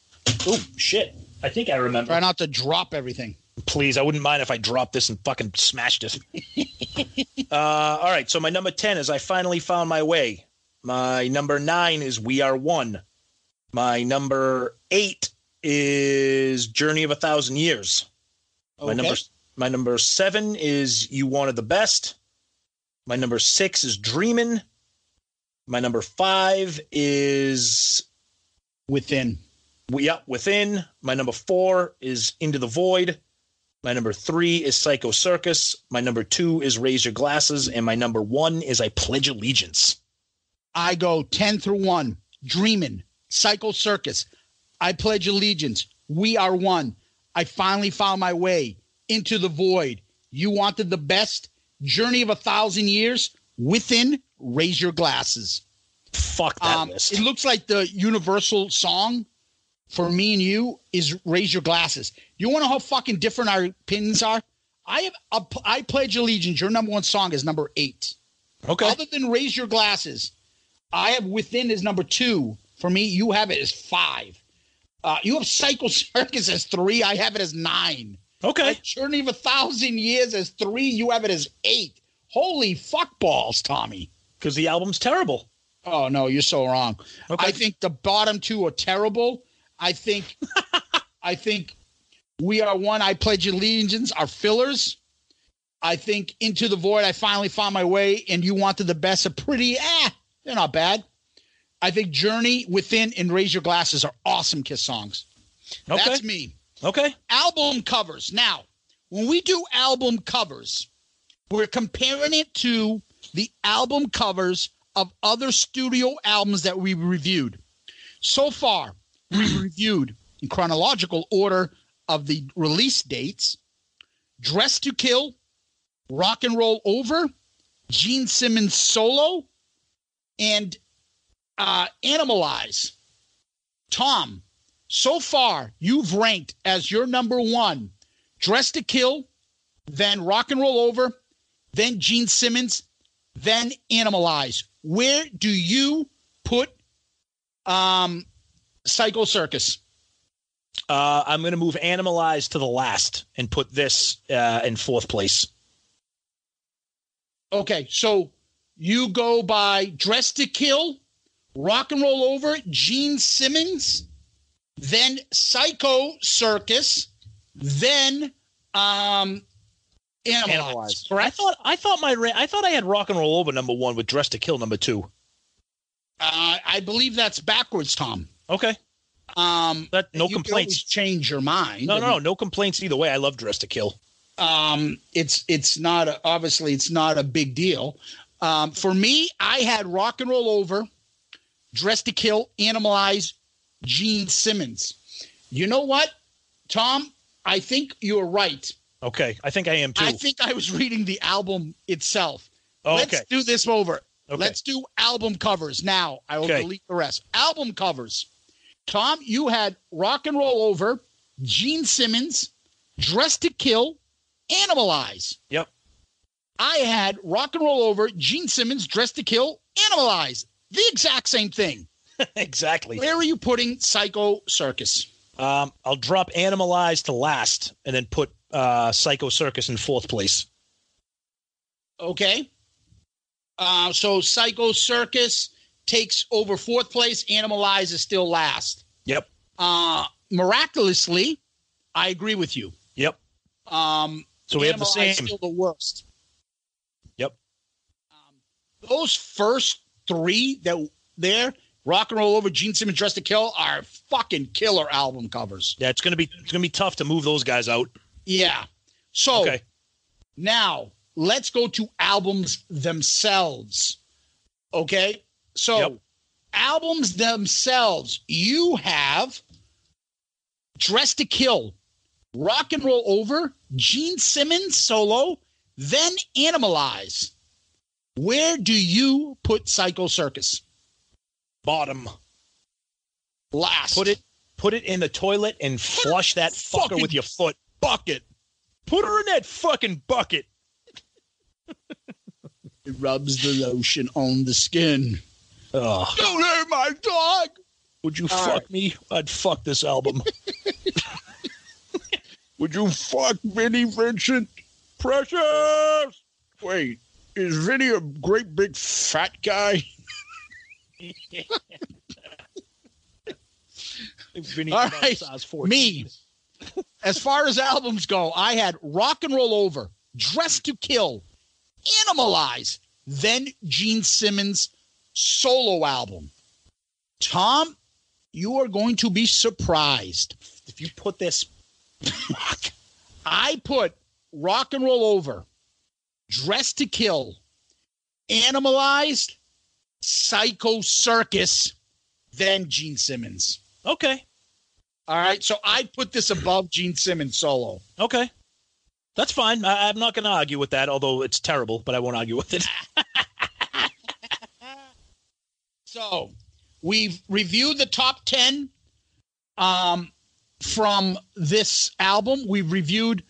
Oh 0.45 0.63
shit. 0.77 1.15
I 1.41 1.49
think 1.49 1.69
I 1.69 1.75
remember. 1.75 2.09
Try 2.09 2.19
not 2.19 2.37
to 2.39 2.47
drop 2.47 2.93
everything. 2.93 3.35
Please, 3.65 3.97
I 3.97 4.01
wouldn't 4.01 4.23
mind 4.23 4.41
if 4.41 4.49
I 4.51 4.57
dropped 4.57 4.93
this 4.93 5.09
and 5.09 5.19
fucking 5.23 5.51
smashed 5.55 6.03
it. 6.03 6.17
uh, 7.51 7.55
all 7.55 8.09
right. 8.11 8.29
So 8.29 8.39
my 8.39 8.49
number 8.49 8.71
ten 8.71 8.97
is 8.97 9.09
I 9.09 9.17
finally 9.19 9.59
found 9.59 9.89
my 9.89 10.03
way. 10.03 10.45
My 10.83 11.27
number 11.27 11.59
nine 11.59 12.01
is 12.01 12.19
We 12.19 12.41
Are 12.41 12.57
One. 12.57 13.01
My 13.71 14.03
number 14.03 14.75
eight 14.91 15.29
is 15.61 16.67
Journey 16.67 17.03
of 17.03 17.11
a 17.11 17.15
Thousand 17.15 17.57
Years. 17.57 18.09
My 18.79 18.87
Okay. 18.87 18.95
number 18.95 19.15
my 19.55 19.69
number 19.69 19.97
seven 19.97 20.55
is 20.55 21.11
You 21.11 21.27
Wanted 21.27 21.55
the 21.55 21.61
Best. 21.61 22.15
My 23.05 23.15
number 23.15 23.39
six 23.39 23.83
is 23.83 23.97
Dreamin'. 23.97 24.61
My 25.67 25.79
number 25.79 26.01
five 26.01 26.79
is 26.91 28.03
Within. 28.87 29.39
we 29.91 30.09
up 30.09 30.23
within. 30.27 30.85
My 31.01 31.13
number 31.13 31.31
four 31.31 31.95
is 32.01 32.33
Into 32.39 32.59
the 32.59 32.67
Void. 32.67 33.19
My 33.83 33.93
number 33.93 34.13
three 34.13 34.57
is 34.63 34.75
Psycho 34.75 35.11
Circus. 35.11 35.75
My 35.89 35.99
number 35.99 36.23
two 36.23 36.61
is 36.61 36.77
Raise 36.77 37.05
Your 37.05 37.13
Glasses, 37.13 37.67
and 37.67 37.85
my 37.85 37.95
number 37.95 38.21
one 38.21 38.61
is 38.61 38.81
I 38.81 38.89
Pledge 38.89 39.27
Allegiance. 39.27 39.97
I 40.75 40.95
go 40.95 41.23
10 41.23 41.59
through 41.59 41.83
1. 41.85 42.17
Dreamin'. 42.43 43.03
Psycho 43.29 43.71
Circus. 43.71 44.25
I 44.81 44.91
pledge 44.91 45.27
allegiance. 45.27 45.87
We 46.07 46.35
are 46.35 46.55
one. 46.55 46.95
I 47.35 47.45
finally 47.45 47.89
found 47.89 48.19
my 48.19 48.33
way 48.33 48.77
into 49.07 49.37
the 49.37 49.49
void. 49.49 50.01
You 50.31 50.49
wanted 50.49 50.89
the 50.89 50.97
best. 50.97 51.49
Journey 51.81 52.21
of 52.21 52.29
a 52.29 52.35
thousand 52.35 52.89
years. 52.89 53.35
Within. 53.57 54.21
Raise 54.39 54.81
your 54.81 54.91
glasses. 54.91 55.61
Fuck 56.15 56.59
that 56.59 56.77
Um, 56.77 56.89
list. 56.89 57.11
it 57.13 57.19
looks 57.19 57.45
like 57.45 57.67
the 57.67 57.87
universal 57.89 58.69
song 58.69 59.25
for 59.89 60.09
me 60.09 60.33
and 60.33 60.41
you 60.41 60.79
is 60.91 61.17
"Raise 61.25 61.53
Your 61.53 61.61
Glasses." 61.61 62.11
You 62.37 62.49
want 62.49 62.63
to 62.63 62.67
know 62.67 62.73
how 62.73 62.79
fucking 62.79 63.19
different 63.19 63.49
our 63.49 63.69
pins 63.85 64.23
are? 64.23 64.41
I 64.85 65.01
have 65.01 65.13
a, 65.31 65.45
I 65.63 65.81
pledge 65.83 66.15
allegiance. 66.15 66.59
Your 66.59 66.69
number 66.69 66.91
one 66.91 67.03
song 67.03 67.33
is 67.33 67.43
number 67.43 67.71
eight. 67.75 68.15
okay. 68.67 68.89
Other 68.89 69.05
than 69.05 69.29
"Raise 69.29 69.55
Your 69.55 69.67
Glasses," 69.67 70.31
I 70.91 71.11
have 71.11 71.25
"Within" 71.25 71.71
is 71.71 71.83
number 71.83 72.03
two 72.03 72.57
for 72.79 72.89
me. 72.89 73.03
You 73.05 73.31
have 73.31 73.51
it 73.51 73.59
as 73.59 73.71
five. 73.71 74.41
Uh, 75.03 75.17
you 75.23 75.35
have 75.35 75.45
Psycho 75.47 75.87
Circus" 75.87 76.49
as 76.49 76.65
three. 76.65 77.03
I 77.03 77.15
have 77.15 77.35
it 77.35 77.41
as 77.41 77.53
nine. 77.53 78.17
Okay. 78.43 78.77
"Journey 78.83 79.19
of 79.21 79.27
a 79.29 79.33
Thousand 79.33 79.99
Years" 79.99 80.33
as 80.33 80.49
three. 80.49 80.87
You 80.89 81.11
have 81.11 81.23
it 81.25 81.31
as 81.31 81.47
eight. 81.63 81.99
Holy 82.29 82.73
fuck 82.73 83.19
balls, 83.19 83.61
Tommy. 83.61 84.09
Because 84.39 84.55
the 84.55 84.67
album's 84.67 84.99
terrible. 84.99 85.49
Oh 85.85 86.07
no, 86.07 86.27
you're 86.27 86.41
so 86.41 86.65
wrong. 86.65 86.97
Okay. 87.29 87.47
I 87.47 87.51
think 87.51 87.79
the 87.79 87.89
bottom 87.89 88.39
two 88.39 88.65
are 88.65 88.71
terrible. 88.71 89.43
I 89.79 89.91
think 89.93 90.37
I 91.23 91.35
think 91.35 91.75
we 92.41 92.61
are 92.61 92.77
one. 92.77 93.01
I 93.01 93.13
pledge 93.13 93.47
allegiance 93.47 94.11
are 94.11 94.27
fillers. 94.27 94.97
I 95.81 95.97
think 95.97 96.35
into 96.39 96.69
the 96.69 96.77
void. 96.77 97.03
I 97.03 97.11
finally 97.11 97.49
found 97.49 97.73
my 97.73 97.83
way, 97.83 98.23
and 98.29 98.43
you 98.43 98.55
wanted 98.55 98.87
the 98.87 98.95
best. 98.95 99.25
Are 99.25 99.31
pretty. 99.31 99.77
Eh, 99.77 100.09
they're 100.45 100.55
not 100.55 100.73
bad. 100.73 101.03
I 101.81 101.91
think 101.91 102.11
Journey 102.11 102.65
within 102.69 103.11
and 103.17 103.31
Raise 103.31 103.53
Your 103.53 103.61
Glasses 103.61 104.05
are 104.05 104.13
awesome 104.25 104.63
Kiss 104.63 104.81
songs. 104.81 105.25
Okay. 105.89 106.01
That's 106.05 106.23
me. 106.23 106.55
Okay. 106.81 107.13
Album 107.29 107.81
covers. 107.81 108.31
Now, 108.31 108.63
when 109.09 109.27
we 109.27 109.41
do 109.41 109.63
album 109.73 110.19
covers, 110.19 110.87
we're 111.51 111.67
comparing 111.67 112.33
it 112.33 112.53
to 112.55 113.01
the 113.33 113.49
album 113.63 114.09
covers 114.09 114.69
of 114.95 115.11
other 115.23 115.51
studio 115.51 116.15
albums 116.23 116.63
that 116.63 116.79
we 116.79 116.93
reviewed. 116.93 117.59
So 118.21 118.51
far, 118.51 118.95
we 119.31 119.57
reviewed 119.59 120.15
in 120.41 120.49
chronological 120.49 121.27
order 121.31 121.73
of 122.07 122.25
the 122.27 122.47
release 122.55 123.01
dates 123.01 123.57
Dress 124.39 124.79
to 124.81 124.93
Kill, 124.93 125.35
Rock 126.09 126.43
and 126.43 126.57
Roll 126.57 126.81
Over, 126.85 127.29
Gene 127.89 128.27
Simmons 128.27 128.73
Solo, 128.73 129.45
and 130.37 130.77
uh, 131.57 131.87
Animalize. 132.03 132.91
Tom, 133.89 134.41
so 134.87 135.19
far 135.19 135.73
you've 135.79 136.13
ranked 136.13 136.55
as 136.65 136.91
your 136.91 137.07
number 137.07 137.39
one 137.39 137.91
Dress 138.39 138.71
to 138.71 138.83
Kill, 138.83 139.27
then 139.85 140.23
Rock 140.23 140.51
and 140.51 140.59
Roll 140.59 140.79
Over, 140.79 141.13
then 141.73 141.99
Gene 141.99 142.27
Simmons, 142.27 142.83
then 143.35 143.71
Animalize. 143.89 144.63
Where 144.83 145.23
do 145.35 145.49
you 145.49 146.09
put 146.43 146.69
um, 147.65 148.25
Psycho 148.85 149.25
Circus? 149.25 149.79
Uh, 150.89 151.23
I'm 151.25 151.41
going 151.41 151.51
to 151.51 151.57
move 151.57 151.77
Animalize 151.81 152.49
to 152.49 152.59
the 152.59 152.67
last 152.67 153.25
and 153.37 153.49
put 153.49 153.71
this 153.71 154.17
uh, 154.29 154.61
in 154.63 154.75
fourth 154.75 155.07
place. 155.07 155.47
Okay, 157.51 157.87
so 157.89 158.31
you 158.77 159.09
go 159.09 159.43
by 159.43 159.85
Dress 159.85 160.31
to 160.33 160.47
Kill, 160.47 160.97
Rock 161.55 161.91
and 161.91 162.01
Roll 162.01 162.23
Over, 162.23 162.57
Gene 162.69 163.19
Simmons, 163.19 164.07
then 164.77 165.19
Psycho 165.31 166.13
Circus, 166.21 167.07
then 167.55 168.33
um, 168.73 169.43
Animalize. 170.25 171.11
I 171.11 171.29
thought 171.29 171.57
I 171.63 171.75
thought 171.75 171.99
my 172.01 172.15
I 172.35 172.47
thought 172.47 172.63
I 172.65 172.69
had 172.69 172.85
Rock 172.85 173.09
and 173.09 173.19
Roll 173.19 173.37
Over 173.39 173.51
number 173.51 173.73
one 173.73 173.95
with 173.95 174.07
Dress 174.07 174.29
to 174.29 174.39
Kill 174.39 174.57
number 174.57 174.77
two. 174.77 175.09
Uh, 176.19 176.57
I 176.65 176.79
believe 176.79 177.15
that's 177.15 177.39
backwards, 177.39 177.95
Tom. 177.95 178.29
Okay. 178.49 178.75
Um, 179.35 179.89
That 179.91 180.09
no 180.13 180.27
complaints. 180.29 180.81
change 180.83 181.29
your 181.29 181.41
mind. 181.41 181.87
No, 181.87 181.99
no, 181.99 182.11
no, 182.11 182.19
no 182.19 182.35
complaints 182.35 182.81
either 182.83 182.95
way. 182.95 183.09
I 183.09 183.17
love 183.17 183.35
Dress 183.35 183.57
to 183.59 183.67
Kill. 183.67 183.99
um, 184.37 184.97
it's 185.13 185.43
it's 185.47 185.77
not 185.77 186.07
a, 186.07 186.21
obviously 186.23 186.73
it's 186.73 186.89
not 186.91 187.17
a 187.17 187.23
big 187.23 187.55
deal. 187.55 187.97
Um, 188.41 188.71
for 188.71 188.93
me, 188.93 189.29
I 189.39 189.59
had 189.59 189.87
Rock 189.87 190.21
and 190.21 190.29
Roll 190.29 190.49
Over, 190.49 190.85
Dress 191.73 192.01
to 192.03 192.11
Kill, 192.11 192.49
Animalize, 192.59 193.33
Gene 193.83 194.27
Simmons. 194.27 194.93
You 195.49 195.67
know 195.67 195.81
what, 195.81 196.09
Tom? 196.67 197.11
I 197.45 197.59
think 197.59 197.95
you're 198.01 198.25
right. 198.25 198.71
Okay, 199.03 199.37
I 199.43 199.49
think 199.49 199.67
I 199.67 199.75
am 199.75 199.93
too. 199.93 200.05
I 200.05 200.13
think 200.13 200.37
I 200.41 200.53
was 200.53 200.71
reading 200.71 201.05
the 201.05 201.19
album 201.21 201.75
itself. 201.87 202.49
Oh, 202.85 202.95
Let's 202.95 203.13
okay. 203.13 203.23
do 203.29 203.43
this 203.43 203.67
over. 203.67 204.01
Okay. 204.29 204.39
Let's 204.39 204.61
do 204.61 204.83
album 204.97 205.35
covers 205.35 205.83
now. 205.83 206.19
I 206.29 206.37
will 206.39 206.45
Okay. 206.45 206.61
delete 206.61 206.83
the 206.87 206.95
rest. 206.95 207.23
Album 207.33 207.73
covers. 207.73 208.27
Tom, 208.87 209.19
you 209.21 209.49
had 209.49 209.75
Rock 209.91 210.25
and 210.27 210.37
Roll 210.37 210.63
Over, 210.63 211.03
Gene 211.41 211.85
Simmons, 211.85 212.51
Dress 212.97 213.37
to 213.39 213.49
Kill, 213.49 213.97
Animalize. 214.51 215.37
Yep. 215.49 215.67
I 216.59 216.77
had 216.77 217.17
Rock 217.23 217.55
and 217.55 217.63
Roll 217.63 217.83
Over, 217.83 218.09
Gene 218.09 218.47
Simmons, 218.47 218.87
Dress 218.87 219.11
to 219.13 219.23
Kill, 219.23 219.59
Animalize. 219.77 220.45
The 220.71 220.83
exact 220.91 221.27
same 221.27 221.49
thing. 221.49 221.87
exactly. 222.35 222.99
Where 222.99 223.15
are 223.15 223.23
you 223.23 223.35
putting 223.37 223.79
Psycho 223.79 224.41
Circus? 224.47 225.07
Um, 225.37 225.73
I'll 225.83 225.95
drop 225.95 226.31
Animalize 226.31 227.03
to 227.05 227.11
last, 227.13 227.73
and 227.85 227.95
then 227.95 228.05
put 228.05 228.31
uh, 228.53 228.91
Psycho 228.91 229.29
Circus 229.29 229.69
in 229.69 229.77
fourth 229.77 230.07
place. 230.07 230.45
Okay. 231.99 232.49
Uh, 233.57 233.91
so 233.93 234.21
Psycho 234.21 234.71
Circus 234.71 235.49
takes 235.85 236.25
over 236.31 236.57
fourth 236.57 236.89
place. 236.91 237.23
Animalize 237.25 237.91
is 237.93 238.01
still 238.01 238.29
last. 238.29 238.85
Yep. 239.05 239.27
Uh, 239.57 240.05
miraculously, 240.31 241.39
I 241.93 242.09
agree 242.09 242.35
with 242.35 242.55
you. 242.57 242.71
Yep. 242.95 243.19
Um, 243.67 244.25
So 244.47 244.59
we 244.59 244.67
have 244.67 244.79
the 244.79 244.85
same. 244.85 245.13
Still 245.13 245.37
the 245.41 245.47
worst. 245.49 246.05
Yep. 247.17 247.35
Um, 248.11 248.35
those 248.89 249.15
first 249.15 249.81
three 250.07 250.59
that 250.63 250.89
there, 251.17 251.53
Rock 251.85 252.11
and 252.11 252.19
Roll 252.19 252.35
Over, 252.35 252.49
Gene 252.49 252.73
Simmons, 252.73 252.97
Dress 252.97 253.13
to 253.13 253.21
Kill, 253.21 253.53
are 253.57 253.83
fucking 254.09 254.47
killer 254.53 254.91
album 254.91 255.29
covers. 255.29 255.75
Yeah, 255.79 255.89
it's 255.89 256.01
gonna 256.01 256.15
be 256.15 256.29
it's 256.41 256.51
gonna 256.51 256.61
be 256.61 256.69
tough 256.69 256.95
to 256.97 257.05
move 257.05 257.23
those 257.23 257.43
guys 257.43 257.69
out. 257.69 257.89
Yeah. 258.25 258.65
So 259.11 259.41
Okay. 259.41 259.61
now 260.37 260.91
let's 261.15 261.49
go 261.49 261.67
to 261.67 261.89
albums 261.99 262.63
themselves. 262.69 263.97
Okay. 264.73 265.23
So 265.55 265.77
Yep. 265.79 266.01
albums 266.53 267.15
themselves, 267.15 268.21
you 268.27 268.75
have 268.77 269.41
Dress 270.77 271.13
to 271.15 271.25
Kill, 271.25 271.75
Rock 272.33 272.73
and 272.73 272.83
Roll 272.83 273.03
Over, 273.05 273.55
Gene 273.75 274.17
Simmons 274.17 274.77
solo, 274.77 275.39
then 275.77 276.15
Animalize. 276.35 277.31
Where 278.15 278.57
do 278.57 278.73
you 278.73 279.37
put 279.43 279.69
Psycho 279.69 280.07
Circus? 280.07 280.61
Bottom. 281.63 282.09
Last. 283.51 283.95
Put 283.95 284.07
it 284.07 284.21
put 284.57 284.73
it 284.73 284.83
in 284.83 284.99
the 284.99 285.09
toilet 285.09 285.57
and 285.61 285.79
flush 285.79 286.33
that 286.35 286.53
fucker 286.53 287.01
with 287.01 287.13
your 287.13 287.23
foot. 287.23 287.55
Bucket. 287.83 288.23
Put 288.85 289.03
her 289.05 289.19
in 289.19 289.25
that 289.27 289.45
fucking 289.45 290.01
bucket. 290.07 290.45
It 292.85 292.95
rubs 292.99 293.41
the 293.41 293.65
lotion 293.65 294.09
on 294.13 294.43
the 294.43 294.53
skin. 294.53 295.17
Ugh. 295.73 296.07
Don't 296.17 296.43
hurt 296.43 296.67
my 296.69 296.91
dog. 297.01 297.47
Would 298.03 298.19
you 298.19 298.27
All 298.29 298.37
fuck 298.37 298.53
right. 298.55 298.69
me? 298.69 298.93
I'd 299.09 299.29
fuck 299.29 299.63
this 299.63 299.85
album. 299.85 300.21
Would 302.57 302.75
you 302.75 302.89
fuck 302.89 303.37
Vinnie 303.41 303.85
Vincent? 303.85 304.49
Precious! 304.99 306.21
Wait, 306.61 306.99
is 307.37 307.65
Vinnie 307.65 307.87
a 307.87 308.01
great 308.01 308.53
big 308.53 308.75
fat 308.75 309.31
guy? 309.41 309.81
Vinnie 314.35 314.73
All 314.73 314.89
right, 315.01 315.17
size 315.17 315.45
14. 315.45 315.69
me. 315.69 316.05
As 317.03 317.17
far 317.17 317.47
as 317.47 317.59
albums 317.59 318.05
go, 318.05 318.31
I 318.33 318.55
had 318.55 318.77
Rock 318.81 319.23
and 319.23 319.33
Roll 319.33 319.53
Over, 319.53 319.89
Dress 320.15 320.59
to 320.61 320.75
Kill, 320.75 321.23
Animalize, 322.07 322.79
then 323.05 323.47
Gene 323.65 324.03
Simmons' 324.03 324.69
solo 325.13 325.85
album. 325.85 326.31
Tom, 327.19 327.75
you 328.31 328.59
are 328.59 328.67
going 328.67 328.95
to 328.97 329.09
be 329.09 329.25
surprised. 329.25 330.35
If 330.67 330.79
you 330.79 330.87
put 330.95 331.19
this 331.19 331.45
I 333.25 333.61
put 333.63 333.95
Rock 334.31 334.73
and 334.73 334.83
Roll 334.83 335.05
Over, 335.05 335.45
Dress 336.29 336.73
to 336.73 336.85
Kill, 336.85 337.35
Animalized, 338.29 339.35
Psycho 340.01 340.81
Circus, 340.81 341.73
then 342.33 342.69
Gene 342.69 342.97
Simmons. 342.97 343.59
Okay. 343.85 344.25
All 345.07 345.17
right, 345.17 345.43
so 345.43 345.55
I 345.63 345.89
put 345.95 346.11
this 346.11 346.29
above 346.29 346.69
Gene 346.69 346.95
Simmons 346.95 347.37
solo. 347.37 347.81
Okay. 347.99 348.31
That's 349.15 349.31
fine. 349.31 349.63
I, 349.65 349.89
I'm 349.89 349.99
not 349.99 350.13
going 350.13 350.23
to 350.23 350.29
argue 350.31 350.57
with 350.57 350.69
that, 350.71 350.89
although 350.89 351.21
it's 351.23 351.39
terrible, 351.39 351.79
but 351.79 351.93
I 351.93 351.99
won't 351.99 352.15
argue 352.15 352.37
with 352.37 352.53
it. 352.53 352.65
So 355.93 356.31
we've 356.81 357.21
reviewed 357.29 357.77
the 357.77 357.85
top 357.85 358.25
10 358.25 358.67
um, 359.59 360.11
from 360.59 361.19
this 361.35 361.91
album. 361.99 362.39
We've 362.47 362.71
reviewed 362.71 363.21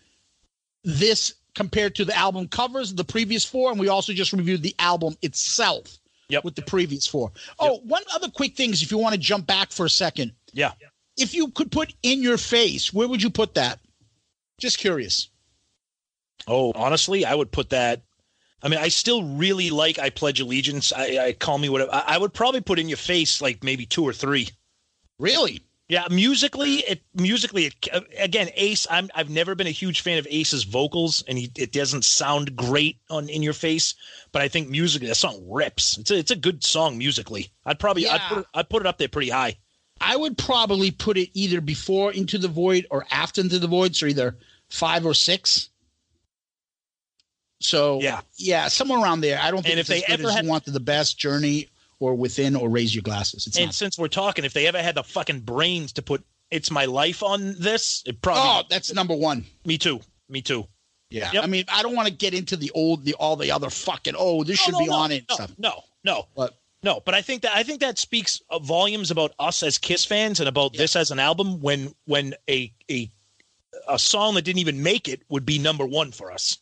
this 0.85 1.33
compared 1.55 1.93
to 1.95 2.05
the 2.05 2.15
album 2.17 2.47
covers 2.47 2.93
the 2.93 3.03
previous 3.03 3.43
four, 3.43 3.69
and 3.69 3.77
we 3.79 3.89
also 3.89 4.13
just 4.13 4.31
reviewed 4.31 4.63
the 4.63 4.75
album 4.79 5.17
itself 5.21 5.97
Yep. 6.29 6.45
with 6.45 6.55
the 6.55 6.61
previous 6.61 7.05
four. 7.05 7.33
Oh, 7.59 7.79
one 7.83 8.03
other 8.15 8.29
quick 8.29 8.55
thing 8.55 8.69
is 8.71 8.81
if 8.81 8.91
you 8.91 8.97
want 8.97 9.13
to 9.13 9.19
jump 9.19 9.45
back 9.45 9.73
for 9.73 9.85
a 9.85 9.89
second, 9.89 10.31
Yeah. 10.53 10.71
If 11.17 11.33
you 11.33 11.49
could 11.49 11.71
put 11.71 11.93
in 12.03 12.21
your 12.21 12.37
face, 12.37 12.93
where 12.93 13.07
would 13.07 13.21
you 13.21 13.29
put 13.29 13.55
that? 13.55 13.79
Just 14.59 14.77
curious. 14.77 15.29
Oh, 16.47 16.71
honestly, 16.75 17.25
I 17.25 17.35
would 17.35 17.51
put 17.51 17.69
that. 17.69 18.01
I 18.61 18.69
mean, 18.69 18.79
I 18.79 18.87
still 18.87 19.23
really 19.23 19.69
like 19.69 19.99
I 19.99 20.09
Pledge 20.09 20.39
Allegiance. 20.39 20.93
I, 20.93 21.17
I 21.27 21.33
call 21.33 21.57
me 21.57 21.69
whatever. 21.69 21.93
I, 21.93 22.03
I 22.07 22.17
would 22.17 22.33
probably 22.33 22.61
put 22.61 22.79
in 22.79 22.87
your 22.87 22.97
face 22.97 23.41
like 23.41 23.63
maybe 23.63 23.85
two 23.85 24.03
or 24.03 24.13
three. 24.13 24.49
Really? 25.19 25.61
Yeah, 25.89 26.07
musically, 26.09 26.75
it 26.75 27.01
musically 27.13 27.65
it, 27.65 27.89
again 28.17 28.49
Ace. 28.55 28.87
I'm 28.89 29.09
I've 29.13 29.29
never 29.29 29.53
been 29.53 29.67
a 29.67 29.71
huge 29.71 30.01
fan 30.01 30.17
of 30.17 30.25
Ace's 30.29 30.63
vocals, 30.63 31.23
and 31.27 31.37
he, 31.37 31.51
it 31.57 31.73
doesn't 31.73 32.05
sound 32.05 32.55
great 32.55 32.97
on 33.09 33.27
in 33.27 33.43
your 33.43 33.53
face. 33.53 33.95
But 34.31 34.41
I 34.41 34.47
think 34.47 34.69
musically, 34.69 35.09
that 35.09 35.15
song 35.15 35.45
rips. 35.47 35.97
It's 35.97 36.09
a 36.09 36.17
it's 36.17 36.31
a 36.31 36.37
good 36.37 36.63
song 36.63 36.97
musically. 36.97 37.51
I'd 37.65 37.79
probably 37.79 38.07
I'd 38.07 38.21
Yeah. 38.21 38.29
put 38.29 38.37
it, 38.39 38.45
I'd 38.53 38.69
put 38.69 38.81
it 38.81 38.87
up 38.87 38.97
there 38.97 39.09
pretty 39.09 39.29
high. 39.29 39.57
I 40.05 40.15
would 40.15 40.37
probably 40.37 40.91
put 40.91 41.17
it 41.17 41.29
either 41.33 41.61
before 41.61 42.11
Into 42.11 42.37
the 42.37 42.47
Void 42.49 42.85
or 42.91 43.05
after 43.09 43.41
Into 43.41 43.57
the 43.59 43.67
Void, 43.67 43.95
so 43.95 44.05
either 44.07 44.37
five 44.69 45.05
or 45.05 45.13
six. 45.13 45.69
So 47.61 48.01
Yeah. 48.01 48.21
yeah, 48.35 48.67
somewhere 48.67 48.99
around 48.99 49.21
there. 49.21 49.39
I 49.41 49.51
don't 49.51 49.61
think 49.63 49.71
And 49.71 49.79
if 49.79 49.87
they 49.87 50.03
ever 50.05 50.29
had- 50.31 50.43
you 50.43 50.49
want 50.49 50.65
the 50.65 50.79
best 50.79 51.17
journey 51.17 51.69
or 51.99 52.15
within 52.15 52.55
or 52.55 52.69
raise 52.69 52.93
your 52.93 53.01
glasses. 53.03 53.47
It's 53.47 53.57
and 53.57 53.67
not. 53.67 53.75
since 53.75 53.97
we're 53.97 54.09
talking, 54.09 54.43
if 54.43 54.53
they 54.53 54.67
ever 54.67 54.81
had 54.81 54.95
the 54.95 55.03
fucking 55.03 55.41
brains 55.41 55.93
to 55.93 56.01
put 56.01 56.25
"It's 56.51 56.69
My 56.69 56.85
Life" 56.85 57.23
on 57.23 57.55
this, 57.59 58.03
it 58.05 58.21
probably. 58.21 58.43
Oh, 58.43 58.63
that's 58.69 58.93
number 58.93 59.15
one. 59.15 59.45
me 59.65 59.77
too. 59.77 60.01
Me 60.27 60.41
too. 60.41 60.67
Yeah. 61.09 61.31
Yep. 61.31 61.43
I 61.43 61.47
mean, 61.47 61.65
I 61.69 61.83
don't 61.83 61.95
want 61.95 62.07
to 62.07 62.13
get 62.13 62.33
into 62.33 62.57
the 62.57 62.71
old, 62.71 63.05
the 63.05 63.13
all 63.13 63.35
the 63.35 63.51
other 63.51 63.69
fucking. 63.69 64.15
Oh, 64.17 64.43
this 64.43 64.59
No, 64.59 64.63
should 64.65 64.71
no, 64.73 64.79
be 64.79 64.85
no, 64.87 64.93
on 64.93 65.11
it. 65.11 65.25
No, 65.29 65.35
stuff. 65.35 65.51
no, 65.57 65.83
no. 66.03 66.27
But 66.35 66.59
No, 66.83 67.01
but 67.05 67.15
I 67.15 67.21
think 67.21 67.41
that 67.43 67.55
I 67.55 67.63
think 67.63 67.79
that 67.79 67.97
speaks 67.97 68.41
uh, 68.49 68.59
volumes 68.59 69.09
about 69.09 69.33
us 69.39 69.63
as 69.63 69.77
Kiss 69.77 70.03
fans 70.03 70.39
and 70.39 70.49
about 70.49 70.73
this 70.73 70.95
as 70.95 71.11
an 71.11 71.19
album. 71.19 71.61
When 71.61 71.93
when 72.05 72.35
a 72.49 72.71
a 72.91 73.09
a 73.87 73.97
song 73.97 74.35
that 74.35 74.43
didn't 74.43 74.59
even 74.59 74.83
make 74.83 75.07
it 75.07 75.21
would 75.29 75.45
be 75.45 75.57
number 75.57 75.85
one 75.85 76.11
for 76.11 76.31
us. 76.31 76.59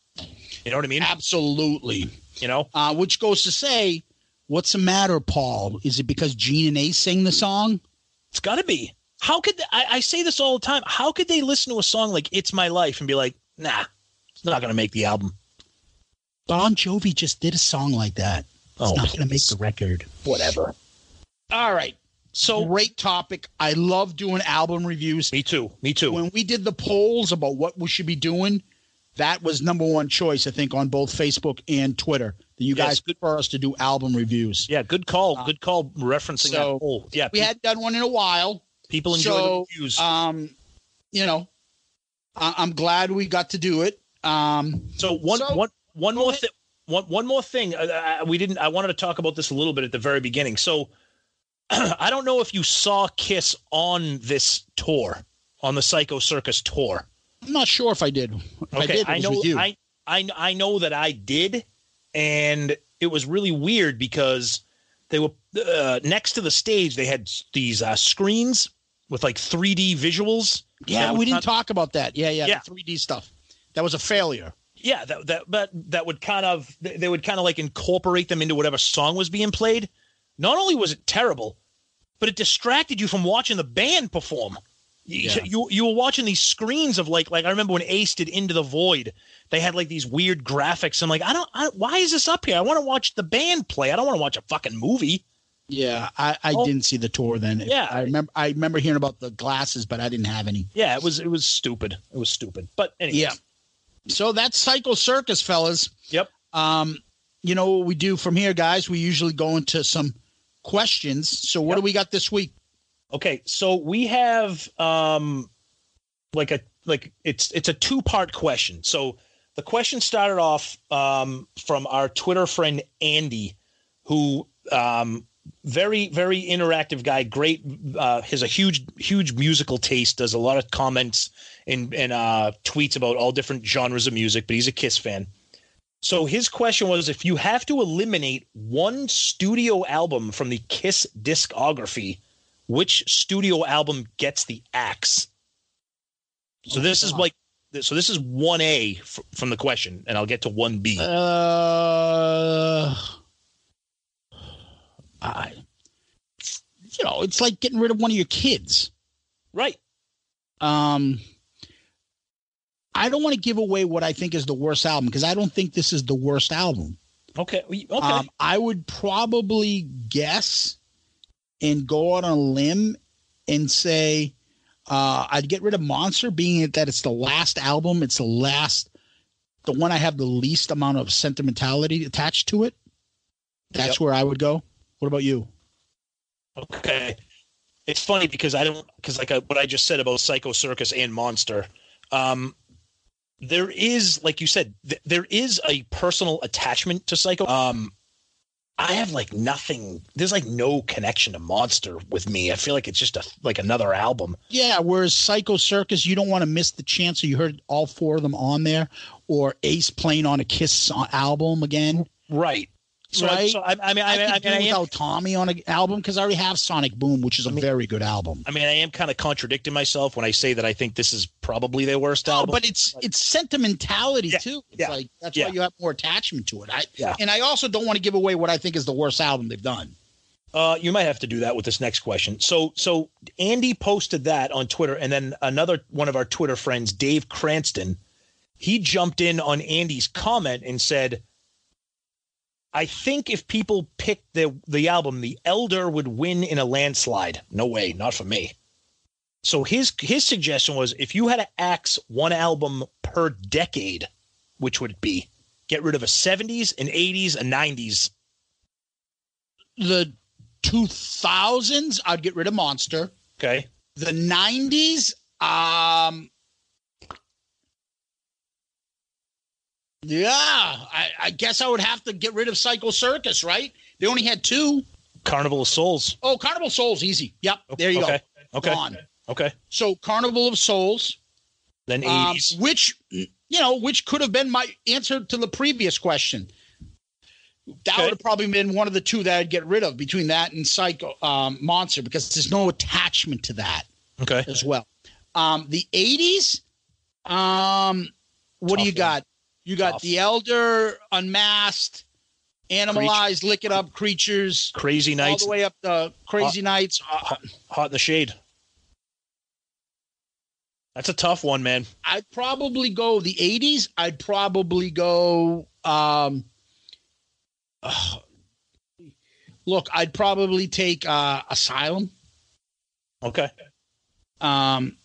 You 0.64 0.70
know 0.70 0.76
what 0.76 0.84
I 0.84 0.88
mean? 0.88 1.02
absolutely. 1.02 2.08
You 2.36 2.48
know? 2.48 2.68
Uh, 2.74 2.94
which 2.94 3.20
goes 3.20 3.42
to 3.44 3.52
say, 3.52 4.02
what's 4.46 4.72
the 4.72 4.78
matter, 4.78 5.20
Paul? 5.20 5.80
Is 5.82 5.98
it 5.98 6.04
because 6.04 6.34
Gene 6.34 6.68
and 6.68 6.78
Ace 6.78 6.96
sing 6.96 7.24
the 7.24 7.32
song? 7.32 7.80
It's 8.30 8.40
got 8.40 8.56
to 8.56 8.64
be. 8.64 8.94
How 9.20 9.40
could 9.40 9.60
I, 9.70 9.84
I 9.90 10.00
say 10.00 10.22
this 10.22 10.40
all 10.40 10.58
the 10.58 10.66
time? 10.66 10.82
How 10.86 11.12
could 11.12 11.28
they 11.28 11.42
listen 11.42 11.72
to 11.72 11.78
a 11.78 11.82
song 11.82 12.10
like 12.10 12.28
"It's 12.32 12.52
My 12.52 12.68
Life" 12.68 13.00
and 13.00 13.06
be 13.06 13.14
like, 13.14 13.36
"Nah, 13.56 13.84
it's 14.30 14.44
not 14.44 14.60
going 14.60 14.70
to 14.70 14.76
make 14.76 14.90
the 14.90 15.04
album"? 15.04 15.34
Bon 16.48 16.74
Jovi 16.74 17.14
just 17.14 17.38
did 17.40 17.54
a 17.54 17.58
song 17.58 17.92
like 17.92 18.14
that. 18.16 18.46
It's 18.82 18.90
Oh, 18.90 18.94
not 18.96 19.08
going 19.08 19.28
to 19.28 19.32
make 19.34 19.46
the 19.46 19.56
record. 19.56 20.04
Whatever. 20.24 20.74
All 21.52 21.72
right. 21.74 21.94
So 22.32 22.64
Great 22.64 22.96
topic. 22.96 23.46
I 23.60 23.74
love 23.74 24.16
doing 24.16 24.40
album 24.42 24.86
reviews. 24.86 25.30
me 25.32 25.42
too. 25.42 25.70
Me 25.82 25.92
too. 25.94 26.12
When 26.12 26.30
we 26.32 26.42
did 26.44 26.64
the 26.64 26.72
polls 26.72 27.30
about 27.30 27.56
what 27.56 27.78
we 27.78 27.86
should 27.88 28.06
be 28.06 28.16
doing, 28.16 28.62
that 29.16 29.42
was 29.42 29.60
number 29.60 29.84
one 29.84 30.08
choice, 30.08 30.46
I 30.46 30.50
think, 30.50 30.72
on 30.74 30.88
both 30.88 31.10
Facebook 31.14 31.60
and 31.68 31.96
Twitter. 31.98 32.34
That 32.56 32.64
you 32.64 32.74
Yes, 32.74 32.86
guys 32.88 33.00
prefer 33.00 33.38
us 33.38 33.48
to 33.48 33.58
do 33.58 33.76
album 33.76 34.16
reviews. 34.16 34.66
yeah, 34.70 34.82
good 34.82 35.06
call. 35.06 35.44
Good 35.44 35.60
call. 35.60 35.90
Referencing 35.90 36.46
Uh, 36.54 36.56
so 36.56 36.72
that 36.72 36.80
poll. 36.80 37.08
Yeah, 37.12 37.28
We 37.32 37.40
hadn't 37.40 37.62
done 37.62 37.80
one 37.80 37.94
in 37.94 38.02
a 38.02 38.08
while. 38.08 38.62
people 38.88 39.14
enjoy 39.14 39.30
so, 39.30 39.46
the 39.46 39.60
reviews. 39.74 39.98
Um, 40.00 40.50
you 41.12 41.26
know, 41.26 41.48
I- 42.34 42.54
I'm 42.56 42.72
glad 42.72 43.10
we 43.10 43.26
got 43.26 43.50
to 43.50 43.58
do 43.58 43.82
it. 43.82 44.00
Um, 44.24 44.88
So 44.96 45.12
one 45.14 45.38
So- 45.40 45.54
one 45.54 45.68
one 45.94 46.14
Go 46.14 46.22
more 46.22 46.32
thing. 46.32 46.48
One 46.86 47.04
one 47.04 47.26
more 47.26 47.42
thing. 47.42 47.74
Uh, 47.74 48.18
uh, 48.22 48.24
we 48.26 48.38
didn't. 48.38 48.58
I 48.58 48.68
wanted 48.68 48.88
to 48.88 48.94
talk 48.94 49.18
about 49.18 49.36
this 49.36 49.50
a 49.50 49.54
little 49.54 49.72
bit 49.72 49.84
at 49.84 49.92
the 49.92 49.98
very 49.98 50.20
beginning. 50.20 50.56
So 50.56 50.88
I 51.70 52.08
don't 52.10 52.24
know 52.24 52.40
if 52.40 52.52
you 52.52 52.62
saw 52.62 53.06
Kiss 53.16 53.54
on 53.70 54.18
this 54.20 54.64
tour, 54.76 55.18
on 55.62 55.74
the 55.74 55.82
Psycho 55.82 56.18
Circus 56.18 56.60
tour. 56.62 57.06
I'm 57.44 57.52
not 57.52 57.68
sure 57.68 57.92
if 57.92 58.02
I 58.02 58.10
did. 58.10 58.32
If 58.34 58.74
I 58.74 58.78
Okay, 58.84 58.96
did, 58.96 59.08
I 59.08 59.18
know. 59.18 59.42
you. 59.42 59.58
I 59.58 59.76
I 60.06 60.28
I 60.36 60.54
know 60.54 60.78
that 60.80 60.92
I 60.92 61.12
did, 61.12 61.64
and 62.14 62.76
it 63.00 63.06
was 63.06 63.26
really 63.26 63.52
weird 63.52 63.98
because 63.98 64.60
they 65.08 65.18
were 65.18 65.30
uh, 65.64 66.00
next 66.04 66.32
to 66.32 66.40
the 66.40 66.50
stage. 66.50 66.96
They 66.96 67.06
had 67.06 67.28
these 67.52 67.80
uh, 67.82 67.94
screens 67.96 68.70
with 69.08 69.22
like 69.22 69.36
3D 69.36 69.96
visuals. 69.96 70.62
yeah, 70.86 71.12
we 71.12 71.24
didn't 71.24 71.34
kind- 71.36 71.44
talk 71.44 71.70
about 71.70 71.92
that. 71.92 72.16
Yeah, 72.16 72.30
yeah, 72.30 72.46
Yeah. 72.46 72.60
the 72.64 72.70
3D 72.70 72.98
stuff. 72.98 73.32
That 73.74 73.82
was 73.84 73.94
a 73.94 73.98
failure. 73.98 74.52
Yeah, 74.82 75.04
that 75.04 75.26
that 75.26 75.42
but 75.48 75.70
that 75.90 76.06
would 76.06 76.20
kind 76.20 76.44
of 76.44 76.76
they 76.80 77.08
would 77.08 77.22
kind 77.22 77.38
of 77.38 77.44
like 77.44 77.58
incorporate 77.58 78.28
them 78.28 78.42
into 78.42 78.54
whatever 78.54 78.78
song 78.78 79.16
was 79.16 79.30
being 79.30 79.50
played. 79.50 79.88
Not 80.38 80.58
only 80.58 80.74
was 80.74 80.92
it 80.92 81.06
terrible, 81.06 81.56
but 82.18 82.28
it 82.28 82.36
distracted 82.36 83.00
you 83.00 83.08
from 83.08 83.24
watching 83.24 83.56
the 83.56 83.64
band 83.64 84.12
perform. 84.12 84.58
You, 85.04 85.30
Yeah. 85.30 85.42
you 85.44 85.68
you 85.70 85.86
were 85.86 85.94
watching 85.94 86.24
these 86.24 86.40
screens 86.40 86.98
of 86.98 87.08
like 87.08 87.30
like 87.30 87.44
I 87.44 87.50
remember 87.50 87.72
when 87.72 87.82
Ace 87.82 88.14
did 88.14 88.28
Into 88.28 88.54
the 88.54 88.62
Void, 88.62 89.12
they 89.50 89.60
had 89.60 89.74
like 89.74 89.88
these 89.88 90.06
weird 90.06 90.44
graphics. 90.44 91.02
I'm 91.02 91.08
like, 91.10 91.22
I 91.22 91.32
don't, 91.32 91.50
I, 91.54 91.68
why 91.74 91.98
is 91.98 92.12
this 92.12 92.28
up 92.28 92.46
here? 92.46 92.56
I 92.56 92.60
want 92.60 92.78
to 92.78 92.86
watch 92.86 93.14
the 93.14 93.22
band 93.24 93.68
play. 93.68 93.90
I 93.92 93.96
don't 93.96 94.06
want 94.06 94.16
to 94.16 94.20
watch 94.22 94.36
a 94.36 94.42
fucking 94.42 94.78
movie. 94.78 95.24
Yeah, 95.68 96.10
I, 96.18 96.36
I 96.44 96.52
Oh. 96.54 96.66
didn't 96.66 96.84
see 96.84 96.98
the 96.98 97.08
tour 97.08 97.38
then. 97.38 97.60
Yeah. 97.60 97.88
I 97.90 98.02
remember. 98.02 98.30
I 98.36 98.48
remember 98.48 98.78
hearing 98.78 98.96
about 98.96 99.20
the 99.20 99.30
glasses, 99.30 99.86
but 99.86 100.00
I 100.00 100.08
didn't 100.08 100.26
have 100.26 100.46
any. 100.46 100.68
Yeah, 100.74 100.96
it 100.96 101.02
was 101.02 101.18
it 101.18 101.28
was 101.30 101.46
stupid. 101.46 101.96
It 102.12 102.18
was 102.18 102.28
stupid. 102.30 102.68
But 102.76 102.94
anyway, 103.00 103.18
Yeah. 103.18 103.32
So 104.08 104.32
that's 104.32 104.58
Psycho 104.58 104.94
Circus, 104.94 105.40
fellas. 105.40 105.90
Yep. 106.08 106.28
Um, 106.52 106.98
you 107.42 107.54
know 107.54 107.70
what 107.70 107.86
we 107.86 107.94
do 107.94 108.16
from 108.16 108.36
here, 108.36 108.52
guys? 108.54 108.88
We 108.88 108.98
usually 108.98 109.32
go 109.32 109.56
into 109.56 109.84
some 109.84 110.14
questions. 110.62 111.28
So 111.48 111.60
what 111.60 111.74
Yep. 111.74 111.78
do 111.78 111.82
we 111.82 111.92
got 111.92 112.10
this 112.10 112.30
week? 112.30 112.52
Okay, 113.12 113.42
so 113.44 113.76
we 113.76 114.06
have 114.06 114.68
um 114.78 115.50
like 116.34 116.50
a 116.50 116.60
like 116.86 117.12
it's 117.24 117.50
it's 117.52 117.68
a 117.68 117.74
two-part 117.74 118.32
question. 118.32 118.82
So 118.82 119.18
the 119.54 119.62
question 119.62 120.00
started 120.00 120.38
off 120.38 120.76
um 120.90 121.46
from 121.66 121.86
our 121.88 122.08
Twitter 122.08 122.46
friend 122.46 122.82
Andy 123.00 123.56
who 124.04 124.46
um 124.70 125.26
very 125.64 126.08
very 126.08 126.42
interactive 126.42 127.02
guy, 127.02 127.24
great 127.24 127.62
uh 127.98 128.22
has 128.22 128.42
a 128.42 128.46
huge 128.46 128.86
huge 128.96 129.32
musical 129.34 129.78
taste, 129.78 130.18
does 130.18 130.32
a 130.34 130.38
lot 130.38 130.56
of 130.58 130.70
comments 130.70 131.30
and 131.66 131.94
and 131.94 132.12
uh 132.12 132.52
tweets 132.64 132.96
about 132.96 133.16
all 133.16 133.32
different 133.32 133.64
genres 133.66 134.06
of 134.06 134.14
music, 134.14 134.46
but 134.46 134.54
he's 134.54 134.68
a 134.68 134.72
Kiss 134.72 134.98
fan. 134.98 135.26
So 136.00 136.24
his 136.24 136.48
question 136.48 136.88
was 136.88 137.08
if 137.08 137.24
you 137.24 137.36
have 137.36 137.64
to 137.66 137.80
eliminate 137.80 138.48
one 138.54 139.06
studio 139.08 139.86
album 139.86 140.32
from 140.32 140.48
the 140.48 140.60
Kiss 140.68 141.06
discography, 141.20 142.18
which 142.66 143.04
studio 143.06 143.64
album 143.64 144.06
gets 144.16 144.44
the 144.44 144.62
axe? 144.74 145.28
So 146.66 146.80
this 146.80 147.02
is 147.02 147.12
like 147.12 147.34
so 147.80 147.94
this 147.94 148.10
is 148.10 148.18
1A 148.18 149.00
f- 149.00 149.20
from 149.34 149.50
the 149.50 149.56
question 149.56 150.04
and 150.06 150.18
I'll 150.18 150.26
get 150.26 150.42
to 150.42 150.50
1B. 150.50 150.98
Uh, 150.98 152.94
I, 155.22 155.52
you 156.82 157.04
know, 157.04 157.22
it's 157.22 157.40
like 157.40 157.60
getting 157.60 157.78
rid 157.80 157.90
of 157.90 157.98
one 157.98 158.10
of 158.10 158.16
your 158.16 158.26
kids. 158.26 158.90
right. 159.52 159.76
Um, 160.60 161.18
I 162.94 163.08
don't 163.08 163.22
want 163.22 163.34
to 163.34 163.40
give 163.40 163.58
away 163.58 163.84
what 163.84 164.02
I 164.02 164.12
think 164.12 164.34
is 164.34 164.46
the 164.46 164.54
worst 164.54 164.84
album 164.84 165.06
because 165.06 165.24
I 165.24 165.34
don't 165.34 165.52
think 165.52 165.72
this 165.72 165.92
is 165.92 166.04
the 166.04 166.14
worst 166.14 166.52
album. 166.52 166.98
Okay. 167.38 167.62
Okay. 167.68 167.86
Um, 167.90 168.28
I 168.38 168.58
would 168.58 168.86
probably 168.86 169.82
guess 170.08 170.76
and 171.62 171.86
go 171.86 172.16
out 172.16 172.24
on 172.24 172.32
a 172.32 172.36
limb 172.36 172.96
and 173.48 173.70
say 173.70 174.34
uh, 174.86 175.26
I'd 175.30 175.48
get 175.48 175.62
rid 175.62 175.74
of 175.74 175.80
Monster, 175.80 176.30
being 176.30 176.68
that 176.70 176.88
it's 176.88 177.02
the 177.02 177.10
last 177.10 177.58
album. 177.58 178.02
It's 178.02 178.18
the 178.18 178.24
last, 178.24 178.90
the 179.64 179.72
one 179.72 179.92
I 179.92 179.96
have 179.96 180.16
the 180.16 180.24
least 180.24 180.70
amount 180.70 180.98
of 180.98 181.12
sentimentality 181.12 182.04
attached 182.04 182.48
to 182.48 182.64
it. 182.64 182.74
That's 183.70 183.94
Yep. 183.94 184.00
where 184.00 184.14
I 184.14 184.22
would 184.22 184.38
go. 184.38 184.62
What 184.98 185.08
about 185.08 185.22
you? 185.22 185.48
Okay. 186.56 187.16
It's 187.86 188.04
funny 188.04 188.26
because 188.26 188.54
I 188.54 188.64
don't 188.64 188.86
because 188.96 189.18
like 189.18 189.30
I, 189.30 189.38
what 189.38 189.58
I 189.58 189.66
just 189.66 189.86
said 189.86 189.98
about 189.98 190.20
Psycho 190.20 190.52
Circus 190.52 190.92
and 190.92 191.12
Monster, 191.12 191.66
um, 192.12 192.54
there 193.42 193.68
is 193.68 194.22
like 194.22 194.40
you 194.40 194.46
said 194.46 194.72
th- 194.88 195.02
there 195.04 195.26
is 195.28 195.60
a 195.68 195.82
personal 195.84 196.38
attachment 196.42 197.08
to 197.08 197.16
Psycho. 197.16 197.46
Um, 197.46 197.92
I 198.78 198.92
have 198.94 199.12
like 199.12 199.32
nothing. 199.32 200.02
There's 200.14 200.32
like 200.32 200.46
no 200.46 200.82
connection 200.82 201.34
to 201.34 201.38
Monster 201.38 201.98
with 202.10 202.28
me. 202.30 202.50
I 202.50 202.56
feel 202.56 202.72
like 202.72 202.88
it's 202.88 202.98
just 202.98 203.16
a 203.16 203.24
like 203.42 203.58
another 203.58 203.92
album. 203.92 204.36
Yeah, 204.48 204.78
whereas 204.78 205.14
Psycho 205.14 205.56
Circus, 205.56 206.06
you 206.06 206.14
don't 206.14 206.28
want 206.28 206.42
to 206.42 206.46
miss 206.46 206.70
the 206.70 206.82
chance. 206.82 207.20
So 207.20 207.26
you 207.26 207.36
heard 207.36 207.60
all 207.66 207.86
four 207.86 208.16
of 208.16 208.22
them 208.22 208.34
on 208.34 208.62
there, 208.62 208.88
or 209.28 209.56
Ace 209.62 209.90
playing 209.90 210.24
on 210.24 210.40
a 210.40 210.44
Kiss 210.44 210.90
album 211.12 211.62
again. 211.62 212.06
Right. 212.30 212.70
So, 213.14 213.26
I, 213.26 213.34
Right. 213.34 213.50
so 213.50 213.60
I, 213.60 213.76
I 213.82 213.92
mean, 213.94 214.04
I, 214.04 214.14
I, 214.14 214.16
mean, 214.16 214.30
I, 214.30 214.38
do 214.38 214.48
mean, 214.48 214.54
I 214.54 214.60
am 214.60 214.62
without 214.80 214.90
Tommy 214.90 215.34
on 215.36 215.48
an 215.50 215.60
album 215.66 216.00
because 216.00 216.16
I 216.16 216.22
already 216.22 216.36
have 216.36 216.58
Sonic 216.58 216.94
Boom, 216.94 217.20
which 217.20 217.38
is 217.38 217.44
a 217.46 217.50
very 217.50 217.86
good 217.86 218.00
album. 218.02 218.42
I 218.46 218.50
mean, 218.52 218.64
I 218.64 218.72
am 218.72 218.90
kind 218.90 219.10
of 219.10 219.18
contradicting 219.18 219.74
myself 219.74 220.16
when 220.16 220.24
I 220.24 220.30
say 220.30 220.54
that 220.54 220.64
I 220.64 220.72
think 220.72 220.94
this 220.94 221.12
is 221.12 221.26
probably 221.42 221.84
their 221.84 221.98
worst 221.98 222.26
No, 222.26 222.32
album. 222.34 222.52
but 222.52 222.64
it's 222.64 222.94
it's 223.02 223.24
sentimentality 223.24 224.28
Yeah, 224.28 224.38
too. 224.38 224.62
It's 224.70 224.80
yeah, 224.80 224.88
like 224.88 225.08
that's 225.20 225.36
yeah. 225.36 225.46
why 225.48 225.52
you 225.52 225.60
have 225.60 225.72
more 225.80 225.90
attachment 225.90 226.46
to 226.48 226.62
it. 226.62 226.70
I 226.72 226.84
Yeah. 226.94 227.14
and 227.20 227.30
I 227.30 227.40
also 227.40 227.68
don't 227.68 227.84
want 227.86 227.96
to 227.96 228.02
give 228.02 228.14
away 228.14 228.34
what 228.34 228.48
I 228.50 228.56
think 228.58 228.76
is 228.76 228.84
the 228.86 228.92
worst 228.92 229.20
album 229.20 229.48
they've 229.48 229.60
done. 229.62 229.94
Uh, 230.54 230.76
you 230.80 230.92
might 230.92 231.04
have 231.04 231.18
to 231.18 231.26
do 231.26 231.40
that 231.40 231.56
with 231.56 231.64
this 231.64 231.80
next 231.80 232.00
question. 232.00 232.38
So, 232.38 232.72
so 232.76 233.08
Andy 233.38 233.72
posted 233.72 234.24
that 234.24 234.52
on 234.52 234.66
Twitter, 234.66 234.94
and 234.94 235.10
then 235.10 235.34
another 235.40 235.80
one 235.90 236.08
of 236.10 236.16
our 236.16 236.26
Twitter 236.26 236.56
friends, 236.56 236.92
Dave 236.92 237.28
Cranston, 237.30 237.96
he 238.58 238.78
jumped 238.78 239.22
in 239.22 239.40
on 239.40 239.62
Andy's 239.62 240.06
comment 240.08 240.62
and 240.66 240.78
said, 240.78 241.22
"I 242.74 242.86
think 242.86 243.28
if 243.28 243.46
people 243.46 243.90
picked 243.98 244.32
the 244.34 244.58
the 244.66 244.88
album, 244.88 245.20
The 245.20 245.38
Elder 245.44 245.88
would 245.88 246.08
win 246.08 246.42
in 246.42 246.58
a 246.58 246.64
landslide. 246.64 247.42
No 247.50 247.66
way, 247.66 247.92
not 247.92 248.14
for 248.14 248.24
me." 248.24 248.52
So 249.44 249.64
his 249.64 249.92
his 250.00 250.24
suggestion 250.24 250.74
was, 250.74 250.94
if 250.98 251.14
you 251.14 251.28
had 251.28 251.36
to 251.40 251.48
axe 251.58 251.98
one 252.08 252.32
album 252.32 252.84
per 253.02 253.30
decade, 253.30 254.08
which 254.58 254.80
would 254.80 254.92
it 254.92 255.00
be? 255.00 255.28
Get 255.68 255.82
rid 255.82 255.94
of 255.94 256.02
a 256.02 256.06
'70s, 256.06 256.72
an 256.78 256.86
'80s, 256.88 257.36
a 257.36 257.44
'90s. 257.44 258.10
The 259.78 260.12
two 260.62 260.86
thousands, 260.86 262.00
I'd 262.04 262.22
get 262.22 262.36
rid 262.36 262.46
of 262.46 262.54
Monster. 262.54 263.12
Okay. 263.38 263.66
The 263.96 264.12
nineties, 264.12 265.14
um, 265.40 266.30
yeah, 270.02 270.30
I, 270.30 271.10
I 271.18 271.30
guess 271.30 271.60
I 271.60 271.68
would 271.68 271.80
have 271.80 272.02
to 272.04 272.12
get 272.12 272.34
rid 272.34 272.48
of 272.48 272.56
Psycho 272.56 272.90
Circus. 272.90 273.44
Right? 273.44 273.72
They 273.98 274.06
only 274.06 274.22
had 274.22 274.42
two. 274.42 274.82
Carnival 275.24 275.62
of 275.62 275.68
Souls. 275.68 276.16
Oh, 276.22 276.36
Carnival 276.36 276.66
of 276.66 276.72
Souls, 276.72 277.04
easy. 277.04 277.34
Yep, 277.42 277.58
there 277.78 277.90
you 277.90 278.02
okay. 278.02 278.20
go. 278.52 278.58
Okay. 278.58 278.74
Gone. 278.74 278.96
Okay. 279.28 279.52
So 279.68 279.94
Carnival 279.96 280.48
of 280.48 280.58
Souls. 280.58 281.18
Then 281.86 282.04
um, 282.04 282.36
80s. 282.36 282.60
which 282.60 282.96
you 283.10 283.60
know, 283.60 283.76
which 283.76 284.06
could 284.06 284.20
have 284.20 284.32
been 284.32 284.50
my 284.50 284.66
answer 284.86 285.22
to 285.24 285.36
the 285.36 285.48
previous 285.48 285.98
question. 285.98 286.48
That 287.84 287.94
Okay. 287.94 288.02
would 288.02 288.10
have 288.10 288.18
probably 288.18 288.46
been 288.48 288.74
one 288.74 288.86
of 288.88 288.92
the 288.92 289.00
two 289.00 289.22
that 289.22 289.38
I'd 289.38 289.50
get 289.50 289.64
rid 289.66 289.84
of 289.84 289.96
between 289.96 290.26
that 290.28 290.52
and 290.52 290.66
Psycho 290.66 291.14
um, 291.22 291.58
Monster 291.60 292.02
because 292.02 292.28
there's 292.30 292.50
no 292.50 292.68
attachment 292.68 293.44
to 293.44 293.52
that 293.54 293.84
okay. 294.20 294.44
as 294.48 294.64
well. 294.64 294.86
Um, 295.34 295.66
the 295.68 295.86
'80s, 295.92 296.62
um, 297.24 298.08
what 298.58 298.78
do 298.78 298.84
you 298.84 298.90
one. 298.90 298.96
got? 298.96 299.26
You 299.64 299.76
got 299.76 299.92
Tough. 299.92 300.02
The 300.02 300.18
Elder, 300.18 300.94
Unmasked, 301.12 302.04
Animalized, 302.70 303.44
Lick 303.44 303.64
It 303.64 303.72
Up, 303.72 303.92
Creatures, 303.92 304.72
Crazy 304.74 305.14
Nights. 305.14 305.42
all 305.42 305.48
the 305.48 305.50
way 305.50 305.64
up 305.64 305.74
to 305.82 306.12
Crazy 306.26 306.62
Nights. 306.62 307.00
Uh, 307.00 307.16
Hot, 307.16 307.40
hot 307.70 307.86
in 307.86 307.92
the 307.92 307.98
Shade. 307.98 308.32
That's 310.94 311.08
a 311.08 311.14
tough 311.14 311.42
one, 311.42 311.62
man. 311.62 311.86
I'd 312.04 312.28
probably 312.32 312.90
go 312.90 313.20
the 313.20 313.34
80s. 313.34 313.88
I'd 313.96 314.18
probably 314.18 314.90
go 314.90 315.68
um 315.84 316.44
ugh. 317.82 318.22
look, 319.66 319.88
I'd 319.92 320.12
probably 320.12 320.66
take 320.68 321.06
uh 321.08 321.42
Asylum. 321.48 322.10
Okay. 323.22 323.48
Um 324.40 324.96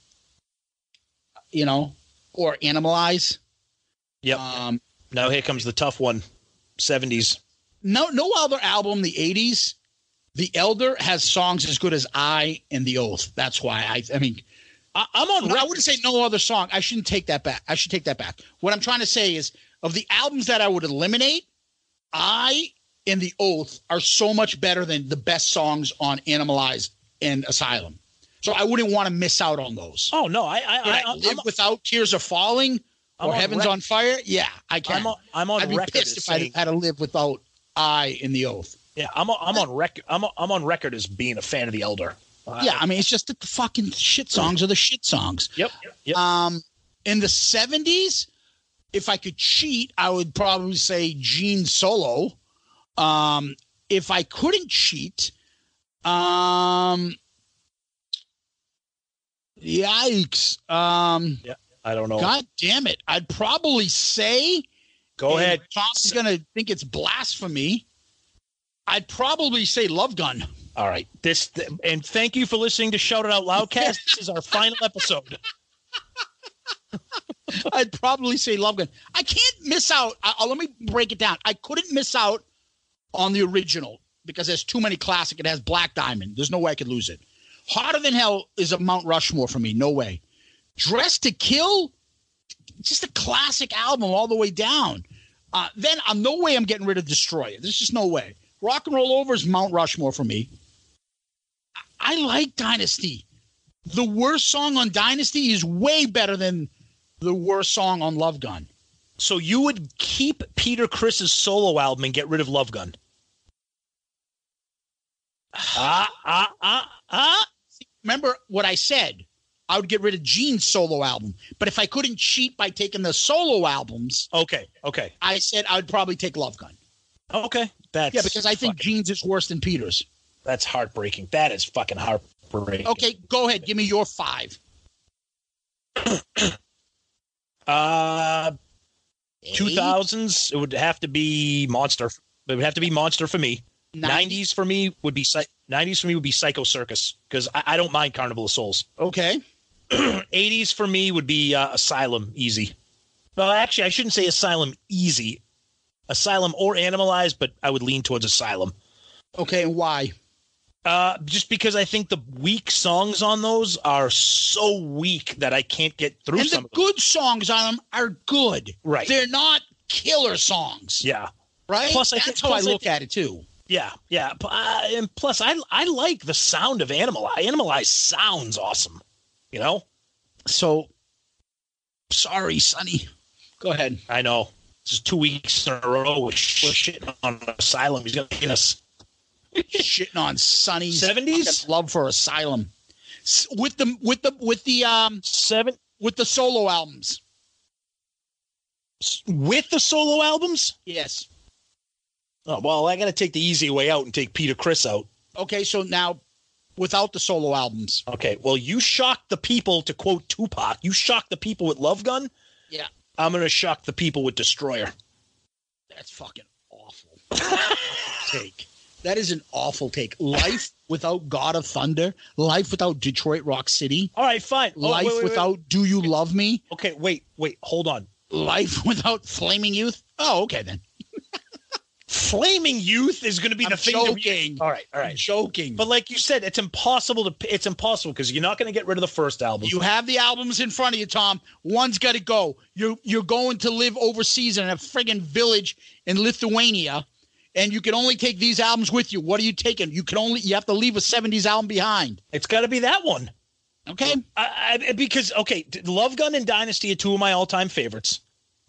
you 1.51 1.65
know, 1.65 1.93
or 2.33 2.57
Animalize. 2.61 3.37
Yep. 4.27 4.39
Um 4.39 4.81
now 5.11 5.29
here 5.29 5.41
comes 5.41 5.63
the 5.63 5.73
tough 5.73 5.99
one. 5.99 6.21
70s. 6.79 7.39
no 7.81 8.09
no 8.09 8.31
other 8.37 8.59
album 8.61 9.01
the 9.01 9.13
80s. 9.13 9.75
The 10.35 10.51
Elder 10.55 10.95
has 10.99 11.23
songs 11.23 11.67
as 11.67 11.79
good 11.79 11.93
as 11.93 12.05
I 12.13 12.61
and 12.69 12.85
The 12.85 12.99
Oath. 12.99 13.33
That's 13.35 13.63
why 13.63 13.83
I 13.87 14.03
I 14.13 14.19
mean 14.19 14.41
I, 14.97 15.05
I'm 15.13 15.29
on. 15.29 15.47
No, 15.47 15.55
I 15.55 15.63
wouldn't 15.63 15.83
say 15.83 15.97
no 16.03 16.25
other 16.25 16.39
song. 16.39 16.69
I 16.73 16.79
shouldn't 16.79 17.05
take 17.05 17.27
that 17.27 17.43
back. 17.43 17.61
I 17.67 17.75
should 17.75 17.91
take 17.91 18.03
that 18.05 18.17
back. 18.17 18.39
What 18.61 18.73
I'm 18.73 18.79
trying 18.79 18.99
to 18.99 19.05
say 19.05 19.35
is, 19.35 19.51
of 19.83 19.93
the 19.93 20.07
albums 20.09 20.47
that 20.47 20.59
I 20.59 20.67
would 20.67 20.83
eliminate, 20.83 21.45
I 22.13 22.71
and 23.05 23.21
the 23.21 23.33
Oath 23.39 23.79
are 23.91 23.99
so 23.99 24.33
much 24.33 24.59
better 24.59 24.85
than 24.85 25.07
the 25.07 25.15
best 25.15 25.51
songs 25.51 25.93
on 25.99 26.17
Animalize 26.27 26.89
and 27.21 27.45
Asylum. 27.45 27.99
So 28.41 28.53
I 28.53 28.63
wouldn't 28.63 28.91
want 28.91 29.07
to 29.07 29.13
miss 29.13 29.39
out 29.39 29.59
on 29.59 29.75
those. 29.75 30.09
Oh 30.11 30.27
no, 30.27 30.45
I 30.45 30.57
I, 30.57 30.81
I 30.83 31.03
I, 31.05 31.13
live 31.13 31.37
I'm, 31.39 31.45
without 31.45 31.83
Tears 31.83 32.15
Are 32.15 32.19
Falling 32.19 32.79
I'm 33.19 33.29
or 33.29 33.33
on 33.33 33.39
Heaven's 33.39 33.65
on 33.65 33.81
Fire? 33.81 34.17
Yeah, 34.25 34.47
I 34.69 34.79
can. 34.79 34.97
I'm 34.97 35.07
on, 35.07 35.15
I'm 35.33 35.49
on 35.49 35.61
I'd 35.61 35.69
be 35.69 35.75
record. 35.77 35.93
pissed 35.93 36.17
as 36.17 36.23
if 36.23 36.29
I 36.29 36.37
saying- 36.39 36.51
had 36.53 36.65
to 36.65 36.71
live 36.71 36.99
without 36.99 37.41
I 37.75 38.17
in 38.21 38.31
the 38.33 38.45
Oath. 38.45 38.75
yeah, 38.95 39.07
I'm 39.15 39.29
on, 39.29 39.37
I'm 39.41 39.57
on 39.57 39.71
record. 39.75 40.03
I'm 40.07 40.23
on, 40.23 40.31
I'm 40.37 40.51
on 40.51 40.63
record 40.65 40.93
as 40.93 41.07
being 41.07 41.37
a 41.37 41.41
fan 41.41 41.67
of 41.67 41.71
the 41.73 41.81
Elder. 41.81 42.15
Uh, 42.45 42.61
yeah, 42.63 42.77
I 42.79 42.85
mean, 42.85 42.97
it's 42.99 43.09
just 43.09 43.27
that 43.27 43.39
the 43.39 43.47
fucking 43.47 43.91
shit 43.91 44.31
songs 44.31 44.63
are 44.63 44.67
the 44.67 44.75
shit 44.75 45.03
songs. 45.03 45.49
Yep. 45.55 45.71
Yep. 46.05 46.15
Um, 46.17 46.61
in 47.05 47.19
the 47.19 47.27
seventies, 47.27 48.27
if 48.93 49.09
I 49.09 49.17
could 49.17 49.35
cheat, 49.37 49.91
I 49.97 50.09
would 50.09 50.33
probably 50.33 50.75
say 50.75 51.13
Gene 51.19 51.65
Solo. 51.65 52.37
Um, 52.97 53.55
if 53.89 54.09
I 54.11 54.23
couldn't 54.23 54.69
cheat, 54.69 55.31
um, 56.05 57.15
yikes. 59.61 60.57
Um, 60.69 61.39
I 61.83 61.95
don't 61.95 62.09
know. 62.09 62.19
God 62.19 62.45
damn 62.57 62.87
it! 62.87 62.97
I'd 63.07 63.27
probably 63.29 63.87
say. 63.87 64.63
Go 65.17 65.37
ahead. 65.37 65.61
Tom's 65.73 66.11
gonna 66.11 66.37
think 66.53 66.69
it's 66.69 66.83
blasphemy. 66.83 67.87
I'd 68.85 69.07
probably 69.07 69.65
say 69.65 69.87
Love 69.87 70.15
Gun. 70.15 70.45
All 70.75 70.87
right. 70.87 71.07
This 71.23 71.51
and 71.83 72.05
thank 72.05 72.35
you 72.35 72.45
for 72.45 72.57
listening 72.57 72.91
to 72.91 72.97
Shout 72.97 73.25
It 73.25 73.31
Out 73.31 73.43
Loudcast. 73.43 73.97
this 74.05 74.17
is 74.19 74.29
our 74.29 74.41
final 74.43 74.77
episode. 74.83 75.37
I'd 77.73 77.91
probably 77.93 78.37
say 78.37 78.57
Love 78.57 78.75
Gun. 78.77 78.89
I 79.15 79.23
can't 79.23 79.55
miss 79.63 79.89
out. 79.91 80.13
I, 80.23 80.33
I- 80.39 80.45
let 80.45 80.57
me 80.57 80.67
break 80.81 81.11
it 81.11 81.17
down. 81.17 81.37
I 81.45 81.53
couldn't 81.53 81.91
miss 81.93 82.13
out 82.15 82.43
on 83.13 83.33
the 83.33 83.41
original 83.41 84.01
because 84.25 84.47
there's 84.47 84.63
too 84.63 84.81
many 84.81 84.97
classic. 84.97 85.39
It 85.39 85.47
has 85.47 85.59
Black 85.59 85.93
Diamond. 85.93 86.33
There's 86.35 86.51
no 86.51 86.59
way 86.59 86.71
I 86.71 86.75
could 86.75 86.87
lose 86.89 87.09
it. 87.09 87.21
Hotter 87.69 87.99
Than 87.99 88.13
Hell 88.13 88.49
is 88.57 88.71
a 88.73 88.79
Mount 88.79 89.05
Rushmore 89.05 89.47
for 89.47 89.59
me. 89.59 89.73
No 89.73 89.89
way. 89.89 90.21
Dress 90.77 91.17
to 91.19 91.31
Kill, 91.31 91.91
just 92.81 93.03
a 93.03 93.11
classic 93.11 93.77
album 93.77 94.05
all 94.05 94.27
the 94.27 94.35
way 94.35 94.51
down. 94.51 95.03
Uh, 95.51 95.69
then 95.75 95.97
I'm 96.05 96.21
no 96.21 96.37
way 96.37 96.55
I'm 96.55 96.65
getting 96.65 96.85
rid 96.87 96.97
of 96.97 97.05
Destroyer. 97.05 97.57
There's 97.59 97.77
just 97.77 97.93
no 97.93 98.07
way. 98.07 98.35
Rock 98.61 98.87
and 98.87 98.95
Roll 98.95 99.13
Over 99.13 99.33
is 99.33 99.45
Mount 99.45 99.73
Rushmore 99.73 100.11
for 100.11 100.23
me. 100.23 100.49
I 101.75 101.81
I 101.99 102.15
like 102.25 102.55
Dynasty. 102.55 103.25
The 103.85 104.05
worst 104.05 104.49
song 104.49 104.77
on 104.77 104.89
Dynasty 104.91 105.51
is 105.51 105.63
way 105.63 106.05
better 106.05 106.37
than 106.37 106.69
the 107.19 107.33
worst 107.33 107.73
song 107.73 108.01
on 108.01 108.15
Love 108.15 108.39
Gun. 108.39 108.67
So 109.17 109.39
you 109.39 109.61
would 109.61 109.97
keep 109.97 110.43
Peter 110.55 110.87
Criss's 110.87 111.31
solo 111.31 111.79
album 111.79 112.05
and 112.05 112.13
get 112.13 112.27
rid 112.29 112.39
of 112.39 112.47
Love 112.47 112.71
Gun. 112.71 112.93
Ah 115.53 116.09
ah 116.25 116.53
ah 116.61 116.91
ah. 117.09 117.47
Remember 118.03 118.35
what 118.47 118.65
I 118.65 118.75
said? 118.75 119.25
I 119.69 119.77
would 119.79 119.89
get 119.89 120.01
rid 120.01 120.13
of 120.13 120.23
Gene's 120.23 120.63
solo 120.65 121.03
album. 121.03 121.33
But 121.59 121.67
if 121.67 121.77
I 121.79 121.85
couldn't 121.85 122.17
cheat 122.17 122.55
by 122.57 122.69
taking 122.69 123.01
the 123.01 123.13
solo 123.13 123.67
albums, 123.67 124.29
Okay. 124.33 124.67
Okay. 124.83 125.13
I 125.21 125.39
said 125.39 125.65
I 125.69 125.75
would 125.75 125.87
probably 125.87 126.15
take 126.15 126.37
Love 126.37 126.57
Gun. 126.57 126.77
Okay. 127.33 127.69
That's 127.91 128.15
Yeah, 128.15 128.21
because 128.21 128.45
I 128.45 128.55
think 128.55 128.75
fucking- 128.77 128.93
Gene's 128.95 129.09
is 129.09 129.23
worse 129.23 129.47
than 129.47 129.59
Peter's. 129.59 130.03
that's 130.43 130.63
heartbreaking. 130.63 131.27
That 131.31 131.51
is 131.51 131.65
fucking 131.65 131.97
heartbreaking. 131.97 132.87
Okay, 132.87 133.17
go 133.27 133.49
ahead. 133.49 133.65
Give 133.65 133.75
me 133.75 133.83
your 133.83 134.05
five. 134.05 134.57
Uh, 137.67 138.51
two 139.53 139.69
thousands. 139.75 140.51
It 140.53 140.57
would 140.57 140.71
have 140.71 141.01
to 141.01 141.09
be 141.09 141.67
Monster. 141.69 142.05
It 142.47 142.55
would 142.55 142.63
have 142.63 142.75
to 142.75 142.79
be 142.81 142.89
Monster 142.89 143.27
for 143.27 143.37
me. 143.37 143.61
Nineties 143.93 144.53
for 144.53 144.63
me 144.63 144.95
would 145.01 145.13
be 145.13 145.25
nineties 145.67 145.99
for 145.99 146.07
me 146.07 146.15
would 146.15 146.23
be 146.23 146.31
Psycho 146.31 146.63
Circus 146.63 147.15
because 147.29 147.49
I, 147.53 147.63
I 147.65 147.77
don't 147.77 147.91
mind 147.91 148.13
Carnival 148.13 148.45
of 148.45 148.51
Souls. 148.51 148.85
Okay. 148.97 149.41
80s 149.91 150.73
for 150.73 150.87
me 150.87 151.11
would 151.11 151.27
be 151.27 151.55
uh, 151.55 151.73
Asylum 151.73 152.31
easy. 152.35 152.75
Well, 153.35 153.51
actually, 153.51 153.85
I 153.85 153.89
shouldn't 153.89 154.13
say 154.13 154.25
Asylum 154.25 154.73
easy. 154.89 155.41
Asylum 156.09 156.53
or 156.57 156.75
Animalized, 156.75 157.37
but 157.39 157.51
I 157.63 157.69
would 157.69 157.81
lean 157.83 158.01
towards 158.01 158.25
Asylum. 158.25 158.73
Okay, 159.37 159.63
and 159.63 159.75
why? 159.75 160.11
Uh, 160.85 161.17
just 161.25 161.49
because 161.49 161.75
I 161.75 161.83
think 161.83 162.07
the 162.09 162.17
weak 162.39 162.71
songs 162.71 163.21
on 163.21 163.41
those 163.41 163.75
are 163.77 164.09
so 164.09 164.79
weak 164.79 165.35
that 165.39 165.53
I 165.53 165.61
can't 165.61 165.95
get 165.97 166.15
through 166.25 166.39
And 166.39 166.49
some 166.49 166.63
the 166.63 166.67
of 166.67 166.71
them. 166.71 166.85
good 166.85 166.99
songs 167.01 167.49
on 167.49 167.75
them 167.75 167.81
are 167.91 168.09
good. 168.25 168.71
Right. 168.85 169.05
They're 169.07 169.27
not 169.27 169.61
killer 169.89 170.37
songs. 170.37 171.01
Yeah, 171.03 171.27
Right? 171.67 171.91
Plus, 171.91 172.13
I 172.13 172.19
That's 172.25 172.39
how 172.39 172.51
I 172.51 172.57
I 172.57 172.61
look 172.61 172.83
think- 172.83 172.85
at 172.87 173.01
it 173.01 173.11
too. 173.11 173.43
yeah, 173.67 173.91
yeah. 174.07 174.31
Uh, 174.41 174.81
and 174.93 175.13
plus, 175.15 175.41
I 175.41 175.55
I 175.69 175.83
like 175.85 176.21
the 176.23 176.33
sound 176.33 176.81
of 176.81 176.89
Animal. 176.89 177.29
Animalized 177.37 177.89
sounds 177.89 178.57
awesome. 178.57 179.01
You 179.51 179.59
know, 179.59 179.83
So 180.45 180.87
sorry, 182.11 182.59
Sonny. 182.59 183.07
Go 183.59 183.71
ahead. 183.71 183.97
I 184.09 184.21
know. 184.21 184.49
This 184.83 184.93
is 184.93 184.99
two 185.01 185.17
weeks 185.17 185.67
in 185.67 185.73
a 185.73 185.87
row 185.87 186.19
with 186.25 186.35
shitting 186.35 187.13
on 187.23 187.39
Asylum. 187.57 188.03
He's 188.03 188.15
gonna 188.15 188.27
get 188.29 188.51
us. 188.51 188.81
Shitting 189.55 190.15
on 190.17 190.37
Sonny's 190.37 191.01
70s? 191.01 191.67
love 191.67 191.89
for 191.91 192.07
Asylum. 192.07 192.71
With 193.57 193.75
the 193.77 193.97
with 194.01 194.21
the 194.21 194.35
with 194.39 194.63
the 194.65 194.85
um 194.85 195.21
Seven 195.23 195.75
with 195.99 196.15
the 196.15 196.25
solo 196.25 196.69
albums. 196.69 197.21
with 199.27 199.69
the 199.69 199.79
solo 199.79 200.23
albums. 200.23 200.77
Yes. 200.85 201.27
Oh, 202.45 202.61
well, 202.61 202.87
I 202.87 202.95
got 202.95 203.05
to 203.05 203.11
take 203.11 203.33
the 203.33 203.41
easy 203.43 203.69
way 203.69 203.89
out 203.91 204.05
and 204.05 204.13
take 204.13 204.33
Peter 204.33 204.55
Criss 204.55 204.85
out. 204.85 205.05
Okay, 205.35 205.63
so 205.65 205.81
now 205.83 206.21
without 206.77 207.13
the 207.13 207.19
solo 207.19 207.53
albums. 207.55 208.03
Okay, 208.07 208.37
well, 208.41 208.57
you 208.57 208.79
shocked 208.79 209.29
the 209.29 209.37
people, 209.37 209.81
to 209.83 209.93
quote 209.93 210.27
Tupac, 210.29 210.77
you 210.81 210.91
shocked 210.93 211.29
the 211.29 211.37
people 211.37 211.67
with 211.67 211.77
Love 211.77 212.03
Gun. 212.03 212.29
Yeah. 212.69 212.87
I'm 213.17 213.31
going 213.31 213.43
to 213.43 213.49
shock 213.49 213.83
the 213.83 213.93
people 213.93 214.23
with 214.23 214.35
Destroyer. 214.35 214.91
That's 215.89 216.11
fucking 216.11 216.45
awful. 216.69 217.17
take. 218.27 218.67
That 219.03 219.17
is 219.17 219.31
an 219.31 219.41
awful 219.51 219.89
take. 219.89 220.15
Life 220.19 220.71
without 220.89 221.27
God 221.29 221.55
of 221.55 221.65
Thunder, 221.65 222.13
life 222.35 222.71
without 222.71 222.99
Detroit 222.99 223.43
Rock 223.45 223.69
City, 223.69 224.11
All 224.15 224.23
right, 224.23 224.41
fine. 224.41 224.73
Oh, 224.77 224.81
life 224.89 225.05
wait, 225.05 225.13
wait, 225.13 225.23
wait. 225.23 225.23
without 225.29 225.59
Do 225.69 225.85
You 225.85 226.01
Love 226.01 226.33
Me, 226.35 226.61
Okay, 226.71 226.93
wait, 226.93 227.23
wait, 227.37 227.57
hold 227.63 227.87
on. 227.87 228.07
life 228.31 228.79
without 228.85 229.25
Flaming 229.25 229.73
Youth. 229.73 230.03
Oh, 230.19 230.43
okay 230.43 230.61
then. 230.63 230.79
Flaming 232.07 232.79
Youth 232.79 233.23
is 233.25 233.37
going 233.37 233.51
to 233.51 233.57
be 233.57 233.65
I'm 233.65 233.71
the 233.71 233.77
thing. 233.77 233.93
that 233.93 234.13
we- 234.13 234.21
joking. 234.21 234.57
all 234.61 234.69
right, 234.69 234.85
all 234.93 235.01
I'm 235.01 235.15
joking. 235.15 235.75
But 235.75 235.87
like 235.89 236.09
you 236.09 236.17
said, 236.17 236.43
it's 236.45 236.57
impossible 236.57 237.29
to. 237.29 237.53
It's 237.53 237.65
impossible 237.65 238.13
because 238.13 238.31
you're 238.31 238.41
not 238.41 238.57
going 238.57 238.71
to 238.71 238.77
get 238.77 238.87
rid 238.87 238.97
of 238.97 239.01
the 239.01 239.07
first 239.09 239.41
album. 239.41 239.67
You 239.69 239.81
have 239.81 240.05
the 240.07 240.17
albums 240.17 240.61
in 240.61 240.69
front 240.69 240.95
of 240.95 240.99
you, 240.99 241.05
Tom. 241.05 241.41
One's 241.63 241.97
got 241.97 242.13
to 242.15 242.21
go. 242.21 242.55
You're 242.75 242.95
you're 243.03 243.23
going 243.23 243.57
to 243.59 243.69
live 243.69 243.97
overseas 243.97 244.57
in 244.57 244.69
a 244.69 244.75
friggin' 244.77 245.19
village 245.19 245.75
in 246.05 246.21
Lithuania, 246.21 247.05
and 247.55 247.73
you 247.73 247.81
can 247.81 247.93
only 247.93 248.15
take 248.15 248.39
these 248.39 248.61
albums 248.61 248.89
with 248.89 249.11
you. 249.11 249.19
What 249.19 249.41
are 249.41 249.43
you 249.43 249.53
taking? 249.53 249.91
You 249.91 250.03
can 250.03 250.17
only 250.17 250.39
you 250.39 250.55
have 250.55 250.65
to 250.67 250.73
leave 250.73 250.95
a 250.95 251.01
'70s 251.01 251.45
album 251.45 251.67
behind. 251.67 252.21
it's 252.31 252.47
got 252.47 252.61
to 252.61 252.69
be 252.69 252.79
that 252.79 253.03
one. 253.03 253.29
Okay. 253.89 254.15
I, 254.35 254.79
I, 254.89 254.91
because 254.93 255.31
okay, 255.33 255.65
Love 255.85 256.15
Gun 256.15 256.35
and 256.35 256.45
Dynasty 256.45 256.91
are 256.91 256.95
two 256.95 257.13
of 257.13 257.19
my 257.19 257.31
all-time 257.33 257.69
favorites. 257.69 258.19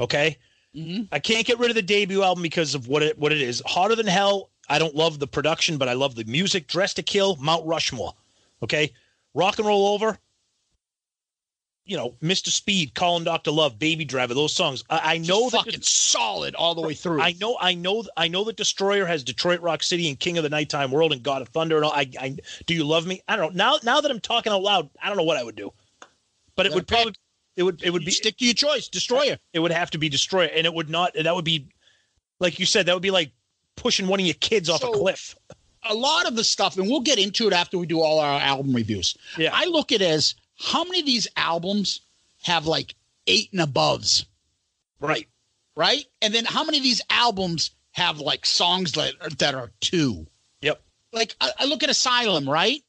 Okay, 0.00 0.38
Mhm. 0.74 1.08
I 1.10 1.18
can't 1.18 1.46
get 1.46 1.58
rid 1.58 1.70
of 1.70 1.76
the 1.76 1.82
debut 1.82 2.22
album 2.22 2.42
because 2.42 2.74
of 2.74 2.88
what 2.88 3.02
it 3.02 3.18
what 3.18 3.32
it 3.32 3.40
is. 3.40 3.62
Hotter 3.66 3.94
than 3.94 4.06
hell. 4.06 4.50
I 4.68 4.78
don't 4.78 4.94
love 4.94 5.18
the 5.18 5.26
production, 5.26 5.78
but 5.78 5.88
I 5.88 5.94
love 5.94 6.14
the 6.14 6.24
music. 6.24 6.66
Dress 6.66 6.94
to 6.94 7.02
Kill, 7.02 7.36
Mount 7.36 7.66
Rushmore. 7.66 8.14
Okay, 8.62 8.92
Rock 9.34 9.58
and 9.58 9.66
Roll 9.66 9.88
Over. 9.88 10.18
You 11.86 11.96
know, 11.96 12.14
Mr. 12.22 12.48
Speed, 12.48 12.94
Calling 12.94 13.24
Doctor 13.24 13.50
Love, 13.50 13.78
Baby 13.78 14.04
Driver, 14.04 14.34
those 14.34 14.54
songs. 14.54 14.84
I, 14.90 15.14
I 15.14 15.18
know 15.18 15.48
Just 15.48 15.52
that 15.52 15.64
fucking 15.64 15.80
solid 15.80 16.54
all 16.54 16.74
the 16.74 16.82
way 16.82 16.92
through. 16.92 17.22
I 17.22 17.32
know, 17.40 17.56
I 17.58 17.72
know, 17.72 18.04
I 18.14 18.28
know 18.28 18.44
that 18.44 18.58
Destroyer 18.58 19.06
has 19.06 19.24
Detroit 19.24 19.62
Rock 19.62 19.82
City 19.82 20.06
and 20.10 20.20
King 20.20 20.36
of 20.36 20.42
the 20.42 20.50
Nighttime 20.50 20.90
World 20.90 21.12
and 21.12 21.22
God 21.22 21.40
of 21.40 21.48
Thunder 21.48 21.76
and 21.76 21.86
all. 21.86 21.92
I, 21.92 22.10
I 22.20 22.36
do 22.66 22.74
you 22.74 22.84
love 22.84 23.06
me? 23.06 23.22
I 23.26 23.36
don't 23.36 23.54
know. 23.54 23.70
Now, 23.70 23.78
now 23.84 24.00
that 24.02 24.10
I'm 24.10 24.20
talking 24.20 24.52
out 24.52 24.60
loud, 24.60 24.90
I 25.02 25.08
don't 25.08 25.16
know 25.16 25.22
what 25.22 25.38
I 25.38 25.42
would 25.42 25.56
do, 25.56 25.72
but 26.56 26.66
it 26.66 26.74
would 26.74 26.86
probably, 26.86 27.14
it 27.58 27.62
would, 27.64 27.82
it 27.82 27.90
would 27.90 28.04
be, 28.04 28.10
stick 28.12 28.36
to 28.38 28.44
your 28.44 28.54
choice, 28.54 28.88
Destroyer. 28.88 29.36
it 29.52 29.58
would 29.58 29.72
have 29.72 29.90
to 29.90 29.98
be 29.98 30.08
Destroyer, 30.08 30.48
and 30.54 30.64
it 30.66 30.72
would 30.72 30.88
not. 30.88 31.12
That 31.14 31.34
would 31.34 31.44
be, 31.44 31.66
like 32.40 32.58
you 32.58 32.66
said, 32.66 32.86
that 32.86 32.94
would 32.94 33.02
be 33.02 33.10
like 33.10 33.32
pushing 33.76 34.06
one 34.06 34.20
of 34.20 34.26
your 34.26 34.34
kids 34.34 34.70
off 34.70 34.82
a 34.84 34.86
cliff. 34.88 35.34
A 35.88 35.94
lot 35.94 36.26
of 36.26 36.36
the 36.36 36.44
stuff, 36.44 36.76
and 36.78 36.88
we'll 36.88 37.00
get 37.00 37.18
into 37.18 37.46
it 37.46 37.52
after 37.52 37.78
we 37.78 37.86
do 37.86 38.00
all 38.00 38.18
our 38.20 38.40
album 38.40 38.74
reviews. 38.74 39.16
Yeah. 39.36 39.50
I 39.52 39.66
look 39.66 39.92
at 39.92 40.00
it 40.00 40.08
as 40.08 40.34
how 40.58 40.84
many 40.84 41.00
of 41.00 41.06
these 41.06 41.26
albums 41.36 42.00
have 42.42 42.66
like 42.66 42.94
eight 43.26 43.48
and 43.52 43.60
aboves, 43.60 44.24
Right. 45.00 45.26
right? 45.76 46.04
And 46.22 46.34
then 46.34 46.44
how 46.44 46.64
many 46.64 46.78
of 46.78 46.84
these 46.84 47.00
albums 47.10 47.70
have 47.92 48.20
like 48.20 48.44
songs 48.46 48.92
that 48.92 49.14
are, 49.20 49.30
that 49.30 49.54
are 49.54 49.70
two? 49.80 50.26
Yep. 50.62 50.80
Like 51.12 51.34
I, 51.40 51.50
I 51.60 51.64
look 51.66 51.82
at 51.82 51.90
Asylum, 51.90 52.48
right? 52.48 52.82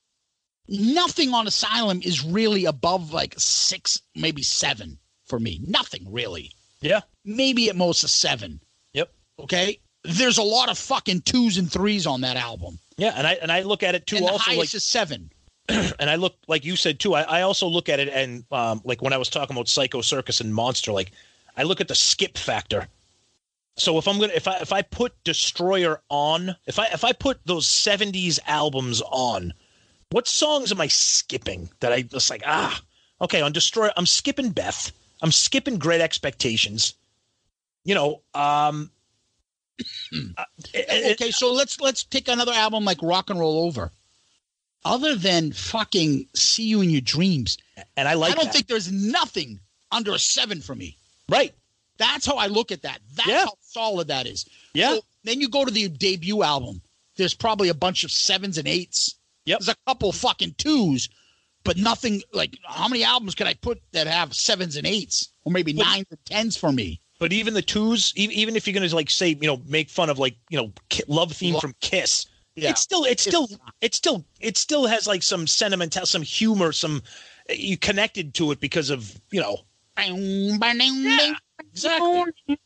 Nothing 0.70 1.34
on 1.34 1.48
Asylum 1.48 2.02
is 2.04 2.24
really 2.24 2.66
above 2.66 3.12
like 3.12 3.36
six, 3.38 4.02
maybe 4.16 4.44
seven 4.44 4.98
for 5.26 5.40
me. 5.40 5.62
Nothing 5.66 6.12
really. 6.12 6.52
Yeah. 6.82 7.02
Maybe 7.26 7.70
at 7.70 7.76
most 7.76 8.04
a 8.04 8.08
seven. 8.08 8.62
Yep. 8.94 9.12
Okay. 9.40 9.80
There's 10.04 10.38
a 10.38 10.44
lot 10.44 10.70
of 10.70 10.78
fucking 10.78 11.22
twos 11.22 11.58
and 11.58 11.72
threes 11.72 12.08
on 12.08 12.22
that 12.22 12.38
album. 12.38 12.80
Yeah, 12.98 13.14
and 13.16 13.28
I 13.28 13.34
and 13.34 13.52
I 13.52 13.62
look 13.62 13.84
at 13.84 13.96
it 13.96 14.08
too. 14.08 14.18
and 14.18 14.26
the 14.26 14.32
also, 14.32 14.52
highest 14.52 14.60
like, 14.60 14.74
is 14.76 14.86
seven. 14.86 15.32
and 15.70 16.10
I 16.10 16.16
look 16.16 16.36
like 16.48 16.66
you 16.66 16.76
said 16.76 17.00
too. 17.00 17.16
I, 17.16 17.22
I 17.22 17.42
also 17.42 17.68
look 17.68 17.90
at 17.90 18.00
it 18.00 18.10
and 18.10 18.46
um, 18.52 18.82
like 18.84 19.02
when 19.02 19.14
I 19.14 19.18
was 19.18 19.30
talking 19.30 19.56
about 19.56 19.68
Psycho 19.68 20.02
Circus 20.02 20.42
and 20.42 20.54
Monster, 20.54 20.92
like 20.92 21.12
I 21.58 21.64
look 21.64 21.82
at 21.82 21.88
the 21.88 21.96
skip 21.96 22.38
factor. 22.38 22.88
So 23.78 23.98
if 23.98 24.08
I'm 24.08 24.20
gonna 24.20 24.34
if 24.34 24.48
I 24.48 24.58
if 24.58 24.74
I 24.74 24.82
put 24.82 25.14
Destroyer 25.24 26.02
on, 26.10 26.56
if 26.66 26.80
I 26.80 26.86
if 26.88 27.04
I 27.04 27.14
put 27.14 27.40
those 27.46 27.68
'70s 27.68 28.40
albums 28.48 29.02
on, 29.02 29.54
what 30.12 30.28
songs 30.28 30.72
am 30.72 30.82
I 30.82 30.88
skipping 30.88 31.70
that 31.80 31.94
I 31.94 32.02
just 32.02 32.30
like 32.30 32.44
ah 32.46 32.82
okay 33.22 33.42
on 33.42 33.52
Destroyer 33.52 33.92
I'm 33.98 34.06
skipping 34.06 34.50
Beth, 34.52 34.92
I'm 35.22 35.32
skipping 35.32 35.78
Great 35.78 36.02
Expectations, 36.02 36.96
you 37.84 37.96
know 37.96 38.22
um. 38.34 38.92
uh, 40.38 40.44
it- 40.74 41.14
okay, 41.22 41.32
so 41.32 41.54
let's 41.54 41.80
let's 41.80 42.04
pick 42.04 42.28
another 42.28 42.52
album 42.54 42.84
like 42.84 43.02
Rock 43.02 43.30
and 43.30 43.40
Roll 43.40 43.60
Over. 43.66 43.92
Other 44.86 45.16
than 45.16 45.52
fucking 45.52 46.28
See 46.36 46.64
You 46.64 46.82
in 46.82 46.90
Your 46.90 47.02
Dreams, 47.02 47.58
and 47.98 48.08
I 48.08 48.14
like 48.14 48.32
I 48.32 48.36
don't 48.36 48.46
that. 48.46 48.54
think 48.54 48.68
there's 48.68 48.92
nothing 48.92 49.60
under 49.92 50.14
a 50.14 50.20
seven 50.20 50.62
for 50.62 50.74
me. 50.76 50.98
right 51.30 51.54
That's 51.98 52.26
how 52.26 52.36
I 52.38 52.48
look 52.48 52.72
at 52.72 52.82
that. 52.84 53.00
That's 53.14 53.28
Yeah. 53.28 53.46
how 53.46 53.54
solid 53.62 54.08
that 54.08 54.26
is. 54.26 54.46
Yeah. 54.74 54.96
So 54.96 55.02
then 55.26 55.42
you 55.42 55.50
go 55.50 55.66
to 55.66 55.72
the 55.72 55.90
debut 55.90 56.44
album. 56.44 56.82
There's 57.18 57.34
probably 57.34 57.68
a 57.70 57.74
bunch 57.74 58.04
of 58.06 58.12
sevens 58.12 58.58
and 58.58 58.68
eights. 58.70 59.16
Yep. 59.50 59.60
There's 59.60 59.70
a 59.70 59.76
couple 59.88 60.12
fucking 60.12 60.56
twos, 60.58 61.10
but 61.64 61.76
nothing 61.78 62.22
like 62.34 62.58
how 62.66 62.88
many 62.88 63.04
albums 63.04 63.36
could 63.36 63.48
I 63.48 63.56
put 63.56 63.82
that 63.92 64.08
have 64.08 64.34
sevens 64.34 64.76
and 64.76 64.86
eights, 64.88 65.30
or 65.44 65.52
maybe 65.52 65.74
But- 65.74 65.86
nines 65.86 66.06
and 66.12 66.20
tens 66.26 66.56
for 66.58 66.72
me? 66.72 67.02
But 67.20 67.34
even 67.34 67.54
the 67.54 67.62
twos, 67.62 68.14
even, 68.16 68.34
even 68.36 68.56
if 68.56 68.66
you're 68.66 68.74
gonna 68.74 68.96
like 68.96 69.10
say, 69.10 69.30
you 69.30 69.48
know, 69.48 69.62
make 69.66 69.90
fun 69.90 70.10
of 70.10 70.20
like, 70.20 70.38
you 70.50 70.58
know, 70.58 70.72
love 71.08 71.34
theme 71.34 71.56
Lo- 71.56 71.60
from 71.60 71.76
Kiss, 71.82 72.26
Yeah. 72.56 72.70
it's 72.70 72.80
still, 72.82 73.04
it's 73.04 73.28
It's 73.28 73.36
still, 73.36 73.48
not. 73.50 73.74
it 73.82 73.94
still, 73.96 74.26
it 74.40 74.56
still 74.58 74.86
has 74.88 75.06
like 75.08 75.22
some 75.24 75.46
sentimental, 75.48 76.06
some 76.06 76.22
humor, 76.22 76.72
some 76.72 77.02
eh, 77.50 77.56
you 77.58 77.78
connected 77.78 78.34
to 78.36 78.52
it 78.52 78.60
because 78.62 78.90
of, 78.90 79.20
you 79.32 79.42
know, 79.42 79.58
Yeah, 79.98 81.34
exactly. 81.60 82.58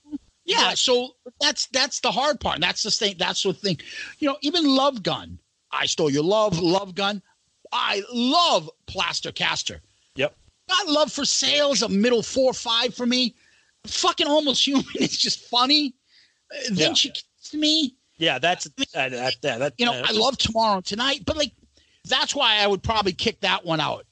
Yeah, 0.46 0.74
so 0.76 1.16
that's 1.40 1.68
that's 1.68 2.02
the 2.02 2.12
hard 2.12 2.40
part. 2.42 2.60
That's 2.60 2.84
the 2.84 2.92
thing. 2.92 3.16
That's 3.18 3.42
the 3.44 3.54
thing. 3.54 3.80
You 4.20 4.28
know, 4.30 4.38
even 4.42 4.66
Love 4.66 5.02
Gun. 5.02 5.40
I 5.74 5.86
stole 5.88 6.10
your 6.10 6.24
love, 6.24 6.60
Love 6.60 6.96
Gun. 6.96 7.22
I 7.72 8.04
love 8.14 8.70
Plaster 8.86 9.32
Caster. 9.32 9.82
Yep. 10.16 10.36
Got 10.70 10.88
love 10.88 11.12
for 11.12 11.26
sales 11.26 11.82
a 11.82 11.90
middle 11.90 12.22
four 12.24 12.54
five 12.54 12.94
for 12.94 13.06
me. 13.06 13.36
Fucking 13.88 14.28
almost 14.28 14.66
human. 14.66 14.86
It's 14.96 15.18
just 15.18 15.46
funny. 15.50 15.94
Uh, 16.52 16.58
Then 16.70 16.90
Yeah. 16.90 16.94
she 16.94 17.10
kissed 17.10 17.54
me. 17.56 17.96
yeah, 18.18 18.40
that's 18.40 18.66
that, 18.94 19.12
that, 19.12 19.36
that, 19.42 19.60
that 19.60 19.74
You 19.78 19.86
know, 19.88 19.94
uh, 19.94 20.04
I 20.08 20.12
love 20.12 20.38
Tomorrow 20.38 20.78
and 20.78 20.86
Tonight, 20.86 21.24
but 21.26 21.36
like 21.36 21.52
that's 22.08 22.36
why 22.36 22.58
I 22.60 22.68
would 22.68 22.84
probably 22.84 23.14
kick 23.14 23.40
that 23.42 23.66
one 23.66 23.80
out. 23.80 24.06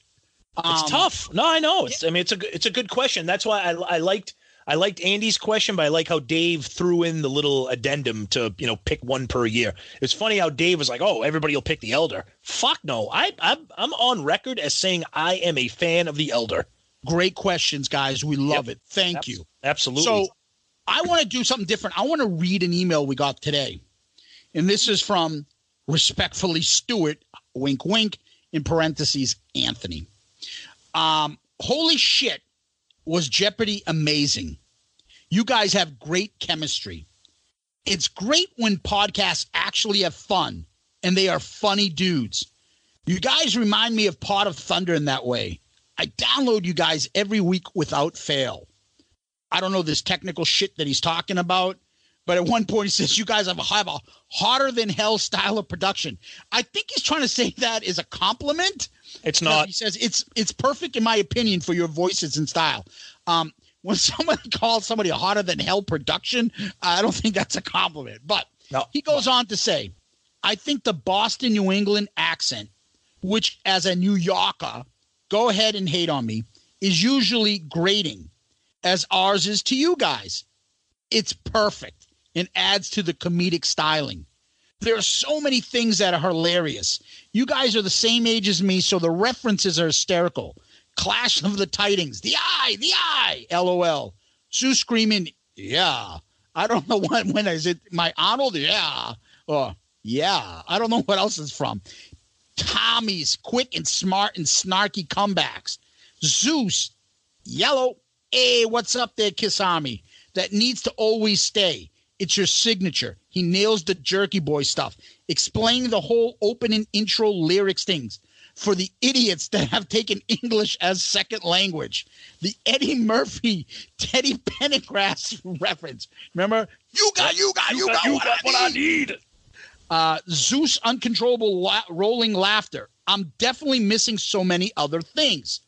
It's 0.57 0.81
Um, 0.83 0.89
tough. 0.89 1.31
No, 1.33 1.45
I 1.47 1.59
know. 1.59 1.85
It's. 1.85 2.03
I 2.03 2.07
mean, 2.09 2.21
it's 2.21 2.31
a. 2.33 2.37
good- 2.37 2.49
It's 2.53 2.65
a 2.65 2.69
good 2.71 2.89
question. 2.89 3.25
That's 3.25 3.45
why 3.45 3.61
I. 3.61 3.71
I 3.73 3.97
liked. 3.99 4.33
I 4.67 4.75
liked 4.75 5.01
Andy's 5.01 5.37
question, 5.37 5.75
but 5.75 5.85
I 5.85 5.87
like 5.89 6.07
how 6.07 6.19
Dave 6.19 6.65
threw 6.65 7.03
in 7.03 7.21
the 7.21 7.29
little 7.29 7.67
addendum 7.69 8.27
to 8.27 8.53
you 8.57 8.67
know 8.67 8.75
pick 8.75 9.03
one 9.03 9.27
per 9.27 9.45
year. 9.45 9.73
It's 10.01 10.13
funny 10.13 10.37
how 10.37 10.49
Dave 10.49 10.79
was 10.79 10.89
like, 10.89 11.01
"Oh, 11.01 11.23
everybody 11.23 11.55
will 11.55 11.61
pick 11.61 11.79
the 11.79 11.91
Elder." 11.93 12.25
Fuck 12.41 12.79
no. 12.83 13.09
I. 13.11 13.31
I'm. 13.39 13.67
I'm 13.77 13.93
on 13.93 14.23
record 14.23 14.59
as 14.59 14.73
saying 14.73 15.03
I 15.13 15.35
am 15.35 15.57
a 15.57 15.67
fan 15.67 16.07
of 16.07 16.15
the 16.15 16.31
Elder. 16.31 16.65
Great 17.05 17.35
questions, 17.35 17.87
guys. 17.87 18.23
We 18.23 18.35
love 18.35 18.67
Yep. 18.67 18.75
it. 18.77 18.81
Thank 18.87 19.27
you. 19.27 19.45
Absolutely. 19.63 20.03
So 20.03 20.27
I 20.87 21.01
want 21.01 21.21
to 21.21 21.27
do 21.27 21.43
something 21.43 21.65
different. 21.65 21.97
I 21.97 22.03
want 22.03 22.21
to 22.21 22.27
read 22.27 22.63
an 22.63 22.73
email 22.73 23.05
we 23.05 23.15
got 23.15 23.41
today. 23.41 23.81
And 24.53 24.69
this 24.69 24.87
is 24.87 25.01
from 25.01 25.45
respectfully 25.87 26.61
Stewart, 26.61 27.17
wink, 27.55 27.85
wink, 27.85 28.17
in 28.51 28.63
parentheses, 28.63 29.35
Anthony. 29.55 30.05
Um, 30.93 31.39
holy 31.61 31.97
shit, 31.97 32.41
was 33.05 33.27
Jeopardy 33.27 33.83
amazing? 33.87 34.57
You 35.29 35.43
guys 35.43 35.73
have 35.73 35.99
great 35.99 36.37
chemistry. 36.39 37.07
It's 37.85 38.07
great 38.07 38.49
when 38.57 38.77
podcasts 38.77 39.47
actually 39.53 40.01
have 40.01 40.13
fun 40.13 40.65
and 41.03 41.15
they 41.15 41.29
are 41.29 41.39
funny 41.39 41.89
dudes. 41.89 42.45
You 43.05 43.19
guys 43.19 43.57
remind 43.57 43.95
me 43.95 44.07
of 44.07 44.19
Pot 44.19 44.47
of 44.47 44.55
Thunder 44.55 44.93
in 44.93 45.05
that 45.05 45.25
way. 45.25 45.59
I 45.97 46.05
download 46.05 46.65
you 46.65 46.73
guys 46.73 47.09
every 47.15 47.41
week 47.41 47.75
without 47.75 48.17
fail. 48.17 48.67
I 49.51 49.59
don't 49.59 49.71
know 49.71 49.81
this 49.81 50.01
technical 50.01 50.45
shit 50.45 50.77
that 50.77 50.87
he's 50.87 51.01
talking 51.01 51.37
about, 51.37 51.77
but 52.25 52.37
at 52.37 52.45
one 52.45 52.65
point 52.65 52.85
he 52.85 52.91
says 52.91 53.17
you 53.17 53.25
guys 53.25 53.47
have 53.47 53.59
a, 53.59 53.63
have 53.63 53.87
a 53.87 53.99
hotter 54.31 54.71
than 54.71 54.89
hell 54.89 55.17
style 55.17 55.57
of 55.57 55.67
production. 55.67 56.17
I 56.51 56.61
think 56.61 56.87
he's 56.89 57.03
trying 57.03 57.21
to 57.21 57.27
say 57.27 57.53
that 57.57 57.83
is 57.83 57.99
a 57.99 58.03
compliment. 58.05 58.89
It's 59.23 59.41
not. 59.41 59.67
He 59.67 59.73
says 59.73 59.97
it's 59.97 60.25
it's 60.35 60.51
perfect 60.51 60.95
in 60.95 61.03
my 61.03 61.15
opinion 61.17 61.61
for 61.61 61.73
your 61.73 61.87
voices 61.87 62.37
and 62.37 62.47
style. 62.47 62.85
Um, 63.27 63.53
when 63.81 63.95
someone 63.97 64.37
calls 64.53 64.85
somebody 64.85 65.09
a 65.09 65.15
hotter 65.15 65.43
than 65.43 65.59
hell 65.59 65.81
production, 65.81 66.51
I 66.81 67.01
don't 67.01 67.13
think 67.13 67.35
that's 67.35 67.55
a 67.55 67.61
compliment. 67.61 68.21
But 68.25 68.45
No. 68.71 68.85
he 68.91 69.01
goes 69.01 69.27
on 69.27 69.45
to 69.47 69.57
say, 69.57 69.91
I 70.43 70.55
think 70.55 70.83
the 70.83 70.93
Boston 70.93 71.53
New 71.53 71.71
England 71.71 72.09
accent, 72.17 72.69
which 73.21 73.59
as 73.65 73.85
a 73.85 73.95
New 73.95 74.15
Yorker, 74.15 74.83
go 75.29 75.49
ahead 75.49 75.75
and 75.75 75.87
hate 75.87 76.09
on 76.09 76.25
me, 76.25 76.43
is 76.81 77.01
usually 77.01 77.59
grating, 77.59 78.29
as 78.83 79.05
ours 79.11 79.47
is 79.47 79.61
to 79.63 79.75
you 79.75 79.95
guys. 79.97 80.45
It's 81.11 81.33
perfect 81.33 82.07
and 82.35 82.49
adds 82.55 82.89
to 82.91 83.03
the 83.03 83.13
comedic 83.13 83.65
styling. 83.65 84.25
There 84.79 84.97
are 84.97 85.01
so 85.03 85.39
many 85.41 85.61
things 85.61 85.99
that 85.99 86.13
are 86.15 86.19
hilarious. 86.19 87.01
You 87.33 87.45
guys 87.45 87.75
are 87.75 87.81
the 87.81 87.89
same 87.89 88.27
age 88.27 88.49
as 88.49 88.61
me, 88.61 88.81
so 88.81 88.99
the 88.99 89.09
references 89.09 89.79
are 89.79 89.85
hysterical. 89.87 90.57
Clash 90.97 91.41
of 91.43 91.57
the 91.57 91.65
Titans, 91.65 92.21
the 92.21 92.35
eye, 92.37 92.75
the 92.79 92.91
eye, 92.93 93.45
lol. 93.51 94.13
Sue 94.49 94.73
screaming, 94.73 95.29
yeah. 95.55 96.17
I 96.53 96.67
don't 96.67 96.87
know 96.89 96.97
when, 97.09 97.31
when 97.31 97.47
is 97.47 97.65
it 97.65 97.79
my 97.91 98.13
Arnold? 98.17 98.55
Yeah. 98.55 99.13
Or 99.47 99.75
yeah. 100.03 100.61
I 100.67 100.77
don't 100.77 100.89
know 100.89 101.03
what 101.03 101.17
else 101.17 101.37
is 101.37 101.55
from. 101.55 101.81
Tommy's 102.57 103.37
quick 103.37 103.75
and 103.75 103.87
smart 103.87 104.37
and 104.37 104.45
snarky 104.45 105.07
comebacks. 105.07 105.77
Zeus, 106.23 106.91
yellow. 107.45 107.95
Hey, 108.31 108.65
what's 108.65 108.95
up 108.95 109.15
there, 109.15 109.31
Kiss 109.31 109.59
Army? 109.59 110.03
That 110.33 110.53
needs 110.53 110.81
to 110.83 110.91
always 110.91 111.41
stay. 111.41 111.89
It's 112.19 112.37
your 112.37 112.45
signature. 112.45 113.17
He 113.29 113.41
nails 113.41 113.83
the 113.83 113.95
jerky 113.95 114.39
boy 114.39 114.63
stuff, 114.63 114.95
explaining 115.31 115.89
the 115.89 116.01
whole 116.01 116.37
opening 116.41 116.85
intro 116.93 117.31
lyrics 117.31 117.83
things 117.83 118.19
for 118.55 118.75
the 118.75 118.89
idiots 119.01 119.47
that 119.49 119.69
have 119.69 119.87
taken 119.87 120.21
English 120.27 120.77
as 120.81 121.01
second 121.01 121.43
language. 121.43 122.05
The 122.41 122.53
Eddie 122.65 122.99
Murphy, 122.99 123.65
Teddy 123.97 124.37
Pendergrass 124.37 125.41
reference. 125.61 126.07
Remember? 126.35 126.67
You 126.91 127.11
got, 127.15 127.37
you 127.37 127.53
got, 127.55 127.71
you, 127.71 127.87
got, 127.87 127.95
got, 127.95 128.05
you 128.05 128.13
what, 128.13 128.55
I 128.57 128.67
need. 128.67 129.09
need. 129.09 129.17
Uh, 129.89 130.19
Zeus 130.29 130.77
uncontrollable 130.83 131.61
la- 131.61 131.83
rolling 131.89 132.33
laughter. 132.33 132.89
I'm 133.07 133.31
definitely 133.37 133.79
missing 133.79 134.17
so 134.17 134.43
many 134.43 134.71
other 134.77 135.01
things. 135.01 135.61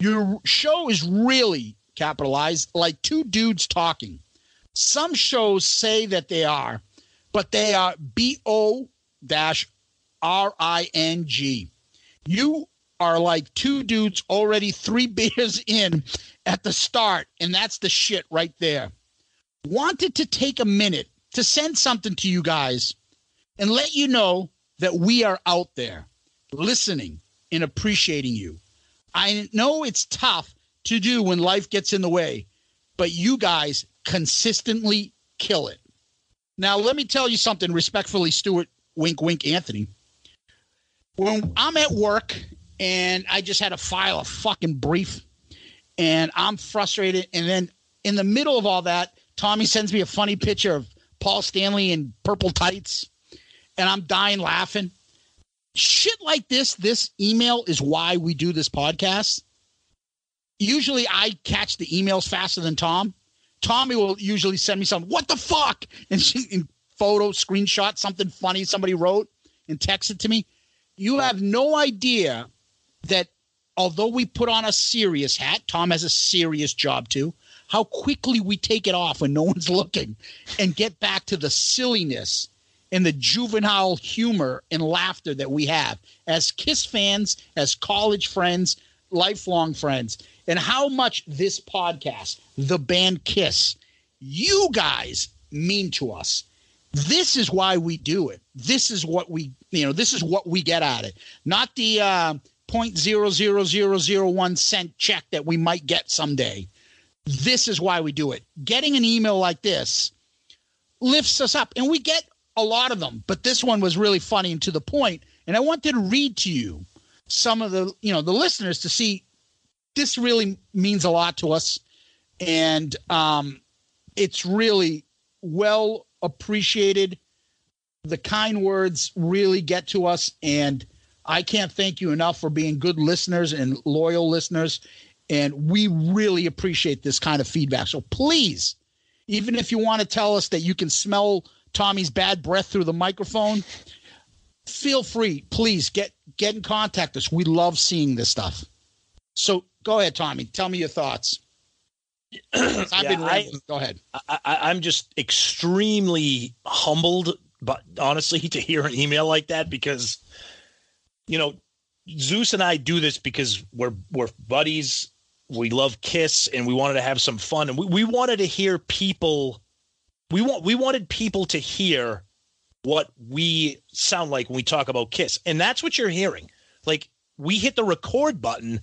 Your 0.00 0.40
show 0.44 0.88
is 0.88 1.02
really 1.04 1.76
capitalized 1.94 2.70
like 2.74 3.00
two 3.02 3.24
dudes 3.24 3.66
talking. 3.66 4.18
Some 4.74 5.14
shows 5.14 5.64
say 5.66 6.06
that 6.06 6.28
they 6.28 6.44
are, 6.44 6.80
but 7.32 7.52
they 7.52 7.74
are 7.74 7.94
B 8.14 8.38
O 8.46 8.88
dash 9.24 9.68
R 10.20 10.54
I 10.58 10.88
N 10.94 11.24
G. 11.26 11.70
You 12.26 12.68
are 13.00 13.18
like 13.18 13.52
two 13.54 13.82
dudes 13.82 14.22
already 14.30 14.70
three 14.70 15.06
beers 15.08 15.62
in 15.66 16.02
at 16.46 16.62
the 16.62 16.72
start, 16.72 17.26
and 17.40 17.54
that's 17.54 17.78
the 17.78 17.88
shit 17.88 18.24
right 18.30 18.54
there. 18.58 18.90
Wanted 19.66 20.14
to 20.16 20.26
take 20.26 20.60
a 20.60 20.64
minute 20.64 21.08
to 21.34 21.44
send 21.44 21.78
something 21.78 22.14
to 22.16 22.28
you 22.28 22.42
guys 22.42 22.94
and 23.58 23.70
let 23.70 23.94
you 23.94 24.08
know 24.08 24.50
that 24.78 24.94
we 24.94 25.24
are 25.24 25.40
out 25.46 25.68
there 25.76 26.06
listening 26.52 27.20
and 27.50 27.62
appreciating 27.62 28.34
you. 28.34 28.58
I 29.14 29.48
know 29.52 29.84
it's 29.84 30.06
tough 30.06 30.54
to 30.84 30.98
do 30.98 31.22
when 31.22 31.38
life 31.38 31.70
gets 31.70 31.92
in 31.92 32.02
the 32.02 32.08
way, 32.08 32.46
but 32.96 33.12
you 33.12 33.38
guys 33.38 33.86
consistently 34.04 35.12
kill 35.38 35.68
it. 35.68 35.78
Now, 36.58 36.76
let 36.76 36.96
me 36.96 37.04
tell 37.04 37.28
you 37.28 37.36
something 37.36 37.72
respectfully, 37.72 38.30
Stuart, 38.30 38.68
wink, 38.96 39.20
wink, 39.22 39.46
Anthony. 39.46 39.88
When 41.16 41.52
I'm 41.56 41.76
at 41.76 41.90
work 41.90 42.34
and 42.80 43.24
I 43.30 43.40
just 43.40 43.60
had 43.60 43.70
to 43.70 43.76
file 43.76 44.20
a 44.20 44.24
fucking 44.24 44.74
brief 44.74 45.20
and 45.98 46.30
I'm 46.34 46.56
frustrated, 46.56 47.28
and 47.32 47.48
then 47.48 47.70
in 48.04 48.14
the 48.14 48.24
middle 48.24 48.58
of 48.58 48.66
all 48.66 48.82
that, 48.82 49.18
Tommy 49.36 49.66
sends 49.66 49.92
me 49.92 50.00
a 50.00 50.06
funny 50.06 50.36
picture 50.36 50.74
of 50.74 50.88
Paul 51.20 51.42
Stanley 51.42 51.92
in 51.92 52.12
purple 52.24 52.50
tights 52.50 53.08
and 53.76 53.88
I'm 53.88 54.02
dying 54.02 54.38
laughing. 54.38 54.90
shit 55.74 56.16
like 56.20 56.48
this, 56.48 56.74
this 56.74 57.10
email 57.20 57.64
is 57.66 57.80
why 57.80 58.16
we 58.16 58.34
do 58.34 58.52
this 58.52 58.68
podcast. 58.68 59.42
Usually 60.58 61.06
I 61.08 61.30
catch 61.44 61.76
the 61.78 61.86
emails 61.86 62.28
faster 62.28 62.60
than 62.60 62.76
Tom. 62.76 63.14
Tommy 63.62 63.96
will 63.96 64.18
usually 64.18 64.56
send 64.56 64.80
me 64.80 64.84
something, 64.84 65.10
what 65.10 65.28
the 65.28 65.36
fuck? 65.36 65.86
And 66.10 66.20
she 66.20 66.46
and 66.52 66.68
photo, 67.02 67.32
screenshot, 67.32 67.98
something 67.98 68.28
funny 68.28 68.62
somebody 68.62 68.94
wrote 68.94 69.28
and 69.66 69.80
text 69.80 70.08
it 70.12 70.20
to 70.20 70.28
me. 70.28 70.46
You 70.96 71.18
have 71.18 71.42
no 71.42 71.74
idea 71.74 72.46
that 73.08 73.26
although 73.76 74.06
we 74.06 74.24
put 74.24 74.48
on 74.48 74.64
a 74.64 74.72
serious 74.72 75.36
hat, 75.36 75.62
Tom 75.66 75.90
has 75.90 76.04
a 76.04 76.08
serious 76.08 76.72
job 76.72 77.08
too, 77.08 77.34
how 77.66 77.82
quickly 77.82 78.38
we 78.38 78.56
take 78.56 78.86
it 78.86 78.94
off 78.94 79.20
when 79.20 79.32
no 79.32 79.42
one's 79.50 79.68
looking 79.68 80.14
and 80.60 80.76
get 80.76 81.00
back 81.00 81.26
to 81.26 81.36
the 81.36 81.50
silliness 81.50 82.46
and 82.92 83.04
the 83.04 83.10
juvenile 83.14 83.96
humor 83.96 84.62
and 84.70 84.80
laughter 84.80 85.34
that 85.34 85.50
we 85.50 85.66
have 85.66 85.98
as 86.28 86.52
Kiss 86.52 86.86
fans, 86.86 87.36
as 87.56 87.74
college 87.74 88.28
friends, 88.28 88.76
lifelong 89.10 89.74
friends, 89.74 90.18
and 90.46 90.56
how 90.56 90.88
much 90.88 91.24
this 91.26 91.58
podcast, 91.58 92.38
the 92.56 92.78
band 92.78 93.24
Kiss, 93.24 93.74
you 94.20 94.68
guys 94.70 95.30
mean 95.50 95.90
to 95.90 96.12
us. 96.12 96.44
This 96.92 97.36
is 97.36 97.50
why 97.50 97.76
we 97.78 97.96
do 97.96 98.28
it. 98.28 98.40
This 98.54 98.90
is 98.90 99.04
what 99.04 99.30
we, 99.30 99.52
you 99.70 99.86
know, 99.86 99.92
this 99.92 100.12
is 100.12 100.22
what 100.22 100.46
we 100.46 100.62
get 100.62 100.82
out 100.82 101.00
of 101.00 101.06
it. 101.06 101.18
Not 101.44 101.74
the 101.74 102.00
uh, 102.00 102.34
0.00001 102.68 104.58
cent 104.58 104.96
check 104.98 105.24
that 105.30 105.46
we 105.46 105.56
might 105.56 105.86
get 105.86 106.10
someday. 106.10 106.68
This 107.24 107.68
is 107.68 107.80
why 107.80 108.00
we 108.00 108.12
do 108.12 108.32
it. 108.32 108.44
Getting 108.64 108.96
an 108.96 109.04
email 109.04 109.38
like 109.38 109.62
this 109.62 110.12
lifts 111.00 111.40
us 111.40 111.54
up, 111.54 111.72
and 111.76 111.88
we 111.88 111.98
get 111.98 112.24
a 112.56 112.62
lot 112.62 112.92
of 112.92 113.00
them, 113.00 113.24
but 113.26 113.42
this 113.42 113.64
one 113.64 113.80
was 113.80 113.96
really 113.96 114.18
funny 114.18 114.52
and 114.52 114.62
to 114.62 114.70
the 114.70 114.80
point. 114.80 115.22
And 115.46 115.56
I 115.56 115.60
wanted 115.60 115.94
to 115.94 116.00
read 116.00 116.36
to 116.38 116.50
you 116.50 116.84
some 117.26 117.62
of 117.62 117.70
the, 117.70 117.92
you 118.02 118.12
know, 118.12 118.22
the 118.22 118.32
listeners 118.32 118.80
to 118.80 118.88
see 118.88 119.24
this 119.94 120.18
really 120.18 120.58
means 120.74 121.04
a 121.04 121.10
lot 121.10 121.36
to 121.38 121.52
us, 121.52 121.78
and 122.40 122.94
um, 123.10 123.60
it's 124.16 124.44
really 124.44 125.04
well 125.42 126.06
appreciated. 126.22 127.18
The 128.04 128.18
kind 128.18 128.62
words 128.62 129.12
really 129.14 129.60
get 129.60 129.88
to 129.88 130.06
us, 130.06 130.32
and 130.42 130.84
I 131.24 131.42
can't 131.42 131.70
thank 131.70 132.00
you 132.00 132.10
enough 132.10 132.40
for 132.40 132.50
being 132.50 132.78
good 132.78 132.98
listeners 132.98 133.52
and 133.52 133.78
loyal 133.84 134.28
listeners. 134.28 134.80
And 135.30 135.70
we 135.70 135.86
really 135.86 136.46
appreciate 136.46 137.02
this 137.02 137.18
kind 137.18 137.40
of 137.40 137.46
feedback. 137.46 137.86
So 137.86 138.00
please, 138.00 138.74
even 139.28 139.54
if 139.54 139.70
you 139.70 139.78
want 139.78 140.00
to 140.00 140.06
tell 140.06 140.36
us 140.36 140.48
that 140.48 140.60
you 140.60 140.74
can 140.74 140.90
smell 140.90 141.44
Tommy's 141.72 142.10
bad 142.10 142.42
breath 142.42 142.66
through 142.66 142.84
the 142.84 142.92
microphone, 142.92 143.62
feel 144.66 145.02
free. 145.02 145.44
Please 145.50 145.90
get 145.90 146.12
get 146.36 146.54
in 146.54 146.62
contact 146.62 147.16
us. 147.16 147.30
We 147.30 147.44
love 147.44 147.78
seeing 147.78 148.14
this 148.14 148.28
stuff. 148.28 148.64
So 149.34 149.64
go 149.84 150.00
ahead, 150.00 150.14
Tommy. 150.14 150.44
Tell 150.44 150.68
me 150.68 150.78
your 150.78 150.88
thoughts. 150.88 151.40
I've 152.54 152.92
Yeah, 153.02 153.08
been 153.08 153.22
I- 153.22 153.50
Go 153.68 153.76
ahead. 153.76 154.00
I, 154.14 154.38
I, 154.44 154.70
I'm 154.70 154.80
just 154.80 155.12
extremely 155.18 156.54
humbled, 156.66 157.36
but 157.60 157.82
honestly, 157.98 158.40
to 158.48 158.60
hear 158.60 158.86
an 158.86 158.94
email 158.94 159.26
like 159.26 159.48
that 159.48 159.70
because, 159.70 160.18
you 161.26 161.38
know, 161.38 161.54
Zeus 162.18 162.52
and 162.52 162.62
I 162.62 162.76
do 162.76 163.00
this 163.00 163.18
because 163.18 163.64
we're 163.72 163.94
we're 164.10 164.28
buddies. 164.48 165.10
We 165.48 165.70
love 165.70 166.00
Kiss, 166.00 166.48
and 166.48 166.66
we 166.66 166.72
wanted 166.74 166.94
to 166.94 167.02
have 167.02 167.20
some 167.20 167.36
fun, 167.38 167.68
and 167.68 167.78
we, 167.78 167.86
we 167.86 168.04
wanted 168.04 168.38
to 168.38 168.46
hear 168.46 168.78
people. 168.78 169.62
We 170.30 170.40
want 170.40 170.64
we 170.64 170.74
wanted 170.74 171.08
people 171.08 171.44
to 171.46 171.58
hear 171.58 172.24
what 172.84 173.10
we 173.28 173.76
sound 173.92 174.30
like 174.30 174.48
when 174.48 174.56
we 174.56 174.62
talk 174.62 174.88
about 174.88 175.10
Kiss, 175.10 175.38
and 175.46 175.60
that's 175.60 175.82
what 175.82 175.98
you're 175.98 176.08
hearing. 176.08 176.50
Like 176.86 177.08
we 177.38 177.58
hit 177.58 177.76
the 177.76 177.84
record 177.84 178.40
button, 178.40 178.80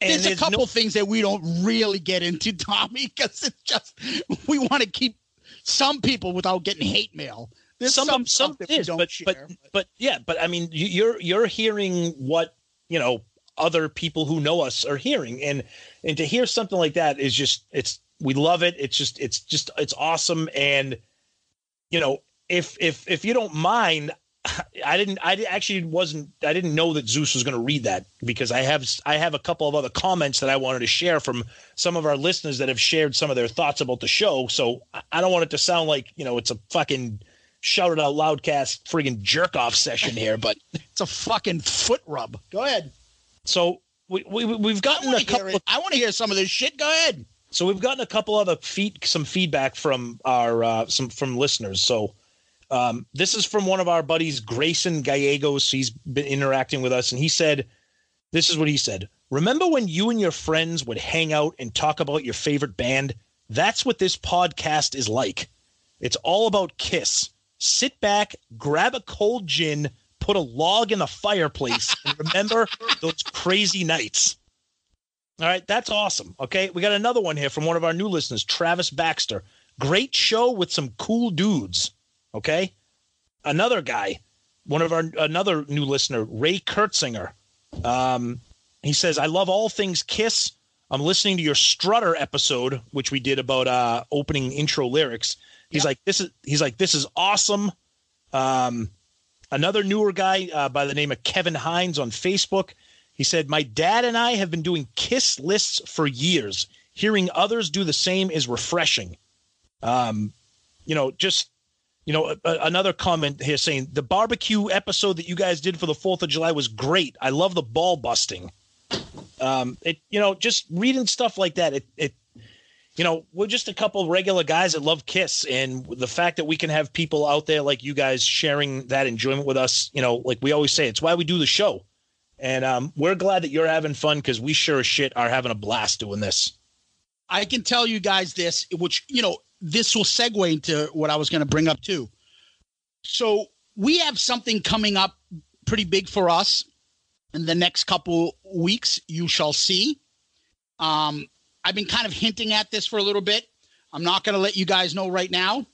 and 0.00 0.10
There's 0.10 0.26
a 0.26 0.36
couple 0.36 0.60
no- 0.60 0.66
things 0.66 0.94
that 0.94 1.08
we 1.08 1.22
don't 1.22 1.64
really 1.64 1.98
get 1.98 2.22
into, 2.22 2.52
Tommy, 2.56 3.06
because 3.06 3.42
it's 3.42 3.62
just 3.62 3.98
we 4.46 4.58
want 4.58 4.82
to 4.82 4.88
keep 4.88 5.16
some 5.62 6.00
people 6.00 6.32
without 6.32 6.64
getting 6.64 6.86
hate 6.86 7.14
mail. 7.14 7.50
There's 7.78 7.94
some 7.94 8.06
some, 8.06 8.26
some 8.26 8.52
stuff 8.52 8.58
that 8.58 8.68
we 8.68 8.76
is, 8.76 8.86
don't 8.86 8.98
but, 8.98 9.10
share. 9.10 9.26
but 9.26 9.70
but 9.72 9.86
yeah, 9.98 10.18
but 10.24 10.40
I 10.40 10.46
mean, 10.46 10.68
you're 10.70 11.20
you're 11.20 11.46
hearing 11.46 12.12
what 12.12 12.56
you 12.88 12.98
know 12.98 13.22
other 13.58 13.88
people 13.88 14.24
who 14.26 14.40
know 14.40 14.60
us 14.60 14.84
are 14.84 14.96
hearing, 14.96 15.42
and 15.42 15.62
and 16.04 16.16
to 16.16 16.24
hear 16.26 16.46
something 16.46 16.78
like 16.78 16.94
that 16.94 17.18
is 17.18 17.34
just 17.34 17.64
it's 17.72 18.00
we 18.20 18.34
love 18.34 18.62
it. 18.62 18.74
It's 18.78 18.96
just 18.96 19.18
it's 19.20 19.40
just 19.40 19.70
it's 19.76 19.94
awesome, 19.98 20.48
and 20.54 20.96
you 21.90 22.00
know 22.00 22.18
if 22.48 22.76
if 22.80 23.08
if 23.10 23.24
you 23.24 23.34
don't 23.34 23.54
mind. 23.54 24.12
I 24.84 24.96
didn't. 24.96 25.18
I 25.22 25.34
actually 25.48 25.84
wasn't. 25.84 26.30
I 26.42 26.52
didn't 26.52 26.74
know 26.74 26.92
that 26.92 27.08
Zeus 27.08 27.34
was 27.34 27.44
going 27.44 27.56
to 27.56 27.62
read 27.62 27.84
that 27.84 28.06
because 28.24 28.52
I 28.52 28.60
have. 28.60 28.88
I 29.04 29.16
have 29.16 29.34
a 29.34 29.38
couple 29.38 29.68
of 29.68 29.74
other 29.74 29.88
comments 29.88 30.40
that 30.40 30.50
I 30.50 30.56
wanted 30.56 30.80
to 30.80 30.86
share 30.86 31.20
from 31.20 31.44
some 31.74 31.96
of 31.96 32.06
our 32.06 32.16
listeners 32.16 32.58
that 32.58 32.68
have 32.68 32.80
shared 32.80 33.14
some 33.14 33.30
of 33.30 33.36
their 33.36 33.48
thoughts 33.48 33.80
about 33.80 34.00
the 34.00 34.08
show. 34.08 34.46
So 34.48 34.82
I- 35.12 35.20
don't 35.20 35.32
want 35.32 35.44
it 35.44 35.50
to 35.50 35.58
sound 35.58 35.88
like 35.88 36.12
you 36.16 36.24
know 36.24 36.38
it's 36.38 36.50
a 36.50 36.58
fucking 36.70 37.20
Shout 37.60 37.92
It 37.92 38.00
Out 38.00 38.14
Loudcast 38.14 38.84
friggin' 38.84 39.20
jerk 39.22 39.56
off 39.56 39.74
session 39.74 40.14
here. 40.14 40.36
But 40.36 40.56
it's 40.74 41.00
a 41.00 41.06
fucking 41.06 41.60
foot 41.60 42.02
rub. 42.06 42.38
Go 42.50 42.64
ahead. 42.64 42.92
so 43.44 43.80
we, 44.08 44.24
we 44.30 44.44
we've 44.44 44.82
gotten 44.82 45.12
a 45.14 45.24
couple. 45.24 45.48
Of, 45.56 45.62
I 45.66 45.78
want 45.78 45.92
to 45.92 45.98
hear 45.98 46.12
some 46.12 46.30
of 46.30 46.36
this 46.36 46.48
shit. 46.48 46.76
Go 46.76 46.88
ahead. 46.88 47.24
so 47.50 47.66
we've 47.66 47.80
gotten 47.80 48.00
a 48.00 48.06
couple 48.06 48.36
other 48.36 48.56
feed 48.56 48.98
some 49.02 49.24
feedback 49.24 49.74
from 49.74 50.20
our 50.24 50.62
uh, 50.62 50.86
some 50.86 51.08
from 51.08 51.36
listeners. 51.36 51.80
So 51.80 52.14
um, 52.70 53.06
this 53.14 53.34
is 53.34 53.44
from 53.44 53.66
one 53.66 53.80
of 53.80 53.88
our 53.88 54.02
buddies, 54.02 54.40
Grayson 54.40 55.02
Gallegos. 55.02 55.70
He's 55.70 55.90
been 55.90 56.26
interacting 56.26 56.82
with 56.82 56.92
us, 56.92 57.12
and 57.12 57.18
he 57.20 57.28
said, 57.28 57.66
"This 58.32 58.50
is 58.50 58.58
what 58.58 58.68
he 58.68 58.76
said. 58.76 59.08
Remember 59.30 59.66
when 59.66 59.88
you 59.88 60.10
and 60.10 60.20
your 60.20 60.32
friends 60.32 60.84
would 60.84 60.98
hang 60.98 61.32
out 61.32 61.54
and 61.58 61.74
talk 61.74 62.00
about 62.00 62.24
your 62.24 62.34
favorite 62.34 62.76
band? 62.76 63.14
That's 63.48 63.84
what 63.84 63.98
this 63.98 64.16
podcast 64.16 64.94
is 64.94 65.08
like. 65.08 65.48
It's 66.00 66.16
all 66.16 66.46
about 66.46 66.78
Kiss. 66.78 67.30
Sit 67.58 68.00
back, 68.00 68.34
grab 68.56 68.94
a 68.94 69.00
cold 69.00 69.46
gin, 69.46 69.90
put 70.20 70.36
a 70.36 70.40
log 70.40 70.92
in 70.92 70.98
the 70.98 71.06
fireplace, 71.06 71.94
and 72.04 72.18
remember 72.26 72.66
those 73.00 73.22
crazy 73.22 73.84
nights." 73.84 74.36
All 75.38 75.46
right, 75.46 75.66
that's 75.66 75.90
awesome. 75.90 76.34
Okay, 76.40 76.70
we 76.70 76.80
got 76.80 76.92
another 76.92 77.20
one 77.20 77.36
here 77.36 77.50
from 77.50 77.66
one 77.66 77.76
of 77.76 77.84
our 77.84 77.92
new 77.92 78.08
listeners, 78.08 78.42
Travis 78.42 78.90
Baxter. 78.90 79.44
Great 79.78 80.14
show 80.14 80.50
with 80.50 80.72
some 80.72 80.94
cool 80.96 81.30
dudes. 81.30 81.90
Okay, 82.36 82.74
another 83.44 83.82
guy, 83.82 84.20
one 84.66 84.82
of 84.82 84.92
our 84.92 85.04
another 85.18 85.64
new 85.68 85.84
listener, 85.84 86.24
Ray 86.24 86.58
Kurtzinger. 86.58 87.32
Um, 87.82 88.40
he 88.82 88.92
says, 88.92 89.18
"I 89.18 89.26
love 89.26 89.48
all 89.48 89.68
things 89.68 90.02
Kiss. 90.02 90.52
I'm 90.90 91.00
listening 91.00 91.38
to 91.38 91.42
your 91.42 91.54
Strutter 91.54 92.14
episode, 92.14 92.80
which 92.92 93.10
we 93.10 93.20
did 93.20 93.38
about 93.38 93.66
uh, 93.66 94.04
opening 94.12 94.52
intro 94.52 94.86
lyrics. 94.86 95.36
He's 95.70 95.84
like, 95.84 95.98
this 96.04 96.20
is 96.20 96.30
he's 96.44 96.60
like, 96.60 96.76
this 96.76 96.94
is 96.94 97.06
awesome. 97.16 97.72
Um, 98.32 98.90
another 99.50 99.82
newer 99.82 100.12
guy 100.12 100.48
uh, 100.52 100.68
by 100.68 100.84
the 100.84 100.94
name 100.94 101.10
of 101.10 101.22
Kevin 101.22 101.54
Hines 101.54 101.98
on 101.98 102.10
Facebook. 102.10 102.70
He 103.12 103.24
said, 103.24 103.48
My 103.48 103.62
dad 103.62 104.04
and 104.04 104.16
I 104.16 104.32
have 104.32 104.50
been 104.50 104.62
doing 104.62 104.88
kiss 104.94 105.40
lists 105.40 105.80
for 105.90 106.06
years. 106.06 106.66
Hearing 106.92 107.30
others 107.34 107.70
do 107.70 107.82
the 107.82 107.92
same 107.92 108.30
is 108.30 108.46
refreshing. 108.46 109.16
Um, 109.82 110.32
you 110.84 110.94
know, 110.94 111.10
just, 111.10 111.50
you 112.06 112.12
know, 112.12 112.28
a, 112.30 112.36
a- 112.44 112.58
another 112.62 112.92
comment 112.92 113.42
here 113.42 113.56
saying 113.58 113.88
the 113.92 114.02
barbecue 114.02 114.70
episode 114.70 115.18
that 115.18 115.28
you 115.28 115.34
guys 115.34 115.60
did 115.60 115.78
for 115.78 115.86
the 115.86 115.92
4th 115.92 116.22
of 116.22 116.28
July 116.30 116.52
was 116.52 116.68
great. 116.68 117.16
I 117.20 117.30
love 117.30 117.54
the 117.54 117.62
ball 117.62 117.96
busting. 117.96 118.50
Um, 119.40 119.76
it, 119.82 119.98
you 120.08 120.20
know, 120.20 120.34
just 120.34 120.66
reading 120.70 121.06
stuff 121.06 121.36
like 121.36 121.56
that, 121.56 121.74
it, 121.74 121.86
it, 121.96 122.14
you 122.96 123.04
know, 123.04 123.26
we're 123.32 123.48
just 123.48 123.68
a 123.68 123.74
couple 123.74 124.08
regular 124.08 124.42
guys 124.44 124.72
that 124.72 124.80
love 124.80 125.04
Kiss, 125.04 125.44
and 125.44 125.84
the 125.98 126.06
fact 126.06 126.38
that 126.38 126.46
we 126.46 126.56
can 126.56 126.70
have 126.70 126.92
people 126.92 127.26
out 127.26 127.44
there 127.44 127.60
like 127.60 127.82
you 127.84 127.92
guys 127.92 128.24
sharing 128.24 128.86
that 128.86 129.06
enjoyment 129.06 129.46
with 129.46 129.58
us, 129.58 129.90
you 129.92 130.00
know, 130.00 130.22
like 130.24 130.38
we 130.40 130.52
always 130.52 130.72
say, 130.72 130.88
it's 130.88 131.02
why 131.02 131.14
we 131.14 131.24
do 131.24 131.38
the 131.38 131.44
show. 131.46 131.84
And 132.38 132.64
um, 132.64 132.92
we're 132.96 133.14
glad 133.14 133.42
that 133.42 133.50
you're 133.50 133.66
having 133.66 133.94
fun 133.94 134.18
because 134.18 134.40
we 134.40 134.52
sure 134.52 134.80
as 134.80 134.86
shit 134.86 135.12
are 135.16 135.28
having 135.28 135.50
a 135.50 135.54
blast 135.54 136.00
doing 136.00 136.20
this. 136.20 136.56
I 137.28 137.44
can 137.44 137.62
tell 137.62 137.86
you 137.86 137.98
guys 137.98 138.34
this, 138.34 138.66
which, 138.78 139.04
you 139.08 139.20
know, 139.22 139.38
this 139.60 139.94
will 139.94 140.04
segue 140.04 140.52
into 140.52 140.88
what 140.92 141.10
I 141.10 141.16
was 141.16 141.30
going 141.30 141.40
to 141.40 141.46
bring 141.46 141.68
up 141.68 141.80
too. 141.80 142.08
So 143.02 143.46
we 143.76 143.98
have 143.98 144.18
something 144.18 144.60
coming 144.60 144.96
up 144.96 145.16
pretty 145.66 145.84
big 145.84 146.08
for 146.08 146.28
us 146.30 146.64
in 147.34 147.46
the 147.46 147.54
next 147.54 147.84
couple 147.84 148.36
weeks. 148.54 149.00
You 149.08 149.28
shall 149.28 149.52
see. 149.52 150.00
Um, 150.78 151.26
I've 151.64 151.74
been 151.74 151.86
kind 151.86 152.06
of 152.06 152.12
hinting 152.12 152.52
at 152.52 152.70
this 152.70 152.86
for 152.86 152.98
a 152.98 153.02
little 153.02 153.22
bit. 153.22 153.46
I'm 153.92 154.04
not 154.04 154.24
going 154.24 154.34
to 154.34 154.40
let 154.40 154.56
you 154.56 154.66
guys 154.66 154.94
know 154.94 155.08
right 155.08 155.30
now, 155.30 155.66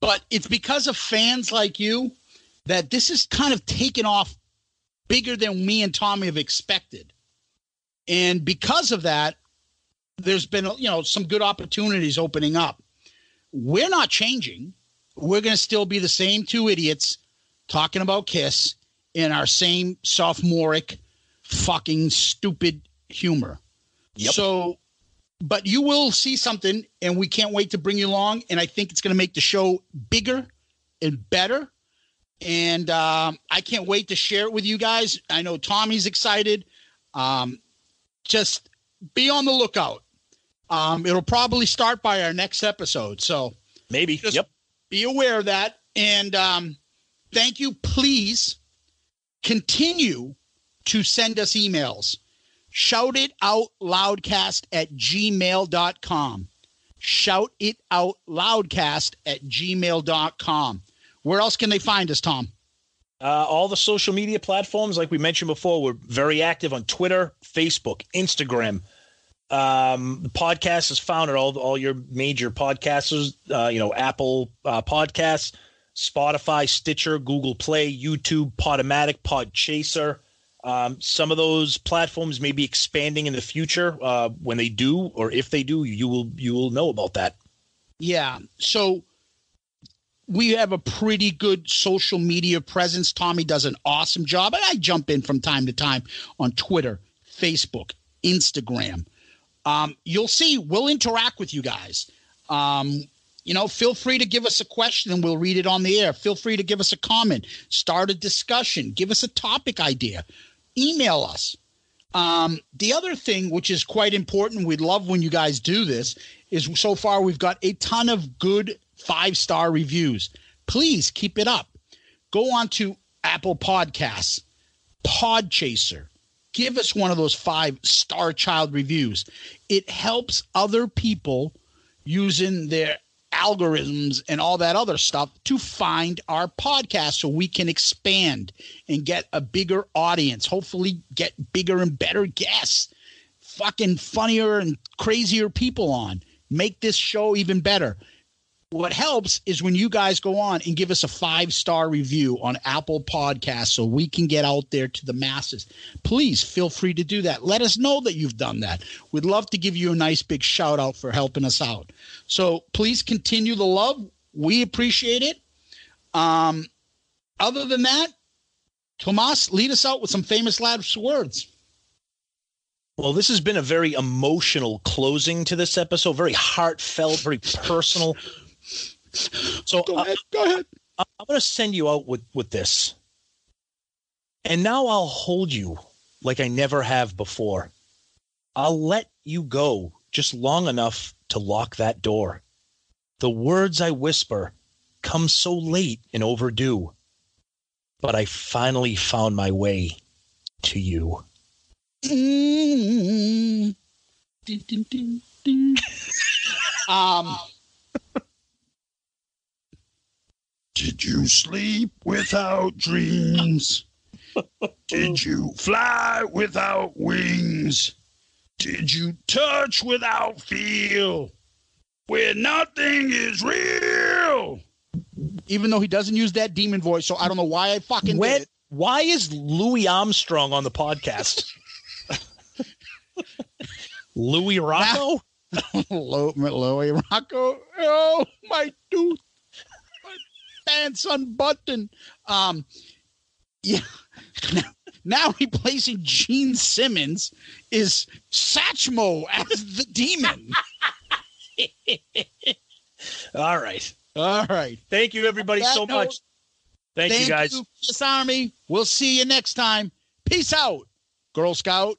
but 0.00 0.22
it's 0.30 0.46
because 0.46 0.86
of 0.86 0.96
fans 0.96 1.52
like 1.52 1.80
you 1.80 2.12
that 2.66 2.90
this 2.90 3.10
is 3.10 3.26
kind 3.26 3.54
of 3.54 3.64
taken 3.66 4.04
off 4.04 4.34
bigger 5.08 5.36
than 5.36 5.64
me 5.64 5.82
and 5.82 5.94
Tommy 5.94 6.26
have 6.26 6.36
expected. 6.36 7.12
And 8.08 8.44
because 8.44 8.92
of 8.92 9.02
that, 9.02 9.36
there's 10.18 10.46
been 10.46 10.66
you 10.78 10.88
know 10.88 11.02
some 11.02 11.24
good 11.24 11.42
opportunities 11.42 12.18
opening 12.18 12.56
up. 12.56 12.82
We're 13.56 13.88
not 13.88 14.10
changing. 14.10 14.74
We're 15.16 15.40
going 15.40 15.54
to 15.54 15.62
still 15.62 15.86
be 15.86 15.98
the 15.98 16.08
same 16.08 16.44
two 16.44 16.68
idiots 16.68 17.16
talking 17.68 18.02
about 18.02 18.26
Kiss 18.26 18.74
in 19.14 19.32
our 19.32 19.46
same 19.46 19.96
sophomoric 20.02 20.98
fucking 21.42 22.10
stupid 22.10 22.82
humor. 23.08 23.58
Yep. 24.16 24.34
So, 24.34 24.78
but 25.40 25.66
you 25.66 25.80
will 25.80 26.10
see 26.10 26.36
something, 26.36 26.84
and 27.00 27.16
we 27.16 27.28
can't 27.28 27.52
wait 27.52 27.70
to 27.70 27.78
bring 27.78 27.96
you 27.96 28.08
along. 28.08 28.42
And 28.50 28.60
I 28.60 28.66
think 28.66 28.92
it's 28.92 29.00
going 29.00 29.14
to 29.14 29.16
make 29.16 29.32
the 29.32 29.40
show 29.40 29.82
bigger 30.10 30.46
and 31.00 31.30
better. 31.30 31.66
And 32.42 32.90
um, 32.90 33.38
I 33.50 33.62
can't 33.62 33.86
wait 33.86 34.08
to 34.08 34.16
share 34.16 34.44
it 34.44 34.52
with 34.52 34.66
you 34.66 34.76
guys. 34.76 35.18
I 35.30 35.40
know 35.40 35.56
Tommy's 35.56 36.04
excited. 36.04 36.66
Um, 37.14 37.60
just 38.24 38.68
be 39.14 39.30
on 39.30 39.46
the 39.46 39.52
lookout. 39.52 40.02
Um, 40.68 41.06
it'll 41.06 41.22
probably 41.22 41.66
start 41.66 42.02
by 42.02 42.22
our 42.22 42.32
next 42.32 42.62
episode. 42.62 43.20
So 43.20 43.54
Maybe. 43.90 44.20
Yep. 44.22 44.48
be 44.90 45.04
aware 45.04 45.38
of 45.38 45.44
that. 45.46 45.78
And 45.94 46.34
um, 46.34 46.76
thank 47.32 47.60
you. 47.60 47.72
Please 47.72 48.56
continue 49.42 50.34
to 50.86 51.02
send 51.02 51.38
us 51.38 51.52
emails. 51.52 52.16
Shout 52.70 53.16
it 53.16 53.32
out 53.40 53.68
loudcast 53.80 54.64
at 54.72 54.92
gmail.com. 54.92 56.48
Shout 56.98 57.52
it 57.60 57.76
out 57.90 58.16
loudcast 58.28 59.14
at 59.24 59.42
gmail.com. 59.44 60.82
Where 61.22 61.40
else 61.40 61.56
can 61.56 61.70
they 61.70 61.78
find 61.78 62.10
us, 62.10 62.20
Tom? 62.20 62.48
Uh, 63.20 63.46
all 63.48 63.68
the 63.68 63.76
social 63.76 64.12
media 64.12 64.38
platforms, 64.38 64.98
like 64.98 65.10
we 65.10 65.16
mentioned 65.16 65.48
before, 65.48 65.82
we're 65.82 65.94
very 65.94 66.42
active 66.42 66.72
on 66.74 66.84
Twitter, 66.84 67.32
Facebook, 67.42 68.02
Instagram. 68.14 68.82
Um, 69.50 70.20
the 70.22 70.30
podcast 70.30 70.90
is 70.90 70.98
found 70.98 71.30
at 71.30 71.36
all 71.36 71.56
all 71.58 71.78
your 71.78 71.94
major 72.10 72.50
podcasters. 72.50 73.36
Uh, 73.50 73.68
you 73.68 73.78
know, 73.78 73.94
Apple 73.94 74.50
uh, 74.64 74.82
Podcasts, 74.82 75.52
Spotify, 75.94 76.68
Stitcher, 76.68 77.18
Google 77.18 77.54
Play, 77.54 77.96
YouTube, 77.96 78.52
Podomatic, 78.56 79.18
Podchaser. 79.24 80.18
Um, 80.64 81.00
some 81.00 81.30
of 81.30 81.36
those 81.36 81.78
platforms 81.78 82.40
may 82.40 82.50
be 82.50 82.64
expanding 82.64 83.26
in 83.26 83.34
the 83.34 83.40
future. 83.40 83.96
Uh, 84.02 84.30
when 84.42 84.56
they 84.56 84.68
do, 84.68 85.12
or 85.14 85.30
if 85.30 85.50
they 85.50 85.62
do, 85.62 85.84
you 85.84 86.08
will 86.08 86.30
you 86.36 86.54
will 86.54 86.70
know 86.70 86.88
about 86.88 87.14
that. 87.14 87.36
Yeah. 87.98 88.40
So 88.58 89.04
we 90.28 90.50
have 90.50 90.72
a 90.72 90.78
pretty 90.78 91.30
good 91.30 91.70
social 91.70 92.18
media 92.18 92.60
presence. 92.60 93.12
Tommy 93.12 93.44
does 93.44 93.64
an 93.64 93.76
awesome 93.84 94.24
job. 94.24 94.54
And 94.54 94.64
I 94.64 94.74
jump 94.74 95.08
in 95.08 95.22
from 95.22 95.40
time 95.40 95.66
to 95.66 95.72
time 95.72 96.02
on 96.38 96.52
Twitter, 96.52 97.00
Facebook, 97.30 97.92
Instagram. 98.24 99.06
Um, 99.66 99.96
you'll 100.04 100.28
see 100.28 100.56
we'll 100.56 100.88
interact 100.88 101.38
with 101.38 101.52
you 101.52 101.60
guys. 101.60 102.10
Um, 102.48 103.02
you 103.44 103.52
know, 103.52 103.68
feel 103.68 103.94
free 103.94 104.18
to 104.18 104.26
give 104.26 104.46
us 104.46 104.60
a 104.60 104.64
question 104.64 105.12
and 105.12 105.22
we'll 105.22 105.36
read 105.36 105.56
it 105.56 105.66
on 105.66 105.82
the 105.82 106.00
air. 106.00 106.12
Feel 106.12 106.36
free 106.36 106.56
to 106.56 106.62
give 106.62 106.80
us 106.80 106.92
a 106.92 106.96
comment, 106.96 107.46
start 107.68 108.10
a 108.10 108.14
discussion, 108.14 108.92
give 108.92 109.10
us 109.10 109.22
a 109.22 109.28
topic 109.28 109.78
idea, 109.78 110.24
email 110.78 111.22
us. 111.22 111.56
Um, 112.14 112.58
the 112.72 112.92
other 112.92 113.14
thing, 113.14 113.50
which 113.50 113.70
is 113.70 113.84
quite 113.84 114.14
important, 114.14 114.66
we'd 114.66 114.80
love 114.80 115.06
when 115.06 115.20
you 115.20 115.30
guys 115.30 115.60
do 115.60 115.84
this, 115.84 116.16
is 116.50 116.68
so 116.74 116.94
far 116.94 117.20
we've 117.20 117.38
got 117.38 117.58
a 117.62 117.74
ton 117.74 118.08
of 118.08 118.38
good 118.38 118.78
five 118.96 119.36
star 119.36 119.70
reviews. 119.70 120.30
Please 120.66 121.10
keep 121.10 121.38
it 121.38 121.46
up. 121.46 121.68
Go 122.30 122.52
on 122.54 122.68
to 122.70 122.96
Apple 123.22 123.56
Podcasts, 123.56 124.42
Podchaser. 125.04 126.06
Give 126.56 126.78
us 126.78 126.94
one 126.94 127.10
of 127.10 127.18
those 127.18 127.34
five 127.34 127.78
star 127.82 128.32
child 128.32 128.72
reviews. 128.72 129.26
It 129.68 129.90
helps 129.90 130.42
other 130.54 130.88
people 130.88 131.52
using 132.04 132.68
their 132.68 132.96
algorithms 133.30 134.22
and 134.26 134.40
all 134.40 134.56
that 134.56 134.74
other 134.74 134.96
stuff 134.96 135.28
to 135.44 135.58
find 135.58 136.18
our 136.30 136.48
podcast 136.48 137.18
so 137.20 137.28
we 137.28 137.46
can 137.46 137.68
expand 137.68 138.54
and 138.88 139.04
get 139.04 139.26
a 139.34 139.40
bigger 139.42 139.86
audience, 139.94 140.46
hopefully 140.46 141.02
get 141.14 141.34
bigger 141.52 141.82
and 141.82 141.98
better 141.98 142.24
guests, 142.24 142.88
fucking 143.42 143.98
funnier 143.98 144.58
and 144.58 144.78
crazier 144.96 145.50
people 145.50 145.92
on. 145.92 146.22
Make 146.48 146.80
this 146.80 146.96
show 146.96 147.36
even 147.36 147.60
better. 147.60 147.98
What 148.76 148.92
helps 148.92 149.40
is 149.46 149.62
when 149.62 149.74
you 149.74 149.88
guys 149.88 150.20
go 150.20 150.38
on 150.38 150.60
and 150.66 150.76
give 150.76 150.90
us 150.90 151.02
a 151.02 151.08
five 151.08 151.54
star 151.54 151.88
review 151.88 152.38
on 152.42 152.58
Apple 152.64 153.00
Podcasts 153.00 153.68
so 153.68 153.84
we 153.84 154.06
can 154.08 154.26
get 154.26 154.44
out 154.44 154.70
there 154.70 154.86
to 154.86 155.06
the 155.06 155.12
masses. 155.12 155.66
Please 156.02 156.42
feel 156.42 156.68
free 156.68 156.92
to 156.94 157.02
do 157.02 157.22
that. 157.22 157.44
Let 157.44 157.62
us 157.62 157.78
know 157.78 158.00
that 158.02 158.16
you've 158.16 158.36
done 158.36 158.60
that. 158.60 158.84
We'd 159.12 159.24
love 159.24 159.48
to 159.50 159.58
give 159.58 159.76
you 159.76 159.92
a 159.92 159.96
nice 159.96 160.22
big 160.22 160.42
shout 160.42 160.78
out 160.78 160.94
for 160.96 161.10
helping 161.10 161.44
us 161.44 161.62
out. 161.62 161.90
So 162.26 162.64
please 162.74 163.02
continue 163.02 163.54
the 163.54 163.64
love. 163.64 164.04
We 164.34 164.62
appreciate 164.62 165.22
it. 165.22 165.40
Um, 166.12 166.66
other 167.40 167.64
than 167.64 167.82
that, 167.82 168.08
Tomas, 168.98 169.52
lead 169.52 169.70
us 169.70 169.84
out 169.84 170.00
with 170.00 170.10
some 170.10 170.22
famous 170.22 170.60
last 170.60 170.96
words. 170.96 171.48
Well, 172.98 173.12
this 173.12 173.28
has 173.28 173.40
been 173.40 173.58
a 173.58 173.62
very 173.62 173.92
emotional 173.92 174.80
closing 174.84 175.44
to 175.46 175.56
this 175.56 175.76
episode, 175.76 176.14
very 176.14 176.32
heartfelt, 176.32 177.20
very 177.20 177.38
personal. 177.38 178.16
So 179.12 179.82
Go 179.82 179.98
ahead. 179.98 180.16
Go 180.32 180.44
ahead. 180.44 180.66
I- 180.98 181.04
I'm 181.18 181.26
going 181.26 181.36
to 181.38 181.46
send 181.46 181.74
you 181.74 181.88
out 181.88 182.06
with 182.06 182.22
with 182.34 182.50
this, 182.50 182.94
and 184.44 184.62
now 184.62 184.86
I'll 184.86 185.06
hold 185.06 185.52
you 185.52 185.78
like 186.22 186.40
I 186.40 186.48
never 186.48 186.82
have 186.82 187.16
before. 187.16 187.70
I'll 188.54 188.80
let 188.80 189.10
you 189.24 189.42
go 189.42 189.92
just 190.10 190.32
long 190.32 190.66
enough 190.66 191.14
to 191.28 191.38
lock 191.38 191.76
that 191.76 192.00
door. 192.00 192.42
The 193.18 193.30
words 193.30 193.80
I 193.80 193.90
whisper 193.90 194.52
come 195.02 195.28
so 195.28 195.56
late 195.56 196.00
and 196.12 196.22
overdue, 196.22 196.94
but 198.00 198.14
I 198.14 198.24
finally 198.24 198.96
found 198.96 199.36
my 199.36 199.50
way 199.50 199.96
to 200.62 200.80
you. 200.80 201.24
Mm. 202.04 203.74
Dun. 204.44 205.20
um, 206.88 207.36
did 210.76 211.02
you 211.02 211.26
sleep 211.26 211.90
without 212.04 212.76
dreams? 212.76 213.86
Did 214.88 215.24
you 215.24 215.52
fly 215.56 216.22
without 216.30 216.92
wings? 216.94 217.92
Did 218.58 218.92
you 218.92 219.16
touch 219.26 219.82
without 219.82 220.40
feel? 220.42 221.32
Where 222.08 222.34
nothing 222.34 223.08
is 223.10 223.42
real. 223.42 224.60
Even 225.46 225.70
though 225.70 225.80
he 225.80 225.88
doesn't 225.88 226.14
use 226.14 226.32
that 226.32 226.52
demon 226.52 226.82
voice, 226.82 227.06
so 227.06 227.16
I 227.16 227.28
don't 227.28 227.38
know 227.38 227.44
why 227.44 227.72
I 227.72 227.78
fucking 227.78 228.18
When, 228.18 228.32
did 228.32 228.42
it. 228.42 228.48
why 228.68 229.00
is 229.00 229.32
Louis 229.32 229.88
Armstrong 229.88 230.52
on 230.52 230.62
the 230.64 230.70
podcast? 230.70 231.50
Louis 234.14 234.58
Rocco? 234.58 235.22
Lo- 235.90 236.34
Louis 236.36 236.92
Rocco. 237.10 237.58
Oh, 237.78 238.26
my 238.50 238.70
dude. 238.90 239.18
My 240.66 240.72
pants 240.72 241.04
unbuttoned. 241.04 241.90
Um, 242.26 242.64
yeah. 243.62 243.80
Now, 244.52 244.62
now 245.04 245.34
replacing 245.40 245.98
Gene 246.02 246.54
Simmons 246.54 247.32
is 247.70 248.06
Satchmo 248.30 249.24
as 249.32 249.76
the 249.76 249.84
demon. 249.84 250.50
All 253.34 253.58
right. 253.58 253.94
All 254.14 254.46
right. 254.46 254.78
Thank 254.90 255.14
you, 255.14 255.26
everybody, 255.26 255.62
so 255.62 255.84
note, 255.84 255.94
much. 255.94 256.20
Thank, 256.96 257.18
you, 257.18 257.28
guys. 257.28 257.58
Kiss 257.82 258.00
Army. 258.02 258.52
We'll 258.68 258.84
see 258.84 259.18
you 259.18 259.24
next 259.24 259.54
time. 259.54 259.90
Peace 260.24 260.52
out, 260.52 260.86
Girl 261.34 261.54
Scout. 261.54 261.98